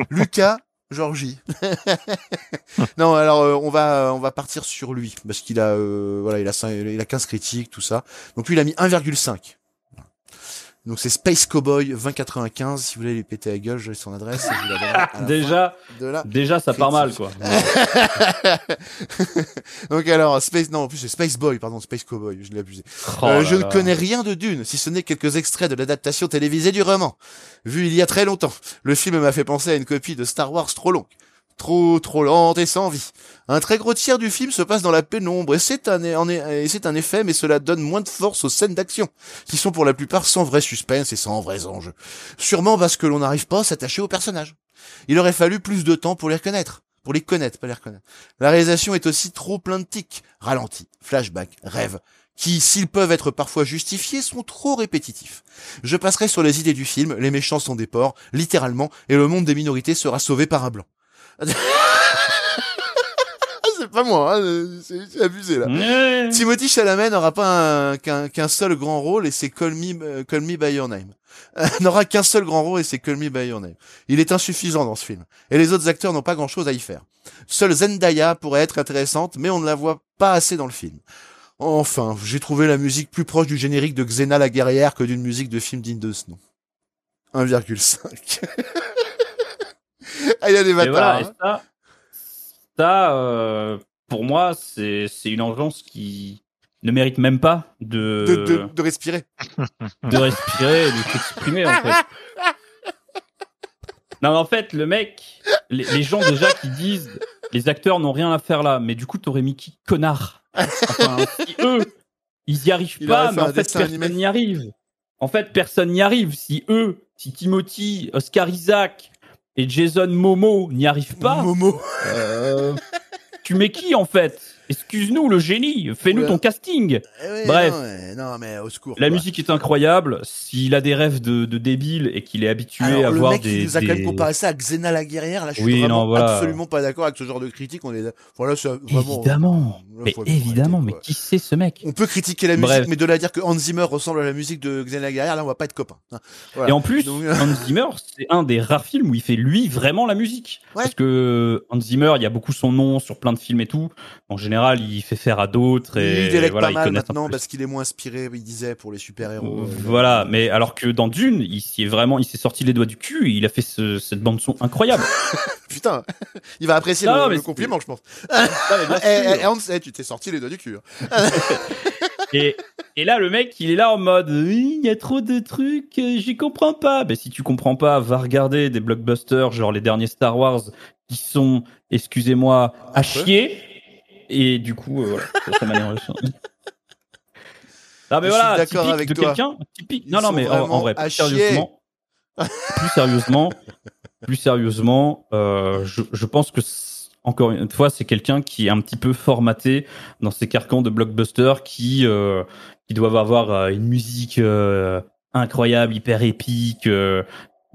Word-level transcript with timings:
Lucas 0.10 0.58
Georgie. 0.90 1.40
non, 2.98 3.14
alors 3.16 3.42
euh, 3.42 3.54
on 3.54 3.70
va 3.70 4.12
on 4.14 4.20
va 4.20 4.32
partir 4.32 4.66
sur 4.66 4.94
lui 4.94 5.16
parce 5.26 5.40
qu'il 5.40 5.60
a 5.60 5.68
euh, 5.70 6.20
voilà, 6.22 6.40
il 6.40 6.48
a 6.48 6.72
il 6.72 7.00
a 7.00 7.06
15 7.06 7.26
critiques 7.28 7.70
tout 7.70 7.82
ça. 7.82 8.04
Donc 8.36 8.48
lui 8.50 8.56
il 8.56 8.60
a 8.60 8.64
mis 8.66 8.72
1,5. 8.74 9.56
Donc 10.88 11.00
c'est 11.00 11.10
Space 11.10 11.46
Cowboy 11.46 11.90
2095 11.90 12.84
si 12.84 12.96
vous 12.96 13.02
voulez 13.02 13.14
lui 13.14 13.24
péter 13.24 13.52
la 13.52 13.60
gueule, 13.60 13.78
j'ai 13.78 13.94
son 13.94 14.14
adresse 14.14 14.46
et 14.46 14.50
je 14.50 14.74
à 14.74 15.12
la 15.20 15.22
Déjà, 15.28 15.76
fin 15.88 15.94
de 16.04 16.08
la 16.08 16.24
déjà, 16.24 16.60
ça 16.60 16.74
part 16.74 16.92
mal, 16.92 17.14
quoi. 17.14 17.30
Donc 19.92 20.08
alors 20.08 20.42
Space 20.42 20.72
non 20.72 20.80
en 20.80 20.88
plus 20.88 20.98
c'est 20.98 21.08
Space 21.08 21.38
Boy 21.38 21.60
pardon 21.60 21.80
Space 21.80 22.04
Cowboy 22.04 22.40
je 22.42 22.52
l'ai 22.52 22.62
abusé. 22.62 22.84
Oh 23.22 23.26
Euh, 23.28 23.44
je 23.44 23.56
ne 23.56 23.64
connais 23.64 23.94
rien 23.94 24.24
de 24.24 24.34
Dune, 24.34 24.64
si 24.64 24.80
ce 24.80 24.90
n'est 24.90 25.04
quelques 25.04 25.36
extraits 25.36 25.70
de 25.70 25.76
l'adaptation 25.76 26.28
télévisée 26.28 26.72
du 26.72 26.82
roman. 26.82 27.16
Vu 27.64 27.86
il 27.86 27.94
y 27.94 28.02
a 28.02 28.08
très 28.08 28.26
longtemps, 28.26 28.54
le 28.82 28.96
film 28.96 29.20
m'a 29.20 29.32
fait 29.32 29.44
penser 29.44 29.70
à 29.70 29.76
une 29.76 29.86
copie 29.86 30.16
de 30.16 30.24
Star 30.24 30.52
Wars 30.52 30.74
trop 30.74 30.92
longue. 30.92 31.06
Trop, 31.62 32.00
trop 32.00 32.24
lente 32.24 32.58
et 32.58 32.66
sans 32.66 32.90
vie. 32.90 33.12
Un 33.48 33.60
très 33.60 33.78
gros 33.78 33.94
tiers 33.94 34.18
du 34.18 34.32
film 34.32 34.50
se 34.50 34.64
passe 34.64 34.82
dans 34.82 34.90
la 34.90 35.04
pénombre 35.04 35.54
et 35.54 35.60
c'est 35.60 35.88
un, 35.88 36.96
effet, 36.96 37.24
mais 37.24 37.34
cela 37.34 37.60
donne 37.60 37.82
moins 37.82 38.02
de 38.02 38.10
force 38.10 38.44
aux 38.44 38.50
scènes 38.50 38.74
d'action, 38.74 39.10
qui 39.46 39.58
sont 39.58 39.72
pour 39.72 39.86
la 39.86 39.94
plupart 39.94 40.26
sans 40.26 40.44
vrai 40.44 40.60
suspense 40.60 41.14
et 41.14 41.16
sans 41.16 41.40
vrais 41.40 41.68
enjeux. 41.68 41.94
Sûrement 42.40 42.80
parce 42.80 42.98
que 42.98 43.06
l'on 43.06 43.20
n'arrive 43.20 43.46
pas 43.46 43.60
à 43.60 43.64
s'attacher 43.64 44.02
aux 44.02 44.08
personnages. 44.08 44.56
Il 45.08 45.20
aurait 45.20 45.34
fallu 45.34 45.60
plus 45.60 45.84
de 45.84 45.94
temps 45.94 46.16
pour 46.16 46.30
les 46.30 46.38
reconnaître. 46.38 46.82
Pour 47.04 47.14
les 47.14 47.22
connaître, 47.22 47.60
pas 47.60 47.68
les 47.68 47.74
reconnaître. 47.74 48.08
La 48.40 48.50
réalisation 48.50 48.96
est 48.96 49.06
aussi 49.06 49.30
trop 49.30 49.60
plein 49.60 49.78
de 49.78 49.86
tics, 49.86 50.24
ralentis, 50.40 50.88
flashbacks, 51.00 51.58
rêves, 51.62 52.00
qui, 52.36 52.60
s'ils 52.60 52.88
peuvent 52.88 53.12
être 53.12 53.30
parfois 53.30 53.66
justifiés, 53.66 54.24
sont 54.24 54.42
trop 54.42 54.74
répétitifs. 54.74 55.44
Je 55.84 55.96
passerai 55.96 56.28
sur 56.28 56.42
les 56.42 56.60
idées 56.60 56.74
du 56.74 56.86
film, 56.86 57.16
les 57.20 57.30
méchants 57.30 57.60
sont 57.60 57.76
des 57.76 57.86
porcs, 57.86 58.16
littéralement, 58.34 58.90
et 59.10 59.16
le 59.16 59.28
monde 59.28 59.46
des 59.46 59.54
minorités 59.54 59.94
sera 59.94 60.18
sauvé 60.18 60.48
par 60.48 60.66
un 60.66 60.72
blanc. 60.72 60.86
c'est 63.78 63.90
pas 63.90 64.04
moi, 64.04 64.38
hein, 64.38 64.68
c'est 64.84 65.22
abusé 65.22 65.58
là. 65.58 65.68
Ouais. 65.68 66.30
Timothy 66.30 66.68
Chalamet 66.70 67.10
n'aura 67.10 67.32
pas 67.32 67.92
un- 67.94 67.98
qu'un 67.98 68.48
seul 68.48 68.76
grand 68.76 69.02
rôle 69.02 69.26
et 69.28 69.32
c'est 69.32 69.50
Call 69.50 69.74
Me, 69.74 69.94
euh, 70.02 70.24
Call 70.24 70.42
Me 70.42 70.56
By 70.56 70.74
Your 70.74 70.88
Name. 70.88 71.14
Euh, 71.58 71.66
n'aura 71.80 72.06
qu'un 72.06 72.24
seul 72.24 72.44
grand 72.46 72.64
rôle 72.64 72.82
et 72.82 72.84
c'est 72.84 73.00
Call 73.00 73.16
Me 73.18 73.30
By 73.30 73.48
Your 73.48 73.60
Name. 73.60 73.76
Il 74.08 74.20
est 74.20 74.32
insuffisant 74.32 74.86
dans 74.86 74.96
ce 74.96 75.06
film. 75.06 75.24
Et 75.50 75.58
les 75.58 75.74
autres 75.74 75.88
acteurs 75.88 76.14
n'ont 76.14 76.22
pas 76.22 76.36
grand 76.36 76.48
chose 76.48 76.68
à 76.68 76.72
y 76.72 76.80
faire. 76.80 77.02
Seule 77.48 77.72
Zendaya 77.74 78.36
pourrait 78.36 78.62
être 78.62 78.78
intéressante, 78.78 79.36
mais 79.38 79.50
on 79.50 79.60
ne 79.60 79.66
la 79.66 79.76
voit 79.76 80.02
pas 80.18 80.34
assez 80.34 80.58
dans 80.58 80.66
le 80.66 80.72
film. 80.72 80.98
Enfin, 81.60 82.16
j'ai 82.24 82.40
trouvé 82.40 82.68
la 82.68 82.78
musique 82.78 83.12
plus 83.12 83.26
proche 83.26 83.46
du 83.48 83.58
générique 83.58 83.94
de 83.94 84.04
Xena 84.04 84.38
la 84.40 84.50
guerrière 84.50 84.96
que 84.96 85.04
d'une 85.04 85.22
musique 85.22 85.50
de 85.50 85.60
film 85.60 85.82
digne 85.82 86.00
de 86.00 86.12
ce 86.12 86.24
nom. 86.30 86.40
1,5. 87.34 88.42
ah, 90.42 90.50
il 90.50 90.56
y 90.56 90.58
a 90.58 90.64
des 90.64 90.72
Et 90.72 90.74
bâtards. 90.74 90.92
voilà, 90.94 91.22
et 91.22 91.24
hein. 91.26 91.34
ça, 91.42 91.64
ça 92.78 93.14
euh, 93.16 93.78
pour 94.08 94.24
moi, 94.24 94.54
c'est 94.56 95.08
une 95.26 95.42
ambiance 95.42 95.82
qui 95.84 96.44
ne 96.84 96.92
mérite 96.92 97.18
même 97.18 97.40
pas 97.40 97.76
de, 97.80 98.26
de, 98.28 98.36
de, 98.46 98.68
de 98.74 98.82
respirer. 98.82 99.24
de 100.04 100.18
respirer 100.18 100.88
et 100.88 100.92
de 100.92 100.98
s'exprimer, 101.12 101.66
en 101.66 101.74
fait. 101.74 102.06
Non, 104.24 104.32
mais 104.32 104.38
en 104.38 104.46
fait, 104.46 104.74
le 104.74 104.86
mec, 104.86 105.42
les, 105.70 105.84
les 105.84 106.04
gens 106.04 106.20
déjà 106.20 106.52
qui 106.54 106.70
disent 106.70 107.20
les 107.54 107.70
acteurs 107.70 108.00
n'ont 108.00 108.12
rien 108.12 108.32
à 108.32 108.38
faire 108.40 108.62
là, 108.64 108.80
mais 108.80 108.94
du 108.96 109.06
coup, 109.08 109.18
t'aurais 109.18 109.42
mis 109.42 109.56
qui? 109.56 109.80
Connard 109.88 110.44
Enfin, 110.54 111.18
si 111.40 111.56
eux, 111.60 111.80
ils 112.46 112.68
y 112.68 112.72
arrivent 112.72 112.98
Il 113.00 113.08
pas, 113.08 113.32
mais 113.32 113.42
en 113.42 113.52
fait, 113.54 113.72
personne 113.74 114.14
n'y 114.14 114.26
arrive. 114.26 114.72
En 115.20 115.28
fait, 115.28 115.54
personne 115.54 115.90
n'y 115.90 116.02
arrive. 116.02 116.34
Si 116.36 116.64
eux, 116.70 116.98
si 117.16 117.32
Timothy, 117.32 118.10
Oscar 118.14 118.50
Isaac 118.50 119.11
et 119.58 119.68
Jason 119.70 120.08
Momo 120.08 120.70
n'y 120.72 120.88
arrivent 120.88 121.18
pas, 121.18 121.42
Momo. 121.42 121.80
euh, 122.08 122.74
tu 123.44 123.56
mets 123.56 123.70
qui 123.72 123.96
en 123.96 124.06
fait? 124.06 124.51
Excuse-nous, 124.72 125.30
le 125.30 125.40
génie, 125.40 125.92
fais-nous 125.96 126.26
ton 126.28 126.38
casting. 126.38 127.00
Eh 127.24 127.48
Bref. 127.48 127.74
Non, 128.18 128.38
mais 128.40 128.58
au 128.60 128.70
secours. 128.70 128.96
La 129.00 129.08
quoi. 129.08 129.16
musique 129.18 129.38
est 129.40 129.50
incroyable. 129.50 130.20
S'il 130.24 130.74
a 130.76 130.82
des 130.82 130.96
rêves 130.96 131.22
de, 131.22 131.46
de 131.46 131.58
débile 131.58 132.12
et 132.14 132.24
qu'il 132.24 132.44
est 132.44 132.50
habitué 132.50 132.86
Alors, 132.86 133.06
à 133.06 133.10
le 133.12 133.18
voir 133.18 133.32
mec 133.34 133.42
des. 133.42 133.64
nous 133.64 133.78
a 133.78 133.82
quand 133.82 133.88
même 133.88 134.04
comparé 134.06 134.34
ça 134.34 134.48
à 134.50 134.54
Xena 134.54 134.92
la 134.92 135.06
guerrière, 135.06 135.46
là, 135.46 135.52
je 135.52 135.58
suis 135.58 135.66
Oui, 135.66 135.80
vraiment 135.82 136.02
non, 136.02 136.08
voilà. 136.08 136.36
absolument 136.38 136.66
pas 136.66 136.82
d'accord 136.82 137.06
avec 137.06 137.18
ce 137.18 137.24
genre 137.24 137.40
de 137.40 137.48
critique. 137.48 137.84
On 137.86 137.94
est, 137.94 138.04
voilà, 138.38 138.56
c'est 138.56 138.70
vraiment. 138.70 139.16
Évidemment, 139.18 139.82
Là, 139.98 140.04
mais 140.06 140.14
évidemment, 140.26 140.78
arrêter, 140.80 140.94
mais 140.96 141.00
qui 141.02 141.14
c'est 141.14 141.38
ce 141.38 141.54
mec? 141.56 141.82
On 141.86 141.92
peut 141.92 142.08
critiquer 142.08 142.48
la 142.48 142.58
musique, 142.58 142.88
mais 142.88 142.96
de 142.96 143.06
là 143.06 143.14
à 143.16 143.18
dire 143.18 143.32
que 143.32 143.42
Hans 143.42 143.58
Zimmer 143.58 143.84
ressemble 143.84 144.22
à 144.22 144.24
la 144.24 144.34
musique 144.34 144.60
de 144.60 144.84
Xena 144.84 145.00
la 145.02 145.12
guerrière, 145.12 145.36
là, 145.36 145.44
on 145.44 145.48
va 145.48 145.56
pas 145.56 145.66
être 145.66 145.74
copains. 145.74 145.98
hein. 146.12 146.20
Voilà. 146.56 146.70
Et 146.70 146.72
en 146.72 146.82
plus, 146.82 147.04
Donc, 147.04 147.24
Hans 147.24 147.54
Zimmer, 147.66 147.86
c'est 148.18 148.26
un 148.30 148.44
des 148.44 148.60
rares 148.62 148.86
films 148.86 149.10
où 149.12 149.16
il 149.16 149.22
fait 149.22 149.36
lui 149.36 149.68
vraiment 149.68 150.06
la 150.08 150.16
musique. 150.16 150.62
Ouais. 150.76 150.84
Parce 150.84 150.96
que 150.96 151.66
Hans 151.70 151.80
Zimmer, 151.80 152.14
il 152.16 152.24
y 152.24 152.26
a 152.26 152.30
beaucoup 152.30 152.52
son 152.54 152.72
nom 152.72 153.00
sur 153.00 153.20
plein 153.20 153.34
de 153.34 153.40
films 153.40 153.62
et 153.62 153.68
tout. 153.68 153.90
En 154.30 154.38
général, 154.38 154.61
il 154.76 155.02
fait 155.02 155.16
faire 155.16 155.40
à 155.40 155.48
d'autres 155.48 155.98
et 155.98 156.26
il 156.26 156.32
délègue 156.32 156.52
voilà, 156.52 156.68
pas 156.68 156.74
mal 156.74 156.92
maintenant 156.92 157.30
parce 157.30 157.48
qu'il 157.48 157.62
est 157.62 157.66
moins 157.66 157.82
inspiré, 157.82 158.30
il 158.34 158.44
disait, 158.44 158.76
pour 158.76 158.92
les 158.92 158.98
super-héros. 158.98 159.46
Euh, 159.46 159.62
euh, 159.64 159.76
Voilà, 159.86 160.26
mais 160.30 160.50
alors 160.50 160.76
que 160.76 160.88
dans 160.88 161.08
Dune, 161.08 161.42
il 161.42 161.62
s'y 161.62 161.84
est 161.84 161.88
vraiment, 161.88 162.20
il 162.20 162.26
s'est 162.26 162.38
sorti 162.38 162.64
les 162.64 162.74
doigts 162.74 162.86
du 162.86 162.98
cul 162.98 163.30
et 163.30 163.34
il 163.34 163.46
a 163.46 163.50
fait 163.50 163.62
ce- 163.62 164.00
cette 164.00 164.22
bande 164.22 164.40
son 164.42 164.56
incroyable. 164.62 165.04
Putain, 165.70 166.04
il 166.60 166.68
va 166.68 166.76
apprécier 166.76 167.08
Non, 167.08 167.28
le, 167.28 167.36
mais 167.36 167.42
compliment, 167.42 167.80
je 167.80 167.86
pense. 167.86 168.00
Mais 168.32 168.88
bien 168.88 169.00
Eh, 169.06 169.40
eh, 169.42 169.46
Hans, 169.46 169.58
eh, 169.70 169.80
tu 169.80 169.92
t'es 169.92 170.04
sorti 170.04 170.32
les 170.32 170.40
doigts 170.40 170.50
du 170.50 170.58
cul. 170.58 170.76
hein. 170.78 171.30
Et, 172.34 172.56
et 172.96 173.04
là, 173.04 173.20
le 173.20 173.30
mec, 173.30 173.56
il 173.60 173.72
est 173.72 173.76
là 173.76 173.92
en 173.92 173.98
mode, 173.98 174.30
il 174.30 174.82
y 174.86 174.90
a 174.90 174.96
trop 174.96 175.20
de 175.22 175.40
trucs, 175.40 175.98
euh, 176.00 176.18
j'y 176.18 176.38
comprends 176.38 176.74
pas. 176.74 177.04
Ben, 177.04 177.16
si 177.18 177.30
tu 177.30 177.44
comprends 177.44 177.76
pas, 177.76 178.00
va 178.00 178.18
regarder 178.18 178.70
des 178.70 178.80
blockbusters, 178.80 179.52
genre 179.52 179.72
les 179.72 179.82
derniers 179.82 180.08
Star 180.08 180.38
Wars, 180.38 180.62
qui 181.10 181.18
sont, 181.18 181.64
excusez-moi, 181.90 182.74
à 182.94 183.04
chier. 183.04 183.58
Et 184.34 184.60
du 184.60 184.76
coup, 184.76 185.04
euh, 185.04 185.08
voilà, 185.08 185.60
ça, 185.60 185.66
m'a. 185.66 185.80
Non, 188.12 188.20
mais 188.20 188.28
Je 188.28 188.32
voilà, 188.32 188.50
suis 188.50 188.58
d'accord 188.58 188.82
typique 188.86 188.94
avec 188.94 189.10
de 189.10 189.14
toi. 189.14 189.26
quelqu'un, 189.34 189.58
typique. 189.74 190.04
Ils 190.08 190.12
Non, 190.12 190.22
non, 190.22 190.28
sont 190.30 190.34
mais 190.34 190.48
en, 190.48 190.52
en 190.54 190.58
vraiment 190.60 190.80
vrai, 190.80 190.94
à 190.98 191.04
plus 191.04 191.12
chier. 191.12 191.26
sérieusement, 191.28 191.82
plus 192.38 192.90
sérieusement, 192.94 193.50
plus 194.24 194.36
sérieusement, 194.36 195.28
euh, 195.34 195.86
je, 195.86 196.02
je 196.12 196.26
pense 196.26 196.52
que 196.52 196.62
encore 197.24 197.52
une 197.52 197.70
fois, 197.70 197.90
c'est 197.90 198.04
quelqu'un 198.04 198.42
qui 198.42 198.68
est 198.68 198.70
un 198.70 198.82
petit 198.82 198.96
peu 198.98 199.14
formaté 199.14 199.86
dans 200.22 200.32
ces 200.32 200.48
carcans 200.50 200.82
de 200.82 200.90
blockbuster 200.90 201.54
qui 201.64 202.06
euh, 202.06 202.44
qui 202.88 202.94
doivent 202.96 203.16
avoir 203.16 203.50
euh, 203.52 203.68
une 203.70 203.88
musique 203.88 204.40
euh, 204.40 205.00
incroyable, 205.34 205.96
hyper 205.96 206.22
épique. 206.24 206.88
euh, 206.88 207.24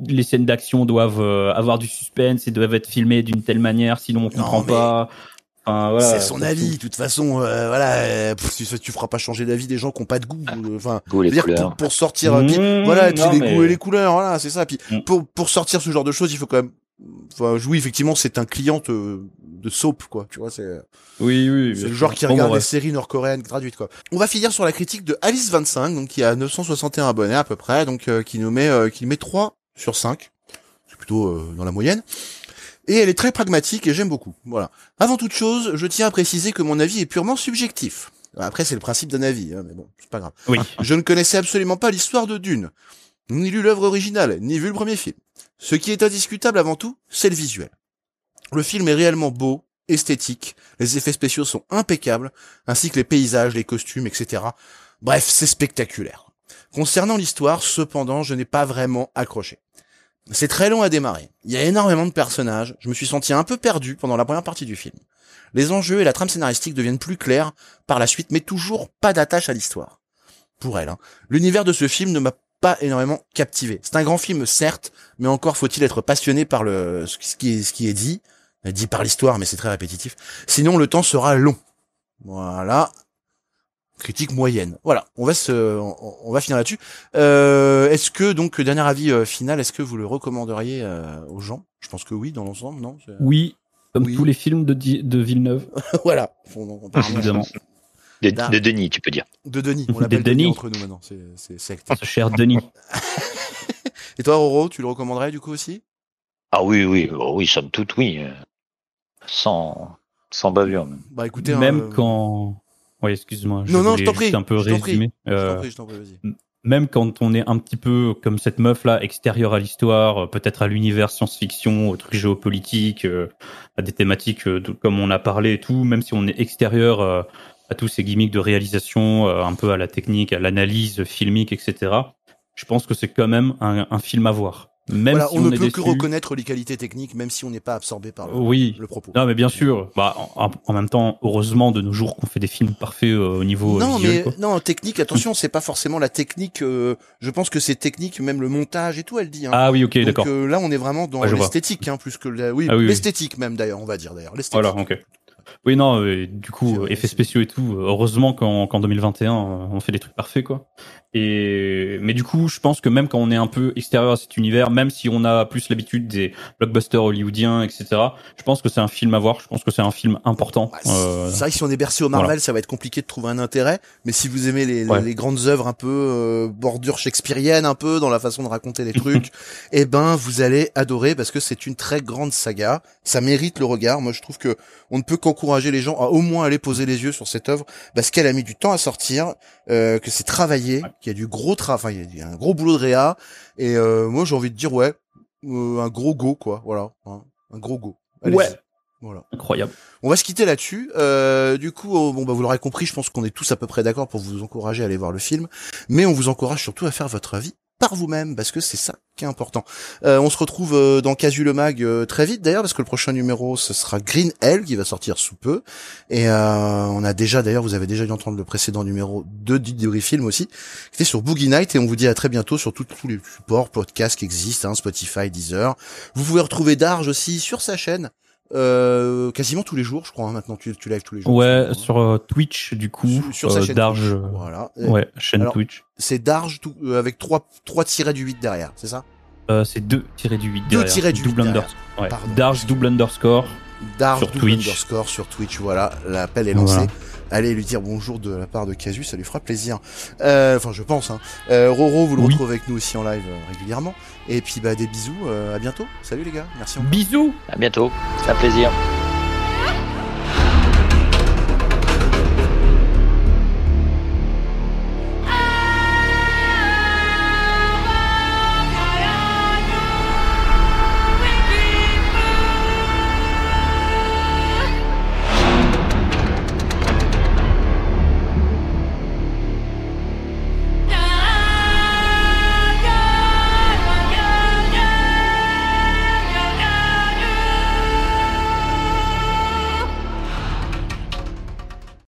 les 0.07 0.23
scènes 0.25 0.45
d'action 0.45 0.85
doivent 0.85 1.23
euh, 1.23 1.55
avoir 1.55 1.79
du 1.79 1.87
suspense 1.87 2.47
et 2.47 2.51
doivent 2.51 2.75
être 2.75 2.87
filmées 2.89 3.23
d'une 3.23 3.43
telle 3.43 3.59
manière, 3.61 3.99
sinon 3.99 4.27
on 4.27 4.29
comprend 4.29 4.61
mais- 4.61 4.67
pas. 4.67 5.09
Enfin, 5.67 5.91
voilà, 5.91 6.11
c'est 6.21 6.21
son 6.27 6.43
avis. 6.43 6.71
De 6.73 6.77
toute 6.77 6.95
façon, 6.95 7.41
euh, 7.41 7.67
voilà, 7.69 7.95
euh, 7.97 8.35
pff, 8.35 8.55
tu, 8.57 8.64
tu 8.79 8.93
feras 8.93 9.09
pas 9.09 9.18
changer 9.18 9.45
d'avis 9.45 9.67
des 9.67 9.79
gens 9.79 9.91
qui 9.91 10.03
ont 10.03 10.07
pas 10.07 10.18
de 10.18 10.26
goût. 10.26 10.45
euh, 10.49 10.76
Enfin, 10.76 11.01
veux 11.13 11.29
dire, 11.30 11.43
couleurs. 11.45 11.68
pour, 11.71 11.76
pour 11.76 11.93
sortir, 11.93 12.34
euh, 12.34 12.47
puis, 12.47 12.59
Mmh, 12.59 12.84
voilà, 12.84 13.11
et 13.11 13.13
puis 13.13 13.22
non, 13.22 13.33
les 13.33 13.41
mais- 13.41 13.55
goûts 13.55 13.63
et 13.64 13.68
les 13.68 13.76
couleurs, 13.76 14.13
voilà, 14.13 14.38
c'est 14.38 14.51
ça. 14.51 14.64
Puis 14.64 14.79
Mm. 14.91 15.01
pour 15.01 15.26
pour 15.26 15.49
sortir 15.49 15.80
ce 15.83 15.91
genre 15.91 16.05
de 16.05 16.13
choses, 16.13 16.33
il 16.33 16.38
faut 16.38 16.47
quand 16.47 16.57
même. 16.63 16.71
Enfin, 17.33 17.59
oui, 17.68 17.76
effectivement, 17.79 18.14
c'est 18.14 18.38
un 18.38 18.45
client 18.47 18.80
de, 18.88 19.21
de 19.45 19.68
soap, 19.68 20.05
quoi. 20.05 20.26
Tu 20.30 20.38
vois, 20.38 20.51
c'est 20.51 20.80
Oui, 21.21 21.51
oui. 21.51 21.76
c'est 21.79 21.88
le 21.88 21.95
genre 21.95 22.14
qui 22.14 22.25
regarde 22.26 22.55
les 22.55 22.61
séries 22.61 22.93
nord-coréennes 22.93 23.43
traduites, 23.43 23.76
quoi. 23.76 23.88
On 24.13 24.17
va 24.18 24.26
finir 24.26 24.51
sur 24.53 24.64
la 24.64 24.72
critique 24.72 25.05
de 25.05 25.18
Alice 25.21 25.51
25, 25.51 25.95
donc 25.95 26.09
qui 26.09 26.22
a 26.22 26.34
961 26.37 27.09
abonnés 27.09 27.34
à 27.34 27.45
peu 27.45 27.57
près, 27.57 27.84
donc 27.84 28.09
euh, 28.09 28.22
qui 28.22 28.38
nous 28.38 28.51
met 28.51 28.68
euh, 28.68 28.88
qui 28.88 29.05
met 29.05 29.17
3 29.18 29.57
sur 29.76 29.95
5. 29.97 30.30
C'est 30.88 30.97
plutôt 30.97 31.26
euh, 31.26 31.53
dans 31.57 31.64
la 31.64 31.72
moyenne. 31.72 32.03
Et 32.87 32.96
elle 32.96 33.08
est 33.08 33.18
très 33.18 33.33
pragmatique 33.33 33.87
et 33.87 33.95
j'aime 33.95 34.08
beaucoup. 34.08 34.34
Voilà. 34.45 34.71
Avant 34.99 35.17
toute 35.17 35.33
chose, 35.33 35.72
je 35.75 35.87
tiens 35.87 36.07
à 36.07 36.11
préciser 36.11 36.53
que 36.53 36.63
mon 36.63 36.79
avis 36.79 37.00
est 37.00 37.07
purement 37.07 37.37
subjectif. 37.37 38.13
Après, 38.37 38.64
c'est 38.64 38.75
le 38.75 38.80
principe 38.80 39.11
d'un 39.11 39.22
avis, 39.22 39.54
hein, 39.54 39.64
mais 39.67 39.75
bon, 39.75 39.88
c'est 39.99 40.11
pas 40.11 40.21
grave. 40.21 40.33
Oui. 40.46 40.58
Je 40.80 40.95
ne 40.95 41.00
connaissais 41.00 41.38
absolument 41.38 41.76
pas 41.76 41.91
l'histoire 41.91 42.26
de 42.26 42.38
Dune, 42.38 42.71
ni 43.30 43.50
lu 43.50 43.63
l'œuvre 43.63 43.84
originale, 43.84 44.38
ni 44.41 44.58
vu 44.58 44.68
le 44.68 44.75
premier 44.75 44.96
film. 44.96 45.17
Ce 45.58 45.75
qui 45.75 45.91
est 45.91 46.03
indiscutable 46.03 46.58
avant 46.58 46.76
tout, 46.76 46.99
c'est 47.08 47.30
le 47.30 47.34
visuel. 47.34 47.71
Le 48.53 48.63
film 48.63 48.88
est 48.88 48.95
réellement 48.95 49.30
beau, 49.30 49.64
esthétique, 49.88 50.54
les 50.79 50.99
effets 50.99 51.13
spéciaux 51.13 51.45
sont 51.45 51.64
impeccables, 51.71 52.30
ainsi 52.67 52.91
que 52.91 52.96
les 52.96 53.04
paysages, 53.04 53.54
les 53.54 53.64
costumes, 53.64 54.07
etc. 54.07 54.42
Bref, 55.00 55.25
c'est 55.26 55.46
spectaculaire. 55.46 56.30
Concernant 56.75 57.17
l'histoire, 57.17 57.63
cependant, 57.63 58.22
je 58.22 58.34
n'ai 58.34 58.45
pas 58.45 58.64
vraiment 58.64 59.11
accroché. 59.14 59.58
C'est 60.33 60.49
très 60.49 60.71
long 60.71 60.83
à 60.83 60.89
démarrer. 60.89 61.31
Il 61.45 61.53
y 61.53 61.57
a 61.57 61.63
énormément 61.63 62.07
de 62.07 62.13
personnages. 62.13 62.75
Je 62.81 62.89
me 62.89 62.95
suis 62.95 63.07
senti 63.07 63.33
un 63.33 63.45
peu 63.45 63.57
perdu 63.57 63.97
pendant 63.97 64.17
la 64.17 64.25
première 64.25 64.43
partie 64.43 64.67
du 64.67 64.75
film. 64.75 64.97
Les 65.55 65.71
enjeux 65.71 66.01
et 66.01 66.05
la 66.05 66.13
trame 66.13 66.29
scénaristique 66.29 66.75
deviennent 66.75 66.99
plus 66.99 67.17
clairs 67.17 67.53
par 67.87 67.99
la 67.99 68.07
suite, 68.07 68.31
mais 68.31 68.41
toujours 68.41 68.89
pas 69.01 69.13
d'attache 69.13 69.49
à 69.49 69.53
l'histoire. 69.53 70.01
Pour 70.59 70.79
elle, 70.79 70.89
hein. 70.89 70.99
l'univers 71.29 71.65
de 71.65 71.73
ce 71.73 71.87
film 71.87 72.11
ne 72.11 72.19
m'a 72.19 72.33
pas 72.61 72.77
énormément 72.81 73.21
captivé. 73.35 73.79
C'est 73.83 73.97
un 73.97 74.03
grand 74.03 74.19
film, 74.19 74.47
certes, 74.47 74.93
mais 75.19 75.29
encore 75.29 75.57
faut-il 75.57 75.83
être 75.83 76.01
passionné 76.01 76.45
par 76.45 76.65
le 76.65 77.07
ce 77.07 77.37
qui 77.37 77.59
est, 77.59 77.63
ce 77.63 77.73
qui 77.73 77.89
est 77.89 77.93
dit, 77.93 78.23
dit 78.65 78.87
par 78.87 79.03
l'histoire, 79.03 79.39
mais 79.39 79.45
c'est 79.45 79.57
très 79.57 79.69
répétitif. 79.69 80.17
Sinon, 80.47 80.77
le 80.77 80.87
temps 80.87 81.03
sera 81.03 81.37
long. 81.37 81.57
Voilà. 82.25 82.91
Critique 83.99 84.33
moyenne. 84.33 84.79
Voilà, 84.85 85.07
on 85.17 85.25
va 85.25 85.33
se, 85.33 85.53
on, 85.53 86.31
va 86.31 86.43
finir 86.43 86.59
là-dessus. 86.59 86.79
Euh, 87.14 87.91
est-ce 87.91 88.11
que 88.11 88.33
donc 88.33 88.61
dernier 88.61 88.83
avis 88.83 89.11
euh, 89.11 89.25
final, 89.25 89.59
est-ce 89.59 89.73
que 89.73 89.83
vous 89.83 89.97
le 89.97 90.05
recommanderiez 90.05 90.83
euh, 90.83 91.25
aux 91.29 91.41
gens? 91.41 91.64
Je 91.81 91.89
pense 91.89 92.05
que 92.05 92.13
oui, 92.13 92.31
dans 92.31 92.45
l'ensemble, 92.45 92.83
non? 92.83 92.99
Oui, 93.21 93.57
comme 93.95 94.14
tous 94.14 94.25
les 94.25 94.35
films 94.35 94.67
de, 94.67 94.75
de 94.75 95.18
Villeneuve. 95.18 95.67
voilà. 96.05 96.35
Évidemment. 96.95 97.47
De, 98.21 98.31
de, 98.31 98.59
Denis, 98.59 98.91
tu 98.91 99.01
peux 99.01 99.11
dire. 99.11 99.25
De 99.47 99.63
Denis, 99.63 99.87
on 99.95 99.99
l'appelle 99.99 100.23
Denis. 100.23 100.43
Denis 100.43 100.51
entre 100.51 100.68
nous 100.68 100.79
maintenant. 100.79 101.01
C'est 101.37 101.59
secte. 101.59 101.91
Ce 101.99 102.05
cher 102.05 102.31
Denis. 102.31 102.59
Et 104.18 104.23
toi, 104.23 104.37
Roro, 104.37 104.68
tu 104.68 104.83
le 104.83 104.89
recommanderais 104.89 105.31
du 105.31 105.41
coup 105.41 105.53
aussi? 105.53 105.83
Ah 106.53 106.63
oui, 106.63 106.85
oui, 106.85 107.11
oh, 107.13 107.35
oui, 107.35 107.47
somme 107.47 107.71
toute, 107.71 107.97
oui. 107.97 108.21
Sans, 109.27 109.97
sans 110.31 110.51
bavure. 110.51 110.85
Même. 110.85 111.01
Bah 111.11 111.27
écoutez, 111.27 111.55
même 111.55 111.81
hein, 111.81 111.91
quand 111.95 112.63
oui, 113.03 113.13
excuse-moi. 113.13 113.64
Non, 113.68 113.83
non, 113.83 113.97
je 113.97 114.05
t'en 114.05 114.13
prie. 114.13 114.35
un 114.35 114.43
peu 114.43 114.57
résumé. 114.57 115.11
Euh, 115.29 115.63
même 116.64 116.89
quand 116.89 117.23
on 117.23 117.33
est 117.35 117.49
un 117.49 117.59
petit 117.59 117.77
peu 117.77 118.14
comme 118.23 118.39
cette 118.39 118.59
meuf 118.59 118.85
là, 118.85 119.03
extérieure 119.03 119.55
à 119.55 119.61
l'histoire, 119.61 120.25
euh, 120.25 120.27
peut-être 120.27 120.63
à 120.63 120.67
l'univers 120.67 121.11
science-fiction, 121.11 121.91
aux 121.91 121.97
trucs 121.97 122.14
géopolitiques, 122.14 123.05
euh, 123.05 123.29
à 123.77 123.83
des 123.83 123.93
thématiques 123.93 124.45
comme 124.81 124.99
on 124.99 125.11
a 125.11 125.18
parlé 125.18 125.55
et 125.55 125.61
tout, 125.61 125.85
même 125.85 126.03
si 126.03 126.14
on 126.14 126.27
est 126.27 126.41
extérieur 126.41 127.01
à 127.68 127.75
tous 127.75 127.89
ces 127.89 128.05
gimmicks 128.05 128.33
de 128.33 128.39
réalisation, 128.39 129.29
un 129.29 129.55
peu 129.55 129.71
à 129.71 129.77
la 129.77 129.89
technique, 129.89 130.33
à 130.33 130.39
l'analyse 130.39 131.05
filmique, 131.05 131.53
etc. 131.53 131.93
Je 132.55 132.64
pense 132.64 132.87
que 132.87 132.95
c'est 132.95 133.09
quand 133.09 133.29
même 133.29 133.55
un 133.61 133.99
film 133.99 134.27
à 134.27 134.31
voir. 134.31 134.76
Même 134.88 135.21
on, 135.33 135.41
ne 135.41 135.57
peut 135.57 135.71
que 135.71 135.80
reconnaître 135.80 136.37
les 136.37 136.45
qualités 136.45 136.76
techniques, 136.76 137.14
même 137.17 137.30
si 137.30 137.45
on 137.45 137.50
n'est 137.50 137.61
pas 137.61 137.75
absorbé 137.75 138.13
par 138.13 138.29
le, 138.29 138.34
oui. 138.34 138.76
le 138.79 138.87
propos. 138.87 139.11
Non, 139.17 139.26
mais 139.26 139.34
bien 139.34 139.49
sûr. 139.49 139.91
Bah, 139.96 140.14
en, 140.37 140.72
même 140.72 140.88
temps, 140.88 141.18
heureusement 141.22 141.72
de 141.72 141.80
nos 141.80 141.92
jours 141.92 142.14
qu'on 142.14 142.26
fait 142.29 142.38
des 142.38 142.46
films 142.46 142.72
parfaits 142.72 143.11
euh, 143.11 143.41
au 143.41 143.45
niveau 143.45 143.80
non, 143.80 143.96
visuel, 143.96 144.17
mais 144.17 144.22
quoi. 144.22 144.33
non, 144.38 144.61
technique. 144.61 145.00
Attention, 145.00 145.34
c'est 145.34 145.49
pas 145.49 145.61
forcément 145.61 145.99
la 145.99 146.08
technique. 146.08 146.63
Euh, 146.63 146.95
je 147.18 147.30
pense 147.30 147.50
que 147.50 147.58
c'est 147.58 147.75
technique, 147.75 148.21
même 148.21 148.41
le 148.41 148.49
montage 148.49 148.99
et 148.99 149.03
tout. 149.03 149.18
Elle 149.18 149.30
dit. 149.30 149.46
Hein. 149.46 149.50
Ah 149.53 149.72
oui, 149.72 149.83
ok, 149.83 149.99
d'accord. 150.04 150.26
Euh, 150.29 150.46
là, 150.46 150.61
on 150.61 150.71
est 150.71 150.76
vraiment 150.76 151.08
dans 151.08 151.25
l'esthétique, 151.25 151.88
hein, 151.88 151.96
plus 151.96 152.17
que 152.17 152.29
la, 152.29 152.54
oui, 152.54 152.68
ah 152.71 152.76
l'esthétique 152.76 153.38
même 153.38 153.57
d'ailleurs, 153.57 153.80
on 153.80 153.87
va 153.87 153.96
dire 153.96 154.14
d'ailleurs. 154.14 154.34
Voilà, 154.53 154.71
ok. 154.76 154.96
Oui, 155.64 155.76
non, 155.76 156.03
du 156.03 156.50
coup, 156.50 156.87
effets 156.87 157.08
spéciaux 157.08 157.41
et 157.41 157.46
tout. 157.46 157.76
Heureusement 157.76 158.34
qu'en 158.34 158.80
2021, 158.80 159.33
on 159.33 159.80
fait 159.80 159.92
des 159.92 159.99
trucs 159.99 160.14
parfaits, 160.14 160.45
quoi. 160.45 160.68
Et 161.18 161.99
mais 162.03 162.13
du 162.13 162.25
coup, 162.25 162.47
je 162.47 162.61
pense 162.61 162.83
que 162.83 162.91
même 162.91 163.09
quand 163.09 163.18
on 163.18 163.30
est 163.30 163.37
un 163.37 163.47
peu 163.47 163.72
extérieur 163.75 164.13
à 164.13 164.17
cet 164.18 164.37
univers, 164.37 164.71
même 164.71 164.91
si 164.91 165.09
on 165.09 165.25
a 165.25 165.47
plus 165.47 165.71
l'habitude 165.71 166.09
des 166.09 166.34
blockbusters 166.59 167.03
hollywoodiens, 167.03 167.63
etc., 167.63 167.87
je 168.37 168.43
pense 168.43 168.61
que 168.61 168.68
c'est 168.68 168.83
un 168.83 168.88
film 168.88 169.14
à 169.14 169.18
voir. 169.18 169.41
Je 169.41 169.47
pense 169.47 169.64
que 169.64 169.71
c'est 169.71 169.80
un 169.80 169.91
film 169.91 170.18
important. 170.26 170.71
Bah, 170.71 170.79
euh, 170.93 171.30
c'est 171.30 171.38
vrai 171.38 171.51
que 171.51 171.57
si 171.57 171.63
on 171.63 171.71
est 171.71 171.79
bercé 171.79 172.05
au 172.05 172.11
Marvel, 172.11 172.38
ça 172.38 172.53
va 172.53 172.59
être 172.59 172.67
compliqué 172.67 173.01
de 173.01 173.07
trouver 173.07 173.30
un 173.30 173.38
intérêt. 173.38 173.79
Mais 174.05 174.13
si 174.13 174.29
vous 174.29 174.47
aimez 174.47 174.67
les, 174.67 174.84
les, 174.84 175.14
grandes 175.14 175.47
œuvres 175.47 175.68
un 175.68 175.72
peu 175.72 175.88
euh, 175.88 176.49
bordure 176.49 176.99
shakespearienne, 176.99 177.64
un 177.64 177.75
peu 177.75 177.99
dans 177.99 178.11
la 178.11 178.21
façon 178.21 178.43
de 178.43 178.49
raconter 178.49 178.84
les 178.84 178.93
trucs, 178.93 179.33
eh 179.72 179.87
ben 179.87 180.17
vous 180.17 180.43
allez 180.43 180.71
adorer 180.75 181.14
parce 181.14 181.30
que 181.30 181.41
c'est 181.41 181.64
une 181.64 181.76
très 181.76 182.03
grande 182.03 182.34
saga. 182.34 182.83
Ça 183.05 183.22
mérite 183.22 183.59
le 183.59 183.64
regard. 183.64 184.03
Moi, 184.03 184.13
je 184.13 184.21
trouve 184.21 184.37
que 184.37 184.55
on 184.91 184.99
ne 184.99 185.03
peut 185.03 185.17
qu'encourager 185.17 185.71
les 185.71 185.80
gens 185.80 185.97
à 185.97 186.09
au 186.09 186.21
moins 186.21 186.45
aller 186.45 186.59
poser 186.59 186.84
les 186.84 187.03
yeux 187.03 187.13
sur 187.13 187.26
cette 187.26 187.49
œuvre 187.49 187.64
parce 187.95 188.11
qu'elle 188.11 188.26
a 188.26 188.34
mis 188.34 188.45
du 188.45 188.55
temps 188.55 188.72
à 188.72 188.79
sortir, 188.79 189.33
euh, 189.71 189.99
que 189.99 190.11
c'est 190.11 190.25
travaillé 190.25 190.83
il 191.07 191.11
y 191.11 191.12
a 191.12 191.14
du 191.14 191.26
gros 191.26 191.54
travail, 191.54 192.08
il 192.12 192.18
y 192.18 192.22
a 192.22 192.28
un 192.28 192.37
gros 192.37 192.54
boulot 192.54 192.72
de 192.72 192.83
réa. 192.83 193.16
Et 193.58 193.76
euh, 193.76 194.08
moi, 194.08 194.24
j'ai 194.24 194.34
envie 194.34 194.50
de 194.50 194.57
dire 194.57 194.72
ouais, 194.72 194.95
euh, 195.45 195.80
un 195.80 195.88
gros 195.88 196.14
go 196.14 196.34
quoi, 196.34 196.62
voilà, 196.64 196.91
hein, 197.07 197.22
un 197.53 197.58
gros 197.58 197.78
go. 197.78 197.96
Ouais. 198.24 198.49
Voilà. 199.03 199.24
Incroyable. 199.30 199.72
On 200.03 200.08
va 200.08 200.16
se 200.16 200.24
quitter 200.24 200.46
là-dessus. 200.46 200.91
Euh, 200.96 201.58
du 201.58 201.70
coup, 201.70 201.95
oh, 201.95 202.12
bon 202.12 202.24
bah 202.24 202.33
vous 202.33 202.42
l'aurez 202.42 202.58
compris, 202.58 202.87
je 202.87 202.95
pense 202.95 203.11
qu'on 203.11 203.24
est 203.24 203.30
tous 203.30 203.53
à 203.53 203.57
peu 203.57 203.66
près 203.66 203.83
d'accord 203.83 204.08
pour 204.08 204.20
vous 204.20 204.42
encourager 204.42 204.83
à 204.83 204.87
aller 204.87 204.96
voir 204.96 205.12
le 205.12 205.18
film, 205.18 205.49
mais 205.88 206.07
on 206.07 206.12
vous 206.12 206.28
encourage 206.28 206.62
surtout 206.62 206.87
à 206.87 206.91
faire 206.91 207.07
votre 207.07 207.34
avis 207.34 207.54
par 207.79 207.95
vous-même, 207.95 208.37
parce 208.37 208.53
que 208.53 208.61
c'est 208.61 208.77
ça 208.77 208.95
qui 209.17 209.25
est 209.25 209.29
important. 209.29 209.65
Euh, 210.05 210.19
on 210.19 210.29
se 210.31 210.37
retrouve 210.37 210.75
euh, 210.75 211.01
dans 211.01 211.15
Casu 211.15 211.43
le 211.43 211.53
Mag 211.53 211.83
euh, 211.83 212.05
très 212.05 212.27
vite 212.27 212.43
d'ailleurs, 212.43 212.63
parce 212.63 212.75
que 212.75 212.83
le 212.83 212.87
prochain 212.87 213.13
numéro, 213.13 213.57
ce 213.57 213.73
sera 213.73 213.99
Green 213.99 214.33
Hell 214.43 214.65
qui 214.65 214.77
va 214.77 214.85
sortir 214.85 215.19
sous 215.19 215.37
peu. 215.37 215.63
Et 216.11 216.29
on 216.29 217.05
a 217.05 217.13
déjà, 217.13 217.43
d'ailleurs, 217.43 217.63
vous 217.63 217.75
avez 217.75 217.87
déjà 217.87 218.05
dû 218.05 218.13
entendre 218.13 218.37
le 218.37 218.45
précédent 218.45 218.85
numéro 218.85 219.25
de 219.27 219.59
Didori 219.59 220.01
Film 220.01 220.25
aussi, 220.27 220.47
qui 220.47 220.95
était 220.95 221.05
sur 221.05 221.23
Boogie 221.23 221.49
Night, 221.49 221.75
et 221.75 221.79
on 221.79 221.87
vous 221.87 221.97
dit 221.97 222.09
à 222.09 222.15
très 222.15 222.29
bientôt 222.29 222.59
sur 222.59 222.73
tous 222.73 223.09
les 223.09 223.21
supports, 223.37 223.71
podcasts 223.71 224.19
qui 224.19 224.25
existent, 224.25 224.71
hein, 224.71 224.75
Spotify, 224.75 225.31
Deezer. 225.31 225.77
Vous 226.15 226.25
pouvez 226.25 226.41
retrouver 226.41 226.77
Darge 226.77 227.09
aussi 227.09 227.41
sur 227.41 227.63
sa 227.63 227.77
chaîne, 227.77 228.11
euh, 228.55 229.31
quasiment 229.33 229.63
tous 229.63 229.77
les 229.77 229.83
jours, 229.83 230.05
je 230.05 230.13
crois. 230.13 230.29
Hein, 230.29 230.33
maintenant, 230.33 230.57
tu, 230.57 230.75
tu 230.77 230.89
lives 230.89 231.03
tous 231.03 231.17
les 231.17 231.23
jours. 231.23 231.35
Ouais, 231.35 231.68
sur 231.73 231.99
euh, 231.99 232.18
Twitch 232.18 232.75
du 232.75 232.91
coup. 232.91 233.09
Sur, 233.33 233.51
sa 233.51 233.63
chaîne 233.63 233.75
Darge. 233.75 234.11
Twitch, 234.11 234.23
voilà. 234.33 234.71
Ouais, 234.77 235.09
chaîne 235.18 235.49
Twitch. 235.53 235.85
C'est 235.99 236.18
Darge 236.18 236.61
tout, 236.61 236.75
euh, 236.85 236.99
avec 236.99 237.18
3 237.18 237.49
3 237.64 237.85
tirés 237.85 238.13
du 238.13 238.25
8 238.25 238.39
derrière, 238.41 238.73
c'est 238.77 238.87
ça? 238.87 239.05
Euh, 239.51 239.64
C'est 239.64 239.81
2 239.81 240.05
tirés 240.17 240.39
du 240.39 240.49
8 240.51 240.63
derrière. 240.68 240.87
2 240.87 240.93
tirés 240.93 241.13
du 241.13 241.23
8 241.23 241.29
double 241.29 241.41
underscore. 241.43 241.75
Ouais. 242.01 242.09
Darge 242.37 242.67
double 242.67 242.87
underscore. 242.87 243.47
Darge 243.99 244.18
sur 244.18 244.29
double 244.29 244.41
Twitch. 244.41 244.67
underscore 244.67 245.09
sur 245.09 245.27
Twitch. 245.27 245.59
Voilà, 245.61 245.93
l'appel 246.07 246.49
est 246.49 246.55
lancé. 246.55 246.75
Voilà. 246.77 246.91
Allez 247.31 247.55
lui 247.55 247.65
dire 247.65 247.81
bonjour 247.81 248.19
de 248.19 248.35
la 248.35 248.47
part 248.47 248.67
de 248.67 248.75
Casus, 248.75 249.05
ça 249.05 249.17
lui 249.17 249.25
fera 249.25 249.41
plaisir. 249.41 249.79
Euh, 250.21 250.57
enfin, 250.57 250.73
je 250.73 250.83
pense. 250.83 251.11
Hein. 251.11 251.21
Euh, 251.51 251.71
Roro, 251.71 252.07
vous 252.07 252.17
le 252.17 252.23
oui. 252.23 252.33
retrouvez 252.33 252.55
avec 252.57 252.69
nous 252.69 252.77
aussi 252.77 252.97
en 252.97 253.05
live 253.05 253.25
régulièrement. 253.53 253.95
Et 254.29 254.41
puis, 254.41 254.61
bah, 254.61 254.75
des 254.75 254.87
bisous. 254.87 255.15
à 255.55 255.59
bientôt. 255.59 255.87
Salut 256.03 256.25
les 256.25 256.33
gars. 256.33 256.47
Merci. 256.59 256.79
Encore. 256.79 256.91
Bisous. 256.91 257.35
À 257.49 257.57
bientôt. 257.57 257.91
C'est 258.25 258.31
un 258.31 258.35
plaisir. 258.35 258.71